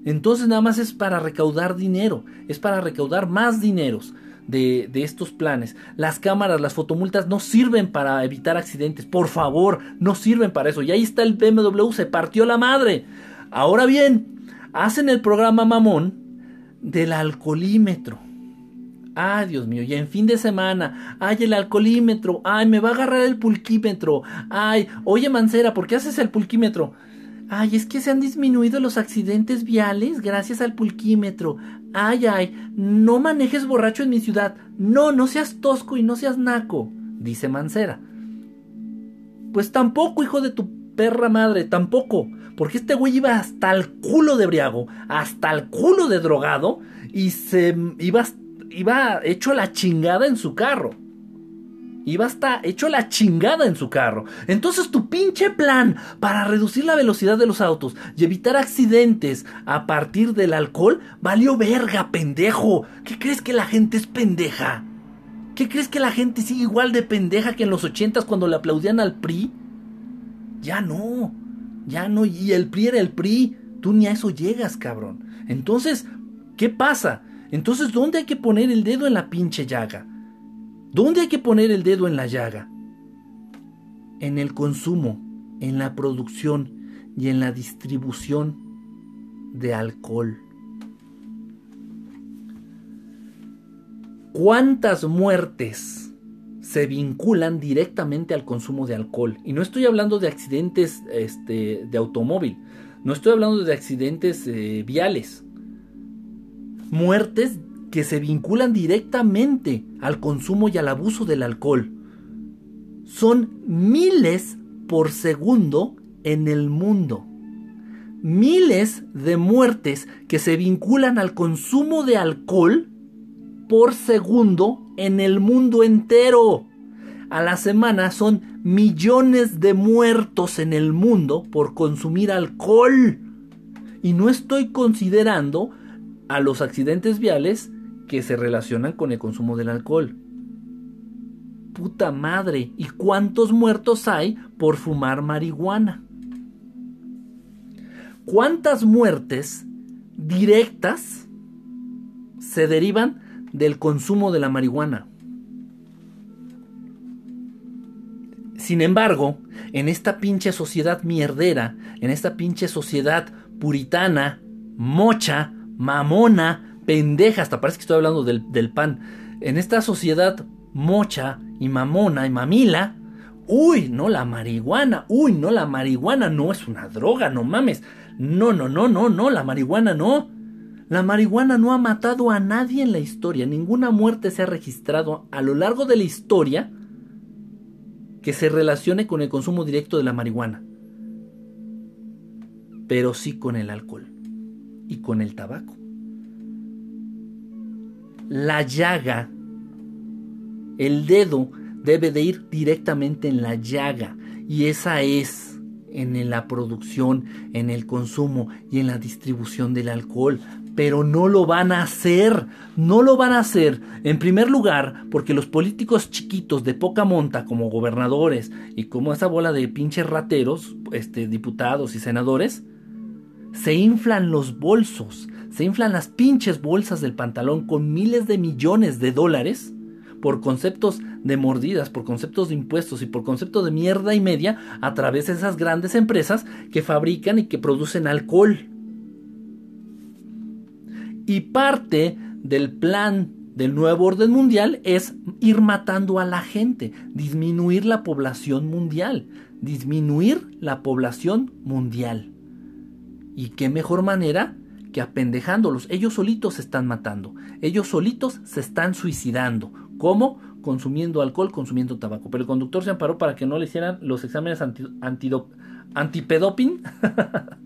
Entonces 0.05 0.49
nada 0.49 0.63
más 0.63 0.79
es 0.79 0.93
para 0.93 1.21
recaudar 1.21 1.77
dinero. 1.77 2.25
Es 2.49 2.59
para 2.59 2.81
recaudar 2.81 3.29
más 3.29 3.61
dineros 3.61 4.15
de, 4.51 4.91
estos 4.95 5.31
planes. 5.31 5.77
Las 5.97 6.19
cámaras, 6.19 6.61
las 6.61 6.75
fotomultas 6.75 7.29
no 7.29 7.41
sirven 7.41 7.91
para 7.91 8.25
evitar 8.25 8.57
accidentes. 8.57 9.07
Por 9.07 9.29
favor, 9.29 9.79
no 9.99 10.15
sirven 10.15 10.51
para 10.51 10.71
eso. 10.71 10.83
Y 10.83 10.91
ahí 10.91 11.03
está 11.03 11.23
el 11.23 11.35
BMW, 11.35 11.93
se 11.93 12.07
partió 12.07 12.45
la 12.45 12.59
madre. 12.59 13.05
Ahora 13.51 13.87
bien, 13.87 14.27
hacen 14.73 15.09
el 15.09 15.21
programa 15.21 15.65
mamón 15.65 16.15
del 16.83 17.13
alcoholímetro. 17.13 18.19
Ay, 19.15 19.49
Dios 19.49 19.67
mío, 19.67 19.83
y 19.83 19.93
en 19.95 20.07
fin 20.07 20.27
de 20.27 20.39
semana, 20.39 21.17
ay, 21.19 21.37
el 21.41 21.53
alcoholímetro, 21.53 22.41
ay, 22.45 22.67
me 22.67 22.79
va 22.79 22.91
a 22.91 22.95
agarrar 22.95 23.23
el 23.23 23.39
pulquímetro, 23.39 24.23
ay, 24.49 24.87
oye, 25.05 25.29
Mancera, 25.29 25.75
¿por 25.75 25.89
qué 25.89 25.97
haces 25.97 26.17
el 26.19 26.31
pulquímetro? 26.31 26.95
Ay, 27.53 27.75
es 27.75 27.85
que 27.85 28.01
se 28.01 28.13
han 28.13 28.21
disminuido 28.21 28.79
los 28.79 28.97
accidentes 28.97 29.65
viales 29.65 30.21
gracias 30.21 30.61
al 30.61 30.75
pulquímetro. 30.75 31.57
Ay, 31.93 32.27
ay, 32.27 32.71
no 32.77 33.19
manejes 33.19 33.67
borracho 33.67 34.03
en 34.03 34.11
mi 34.11 34.21
ciudad. 34.21 34.57
No, 34.79 35.13
no 35.13 35.27
seas 35.27 35.61
tosco 35.61 35.97
y 35.97 36.03
no 36.03 36.17
seas 36.17 36.39
naco, 36.39 36.93
dice 37.19 37.49
Mancera. 37.49 38.01
Pues 39.53 39.73
tampoco, 39.73 40.23
hijo 40.23 40.41
de 40.41 40.51
tu 40.51 40.71
perra 40.95 41.29
madre, 41.29 41.65
tampoco. 41.65 42.29
Porque 42.57 42.79
este 42.79 42.95
güey 42.95 43.17
iba 43.17 43.37
hasta 43.37 43.73
el 43.73 43.89
culo 43.89 44.37
de 44.37 44.47
briago, 44.47 44.87
hasta 45.09 45.51
el 45.53 45.69
culo 45.69 46.09
de 46.09 46.21
drogado 46.21 46.81
y 47.13 47.31
se 47.31 47.77
iba, 47.99 48.25
iba 48.71 49.21
hecho 49.25 49.55
la 49.55 49.73
chingada 49.73 50.27
en 50.27 50.37
su 50.37 50.55
carro. 50.55 50.91
Iba 52.05 52.27
hasta 52.27 52.61
hecho 52.63 52.89
la 52.89 53.09
chingada 53.09 53.67
en 53.67 53.77
su 53.77 53.91
carro. 53.91 54.25
Entonces 54.47 54.91
tu 54.91 55.09
pinche 55.09 55.51
plan 55.51 55.97
para 56.19 56.45
reducir 56.45 56.85
la 56.85 56.97
velocidad 56.97 57.37
de 57.37 57.47
los 57.47 57.61
autos 57.61 57.95
y 58.17 58.25
evitar 58.25 58.57
accidentes 58.57 59.45
a 59.67 59.87
partir 59.87 60.35
del 60.35 60.55
alcohol 60.55 61.01
valió 61.21 61.57
verga, 61.57 62.11
pendejo. 62.11 62.87
¿Qué 63.05 63.19
crees 63.19 63.43
que 63.43 63.53
la 63.53 63.67
gente 63.67 63.97
es 63.97 64.07
pendeja? 64.07 64.85
¿Qué 65.55 65.69
crees 65.69 65.89
que 65.89 66.01
la 66.01 66.11
gente 66.11 66.41
sigue 66.41 66.63
igual 66.63 66.93
de 66.93 67.03
pendeja 67.03 67.55
que 67.55 67.65
en 67.65 67.71
los 67.71 67.85
ochentas 67.85 68.25
cuando 68.25 68.49
le 68.49 68.57
aplaudían 68.57 68.99
al 68.99 69.17
PRI? 69.17 69.53
Ya 70.63 70.81
no, 70.81 71.35
ya 71.87 72.09
no, 72.09 72.25
y 72.25 72.53
el 72.53 72.69
PRI 72.69 72.87
era 72.89 73.01
el 73.01 73.11
PRI. 73.11 73.57
Tú 73.83 73.93
ni 73.93 74.07
a 74.07 74.13
eso 74.13 74.31
llegas, 74.31 74.77
cabrón. 74.77 75.25
Entonces, 75.49 76.07
¿qué 76.57 76.71
pasa? 76.71 77.23
Entonces, 77.51 77.93
¿dónde 77.93 78.19
hay 78.19 78.25
que 78.25 78.37
poner 78.37 78.71
el 78.71 78.85
dedo 78.85 79.07
en 79.07 79.15
la 79.15 79.29
pinche 79.29 79.67
llaga? 79.67 80.07
¿Dónde 80.93 81.21
hay 81.21 81.29
que 81.29 81.39
poner 81.39 81.71
el 81.71 81.85
dedo 81.85 82.09
en 82.09 82.17
la 82.17 82.27
llaga? 82.27 82.69
En 84.19 84.39
el 84.39 84.55
consumo, 84.55 85.21
en 85.61 85.79
la 85.79 85.95
producción 85.95 87.13
y 87.17 87.29
en 87.29 87.39
la 87.39 87.53
distribución 87.53 88.57
de 89.55 89.73
alcohol. 89.73 90.39
¿Cuántas 94.33 95.05
muertes 95.05 96.13
se 96.61 96.87
vinculan 96.87 97.61
directamente 97.61 98.35
al 98.35 98.45
consumo 98.45 98.87
de 98.87 98.97
alcohol? 98.97 99.39
Y 99.45 99.53
no 99.53 99.63
estoy 99.63 99.87
hablando 99.87 100.19
de 100.19 100.29
accidentes 100.29 101.03
este, 101.13 101.87
de 101.89 101.99
automóvil, 101.99 102.59
no 103.05 103.13
estoy 103.13 103.33
hablando 103.33 103.65
de 103.65 103.73
accidentes 103.73 104.47
eh, 104.47 104.85
viales. 104.87 105.45
Muertes 106.91 107.59
que 107.91 108.05
se 108.05 108.21
vinculan 108.21 108.73
directamente 108.73 109.85
al 110.01 110.21
consumo 110.21 110.69
y 110.69 110.79
al 110.79 110.89
abuso 110.89 111.25
del 111.25 111.43
alcohol. 111.43 111.93
son 113.05 113.51
miles 113.67 114.57
por 114.87 115.11
segundo 115.11 115.97
en 116.23 116.49
el 116.49 116.71
mundo. 116.71 117.27
Miles 118.23 119.05
de 119.15 119.37
muertes 119.37 120.07
que 120.29 120.39
se 120.39 120.57
vinculan 120.57 121.19
al 121.19 121.35
consumo 121.35 122.05
de 122.05 122.17
alcohol 122.17 122.89
por 123.69 123.95
segundo 123.95 124.81
en 124.97 125.21
el 125.21 125.41
mundo 125.41 125.83
entero. 125.83 126.67
A 127.31 127.43
la 127.43 127.57
semana 127.57 128.11
son 128.11 128.61
millones 128.63 129.61
de 129.61 129.75
muertos 129.75 130.59
en 130.59 130.73
el 130.73 130.93
mundo 130.93 131.45
por 131.51 131.75
consumir 131.75 132.33
alcohol. 132.33 133.19
Y 134.03 134.13
no 134.13 134.29
estoy 134.29 134.69
considerando 134.73 135.71
a 136.29 136.41
los 136.41 136.61
accidentes 136.63 137.19
viales 137.19 137.71
que 138.11 138.25
se 138.25 138.35
relacionan 138.35 138.95
con 138.95 139.13
el 139.13 139.21
consumo 139.21 139.57
del 139.57 139.69
alcohol. 139.69 140.17
Puta 141.73 142.11
madre, 142.11 142.73
¿y 142.77 142.87
cuántos 142.87 143.53
muertos 143.53 144.09
hay 144.09 144.37
por 144.59 144.79
fumar 144.79 145.23
marihuana? 145.23 146.03
¿Cuántas 148.25 148.83
muertes 148.85 149.65
directas 150.17 151.29
se 152.41 152.67
derivan 152.67 153.21
del 153.53 153.79
consumo 153.79 154.33
de 154.33 154.41
la 154.41 154.49
marihuana? 154.49 155.07
Sin 158.57 158.81
embargo, 158.81 159.39
en 159.73 159.89
esta 159.89 160.19
pinche 160.19 160.51
sociedad 160.51 161.05
mierdera, 161.05 161.77
en 162.01 162.11
esta 162.11 162.37
pinche 162.37 162.67
sociedad 162.67 163.33
puritana, 163.61 164.41
mocha, 164.77 165.53
mamona, 165.77 166.70
pendeja, 166.91 167.43
hasta 167.43 167.61
parece 167.61 167.79
que 167.79 167.83
estoy 167.83 167.99
hablando 167.99 168.25
del, 168.25 168.73
pan, 168.73 168.99
en 169.41 169.59
esta 169.59 169.81
sociedad 169.81 170.45
mocha 170.73 171.39
y 171.61 171.69
mamona 171.69 172.27
y 172.27 172.31
mamila, 172.31 172.97
uy, 173.47 173.89
no 173.89 174.09
la 174.09 174.25
marihuana, 174.25 175.05
uy, 175.07 175.31
no 175.31 175.53
la 175.53 175.67
marihuana 175.67 176.31
no 176.31 176.51
es 176.51 176.67
una 176.67 176.89
droga, 176.89 177.31
no 177.31 177.45
mames, 177.45 177.85
no, 178.19 178.53
no, 178.53 178.69
no, 178.69 178.89
no, 178.89 179.09
no, 179.09 179.31
la 179.31 179.45
marihuana 179.45 179.95
no. 179.95 180.31
La 180.89 181.05
marihuana 181.05 181.59
no 181.59 181.73
ha 181.73 181.79
matado 181.79 182.33
a 182.33 182.41
nadie 182.41 182.83
en 182.83 182.91
la 182.91 182.99
historia, 182.99 183.47
ninguna 183.47 183.93
muerte 183.93 184.33
se 184.33 184.43
ha 184.43 184.47
registrado 184.47 185.29
a 185.31 185.43
lo 185.43 185.55
largo 185.55 185.85
de 185.85 185.97
la 185.97 186.03
historia 186.03 186.73
que 188.21 188.33
se 188.33 188.49
relacione 188.49 189.07
con 189.07 189.23
el 189.23 189.29
consumo 189.29 189.65
directo 189.65 189.97
de 189.97 190.03
la 190.03 190.13
marihuana, 190.13 190.65
pero 192.89 193.15
sí 193.15 193.39
con 193.39 193.55
el 193.55 193.71
alcohol 193.71 194.13
y 194.89 194.97
con 195.03 195.23
el 195.23 195.37
tabaco. 195.37 195.80
La 198.31 198.63
llaga, 198.63 199.29
el 200.79 201.07
dedo 201.07 201.51
debe 201.85 202.11
de 202.11 202.23
ir 202.23 202.49
directamente 202.49 203.29
en 203.29 203.43
la 203.43 203.57
llaga 203.57 204.17
y 204.49 204.67
esa 204.67 205.03
es 205.03 205.61
en 205.93 206.31
la 206.31 206.47
producción, 206.47 207.25
en 207.53 207.69
el 207.69 207.87
consumo 207.87 208.49
y 208.71 208.79
en 208.79 208.87
la 208.87 208.97
distribución 208.99 209.75
del 209.75 209.89
alcohol 209.89 210.41
pero 210.75 211.05
no 211.05 211.29
lo 211.29 211.45
van 211.45 211.73
a 211.73 211.83
hacer. 211.83 212.47
No 212.77 213.03
lo 213.03 213.19
van 213.19 213.33
a 213.33 213.41
hacer, 213.41 213.83
en 214.05 214.19
primer 214.19 214.51
lugar, 214.51 215.05
porque 215.11 215.35
los 215.35 215.45
políticos 215.45 216.11
chiquitos 216.11 216.65
de 216.65 216.73
poca 216.73 217.05
monta, 217.05 217.45
como 217.45 217.69
gobernadores 217.69 218.51
y 218.77 218.85
como 218.85 219.13
esa 219.13 219.27
bola 219.27 219.53
de 219.53 219.69
pinches 219.69 220.07
rateros, 220.07 220.77
este, 220.93 221.29
diputados 221.29 221.95
y 221.95 221.99
senadores, 221.99 222.65
se 223.53 223.75
inflan 223.75 224.31
los 224.31 224.59
bolsos, 224.59 225.29
se 225.51 225.65
inflan 225.65 225.93
las 225.93 226.09
pinches 226.09 226.63
bolsas 226.63 227.01
del 227.01 227.15
pantalón 227.15 227.67
con 227.67 227.93
miles 227.93 228.27
de 228.27 228.39
millones 228.39 229.01
de 229.01 229.13
dólares 229.13 229.73
por 230.21 230.41
conceptos 230.41 231.01
de 231.25 231.37
mordidas, 231.37 231.91
por 231.91 232.05
conceptos 232.05 232.49
de 232.49 232.55
impuestos 232.55 233.03
y 233.03 233.07
por 233.07 233.25
conceptos 233.25 233.65
de 233.65 233.71
mierda 233.71 234.15
y 234.15 234.21
media 234.21 234.59
a 234.81 234.95
través 234.95 235.27
de 235.27 235.33
esas 235.33 235.57
grandes 235.57 235.95
empresas 235.95 236.45
que 236.73 236.83
fabrican 236.83 237.39
y 237.39 237.47
que 237.47 237.59
producen 237.59 238.07
alcohol. 238.07 238.69
Y 241.27 241.41
parte 241.41 242.19
del 242.43 242.73
plan 242.73 243.33
del 243.55 243.75
nuevo 243.75 244.05
orden 244.05 244.31
mundial 244.31 244.81
es 244.85 245.15
ir 245.41 245.61
matando 245.61 246.19
a 246.19 246.25
la 246.25 246.41
gente, 246.41 246.93
disminuir 247.13 247.85
la 247.85 248.03
población 248.03 248.69
mundial, 248.69 249.27
disminuir 249.61 250.57
la 250.61 250.83
población 250.83 251.53
mundial. 251.65 252.33
¿Y 253.37 253.51
qué 253.51 253.69
mejor 253.69 254.03
manera 254.03 254.57
que 254.93 255.01
apendejándolos? 255.01 255.87
Ellos 255.91 256.15
solitos 256.15 256.55
se 256.55 256.63
están 256.63 256.87
matando, 256.87 257.35
ellos 257.61 257.89
solitos 257.89 258.41
se 258.45 258.61
están 258.61 258.95
suicidando. 258.95 259.73
¿Cómo? 259.99 260.41
Consumiendo 260.63 261.23
alcohol, 261.23 261.53
consumiendo 261.53 261.99
tabaco. 261.99 262.31
Pero 262.31 262.43
el 262.43 262.47
conductor 262.47 262.85
se 262.85 262.91
amparó 262.91 263.19
para 263.19 263.37
que 263.37 263.47
no 263.47 263.59
le 263.59 263.67
hicieran 263.67 263.99
los 264.03 264.25
exámenes 264.25 264.63
anti, 264.63 264.85
antipedoping. 265.95 266.83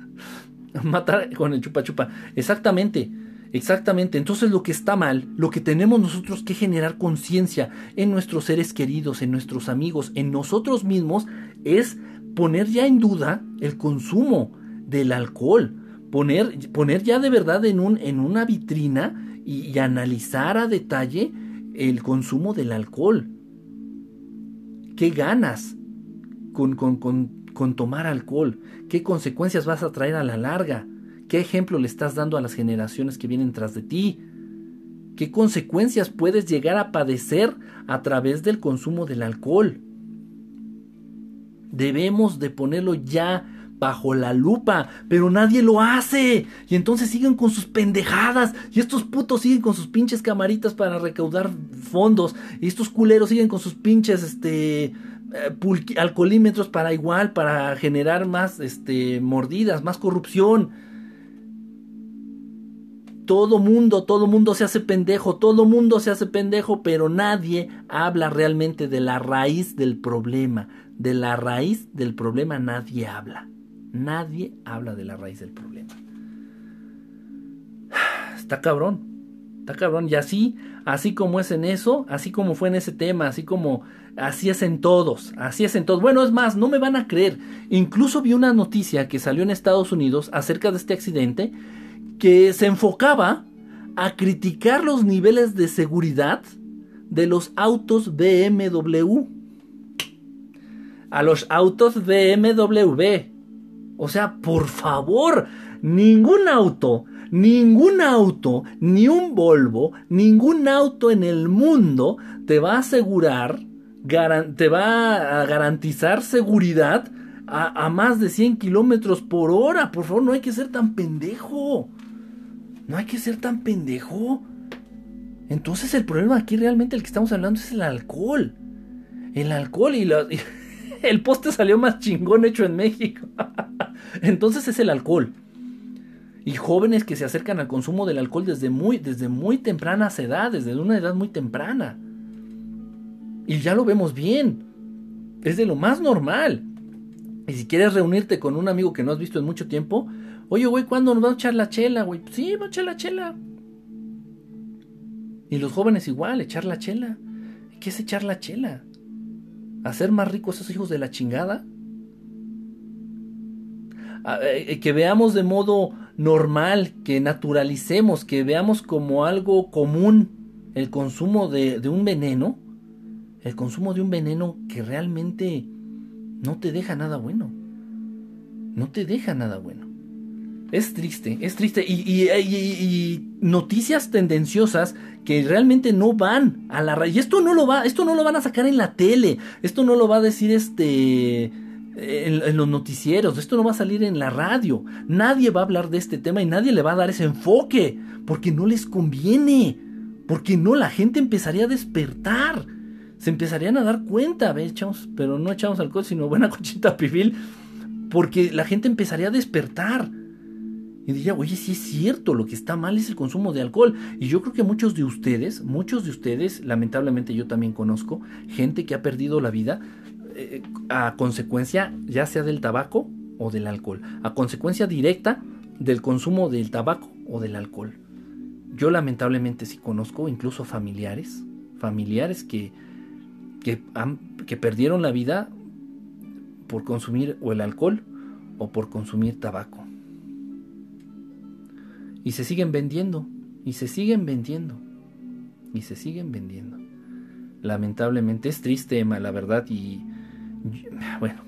Matar 0.83 1.33
con 1.35 1.53
el 1.53 1.61
chupa 1.61 1.83
chupa. 1.83 2.09
Exactamente. 2.35 3.11
Exactamente, 3.55 4.19
entonces 4.19 4.51
lo 4.51 4.65
que 4.65 4.73
está 4.73 4.97
mal, 4.97 5.29
lo 5.37 5.49
que 5.49 5.61
tenemos 5.61 6.01
nosotros 6.01 6.43
que 6.43 6.55
generar 6.55 6.99
conciencia 6.99 7.71
en 7.95 8.11
nuestros 8.11 8.47
seres 8.47 8.73
queridos, 8.75 9.23
en 9.23 9.31
nuestros 9.31 9.69
amigos, 9.69 10.11
en 10.17 10.33
nosotros 10.33 10.83
mismos, 10.83 11.27
es 11.63 11.97
poner 12.35 12.67
ya 12.67 12.85
en 12.85 12.99
duda 12.99 13.45
el 13.61 13.79
consumo 13.79 14.51
del 14.89 15.13
alcohol, 15.13 15.84
poner, 16.15 16.71
poner 16.71 17.03
ya 17.03 17.19
de 17.19 17.29
verdad 17.29 17.65
en, 17.65 17.81
un, 17.81 17.99
en 17.99 18.21
una 18.21 18.45
vitrina 18.45 19.41
y, 19.45 19.77
analizar 19.81 20.57
a 20.57 20.69
detalle 20.69 21.33
el 21.75 22.05
consumo 22.05 22.55
del 22.55 22.71
alcohol. 22.71 23.31
¿Qué 24.95 25.11
ganas 25.11 25.75
con, 26.53 26.77
con, 26.77 26.99
con 27.53 27.75
tomar 27.75 28.07
alcohol? 28.07 28.61
¿Qué 28.89 29.03
consecuencias 29.03 29.67
vas 29.67 29.83
a 29.83 29.91
traer 29.91 30.15
a 30.15 30.23
la 30.23 30.37
larga? 30.37 30.87
¿Qué 31.27 31.41
ejemplo 31.41 31.81
le 31.81 31.89
estás 31.89 32.15
dando 32.15 32.37
a 32.37 32.41
las 32.41 32.55
generaciones 32.55 33.19
que 33.19 33.27
vienen 33.27 33.51
tras 33.51 33.75
de 33.75 33.83
ti? 33.83 34.21
¿Qué 35.17 35.33
consecuencias 35.33 36.11
puedes 36.11 36.47
llegar 36.47 36.77
a 36.77 36.93
padecer 36.93 37.57
a 37.89 38.03
través 38.03 38.45
del 38.45 38.61
consumo 38.61 39.05
del 39.05 39.25
alcohol? 39.25 39.81
Debemos 41.73 42.39
de 42.39 42.51
ponerlo 42.51 42.95
ya 42.95 43.54
bajo 43.85 44.15
la 44.15 44.33
lupa, 44.33 44.89
pero 45.09 45.31
nadie 45.31 45.63
lo 45.63 45.81
hace. 45.81 46.47
Y 46.69 46.75
entonces 46.75 47.11
siguen 47.11 47.35
con 47.35 47.51
sus 47.51 47.67
pendejadas. 47.67 48.55
Y 48.73 48.81
estos 48.81 49.05
putos 49.05 49.43
siguen 49.43 49.61
con 49.61 49.75
sus 49.75 49.89
pinches 49.89 50.23
camaritas 50.23 50.73
para 50.73 50.99
recaudar 50.99 51.51
fondos. 51.83 52.35
Y 52.61 52.67
estos 52.67 52.89
culeros 52.89 53.29
siguen 53.29 53.49
con 53.49 53.61
sus 53.61 53.75
pinches 53.75 54.23
este 54.23 54.85
eh, 54.85 55.95
alcoholímetros 55.99 56.69
para 56.69 56.95
igual, 56.95 57.33
para 57.33 57.77
generar 57.77 58.27
más 58.27 58.59
este 58.59 59.21
mordidas, 59.21 59.85
más 59.85 59.99
corrupción 59.99 60.71
todo 63.27 63.59
mundo, 63.59 64.05
todo 64.05 64.27
mundo 64.27 64.55
se 64.55 64.65
hace 64.65 64.81
pendejo, 64.81 65.37
todo 65.37 65.65
mundo 65.65 65.99
se 65.99 66.11
hace 66.11 66.27
pendejo, 66.27 66.83
pero 66.83 67.09
nadie 67.09 67.71
habla 67.89 68.29
realmente 68.29 68.87
de 68.87 69.01
la 69.01 69.19
raíz 69.19 69.77
del 69.77 69.99
problema. 69.99 70.69
De 70.99 71.15
la 71.15 71.37
raíz 71.37 71.89
del 71.95 72.15
problema 72.15 72.59
nadie 72.59 73.07
habla. 73.07 73.49
Nadie 73.95 74.53
habla 74.65 74.97
de 74.97 75.05
la 75.05 75.17
raíz 75.17 75.39
del 75.39 75.51
problema. 75.51 75.95
Está 78.37 78.61
cabrón. 78.61 79.01
Está 79.61 79.77
cabrón. 79.77 80.09
Y 80.09 80.17
así, 80.17 80.57
así 80.85 81.15
como 81.15 81.39
es 81.39 81.53
en 81.53 81.65
eso, 81.65 82.05
así 82.09 82.33
como 82.33 82.57
fue 82.57 82.69
en 82.69 82.75
ese 82.75 82.91
tema, 82.91 83.29
así 83.29 83.45
como 83.45 83.83
así 84.17 84.51
es 84.51 84.63
en 84.63 84.81
todos, 84.81 85.33
así 85.37 85.65
es 85.65 85.77
en 85.77 85.85
todos. 85.87 86.03
Bueno, 86.03 86.25
es 86.25 86.33
más, 86.33 86.57
no 86.57 86.69
me 86.69 86.79
van 86.79 86.97
a 86.97 87.07
creer. 87.07 87.39
Incluso 87.71 88.21
vi 88.21 88.35
una 88.35 88.53
noticia 88.53 89.07
que 89.07 89.21
salió 89.21 89.45
en 89.45 89.51
Estados 89.51 89.93
Unidos 89.93 90.29
acerca 90.33 90.73
de 90.73 90.77
este 90.77 90.93
accidente 90.93 91.53
que 92.19 92.53
se 92.53 92.67
enfocaba 92.67 93.45
a 93.95 94.17
criticar 94.17 94.83
los 94.83 95.05
niveles 95.05 95.55
de 95.55 95.69
seguridad 95.69 96.43
de 97.11 97.29
los 97.29 97.53
autos 97.55 98.17
BMW. 98.17 99.23
A 101.11 101.23
los 101.23 101.47
autos 101.49 102.05
BMW. 102.05 103.34
O 104.05 104.09
sea, 104.09 104.37
por 104.43 104.67
favor, 104.67 105.47
ningún 105.81 106.47
auto, 106.47 107.07
ningún 107.31 108.03
auto, 108.03 108.65
ni 108.79 109.09
un 109.09 109.35
Volvo, 109.35 109.93
ningún 110.11 110.69
auto 110.69 111.11
en 111.11 111.25
el 111.25 111.49
mundo 111.49 112.19
te 112.47 112.59
va 112.59 112.75
a 112.75 112.81
asegurar, 112.81 113.61
te 114.57 114.69
va 114.69 115.41
a 115.41 115.47
garantizar 115.47 116.21
seguridad 116.21 117.11
a, 117.47 117.89
más 117.89 118.21
de 118.21 118.29
100 118.29 118.59
kilómetros 118.59 119.23
por 119.23 119.51
hora. 119.51 119.91
Por 119.91 120.05
favor, 120.05 120.23
no 120.23 120.33
hay 120.33 120.41
que 120.41 120.53
ser 120.53 120.69
tan 120.69 120.95
pendejo. 120.95 121.89
No 122.87 122.99
hay 122.99 123.07
que 123.07 123.17
ser 123.17 123.37
tan 123.37 123.63
pendejo. 123.63 124.43
Entonces 125.49 125.95
el 125.95 126.05
problema 126.05 126.37
aquí 126.37 126.59
realmente 126.59 126.95
el 126.95 127.03
que 127.03 127.09
estamos 127.09 127.33
hablando 127.33 127.59
es 127.59 127.73
el 127.73 127.81
alcohol. 127.81 128.55
El 129.35 129.51
alcohol 129.51 129.95
y, 129.95 130.07
el 131.11 131.23
poste 131.23 131.53
salió 131.53 131.79
más 131.79 131.99
chingón 131.99 132.45
hecho 132.45 132.65
en 132.65 132.77
México. 132.77 133.27
Entonces 134.23 134.67
es 134.69 134.79
el 134.79 134.91
alcohol. 134.91 135.33
Y 136.45 136.53
jóvenes 136.53 137.05
que 137.05 137.17
se 137.17 137.25
acercan 137.25 137.59
al 137.59 137.69
consumo 137.69 138.05
del 138.07 138.19
alcohol 138.19 138.45
desde 138.45 138.69
muy, 138.69 138.99
desde 138.99 139.29
muy 139.29 139.59
tempranas 139.59 140.19
edades, 140.19 140.65
desde 140.65 140.81
una 140.81 140.99
edad 140.99 141.15
muy 141.15 141.29
temprana. 141.29 141.99
Y 143.47 143.59
ya 143.59 143.75
lo 143.75 143.85
vemos 143.85 144.15
bien. 144.15 144.65
Es 145.43 145.57
de 145.57 145.67
lo 145.67 145.75
más 145.77 146.01
normal. 146.01 146.63
Y 147.47 147.53
si 147.53 147.67
quieres 147.67 147.95
reunirte 147.95 148.39
con 148.39 148.57
un 148.57 148.69
amigo 148.69 148.93
que 148.93 149.03
no 149.03 149.13
has 149.13 149.19
visto 149.19 149.39
en 149.39 149.45
mucho 149.45 149.69
tiempo, 149.69 150.07
oye, 150.49 150.67
güey, 150.67 150.85
¿cuándo 150.85 151.15
nos 151.15 151.25
va 151.25 151.31
a 151.31 151.35
echar 151.35 151.55
la 151.55 151.69
chela, 151.69 152.03
güey? 152.03 152.23
Sí, 152.31 152.57
va 152.57 152.67
a 152.67 152.69
echar 152.69 152.85
la 152.85 152.97
chela. 152.97 153.35
Y 155.51 155.59
los 155.59 155.73
jóvenes 155.73 156.09
igual, 156.09 156.41
echar 156.41 156.65
la 156.65 156.79
chela. 156.79 157.19
¿Qué 157.81 157.91
es 157.91 158.01
echar 158.01 158.25
la 158.25 158.41
chela? 158.41 158.83
¿Hacer 159.85 160.11
más 160.11 160.31
ricos 160.31 160.57
a 160.57 160.61
esos 160.63 160.75
hijos 160.75 160.89
de 160.89 160.99
la 160.99 161.11
chingada? 161.11 161.65
Eh, 164.43 164.67
eh, 164.69 164.81
que 164.81 164.93
veamos 164.93 165.35
de 165.35 165.43
modo 165.43 165.91
normal, 166.17 166.95
que 167.05 167.21
naturalicemos, 167.21 168.25
que 168.25 168.43
veamos 168.43 168.83
como 168.83 169.27
algo 169.27 169.71
común 169.71 170.31
el 170.75 170.91
consumo 170.91 171.49
de, 171.49 171.79
de 171.79 171.89
un 171.89 172.05
veneno, 172.05 172.59
el 173.43 173.55
consumo 173.55 173.95
de 173.95 174.01
un 174.01 174.11
veneno 174.11 174.57
que 174.69 174.83
realmente 174.83 175.67
no 176.43 176.59
te 176.59 176.73
deja 176.73 176.97
nada 176.97 177.17
bueno. 177.17 177.51
No 178.75 178.89
te 178.89 179.05
deja 179.05 179.35
nada 179.35 179.59
bueno. 179.59 179.87
Es 180.73 180.93
triste, 180.93 181.39
es 181.41 181.55
triste. 181.55 181.85
Y, 181.87 183.29
noticias 183.41 184.11
tendenciosas 184.11 184.97
que 185.25 185.43
realmente 185.43 185.93
no 185.93 186.13
van 186.13 186.67
a 186.69 186.83
la 186.83 186.95
raíz. 186.95 187.17
Y 187.17 187.19
esto 187.19 187.41
no 187.41 187.55
lo 187.55 187.67
va, 187.67 187.85
esto 187.85 188.05
no 188.05 188.15
lo 188.15 188.25
van 188.25 188.37
a 188.37 188.41
sacar 188.41 188.67
en 188.67 188.77
la 188.77 188.95
tele. 188.95 189.39
Esto 189.63 189.85
no 189.85 189.97
lo 189.97 190.09
va 190.09 190.17
a 190.17 190.21
decir 190.21 190.51
este. 190.51 191.45
En, 191.97 192.43
en, 192.43 192.57
los 192.57 192.67
noticieros, 192.67 193.39
esto 193.39 193.57
no 193.57 193.63
va 193.63 193.71
a 193.71 193.75
salir 193.75 194.03
en 194.03 194.19
la 194.19 194.29
radio. 194.29 194.85
Nadie 195.07 195.51
va 195.51 195.61
a 195.61 195.65
hablar 195.65 195.91
de 195.91 195.99
este 195.99 196.19
tema 196.19 196.43
y 196.43 196.47
nadie 196.47 196.73
le 196.73 196.83
va 196.83 196.93
a 196.93 196.97
dar 196.97 197.11
ese 197.11 197.25
enfoque. 197.25 197.99
Porque 198.27 198.51
no 198.51 198.67
les 198.67 198.87
conviene. 198.87 199.79
Porque 200.27 200.57
no, 200.57 200.75
la 200.75 200.91
gente 200.91 201.21
empezaría 201.21 201.65
a 201.65 201.69
despertar 201.69 202.67
se 203.25 203.31
empezarían 203.31 203.79
a 203.79 203.85
dar 203.85 204.05
cuenta, 204.05 204.53
¿ves? 204.53 204.73
Echamos, 204.73 205.09
pero 205.17 205.39
no 205.39 205.51
echamos 205.51 205.81
alcohol, 205.81 206.05
sino 206.05 206.29
buena 206.29 206.51
cochita 206.51 206.99
pibil, 206.99 207.35
porque 208.11 208.53
la 208.53 208.67
gente 208.67 208.87
empezaría 208.87 209.29
a 209.29 209.31
despertar. 209.31 210.11
Y 211.07 211.13
diría, 211.13 211.35
oye, 211.35 211.57
sí 211.57 211.73
es 211.73 211.79
cierto, 211.79 212.35
lo 212.35 212.47
que 212.47 212.55
está 212.55 212.77
mal 212.77 212.97
es 212.97 213.09
el 213.09 213.17
consumo 213.17 213.53
de 213.53 213.61
alcohol. 213.61 213.95
Y 214.19 214.29
yo 214.29 214.41
creo 214.41 214.53
que 214.53 214.63
muchos 214.63 214.95
de 214.95 215.05
ustedes, 215.05 215.63
muchos 215.63 216.05
de 216.05 216.11
ustedes, 216.11 216.65
lamentablemente 216.65 217.35
yo 217.35 217.47
también 217.47 217.73
conozco, 217.73 218.21
gente 218.49 218.87
que 218.87 218.95
ha 218.95 219.03
perdido 219.03 219.41
la 219.41 219.51
vida 219.51 219.81
eh, 220.35 220.63
a 220.89 221.15
consecuencia 221.17 221.93
ya 222.07 222.27
sea 222.27 222.43
del 222.43 222.61
tabaco 222.61 223.11
o 223.39 223.51
del 223.51 223.67
alcohol, 223.67 224.01
a 224.23 224.35
consecuencia 224.35 224.87
directa 224.87 225.43
del 225.79 226.01
consumo 226.01 226.49
del 226.49 226.71
tabaco 226.71 227.11
o 227.29 227.41
del 227.41 227.57
alcohol. 227.57 227.95
Yo 228.75 228.91
lamentablemente 228.91 229.67
sí 229.67 229.77
conozco 229.79 230.29
incluso 230.29 230.65
familiares, 230.65 231.45
familiares 231.79 232.45
que 232.45 232.73
que, 233.65 234.57
perdieron 234.57 235.03
la 235.03 235.11
vida 235.11 235.49
por 236.69 236.85
consumir 236.85 237.37
o 237.41 237.53
el 237.53 237.61
alcohol 237.61 238.03
o 238.59 238.71
por 238.71 238.91
consumir 238.91 239.41
tabaco. 239.41 239.84
Y 242.25 242.33
se 242.33 242.43
siguen 242.43 242.73
vendiendo, 242.73 243.27
y 243.65 243.75
se 243.75 243.87
siguen 243.87 244.27
vendiendo, 244.27 244.81
y 245.75 245.83
se 245.83 245.95
siguen 245.95 246.33
vendiendo. 246.33 246.79
Lamentablemente 247.63 248.49
es 248.49 248.63
triste, 248.63 248.99
Emma, 248.99 249.21
la 249.21 249.31
verdad, 249.31 249.67
y 249.69 250.03
bueno, 251.21 251.43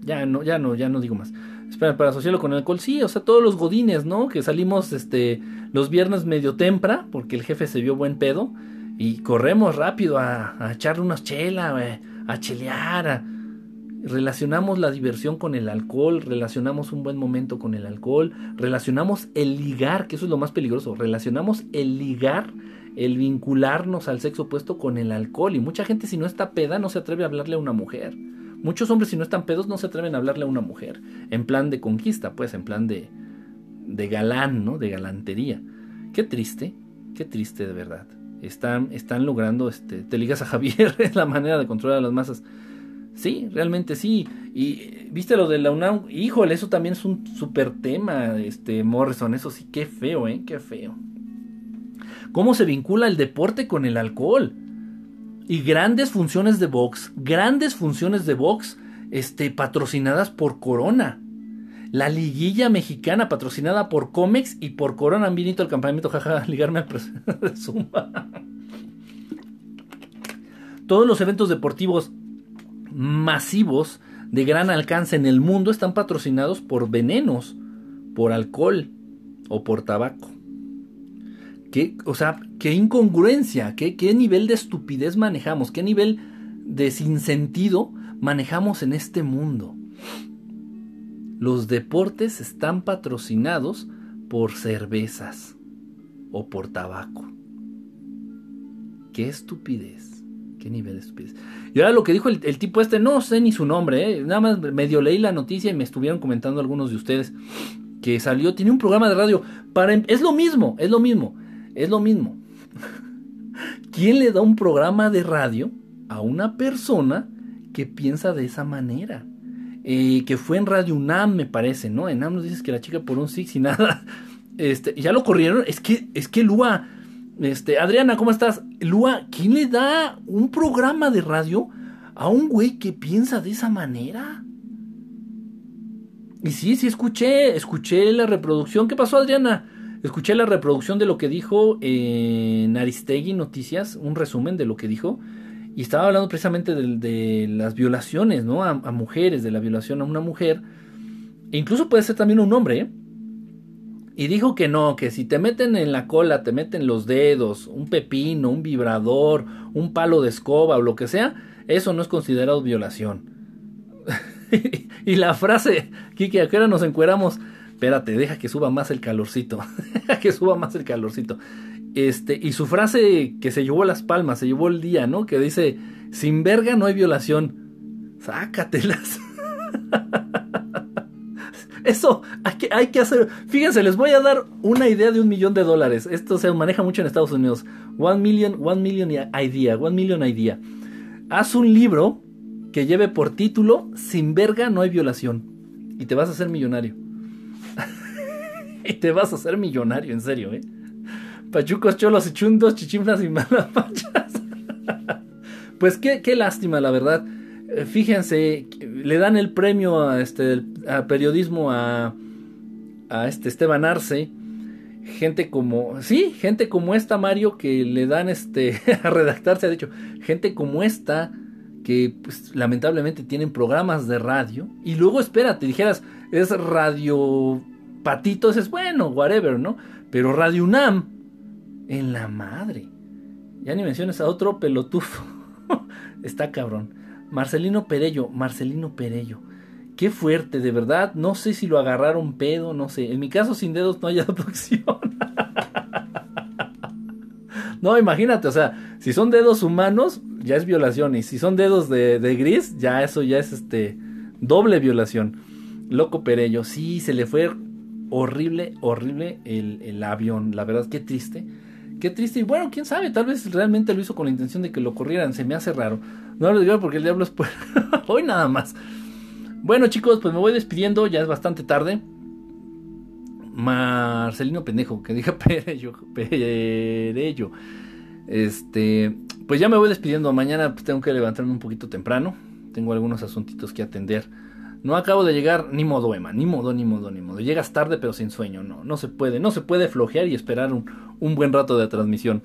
ya 0.00 0.26
no, 0.26 0.42
ya 0.42 0.58
no, 0.58 0.74
ya 0.74 0.88
no 0.88 1.00
digo 1.00 1.14
más. 1.14 1.32
Espera, 1.68 1.96
para 1.96 2.10
asociarlo 2.10 2.38
con 2.38 2.52
el 2.52 2.58
alcohol, 2.58 2.80
sí, 2.80 3.02
o 3.02 3.08
sea, 3.08 3.22
todos 3.22 3.42
los 3.42 3.56
godines, 3.56 4.04
¿no? 4.04 4.28
Que 4.28 4.42
salimos 4.42 4.92
este 4.92 5.42
los 5.72 5.90
viernes 5.90 6.24
medio 6.24 6.56
tempra, 6.56 7.06
porque 7.12 7.36
el 7.36 7.42
jefe 7.42 7.66
se 7.66 7.80
vio 7.82 7.94
buen 7.94 8.16
pedo, 8.16 8.52
y 8.98 9.18
corremos 9.18 9.76
rápido 9.76 10.16
a, 10.16 10.56
a 10.58 10.72
echarle 10.72 11.02
unas 11.02 11.22
chelas, 11.22 12.00
a 12.26 12.40
chelear. 12.40 13.35
Relacionamos 14.06 14.78
la 14.78 14.92
diversión 14.92 15.36
con 15.36 15.56
el 15.56 15.68
alcohol, 15.68 16.22
relacionamos 16.22 16.92
un 16.92 17.02
buen 17.02 17.16
momento 17.16 17.58
con 17.58 17.74
el 17.74 17.86
alcohol, 17.86 18.32
relacionamos 18.54 19.26
el 19.34 19.56
ligar, 19.56 20.06
que 20.06 20.14
eso 20.14 20.26
es 20.26 20.30
lo 20.30 20.36
más 20.36 20.52
peligroso, 20.52 20.94
relacionamos 20.94 21.64
el 21.72 21.98
ligar, 21.98 22.52
el 22.94 23.18
vincularnos 23.18 24.06
al 24.06 24.20
sexo 24.20 24.44
opuesto 24.44 24.78
con 24.78 24.96
el 24.96 25.10
alcohol. 25.10 25.56
Y 25.56 25.60
mucha 25.60 25.84
gente 25.84 26.06
si 26.06 26.16
no 26.16 26.24
está 26.24 26.52
peda 26.52 26.78
no 26.78 26.88
se 26.88 27.00
atreve 27.00 27.24
a 27.24 27.26
hablarle 27.26 27.56
a 27.56 27.58
una 27.58 27.72
mujer. 27.72 28.14
Muchos 28.14 28.92
hombres 28.92 29.10
si 29.10 29.16
no 29.16 29.24
están 29.24 29.44
pedos 29.44 29.66
no 29.66 29.76
se 29.76 29.88
atreven 29.88 30.14
a 30.14 30.18
hablarle 30.18 30.44
a 30.44 30.48
una 30.48 30.60
mujer. 30.60 31.02
En 31.30 31.44
plan 31.44 31.68
de 31.70 31.80
conquista, 31.80 32.34
pues, 32.34 32.54
en 32.54 32.62
plan 32.62 32.86
de, 32.86 33.10
de 33.88 34.06
galán, 34.06 34.64
¿no? 34.64 34.78
De 34.78 34.88
galantería. 34.88 35.60
Qué 36.12 36.22
triste, 36.22 36.76
qué 37.16 37.24
triste 37.24 37.66
de 37.66 37.72
verdad 37.72 38.06
están, 38.42 38.88
están 38.92 39.26
logrando, 39.26 39.68
este, 39.68 40.02
te 40.02 40.18
ligas 40.18 40.42
a 40.42 40.46
Javier, 40.46 40.94
es 40.98 41.14
la 41.14 41.26
manera 41.26 41.58
de 41.58 41.66
controlar 41.66 41.98
a 41.98 42.02
las 42.02 42.12
masas. 42.12 42.42
Sí, 43.16 43.48
realmente 43.50 43.96
sí. 43.96 44.28
Y 44.54 45.08
viste 45.10 45.36
lo 45.36 45.48
de 45.48 45.58
la 45.58 45.70
UNAM, 45.70 46.02
híjole, 46.10 46.54
eso 46.54 46.68
también 46.68 46.92
es 46.92 47.04
un 47.04 47.26
super 47.26 47.70
tema, 47.80 48.36
este 48.36 48.84
Morrison, 48.84 49.34
eso 49.34 49.50
sí, 49.50 49.66
qué 49.72 49.86
feo, 49.86 50.28
eh, 50.28 50.42
qué 50.46 50.60
feo. 50.60 50.94
¿Cómo 52.32 52.54
se 52.54 52.66
vincula 52.66 53.08
el 53.08 53.16
deporte 53.16 53.66
con 53.66 53.86
el 53.86 53.96
alcohol? 53.96 54.52
Y 55.48 55.62
grandes 55.62 56.10
funciones 56.10 56.60
de 56.60 56.66
box, 56.66 57.12
grandes 57.16 57.74
funciones 57.74 58.26
de 58.26 58.34
box, 58.34 58.78
este, 59.10 59.50
patrocinadas 59.50 60.30
por 60.30 60.60
Corona. 60.60 61.18
La 61.92 62.10
liguilla 62.10 62.68
mexicana 62.68 63.30
patrocinada 63.30 63.88
por 63.88 64.12
Comex 64.12 64.58
y 64.60 64.70
por 64.70 64.96
Corona. 64.96 65.26
Han 65.26 65.38
el 65.38 65.68
campamento, 65.68 66.10
jaja, 66.10 66.44
ligarme 66.48 66.80
al 66.80 66.86
de 67.40 67.56
Zumba. 67.56 68.28
Todos 70.86 71.06
los 71.06 71.20
eventos 71.20 71.48
deportivos 71.48 72.12
masivos 72.96 74.00
de 74.32 74.44
gran 74.44 74.70
alcance 74.70 75.14
en 75.14 75.26
el 75.26 75.40
mundo 75.40 75.70
están 75.70 75.94
patrocinados 75.94 76.60
por 76.60 76.90
venenos, 76.90 77.56
por 78.14 78.32
alcohol 78.32 78.90
o 79.48 79.62
por 79.62 79.82
tabaco. 79.82 80.30
¿Qué, 81.70 81.96
o 82.04 82.14
sea, 82.14 82.40
qué 82.58 82.72
incongruencia, 82.72 83.76
qué, 83.76 83.96
qué 83.96 84.14
nivel 84.14 84.46
de 84.46 84.54
estupidez 84.54 85.16
manejamos, 85.16 85.70
qué 85.70 85.82
nivel 85.82 86.18
de 86.64 86.90
sinsentido 86.90 87.92
manejamos 88.20 88.82
en 88.82 88.92
este 88.92 89.22
mundo 89.22 89.76
los 91.38 91.68
deportes 91.68 92.40
están 92.40 92.82
patrocinados 92.82 93.88
por 94.30 94.52
cervezas 94.52 95.54
o 96.32 96.48
por 96.48 96.68
tabaco. 96.68 97.30
Qué 99.12 99.28
estupidez. 99.28 100.05
Qué 100.66 100.70
nivel 100.70 100.94
de 100.94 100.98
estupidez. 100.98 101.36
Y 101.74 101.78
ahora 101.78 101.92
lo 101.92 102.02
que 102.02 102.12
dijo 102.12 102.28
el, 102.28 102.58
tipo 102.58 102.80
este, 102.80 102.98
no 102.98 103.20
sé 103.20 103.40
ni 103.40 103.52
su 103.52 103.64
nombre, 103.64 104.18
¿eh? 104.18 104.24
nada 104.24 104.40
más 104.40 104.60
medio 104.60 105.00
leí 105.00 105.16
la 105.16 105.30
noticia 105.30 105.70
y 105.70 105.74
me 105.74 105.84
estuvieron 105.84 106.18
comentando 106.18 106.60
algunos 106.60 106.90
de 106.90 106.96
ustedes 106.96 107.32
que 108.02 108.18
salió, 108.18 108.56
tiene 108.56 108.72
un 108.72 108.78
programa 108.78 109.08
de 109.08 109.14
radio 109.14 109.42
para... 109.72 109.94
Em, 109.94 110.02
es 110.08 110.22
lo 110.22 110.32
mismo, 110.32 110.74
es 110.80 110.90
lo 110.90 110.98
mismo, 110.98 111.36
es 111.76 111.88
lo 111.88 112.00
mismo. 112.00 112.36
¿Quién 113.92 114.18
le 114.18 114.32
da 114.32 114.40
un 114.40 114.56
programa 114.56 115.08
de 115.08 115.22
radio 115.22 115.70
a 116.08 116.20
una 116.20 116.56
persona 116.56 117.28
que 117.72 117.86
piensa 117.86 118.32
de 118.32 118.46
esa 118.46 118.64
manera? 118.64 119.24
Eh, 119.84 120.24
que 120.26 120.36
fue 120.36 120.56
en 120.56 120.66
Radio 120.66 120.96
UNAM, 120.96 121.36
me 121.36 121.46
parece, 121.46 121.90
¿no? 121.90 122.08
En 122.08 122.18
UNAM 122.18 122.34
nos 122.34 122.42
dices 122.42 122.64
que 122.64 122.72
la 122.72 122.80
chica 122.80 122.98
por 122.98 123.20
un 123.20 123.28
six 123.28 123.54
y 123.54 123.60
nada. 123.60 124.04
Este, 124.58 124.98
ya 124.98 125.12
lo 125.12 125.22
corrieron. 125.22 125.64
Es 125.66 125.80
que, 125.80 126.08
es 126.14 126.28
que 126.28 126.42
Lua, 126.42 126.88
este, 127.40 127.78
Adriana, 127.78 128.16
¿cómo 128.16 128.30
estás? 128.30 128.62
Lua, 128.80 129.26
¿quién 129.30 129.54
le 129.54 129.66
da 129.66 130.18
un 130.26 130.50
programa 130.50 131.10
de 131.10 131.20
radio 131.20 131.68
a 132.14 132.28
un 132.28 132.48
güey 132.48 132.78
que 132.78 132.92
piensa 132.92 133.40
de 133.40 133.50
esa 133.50 133.68
manera? 133.68 134.42
Y 136.42 136.50
sí, 136.50 136.76
sí, 136.76 136.86
escuché, 136.86 137.56
escuché 137.56 138.12
la 138.12 138.26
reproducción. 138.26 138.88
¿Qué 138.88 138.96
pasó, 138.96 139.18
Adriana? 139.18 139.68
Escuché 140.02 140.34
la 140.34 140.46
reproducción 140.46 140.98
de 140.98 141.06
lo 141.06 141.18
que 141.18 141.28
dijo 141.28 141.78
en 141.80 142.76
Aristegui 142.76 143.32
Noticias, 143.32 143.96
un 143.96 144.14
resumen 144.14 144.56
de 144.56 144.64
lo 144.64 144.76
que 144.76 144.88
dijo. 144.88 145.18
Y 145.74 145.82
estaba 145.82 146.06
hablando 146.06 146.28
precisamente 146.28 146.74
de, 146.74 147.48
las 147.48 147.74
violaciones, 147.74 148.44
¿no? 148.44 148.64
A, 148.64 148.74
mujeres, 148.92 149.42
de 149.42 149.50
la 149.50 149.60
violación 149.60 150.00
a 150.00 150.04
una 150.04 150.20
mujer. 150.20 150.62
E 151.52 151.58
incluso 151.58 151.88
puede 151.88 152.02
ser 152.02 152.16
también 152.16 152.40
un 152.40 152.52
hombre, 152.52 152.78
¿eh? 152.78 152.90
Y 154.18 154.28
dijo 154.28 154.54
que 154.54 154.66
no, 154.66 154.96
que 154.96 155.10
si 155.10 155.26
te 155.26 155.38
meten 155.38 155.76
en 155.76 155.92
la 155.92 156.06
cola, 156.06 156.42
te 156.42 156.50
meten 156.50 156.86
los 156.86 157.04
dedos, 157.04 157.66
un 157.66 157.88
pepino, 157.88 158.48
un 158.48 158.62
vibrador, 158.62 159.44
un 159.74 159.92
palo 159.92 160.22
de 160.22 160.30
escoba 160.30 160.78
o 160.78 160.82
lo 160.82 160.96
que 160.96 161.06
sea, 161.06 161.34
eso 161.68 161.92
no 161.92 162.00
es 162.00 162.08
considerado 162.08 162.62
violación. 162.62 163.26
y 165.04 165.16
la 165.16 165.34
frase, 165.34 165.90
Kiki, 166.14 166.38
¿a 166.38 166.48
qué 166.48 166.56
hora 166.56 166.66
nos 166.66 166.82
encueramos? 166.82 167.38
Espérate, 167.68 168.12
deja 168.12 168.38
que 168.38 168.48
suba 168.48 168.70
más 168.70 168.90
el 168.90 169.00
calorcito. 169.02 169.60
deja 169.92 170.18
que 170.18 170.32
suba 170.32 170.56
más 170.56 170.74
el 170.74 170.84
calorcito. 170.84 171.38
Este, 171.94 172.40
y 172.42 172.52
su 172.52 172.64
frase 172.64 173.34
que 173.38 173.50
se 173.50 173.64
llevó 173.64 173.84
las 173.84 174.02
palmas, 174.02 174.38
se 174.38 174.46
llevó 174.46 174.68
el 174.68 174.80
día, 174.80 175.06
¿no? 175.06 175.26
Que 175.26 175.38
dice, 175.38 175.78
sin 176.10 176.42
verga 176.42 176.74
no 176.74 176.86
hay 176.86 176.94
violación. 176.94 178.16
Sácatelas. 178.20 179.20
Eso 181.86 182.22
hay 182.42 182.54
que, 182.56 182.68
hay 182.72 182.86
que 182.88 182.98
hacer. 182.98 183.28
Fíjense, 183.46 183.80
les 183.84 183.94
voy 183.94 184.10
a 184.10 184.20
dar 184.20 184.44
una 184.60 184.88
idea 184.88 185.12
de 185.12 185.20
un 185.20 185.28
millón 185.28 185.54
de 185.54 185.62
dólares. 185.62 186.08
Esto 186.10 186.36
se 186.36 186.52
maneja 186.52 186.82
mucho 186.82 187.00
en 187.00 187.06
Estados 187.06 187.30
Unidos. 187.30 187.64
One 187.96 188.20
million, 188.20 188.56
one 188.60 188.82
million 188.82 189.10
idea, 189.12 189.76
one 189.76 189.94
million 189.94 190.26
idea. 190.26 190.58
Haz 191.30 191.54
un 191.54 191.72
libro 191.72 192.22
que 192.72 192.86
lleve 192.86 193.08
por 193.08 193.30
título 193.30 193.88
Sin 193.94 194.34
verga 194.34 194.68
no 194.68 194.80
hay 194.80 194.90
violación. 194.90 195.44
Y 195.98 196.06
te 196.06 196.16
vas 196.16 196.28
a 196.28 196.32
hacer 196.32 196.48
millonario. 196.48 196.96
y 198.84 198.94
te 198.94 199.12
vas 199.12 199.32
a 199.32 199.36
hacer 199.36 199.56
millonario, 199.56 200.12
en 200.12 200.20
serio, 200.20 200.52
¿eh? 200.52 200.62
Pachucos, 201.52 201.96
cholos 201.96 202.26
y 202.26 202.32
chundos, 202.32 202.74
chichiflas 202.74 203.22
y 203.22 203.28
malapachas. 203.28 204.32
pues 205.78 205.98
qué, 205.98 206.20
qué 206.20 206.34
lástima, 206.34 206.80
la 206.80 206.90
verdad. 206.90 207.24
Eh, 207.68 207.84
fíjense, 207.84 208.66
le 208.80 209.18
dan 209.18 209.36
el 209.36 209.52
premio 209.52 210.08
a, 210.08 210.20
este, 210.20 210.62
periodismo 211.08 211.70
a, 211.70 212.14
este 213.26 213.48
Esteban 213.48 213.84
Arce. 213.84 214.30
Gente 215.04 215.50
como, 215.50 216.02
sí, 216.02 216.34
gente 216.36 216.68
como 216.68 216.94
esta, 216.94 217.16
Mario, 217.16 217.56
que 217.58 217.84
le 217.84 218.06
dan 218.06 218.28
este, 218.28 218.80
a 219.02 219.10
redactarse, 219.10 219.66
ha 219.66 219.70
dicho, 219.70 219.88
gente 220.20 220.54
como 220.54 220.82
esta, 220.82 221.32
que 221.84 222.14
pues, 222.22 222.56
lamentablemente 222.56 223.22
tienen 223.22 223.52
programas 223.52 224.08
de 224.08 224.18
radio. 224.18 224.68
Y 224.84 224.96
luego, 224.96 225.20
espérate, 225.20 225.66
dijeras, 225.66 226.02
es 226.32 226.50
radio 226.50 227.62
patito, 228.02 228.50
es 228.50 228.70
bueno, 228.70 229.08
whatever, 229.08 229.58
¿no? 229.58 229.76
Pero 230.10 230.32
Radio 230.32 230.64
UNAM, 230.64 231.08
en 231.88 232.12
la 232.12 232.28
madre. 232.28 232.88
Ya 233.62 233.74
ni 233.74 233.82
menciones 233.82 234.20
a 234.20 234.26
otro 234.26 234.58
pelotufo. 234.58 235.24
Está 236.22 236.50
cabrón. 236.50 237.05
Marcelino 237.30 237.86
Perello, 237.86 238.28
Marcelino 238.28 238.94
Perello. 238.94 239.40
Qué 239.96 240.10
fuerte, 240.10 240.60
de 240.60 240.70
verdad. 240.70 241.14
No 241.14 241.34
sé 241.34 241.54
si 241.54 241.66
lo 241.66 241.78
agarraron 241.78 242.34
pedo, 242.34 242.74
no 242.74 242.88
sé. 242.88 243.12
En 243.12 243.18
mi 243.18 243.28
caso, 243.28 243.54
sin 243.54 243.72
dedos 243.72 244.00
no 244.02 244.08
hay 244.08 244.18
abducción. 244.20 244.84
no, 247.80 247.98
imagínate, 247.98 248.46
o 248.46 248.52
sea, 248.52 248.96
si 248.98 249.12
son 249.12 249.30
dedos 249.30 249.62
humanos, 249.62 250.20
ya 250.42 250.56
es 250.56 250.66
violación. 250.66 251.14
Y 251.16 251.22
si 251.22 251.38
son 251.38 251.56
dedos 251.56 251.88
de, 251.88 252.36
gris, 252.38 252.76
ya 252.78 253.02
eso 253.02 253.22
ya 253.22 253.38
es 253.38 253.52
este 253.52 253.96
doble 254.40 254.80
violación. 254.80 255.38
Loco 255.88 256.22
Perello, 256.24 256.62
sí, 256.62 257.00
se 257.00 257.14
le 257.14 257.26
fue 257.26 257.50
horrible, 258.10 258.74
horrible 258.82 259.40
el, 259.44 259.80
el 259.82 260.02
avión. 260.02 260.54
La 260.54 260.64
verdad, 260.64 260.86
qué 260.90 261.00
triste. 261.00 261.46
Qué 262.00 262.10
triste. 262.10 262.40
Y 262.40 262.42
bueno, 262.42 262.68
quién 262.70 262.84
sabe, 262.84 263.10
tal 263.10 263.24
vez 263.24 263.50
realmente 263.50 263.94
lo 263.94 264.00
hizo 264.00 264.14
con 264.14 264.26
la 264.26 264.30
intención 264.30 264.62
de 264.62 264.72
que 264.72 264.80
lo 264.80 264.94
corrieran. 264.94 265.32
Se 265.32 265.44
me 265.44 265.54
hace 265.54 265.72
raro. 265.72 266.00
No 266.38 266.52
lo 266.52 266.60
digo 266.60 266.80
porque 266.80 266.98
el 266.98 267.02
diablo 267.02 267.24
es 267.24 267.30
por... 267.30 267.46
Hoy 268.06 268.22
nada 268.22 268.48
más. 268.48 268.74
Bueno, 269.62 269.86
chicos, 269.88 270.20
pues 270.20 270.34
me 270.34 270.40
voy 270.40 270.52
despidiendo. 270.52 271.06
Ya 271.06 271.20
es 271.20 271.26
bastante 271.26 271.62
tarde. 271.62 272.00
Marcelino 273.52 274.64
Pendejo, 274.64 275.02
que 275.02 275.14
diga 275.14 275.38
Perello. 275.38 275.94
Perello. 276.14 277.50
Este. 278.26 279.16
Pues 279.48 279.60
ya 279.60 279.68
me 279.68 279.76
voy 279.76 279.88
despidiendo. 279.88 280.32
Mañana 280.32 280.72
pues, 280.72 280.84
tengo 280.84 281.00
que 281.00 281.12
levantarme 281.12 281.52
un 281.52 281.58
poquito 281.58 281.88
temprano. 281.88 282.34
Tengo 282.74 282.92
algunos 282.92 283.22
asuntitos 283.22 283.72
que 283.72 283.82
atender. 283.82 284.28
No 284.82 284.94
acabo 284.94 285.24
de 285.24 285.32
llegar, 285.32 285.70
ni 285.72 285.84
modo, 285.84 286.14
Emma, 286.14 286.32
ni 286.32 286.46
modo, 286.46 286.72
ni 286.72 286.84
modo, 286.84 287.10
ni 287.10 287.20
modo. 287.20 287.40
Llegas 287.40 287.72
tarde 287.72 287.98
pero 287.98 288.12
sin 288.12 288.30
sueño, 288.30 288.62
no, 288.62 288.84
no 288.84 288.96
se 288.96 289.08
puede, 289.08 289.40
no 289.40 289.50
se 289.50 289.62
puede 289.62 289.88
flojear 289.88 290.28
y 290.28 290.34
esperar 290.34 290.72
un, 290.72 290.84
un 291.18 291.34
buen 291.34 291.52
rato 291.52 291.76
de 291.76 291.88
transmisión. 291.88 292.42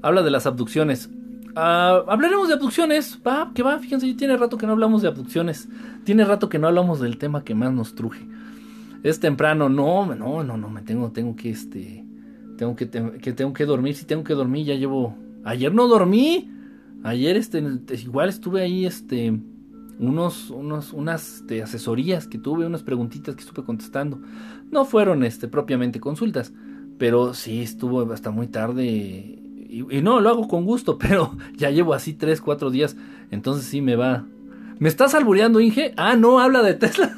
Habla 0.00 0.22
de 0.22 0.30
las 0.30 0.46
abducciones. 0.46 1.10
Ah, 1.54 2.02
hablaremos 2.08 2.48
de 2.48 2.54
abducciones, 2.54 3.20
va, 3.26 3.52
que 3.54 3.62
va, 3.62 3.78
fíjense, 3.78 4.12
tiene 4.14 4.36
rato 4.36 4.56
que 4.56 4.66
no 4.66 4.72
hablamos 4.72 5.02
de 5.02 5.08
abducciones. 5.08 5.68
Tiene 6.04 6.24
rato 6.24 6.48
que 6.48 6.58
no 6.58 6.68
hablamos 6.68 7.00
del 7.00 7.18
tema 7.18 7.44
que 7.44 7.54
más 7.54 7.72
nos 7.72 7.94
truje. 7.94 8.26
Es 9.02 9.20
temprano, 9.20 9.68
no, 9.68 10.14
no, 10.14 10.42
no, 10.42 10.56
no, 10.56 10.68
me 10.70 10.82
tengo, 10.82 11.10
tengo 11.10 11.36
que, 11.36 11.50
este, 11.50 12.04
tengo 12.56 12.76
que, 12.76 12.88
que 12.88 13.32
tengo 13.32 13.52
que 13.52 13.66
dormir, 13.66 13.94
si 13.94 14.04
tengo 14.06 14.22
que 14.22 14.34
dormir, 14.34 14.66
ya 14.66 14.74
llevo, 14.74 15.16
ayer 15.44 15.74
no 15.74 15.88
dormí, 15.88 16.50
ayer, 17.02 17.36
este, 17.36 17.62
igual 18.00 18.28
estuve 18.28 18.62
ahí, 18.62 18.86
este, 18.86 19.36
unos, 19.98 20.50
unos, 20.50 20.92
unas 20.92 21.36
este, 21.36 21.62
asesorías 21.62 22.26
que 22.26 22.38
tuve, 22.38 22.66
unas 22.66 22.82
preguntitas 22.82 23.34
que 23.34 23.42
estuve 23.42 23.64
contestando. 23.64 24.20
No 24.70 24.84
fueron 24.84 25.24
este, 25.24 25.48
propiamente 25.48 26.00
consultas, 26.00 26.52
pero 26.98 27.34
sí 27.34 27.62
estuvo 27.62 28.10
hasta 28.12 28.30
muy 28.30 28.48
tarde. 28.48 29.41
Y, 29.72 30.02
no, 30.02 30.20
lo 30.20 30.28
hago 30.28 30.48
con 30.48 30.66
gusto, 30.66 30.98
pero 31.00 31.34
ya 31.56 31.70
llevo 31.70 31.94
así 31.94 32.12
3, 32.12 32.40
4 32.40 32.70
días. 32.70 32.96
Entonces 33.30 33.64
sí 33.64 33.80
me 33.80 33.96
va. 33.96 34.26
¿Me 34.78 34.88
estás 34.88 35.14
albureando, 35.14 35.60
Inge? 35.60 35.94
Ah, 35.96 36.14
no, 36.14 36.40
habla 36.40 36.62
de 36.62 36.74
Tesla. 36.74 37.16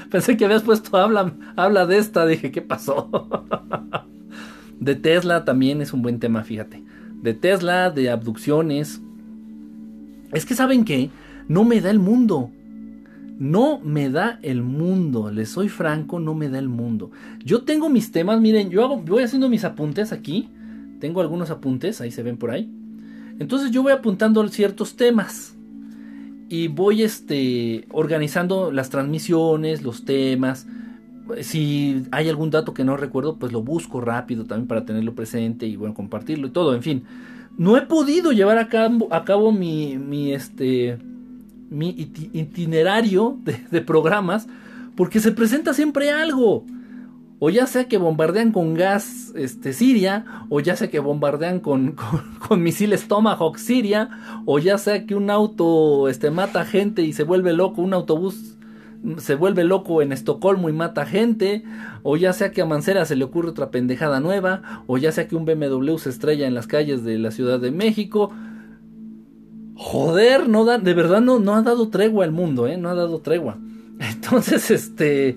Pensé 0.10 0.36
que 0.36 0.44
habías 0.44 0.62
puesto 0.62 0.96
habla, 0.96 1.34
habla 1.56 1.84
de 1.84 1.98
esta. 1.98 2.24
Dije, 2.24 2.50
¿qué 2.50 2.62
pasó? 2.62 3.10
de 4.80 4.94
Tesla 4.94 5.44
también 5.44 5.82
es 5.82 5.92
un 5.92 6.00
buen 6.00 6.18
tema, 6.18 6.44
fíjate. 6.44 6.82
De 7.20 7.34
Tesla, 7.34 7.90
de 7.90 8.08
abducciones. 8.10 9.02
Es 10.32 10.46
que 10.46 10.54
saben 10.54 10.84
que 10.84 11.10
no 11.48 11.64
me 11.64 11.80
da 11.82 11.90
el 11.90 11.98
mundo. 11.98 12.50
No 13.38 13.80
me 13.80 14.08
da 14.10 14.38
el 14.42 14.62
mundo, 14.62 15.30
les 15.30 15.48
soy 15.48 15.68
franco, 15.68 16.20
no 16.20 16.34
me 16.34 16.48
da 16.48 16.58
el 16.60 16.68
mundo. 16.68 17.10
Yo 17.44 17.62
tengo 17.64 17.90
mis 17.90 18.12
temas, 18.12 18.40
miren, 18.40 18.70
yo 18.70 18.84
hago, 18.84 18.98
voy 18.98 19.24
haciendo 19.24 19.48
mis 19.48 19.64
apuntes 19.64 20.12
aquí. 20.12 20.48
Tengo 21.00 21.20
algunos 21.20 21.50
apuntes, 21.50 22.00
ahí 22.00 22.10
se 22.10 22.22
ven 22.22 22.36
por 22.36 22.50
ahí. 22.50 22.70
Entonces 23.38 23.70
yo 23.70 23.82
voy 23.82 23.92
apuntando 23.92 24.46
ciertos 24.48 24.96
temas 24.96 25.54
y 26.48 26.68
voy 26.68 27.02
este 27.02 27.86
organizando 27.90 28.70
las 28.70 28.90
transmisiones, 28.90 29.82
los 29.82 30.04
temas. 30.04 30.66
Si 31.40 32.04
hay 32.10 32.28
algún 32.28 32.50
dato 32.50 32.74
que 32.74 32.84
no 32.84 32.96
recuerdo, 32.96 33.36
pues 33.36 33.52
lo 33.52 33.62
busco 33.62 34.00
rápido 34.00 34.44
también 34.44 34.68
para 34.68 34.84
tenerlo 34.84 35.14
presente 35.14 35.66
y 35.66 35.76
bueno, 35.76 35.94
compartirlo 35.94 36.46
y 36.48 36.50
todo, 36.50 36.74
en 36.74 36.82
fin. 36.82 37.04
No 37.56 37.76
he 37.76 37.82
podido 37.82 38.32
llevar 38.32 38.58
a 38.58 38.68
cabo, 38.68 39.52
mi, 39.52 39.96
mi 39.96 40.32
este 40.32 40.98
mi 41.70 41.88
itinerario 42.32 43.38
de, 43.70 43.80
programas 43.80 44.46
porque 44.96 45.20
se 45.20 45.32
presenta 45.32 45.74
siempre 45.74 46.10
algo. 46.10 46.64
O 47.40 47.50
ya 47.50 47.66
sea 47.66 47.88
que 47.88 47.98
bombardean 47.98 48.52
con 48.52 48.74
gas 48.74 49.32
este, 49.34 49.72
Siria, 49.72 50.24
o 50.48 50.60
ya 50.60 50.76
sea 50.76 50.88
que 50.88 50.98
bombardean 50.98 51.60
con, 51.60 51.96
con, 52.46 52.62
misiles 52.62 53.08
Tomahawk 53.08 53.58
Siria, 53.58 54.10
o 54.46 54.58
ya 54.58 54.78
sea 54.78 55.06
que 55.06 55.14
un 55.14 55.30
auto 55.30 56.08
este, 56.08 56.30
mata 56.30 56.64
gente 56.64 57.02
y 57.02 57.12
se 57.12 57.24
vuelve 57.24 57.52
loco, 57.52 57.82
un 57.82 57.94
autobús 57.94 58.56
se 59.18 59.34
vuelve 59.34 59.64
loco 59.64 60.00
en 60.00 60.12
Estocolmo 60.12 60.70
y 60.70 60.72
mata 60.72 61.04
gente, 61.04 61.62
o 62.02 62.16
ya 62.16 62.32
sea 62.32 62.52
que 62.52 62.62
a 62.62 62.66
Mancera 62.66 63.04
se 63.04 63.16
le 63.16 63.24
ocurre 63.24 63.50
otra 63.50 63.70
pendejada 63.70 64.18
nueva, 64.18 64.82
o 64.86 64.96
ya 64.96 65.12
sea 65.12 65.28
que 65.28 65.36
un 65.36 65.44
BMW 65.44 65.98
se 65.98 66.08
estrella 66.08 66.46
en 66.46 66.54
las 66.54 66.66
calles 66.66 67.04
de 67.04 67.18
la 67.18 67.30
Ciudad 67.30 67.60
de 67.60 67.70
México, 67.70 68.30
Joder, 69.76 70.48
no 70.48 70.64
da, 70.64 70.78
de 70.78 70.94
verdad 70.94 71.20
no, 71.20 71.40
no 71.40 71.54
ha 71.54 71.62
dado 71.62 71.88
tregua 71.88 72.24
al 72.24 72.30
mundo, 72.30 72.66
¿eh? 72.66 72.76
No 72.76 72.88
ha 72.90 72.94
dado 72.94 73.20
tregua. 73.20 73.58
Entonces, 73.98 74.70
este, 74.70 75.36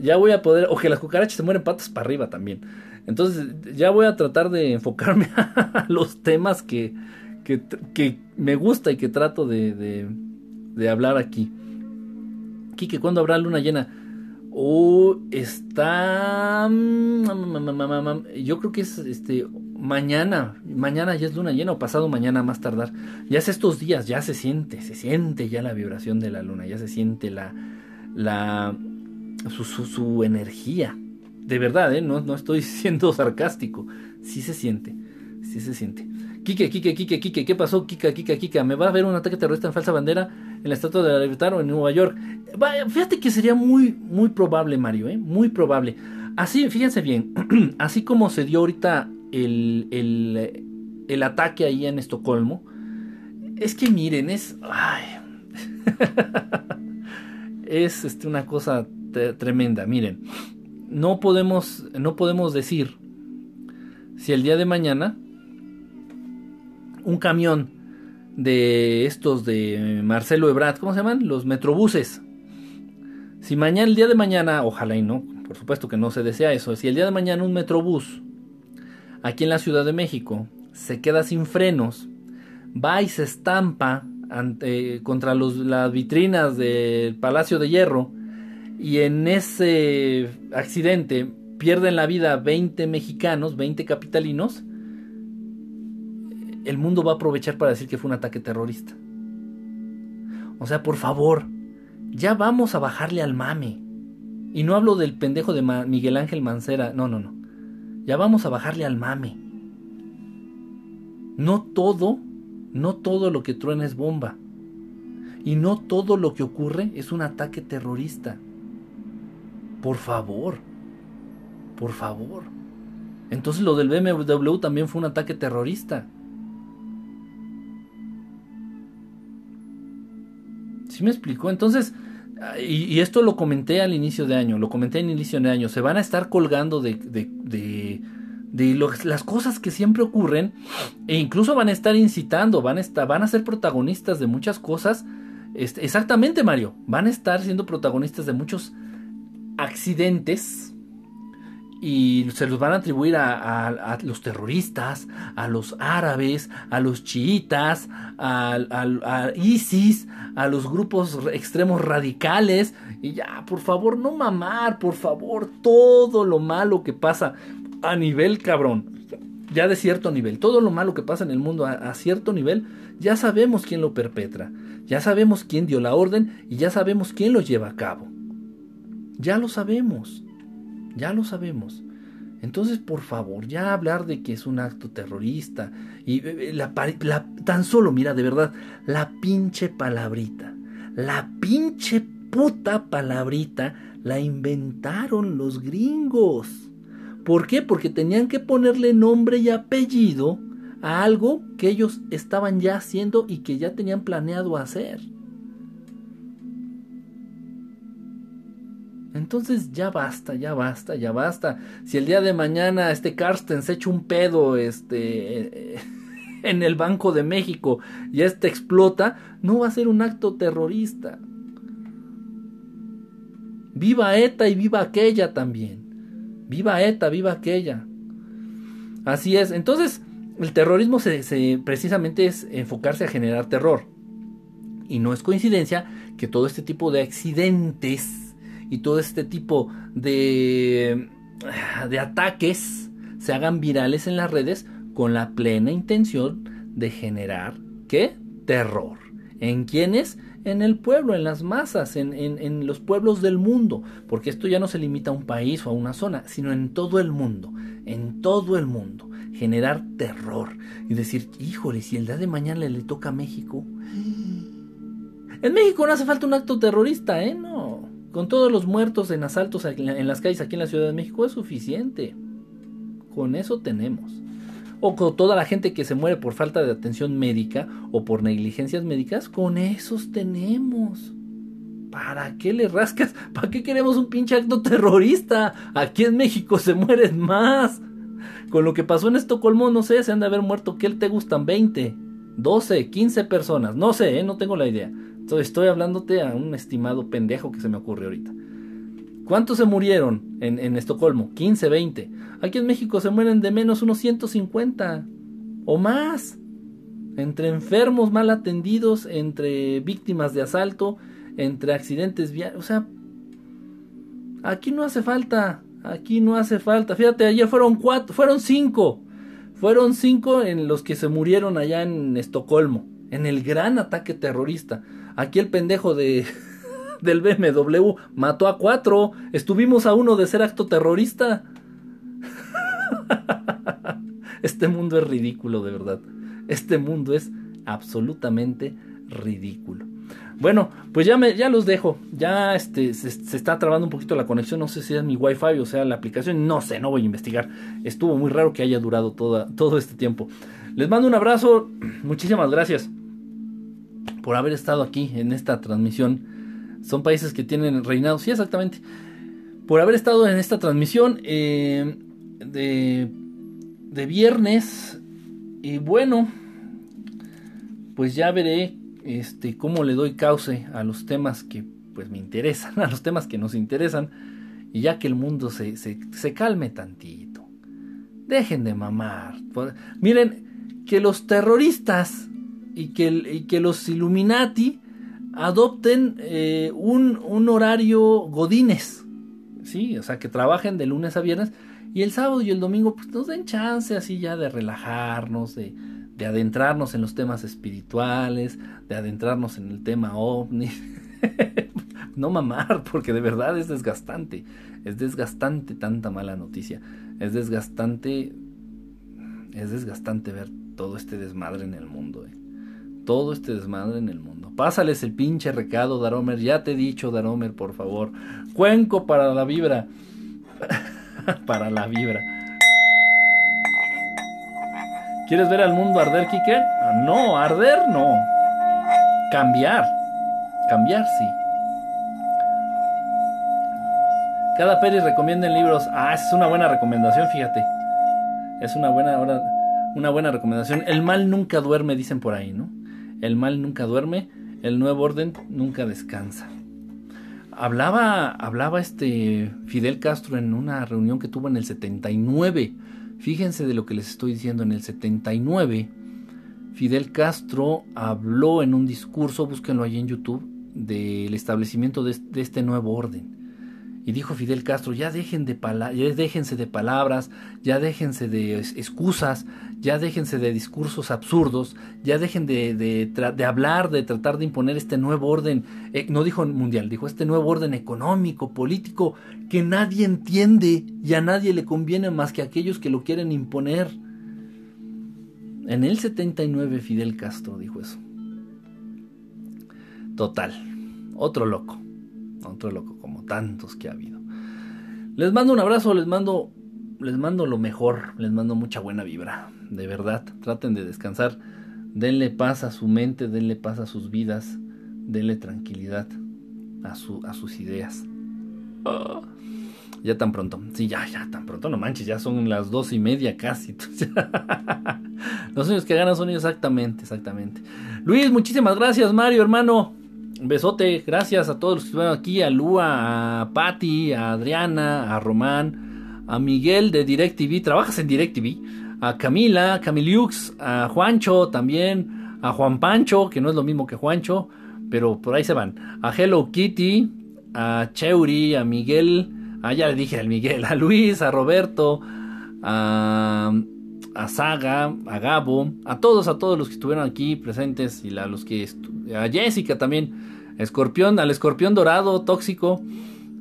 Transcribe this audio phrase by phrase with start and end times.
[0.00, 2.60] ya voy a poder, o que las cucarachas se mueren patas para arriba también.
[3.06, 6.94] Entonces, ya voy a tratar de enfocarme a los temas que,
[7.42, 7.62] que,
[7.94, 10.06] que me gusta y que trato de,
[10.74, 11.50] de, hablar aquí.
[12.76, 13.88] Quique, ¿cuándo habrá luna llena?
[14.52, 16.68] Oh, está.
[16.70, 17.24] Mm,
[18.44, 19.46] yo creo que es este
[19.78, 20.60] mañana.
[20.66, 22.92] Mañana ya es luna llena o pasado mañana más tardar.
[23.28, 26.66] Ya es estos días, ya se siente, se siente ya la vibración de la luna,
[26.66, 27.54] ya se siente la.
[28.14, 28.76] la
[29.50, 30.96] su, su, energía.
[31.40, 32.00] De verdad, ¿eh?
[32.00, 33.86] no, no estoy siendo sarcástico.
[34.22, 34.94] Sí se siente,
[35.42, 36.06] sí se siente.
[36.44, 37.86] Kike, Kike, Kike, Kike, ¿qué pasó?
[37.86, 40.28] Kika, Kika, Kika, ¿me va a haber un ataque terrorista en falsa bandera
[40.62, 42.16] en la Estatua de la Libertad o en Nueva York?
[42.88, 45.18] fíjate que sería muy, muy probable, Mario, ¿eh?
[45.18, 45.96] Muy probable.
[46.36, 47.34] Así, fíjense bien,
[47.78, 50.64] así como se dio ahorita el, el,
[51.08, 52.64] el ataque ahí en Estocolmo,
[53.56, 54.56] es que miren, es...
[57.68, 60.22] Es este, una cosa tremenda, miren.
[60.88, 62.96] No podemos, no podemos decir
[64.16, 65.16] si el día de mañana
[67.04, 67.70] un camión
[68.36, 71.26] de estos de Marcelo Ebrard, ¿cómo se llaman?
[71.26, 72.22] Los metrobuses.
[73.40, 76.52] Si mañana, el día de mañana, ojalá y no, por supuesto que no se desea
[76.52, 78.22] eso, si el día de mañana un metrobús
[79.22, 82.08] aquí en la Ciudad de México se queda sin frenos,
[82.74, 84.04] va y se estampa
[85.02, 88.12] contra las vitrinas del Palacio de Hierro
[88.78, 94.62] y en ese accidente pierden la vida 20 mexicanos, 20 capitalinos,
[96.64, 98.94] el mundo va a aprovechar para decir que fue un ataque terrorista.
[100.60, 101.46] O sea, por favor,
[102.10, 103.80] ya vamos a bajarle al mame.
[104.52, 107.34] Y no hablo del pendejo de Miguel Ángel Mancera, no, no, no.
[108.06, 109.36] Ya vamos a bajarle al mame.
[111.36, 112.18] No todo,
[112.72, 114.36] no todo lo que truena es bomba.
[115.44, 118.38] Y no todo lo que ocurre es un ataque terrorista.
[119.82, 120.58] Por favor.
[121.76, 122.44] Por favor.
[123.30, 126.06] Entonces lo del BMW también fue un ataque terrorista.
[130.88, 131.50] ¿Sí me explicó?
[131.50, 131.94] Entonces,
[132.60, 135.80] y, esto lo comenté al inicio de año, lo comenté al inicio de año, se
[135.80, 138.00] van a estar colgando de, de,
[139.04, 140.54] las cosas que siempre ocurren
[141.06, 145.04] e incluso van a estar incitando, van a, van a ser protagonistas de muchas cosas.
[145.54, 148.72] Este, exactamente, Mario, van a estar siendo protagonistas de muchos
[149.58, 150.74] accidentes
[151.80, 155.06] y se los van a atribuir a, los terroristas,
[155.36, 157.88] a los árabes, a los chiitas,
[158.18, 162.74] a, ISIS, a los grupos extremos radicales.
[163.00, 167.34] Y ya, por favor, no mamar, por favor, todo lo malo que pasa
[167.82, 169.06] a nivel cabrón,
[169.52, 172.66] ya de cierto nivel, todo lo malo que pasa en el mundo a cierto nivel,
[172.98, 174.50] ya sabemos quién lo perpetra,
[174.84, 178.17] ya sabemos quién dio la orden y ya sabemos quién lo lleva a cabo.
[179.18, 180.24] Ya lo sabemos,
[180.96, 181.82] ya lo sabemos.
[182.40, 185.72] Entonces, por favor, ya hablar de que es un acto terrorista
[186.06, 188.52] y eh, eh, tan solo, mira, de verdad,
[188.86, 190.54] la pinche palabrita,
[190.94, 193.74] la pinche puta palabrita
[194.04, 196.70] la inventaron los gringos.
[197.24, 197.60] ¿Por qué?
[197.60, 200.38] Porque tenían que ponerle nombre y apellido
[200.80, 205.00] a algo que ellos estaban ya haciendo y que ya tenían planeado hacer.
[209.18, 211.58] Entonces ya basta, ya basta, ya basta.
[211.84, 215.76] Si el día de mañana este Carsten se echa un pedo este,
[216.42, 217.80] en el Banco de México
[218.12, 221.18] y este explota, no va a ser un acto terrorista.
[223.74, 226.46] Viva ETA y viva aquella también.
[226.48, 227.84] Viva ETA, viva aquella.
[229.04, 229.50] Así es.
[229.50, 230.00] Entonces,
[230.38, 233.82] el terrorismo se, precisamente es enfocarse a generar terror.
[234.88, 238.27] Y no es coincidencia que todo este tipo de accidentes
[238.70, 241.08] y todo este tipo de,
[241.88, 247.54] de ataques se hagan virales en las redes con la plena intención de generar
[247.88, 248.16] ¿qué?
[248.46, 248.98] terror.
[249.40, 250.18] ¿En quiénes?
[250.44, 253.82] En el pueblo, en las masas, en, en, los pueblos del mundo.
[254.08, 256.70] Porque esto ya no se limita a un país o a una zona, sino en
[256.74, 257.52] todo el mundo.
[257.86, 259.08] En todo el mundo.
[259.34, 260.56] Generar terror.
[260.88, 263.64] Y decir, híjole, si el día de mañana le, le toca a México.
[265.42, 267.34] En México no hace falta un acto terrorista, ¿eh?
[267.34, 267.87] No.
[268.12, 271.24] Con todos los muertos en asaltos en las calles aquí en la Ciudad de México
[271.24, 272.14] es suficiente.
[273.14, 274.10] Con eso tenemos.
[274.80, 278.22] O con toda la gente que se muere por falta de atención médica o por
[278.22, 281.12] negligencias médicas, con esos tenemos.
[281.90, 283.14] ¿Para qué le rascas?
[283.34, 285.54] ¿Para qué queremos un pinche acto terrorista?
[285.74, 287.80] Aquí en México se mueren más.
[288.50, 291.08] Con lo que pasó en Estocolmo, no sé, se han de haber muerto, ¿qué te
[291.08, 291.44] gustan?
[291.44, 291.94] 20,
[292.36, 293.76] 12, 15 personas.
[293.76, 294.22] No sé, ¿eh?
[294.22, 294.90] no tengo la idea.
[295.36, 298.32] Estoy hablándote a un estimado pendejo que se me ocurre ahorita.
[299.26, 301.34] ¿Cuántos se murieron en, Estocolmo?
[301.34, 302.10] 15, 20.
[302.40, 305.06] Aquí en México se mueren de menos unos 150
[305.66, 306.38] o más.
[307.18, 310.96] Entre enfermos mal atendidos, entre víctimas de asalto,
[311.36, 312.56] entre accidentes viales.
[312.56, 312.86] O sea,
[314.42, 315.62] aquí no hace falta.
[315.82, 316.96] Aquí no hace falta.
[316.96, 319.02] Fíjate, ayer fueron cuatro, fueron cinco.
[319.54, 322.86] Fueron cinco en los que se murieron allá en Estocolmo.
[323.10, 324.82] En el gran ataque terrorista.
[325.18, 326.24] Aquí el pendejo de
[327.02, 329.10] del BMW mató a cuatro.
[329.32, 331.42] Estuvimos a uno de ser acto terrorista.
[334.40, 335.98] Este mundo es ridículo, de verdad.
[336.46, 337.32] Este mundo es
[337.66, 338.72] absolutamente
[339.08, 339.84] ridículo.
[340.38, 341.98] Bueno, pues ya, me, ya los dejo.
[342.12, 344.60] Ya este, se, está trabando un poquito la conexión.
[344.60, 346.46] No sé si es mi wifi o sea la aplicación.
[346.46, 347.48] No sé, no voy a investigar.
[347.82, 350.28] Estuvo muy raro que haya durado todo este tiempo.
[350.76, 351.68] Les mando un abrazo.
[352.04, 352.88] Muchísimas gracias
[354.22, 356.78] por haber estado aquí en esta transmisión.
[356.82, 358.80] Son países que tienen reinado, sí, exactamente.
[359.66, 361.96] Por haber estado en esta transmisión eh,
[362.38, 363.10] de,
[363.90, 365.00] de viernes.
[365.62, 366.28] Y bueno,
[367.94, 371.64] pues ya veré este, cómo le doy cauce a los temas que
[371.94, 374.10] pues me interesan, a los temas que nos interesan.
[374.72, 377.48] Y ya que el mundo se, se, se calme tantito.
[378.26, 379.36] Dejen de mamar.
[380.00, 382.27] Miren, que los terroristas
[382.78, 382.90] y
[383.44, 384.78] que, los Illuminati
[385.34, 389.04] adopten eh, un, un, horario godines,
[389.64, 389.98] ¿sí?
[389.98, 391.52] O sea, que trabajen de lunes a viernes
[391.92, 395.74] y el sábado y el domingo pues nos den chance así ya de relajarnos, de,
[396.16, 398.58] de adentrarnos en los temas espirituales,
[398.88, 400.70] de adentrarnos en el tema ovni.
[402.16, 404.44] no mamar, porque de verdad es desgastante.
[404.84, 406.80] Es desgastante tanta mala noticia.
[407.18, 408.32] Es desgastante.
[409.52, 412.24] Es desgastante ver todo este desmadre en el mundo.
[412.24, 412.47] Eh.
[413.08, 414.50] Todo este desmadre en el mundo.
[414.54, 416.40] Pásales el pinche recado, Daromer.
[416.40, 418.10] Ya te he dicho, Daromer, por favor.
[418.52, 419.86] Cuenco para la vibra.
[421.46, 422.20] para la vibra.
[425.26, 426.60] ¿Quieres ver al mundo arder, Kike?
[427.06, 428.14] No, arder no.
[429.32, 429.86] Cambiar.
[430.68, 431.24] Cambiar, sí.
[434.58, 435.88] Cada peri recomienda libros.
[435.92, 437.64] Ah, es una buena recomendación, fíjate.
[438.60, 439.18] Es una buena,
[439.96, 440.84] una buena recomendación.
[440.86, 442.68] El mal nunca duerme, dicen por ahí, ¿no?
[443.20, 444.28] El mal nunca duerme,
[444.62, 446.48] el nuevo orden nunca descansa.
[447.50, 452.72] Hablaba, hablaba este Fidel Castro en una reunión que tuvo en el 79.
[453.18, 455.88] Fíjense de lo que les estoy diciendo en el 79.
[456.74, 462.94] Fidel Castro habló en un discurso, búsquenlo ahí en YouTube, del establecimiento de, este nuevo
[462.94, 463.37] orden.
[464.08, 467.30] Y dijo Fidel Castro, ya, dejen de ya déjense de palabras,
[467.62, 469.44] ya déjense de excusas,
[469.82, 474.96] ya déjense de discursos absurdos, ya dejen de, de, hablar, de tratar de imponer este
[474.96, 479.12] nuevo orden, eh, no dijo mundial, dijo este nuevo orden económico, político,
[479.50, 483.30] que nadie entiende y a nadie le conviene más que a aquellos que lo quieren
[483.30, 483.90] imponer.
[485.66, 487.98] En el 79 Fidel Castro dijo eso.
[490.16, 490.54] Total,
[491.14, 491.78] otro loco,
[492.42, 492.97] otro loco
[493.28, 494.20] tantos que ha habido.
[495.16, 496.52] Les mando un abrazo, les mando
[497.00, 500.24] les mando lo mejor, les mando mucha buena vibra, de verdad.
[500.42, 501.38] Traten de descansar,
[501.94, 506.08] denle paz a su mente, denle paz a sus vidas, denle tranquilidad
[506.82, 508.04] a, su, a sus ideas.
[510.02, 512.98] Ya tan pronto, sí, ya, ya tan pronto, no manches, ya son las dos y
[512.98, 513.76] media casi.
[515.54, 517.60] Los sueños que ganan son exactamente, exactamente.
[518.04, 519.97] Luis, muchísimas gracias, Mario, hermano.
[520.40, 525.20] Besote, gracias a todos los que estuvieron aquí, a Lua, a Patti, a Adriana, a
[525.20, 528.56] Román, a Miguel de DirecTV, trabajas en DirecTV,
[529.00, 533.96] a Camila, Camiliux, a Juancho también, a Juan Pancho, que no es lo mismo que
[533.96, 534.48] Juancho,
[534.90, 537.10] pero por ahí se van, a Hello Kitty,
[537.54, 539.30] a Cheuri, a Miguel,
[539.62, 542.00] ah ya le dije al Miguel, a Luis, a Roberto,
[542.62, 543.52] a
[544.18, 548.26] a Saga, a Gabo, a todos, a todos los que estuvieron aquí presentes y a
[548.26, 548.68] los que
[549.14, 552.82] a Jessica también, Escorpión, al Escorpión Dorado, tóxico,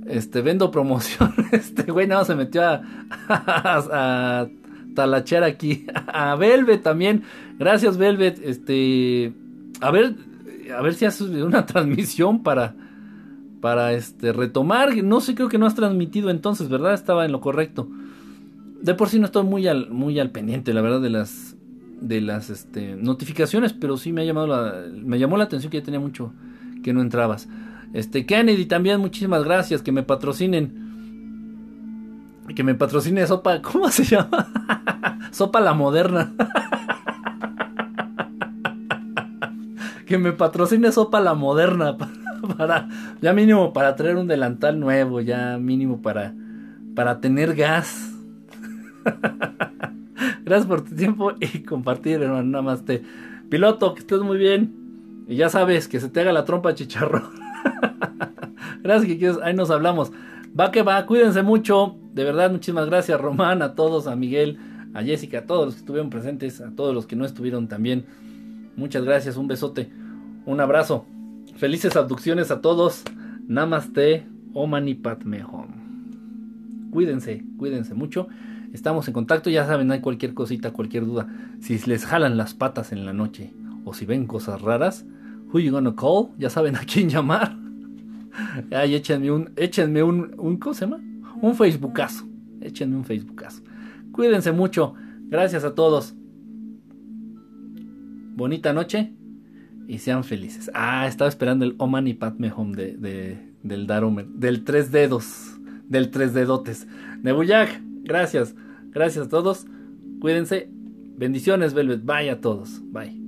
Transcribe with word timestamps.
este, 0.06 0.42
vendo 0.42 0.70
promoción, 0.72 1.34
este 1.52 1.92
güey 1.92 2.06
nada 2.06 2.26
se 2.26 2.36
metió 2.36 2.62
a, 2.70 2.84
a, 3.28 4.48
talachar 4.94 5.44
aquí, 5.44 5.88
a 6.14 6.36
Velvet 6.36 6.84
también, 6.84 7.24
gracias 7.58 7.98
Velvet, 7.98 8.40
este, 8.44 9.34
a 9.82 9.90
ver, 9.90 10.14
a 10.78 10.82
ver 10.84 10.94
si 10.94 11.06
haces 11.06 11.22
una 11.22 11.66
transmisión 11.66 12.44
para, 12.44 12.76
para 13.62 13.94
este, 13.94 14.32
retomar, 14.32 14.96
no 14.98 15.22
sé, 15.22 15.34
creo 15.34 15.50
que 15.50 15.58
no 15.58 15.66
has 15.66 15.74
transmitido 15.74 16.30
entonces, 16.30 16.70
¿verdad? 16.70 16.94
Estaba 16.94 17.26
en 17.26 17.32
lo 17.32 17.42
correcto 17.42 17.90
de 18.82 18.94
por 18.94 19.10
sí 19.10 19.20
no 19.20 19.26
estoy 19.26 19.44
muy 19.44 19.68
al, 19.68 19.90
muy 19.90 20.20
al 20.20 20.32
pendiente, 20.32 20.74
la 20.74 20.82
verdad, 20.82 21.02
de 21.02 21.10
las 21.10 21.58
de 22.02 22.22
las 22.22 22.50
este, 22.50 22.96
notificaciones, 22.96 23.74
pero 23.74 23.98
sí 23.98 24.14
me 24.14 24.22
ha 24.22 24.26
llamado 24.26 24.48
la, 24.48 24.86
me 24.94 25.20
llamó 25.20 25.38
la 25.38 25.46
atención 25.46 25.72
que 25.72 25.80
ya 25.80 25.84
tenía 25.84 26.00
mucho 26.00 26.32
que 26.84 26.94
no 26.94 27.02
entrabas. 27.02 27.48
Este 27.94 28.26
Kennedy 28.26 28.66
también 28.66 29.00
muchísimas 29.00 29.44
gracias 29.44 29.82
que 29.82 29.92
me 29.92 30.04
patrocinen. 30.04 30.86
Que 32.56 32.64
me 32.64 32.76
patrocine 32.76 33.26
sopa, 33.28 33.62
¿cómo 33.74 33.90
se 33.90 34.04
llama? 34.04 34.48
sopa 35.32 35.60
la 35.60 35.74
moderna. 35.74 36.34
que 40.06 40.18
me 40.18 40.32
patrocine 40.32 40.92
sopa 40.92 41.20
la 41.20 41.34
moderna 41.34 41.98
para 42.58 42.88
ya 43.22 43.34
mínimo 43.34 43.74
para 43.74 43.96
traer 43.96 44.16
un 44.16 44.28
delantal 44.28 44.80
nuevo, 44.80 45.22
ya 45.22 45.58
mínimo 45.58 46.02
para 46.02 46.34
para 46.96 47.20
tener 47.20 47.56
gas. 47.56 48.17
Gracias 50.46 50.68
por 50.68 50.82
tu 50.82 50.96
tiempo 50.96 51.34
y 51.40 51.60
compartir, 51.60 52.22
hermano. 52.22 52.44
Nada 52.44 52.62
más 52.62 52.86
te. 52.86 53.04
Piloto, 53.50 53.94
que 53.94 54.02
estés 54.02 54.22
muy 54.22 54.38
bien. 54.38 55.26
Y 55.28 55.36
ya 55.36 55.50
sabes, 55.50 55.88
que 55.88 56.00
se 56.00 56.10
te 56.10 56.22
haga 56.22 56.32
la 56.32 56.46
trompa 56.46 56.74
chicharro. 56.74 57.30
gracias, 58.84 59.18
que 59.18 59.36
Ahí 59.44 59.54
nos 59.54 59.70
hablamos. 59.70 60.12
Va 60.58 60.72
que 60.72 60.82
va, 60.82 61.06
cuídense 61.06 61.44
mucho. 61.44 61.98
De 62.14 62.24
verdad, 62.24 62.52
muchísimas 62.52 62.88
gracias, 62.88 63.20
Román, 63.20 63.62
a 63.62 63.76
todos, 63.76 64.08
a 64.08 64.16
Miguel, 64.16 64.58
a 64.94 65.04
Jessica, 65.04 65.40
a 65.40 65.46
todos 65.46 65.66
los 65.66 65.76
que 65.76 65.80
estuvieron 65.82 66.10
presentes, 66.10 66.62
a 66.62 66.72
todos 66.72 66.96
los 66.96 67.06
que 67.06 67.16
no 67.16 67.26
estuvieron 67.26 67.68
también. 67.68 68.06
Muchas 68.76 69.04
gracias, 69.04 69.38
un 69.38 69.48
besote, 69.48 69.90
un 70.46 70.60
abrazo. 70.60 71.06
Felices 71.58 71.96
abducciones 71.96 72.52
a 72.52 72.62
todos. 72.62 73.04
Namaste, 73.48 74.26
Omani 74.54 74.96
Padme 74.96 75.44
Cuídense, 76.92 77.44
cuídense 77.58 77.94
mucho. 77.94 78.28
Estamos 78.74 79.08
en 79.08 79.14
contacto, 79.14 79.50
ya 79.50 79.66
saben, 79.66 79.92
hay 79.92 80.02
cualquier 80.02 80.34
cosita, 80.34 80.72
cualquier 80.72 81.06
duda. 81.06 81.28
Si 81.62 81.78
les 81.80 82.06
jalan 82.06 82.38
las 82.38 82.54
patas 82.54 82.92
en 82.92 83.06
la 83.06 83.14
noche 83.14 83.54
o 83.86 83.94
si 83.94 84.06
ven 84.06 84.28
cosas 84.28 84.62
raras, 84.62 85.06
who 85.52 85.60
you 85.60 85.72
gonna 85.72 85.96
call? 85.96 86.30
Ya 86.38 86.50
saben 86.50 86.76
a 86.76 86.80
quién 86.80 87.10
llamar. 87.10 87.58
Ay, 88.72 88.96
échenme 88.96 89.32
un, 89.32 89.52
échenme 89.56 90.04
un, 90.04 90.36
un, 90.38 90.58
¿cómo 90.58 90.74
se 90.74 90.86
llama? 90.86 91.00
Un 91.42 91.56
Facebookazo. 91.56 92.26
Échenme 92.62 92.98
un 92.98 93.06
Facebookazo. 93.06 93.64
Cuídense 94.12 94.52
mucho. 94.52 94.94
Gracias 95.30 95.64
a 95.64 95.74
todos. 95.76 96.14
Bonita 98.36 98.74
noche 98.74 99.14
y 99.88 100.00
sean 100.00 100.24
felices. 100.24 100.70
Ah, 100.74 101.08
estaba 101.08 101.30
esperando 101.30 101.66
el 101.66 101.76
Oman 101.78 102.08
y 102.08 102.14
Padme 102.14 102.52
Home 102.56 102.76
de, 102.76 102.98
de, 102.98 103.38
del 103.64 103.88
Daromer, 103.88 104.28
del 104.28 104.64
tres 104.64 104.92
dedos, 104.92 105.58
del 105.88 106.12
tres 106.12 106.34
dedotes. 106.34 106.88
Nebuyak, 107.24 107.82
Gracias. 108.08 108.56
Gracias 108.92 109.28
a 109.28 109.30
todos. 109.30 109.68
Cuídense. 110.20 110.70
Bendiciones, 111.18 111.74
Velvet. 111.74 112.04
Bye 112.04 112.30
a 112.30 112.42
todos. 112.42 112.82
Bye. 112.92 113.27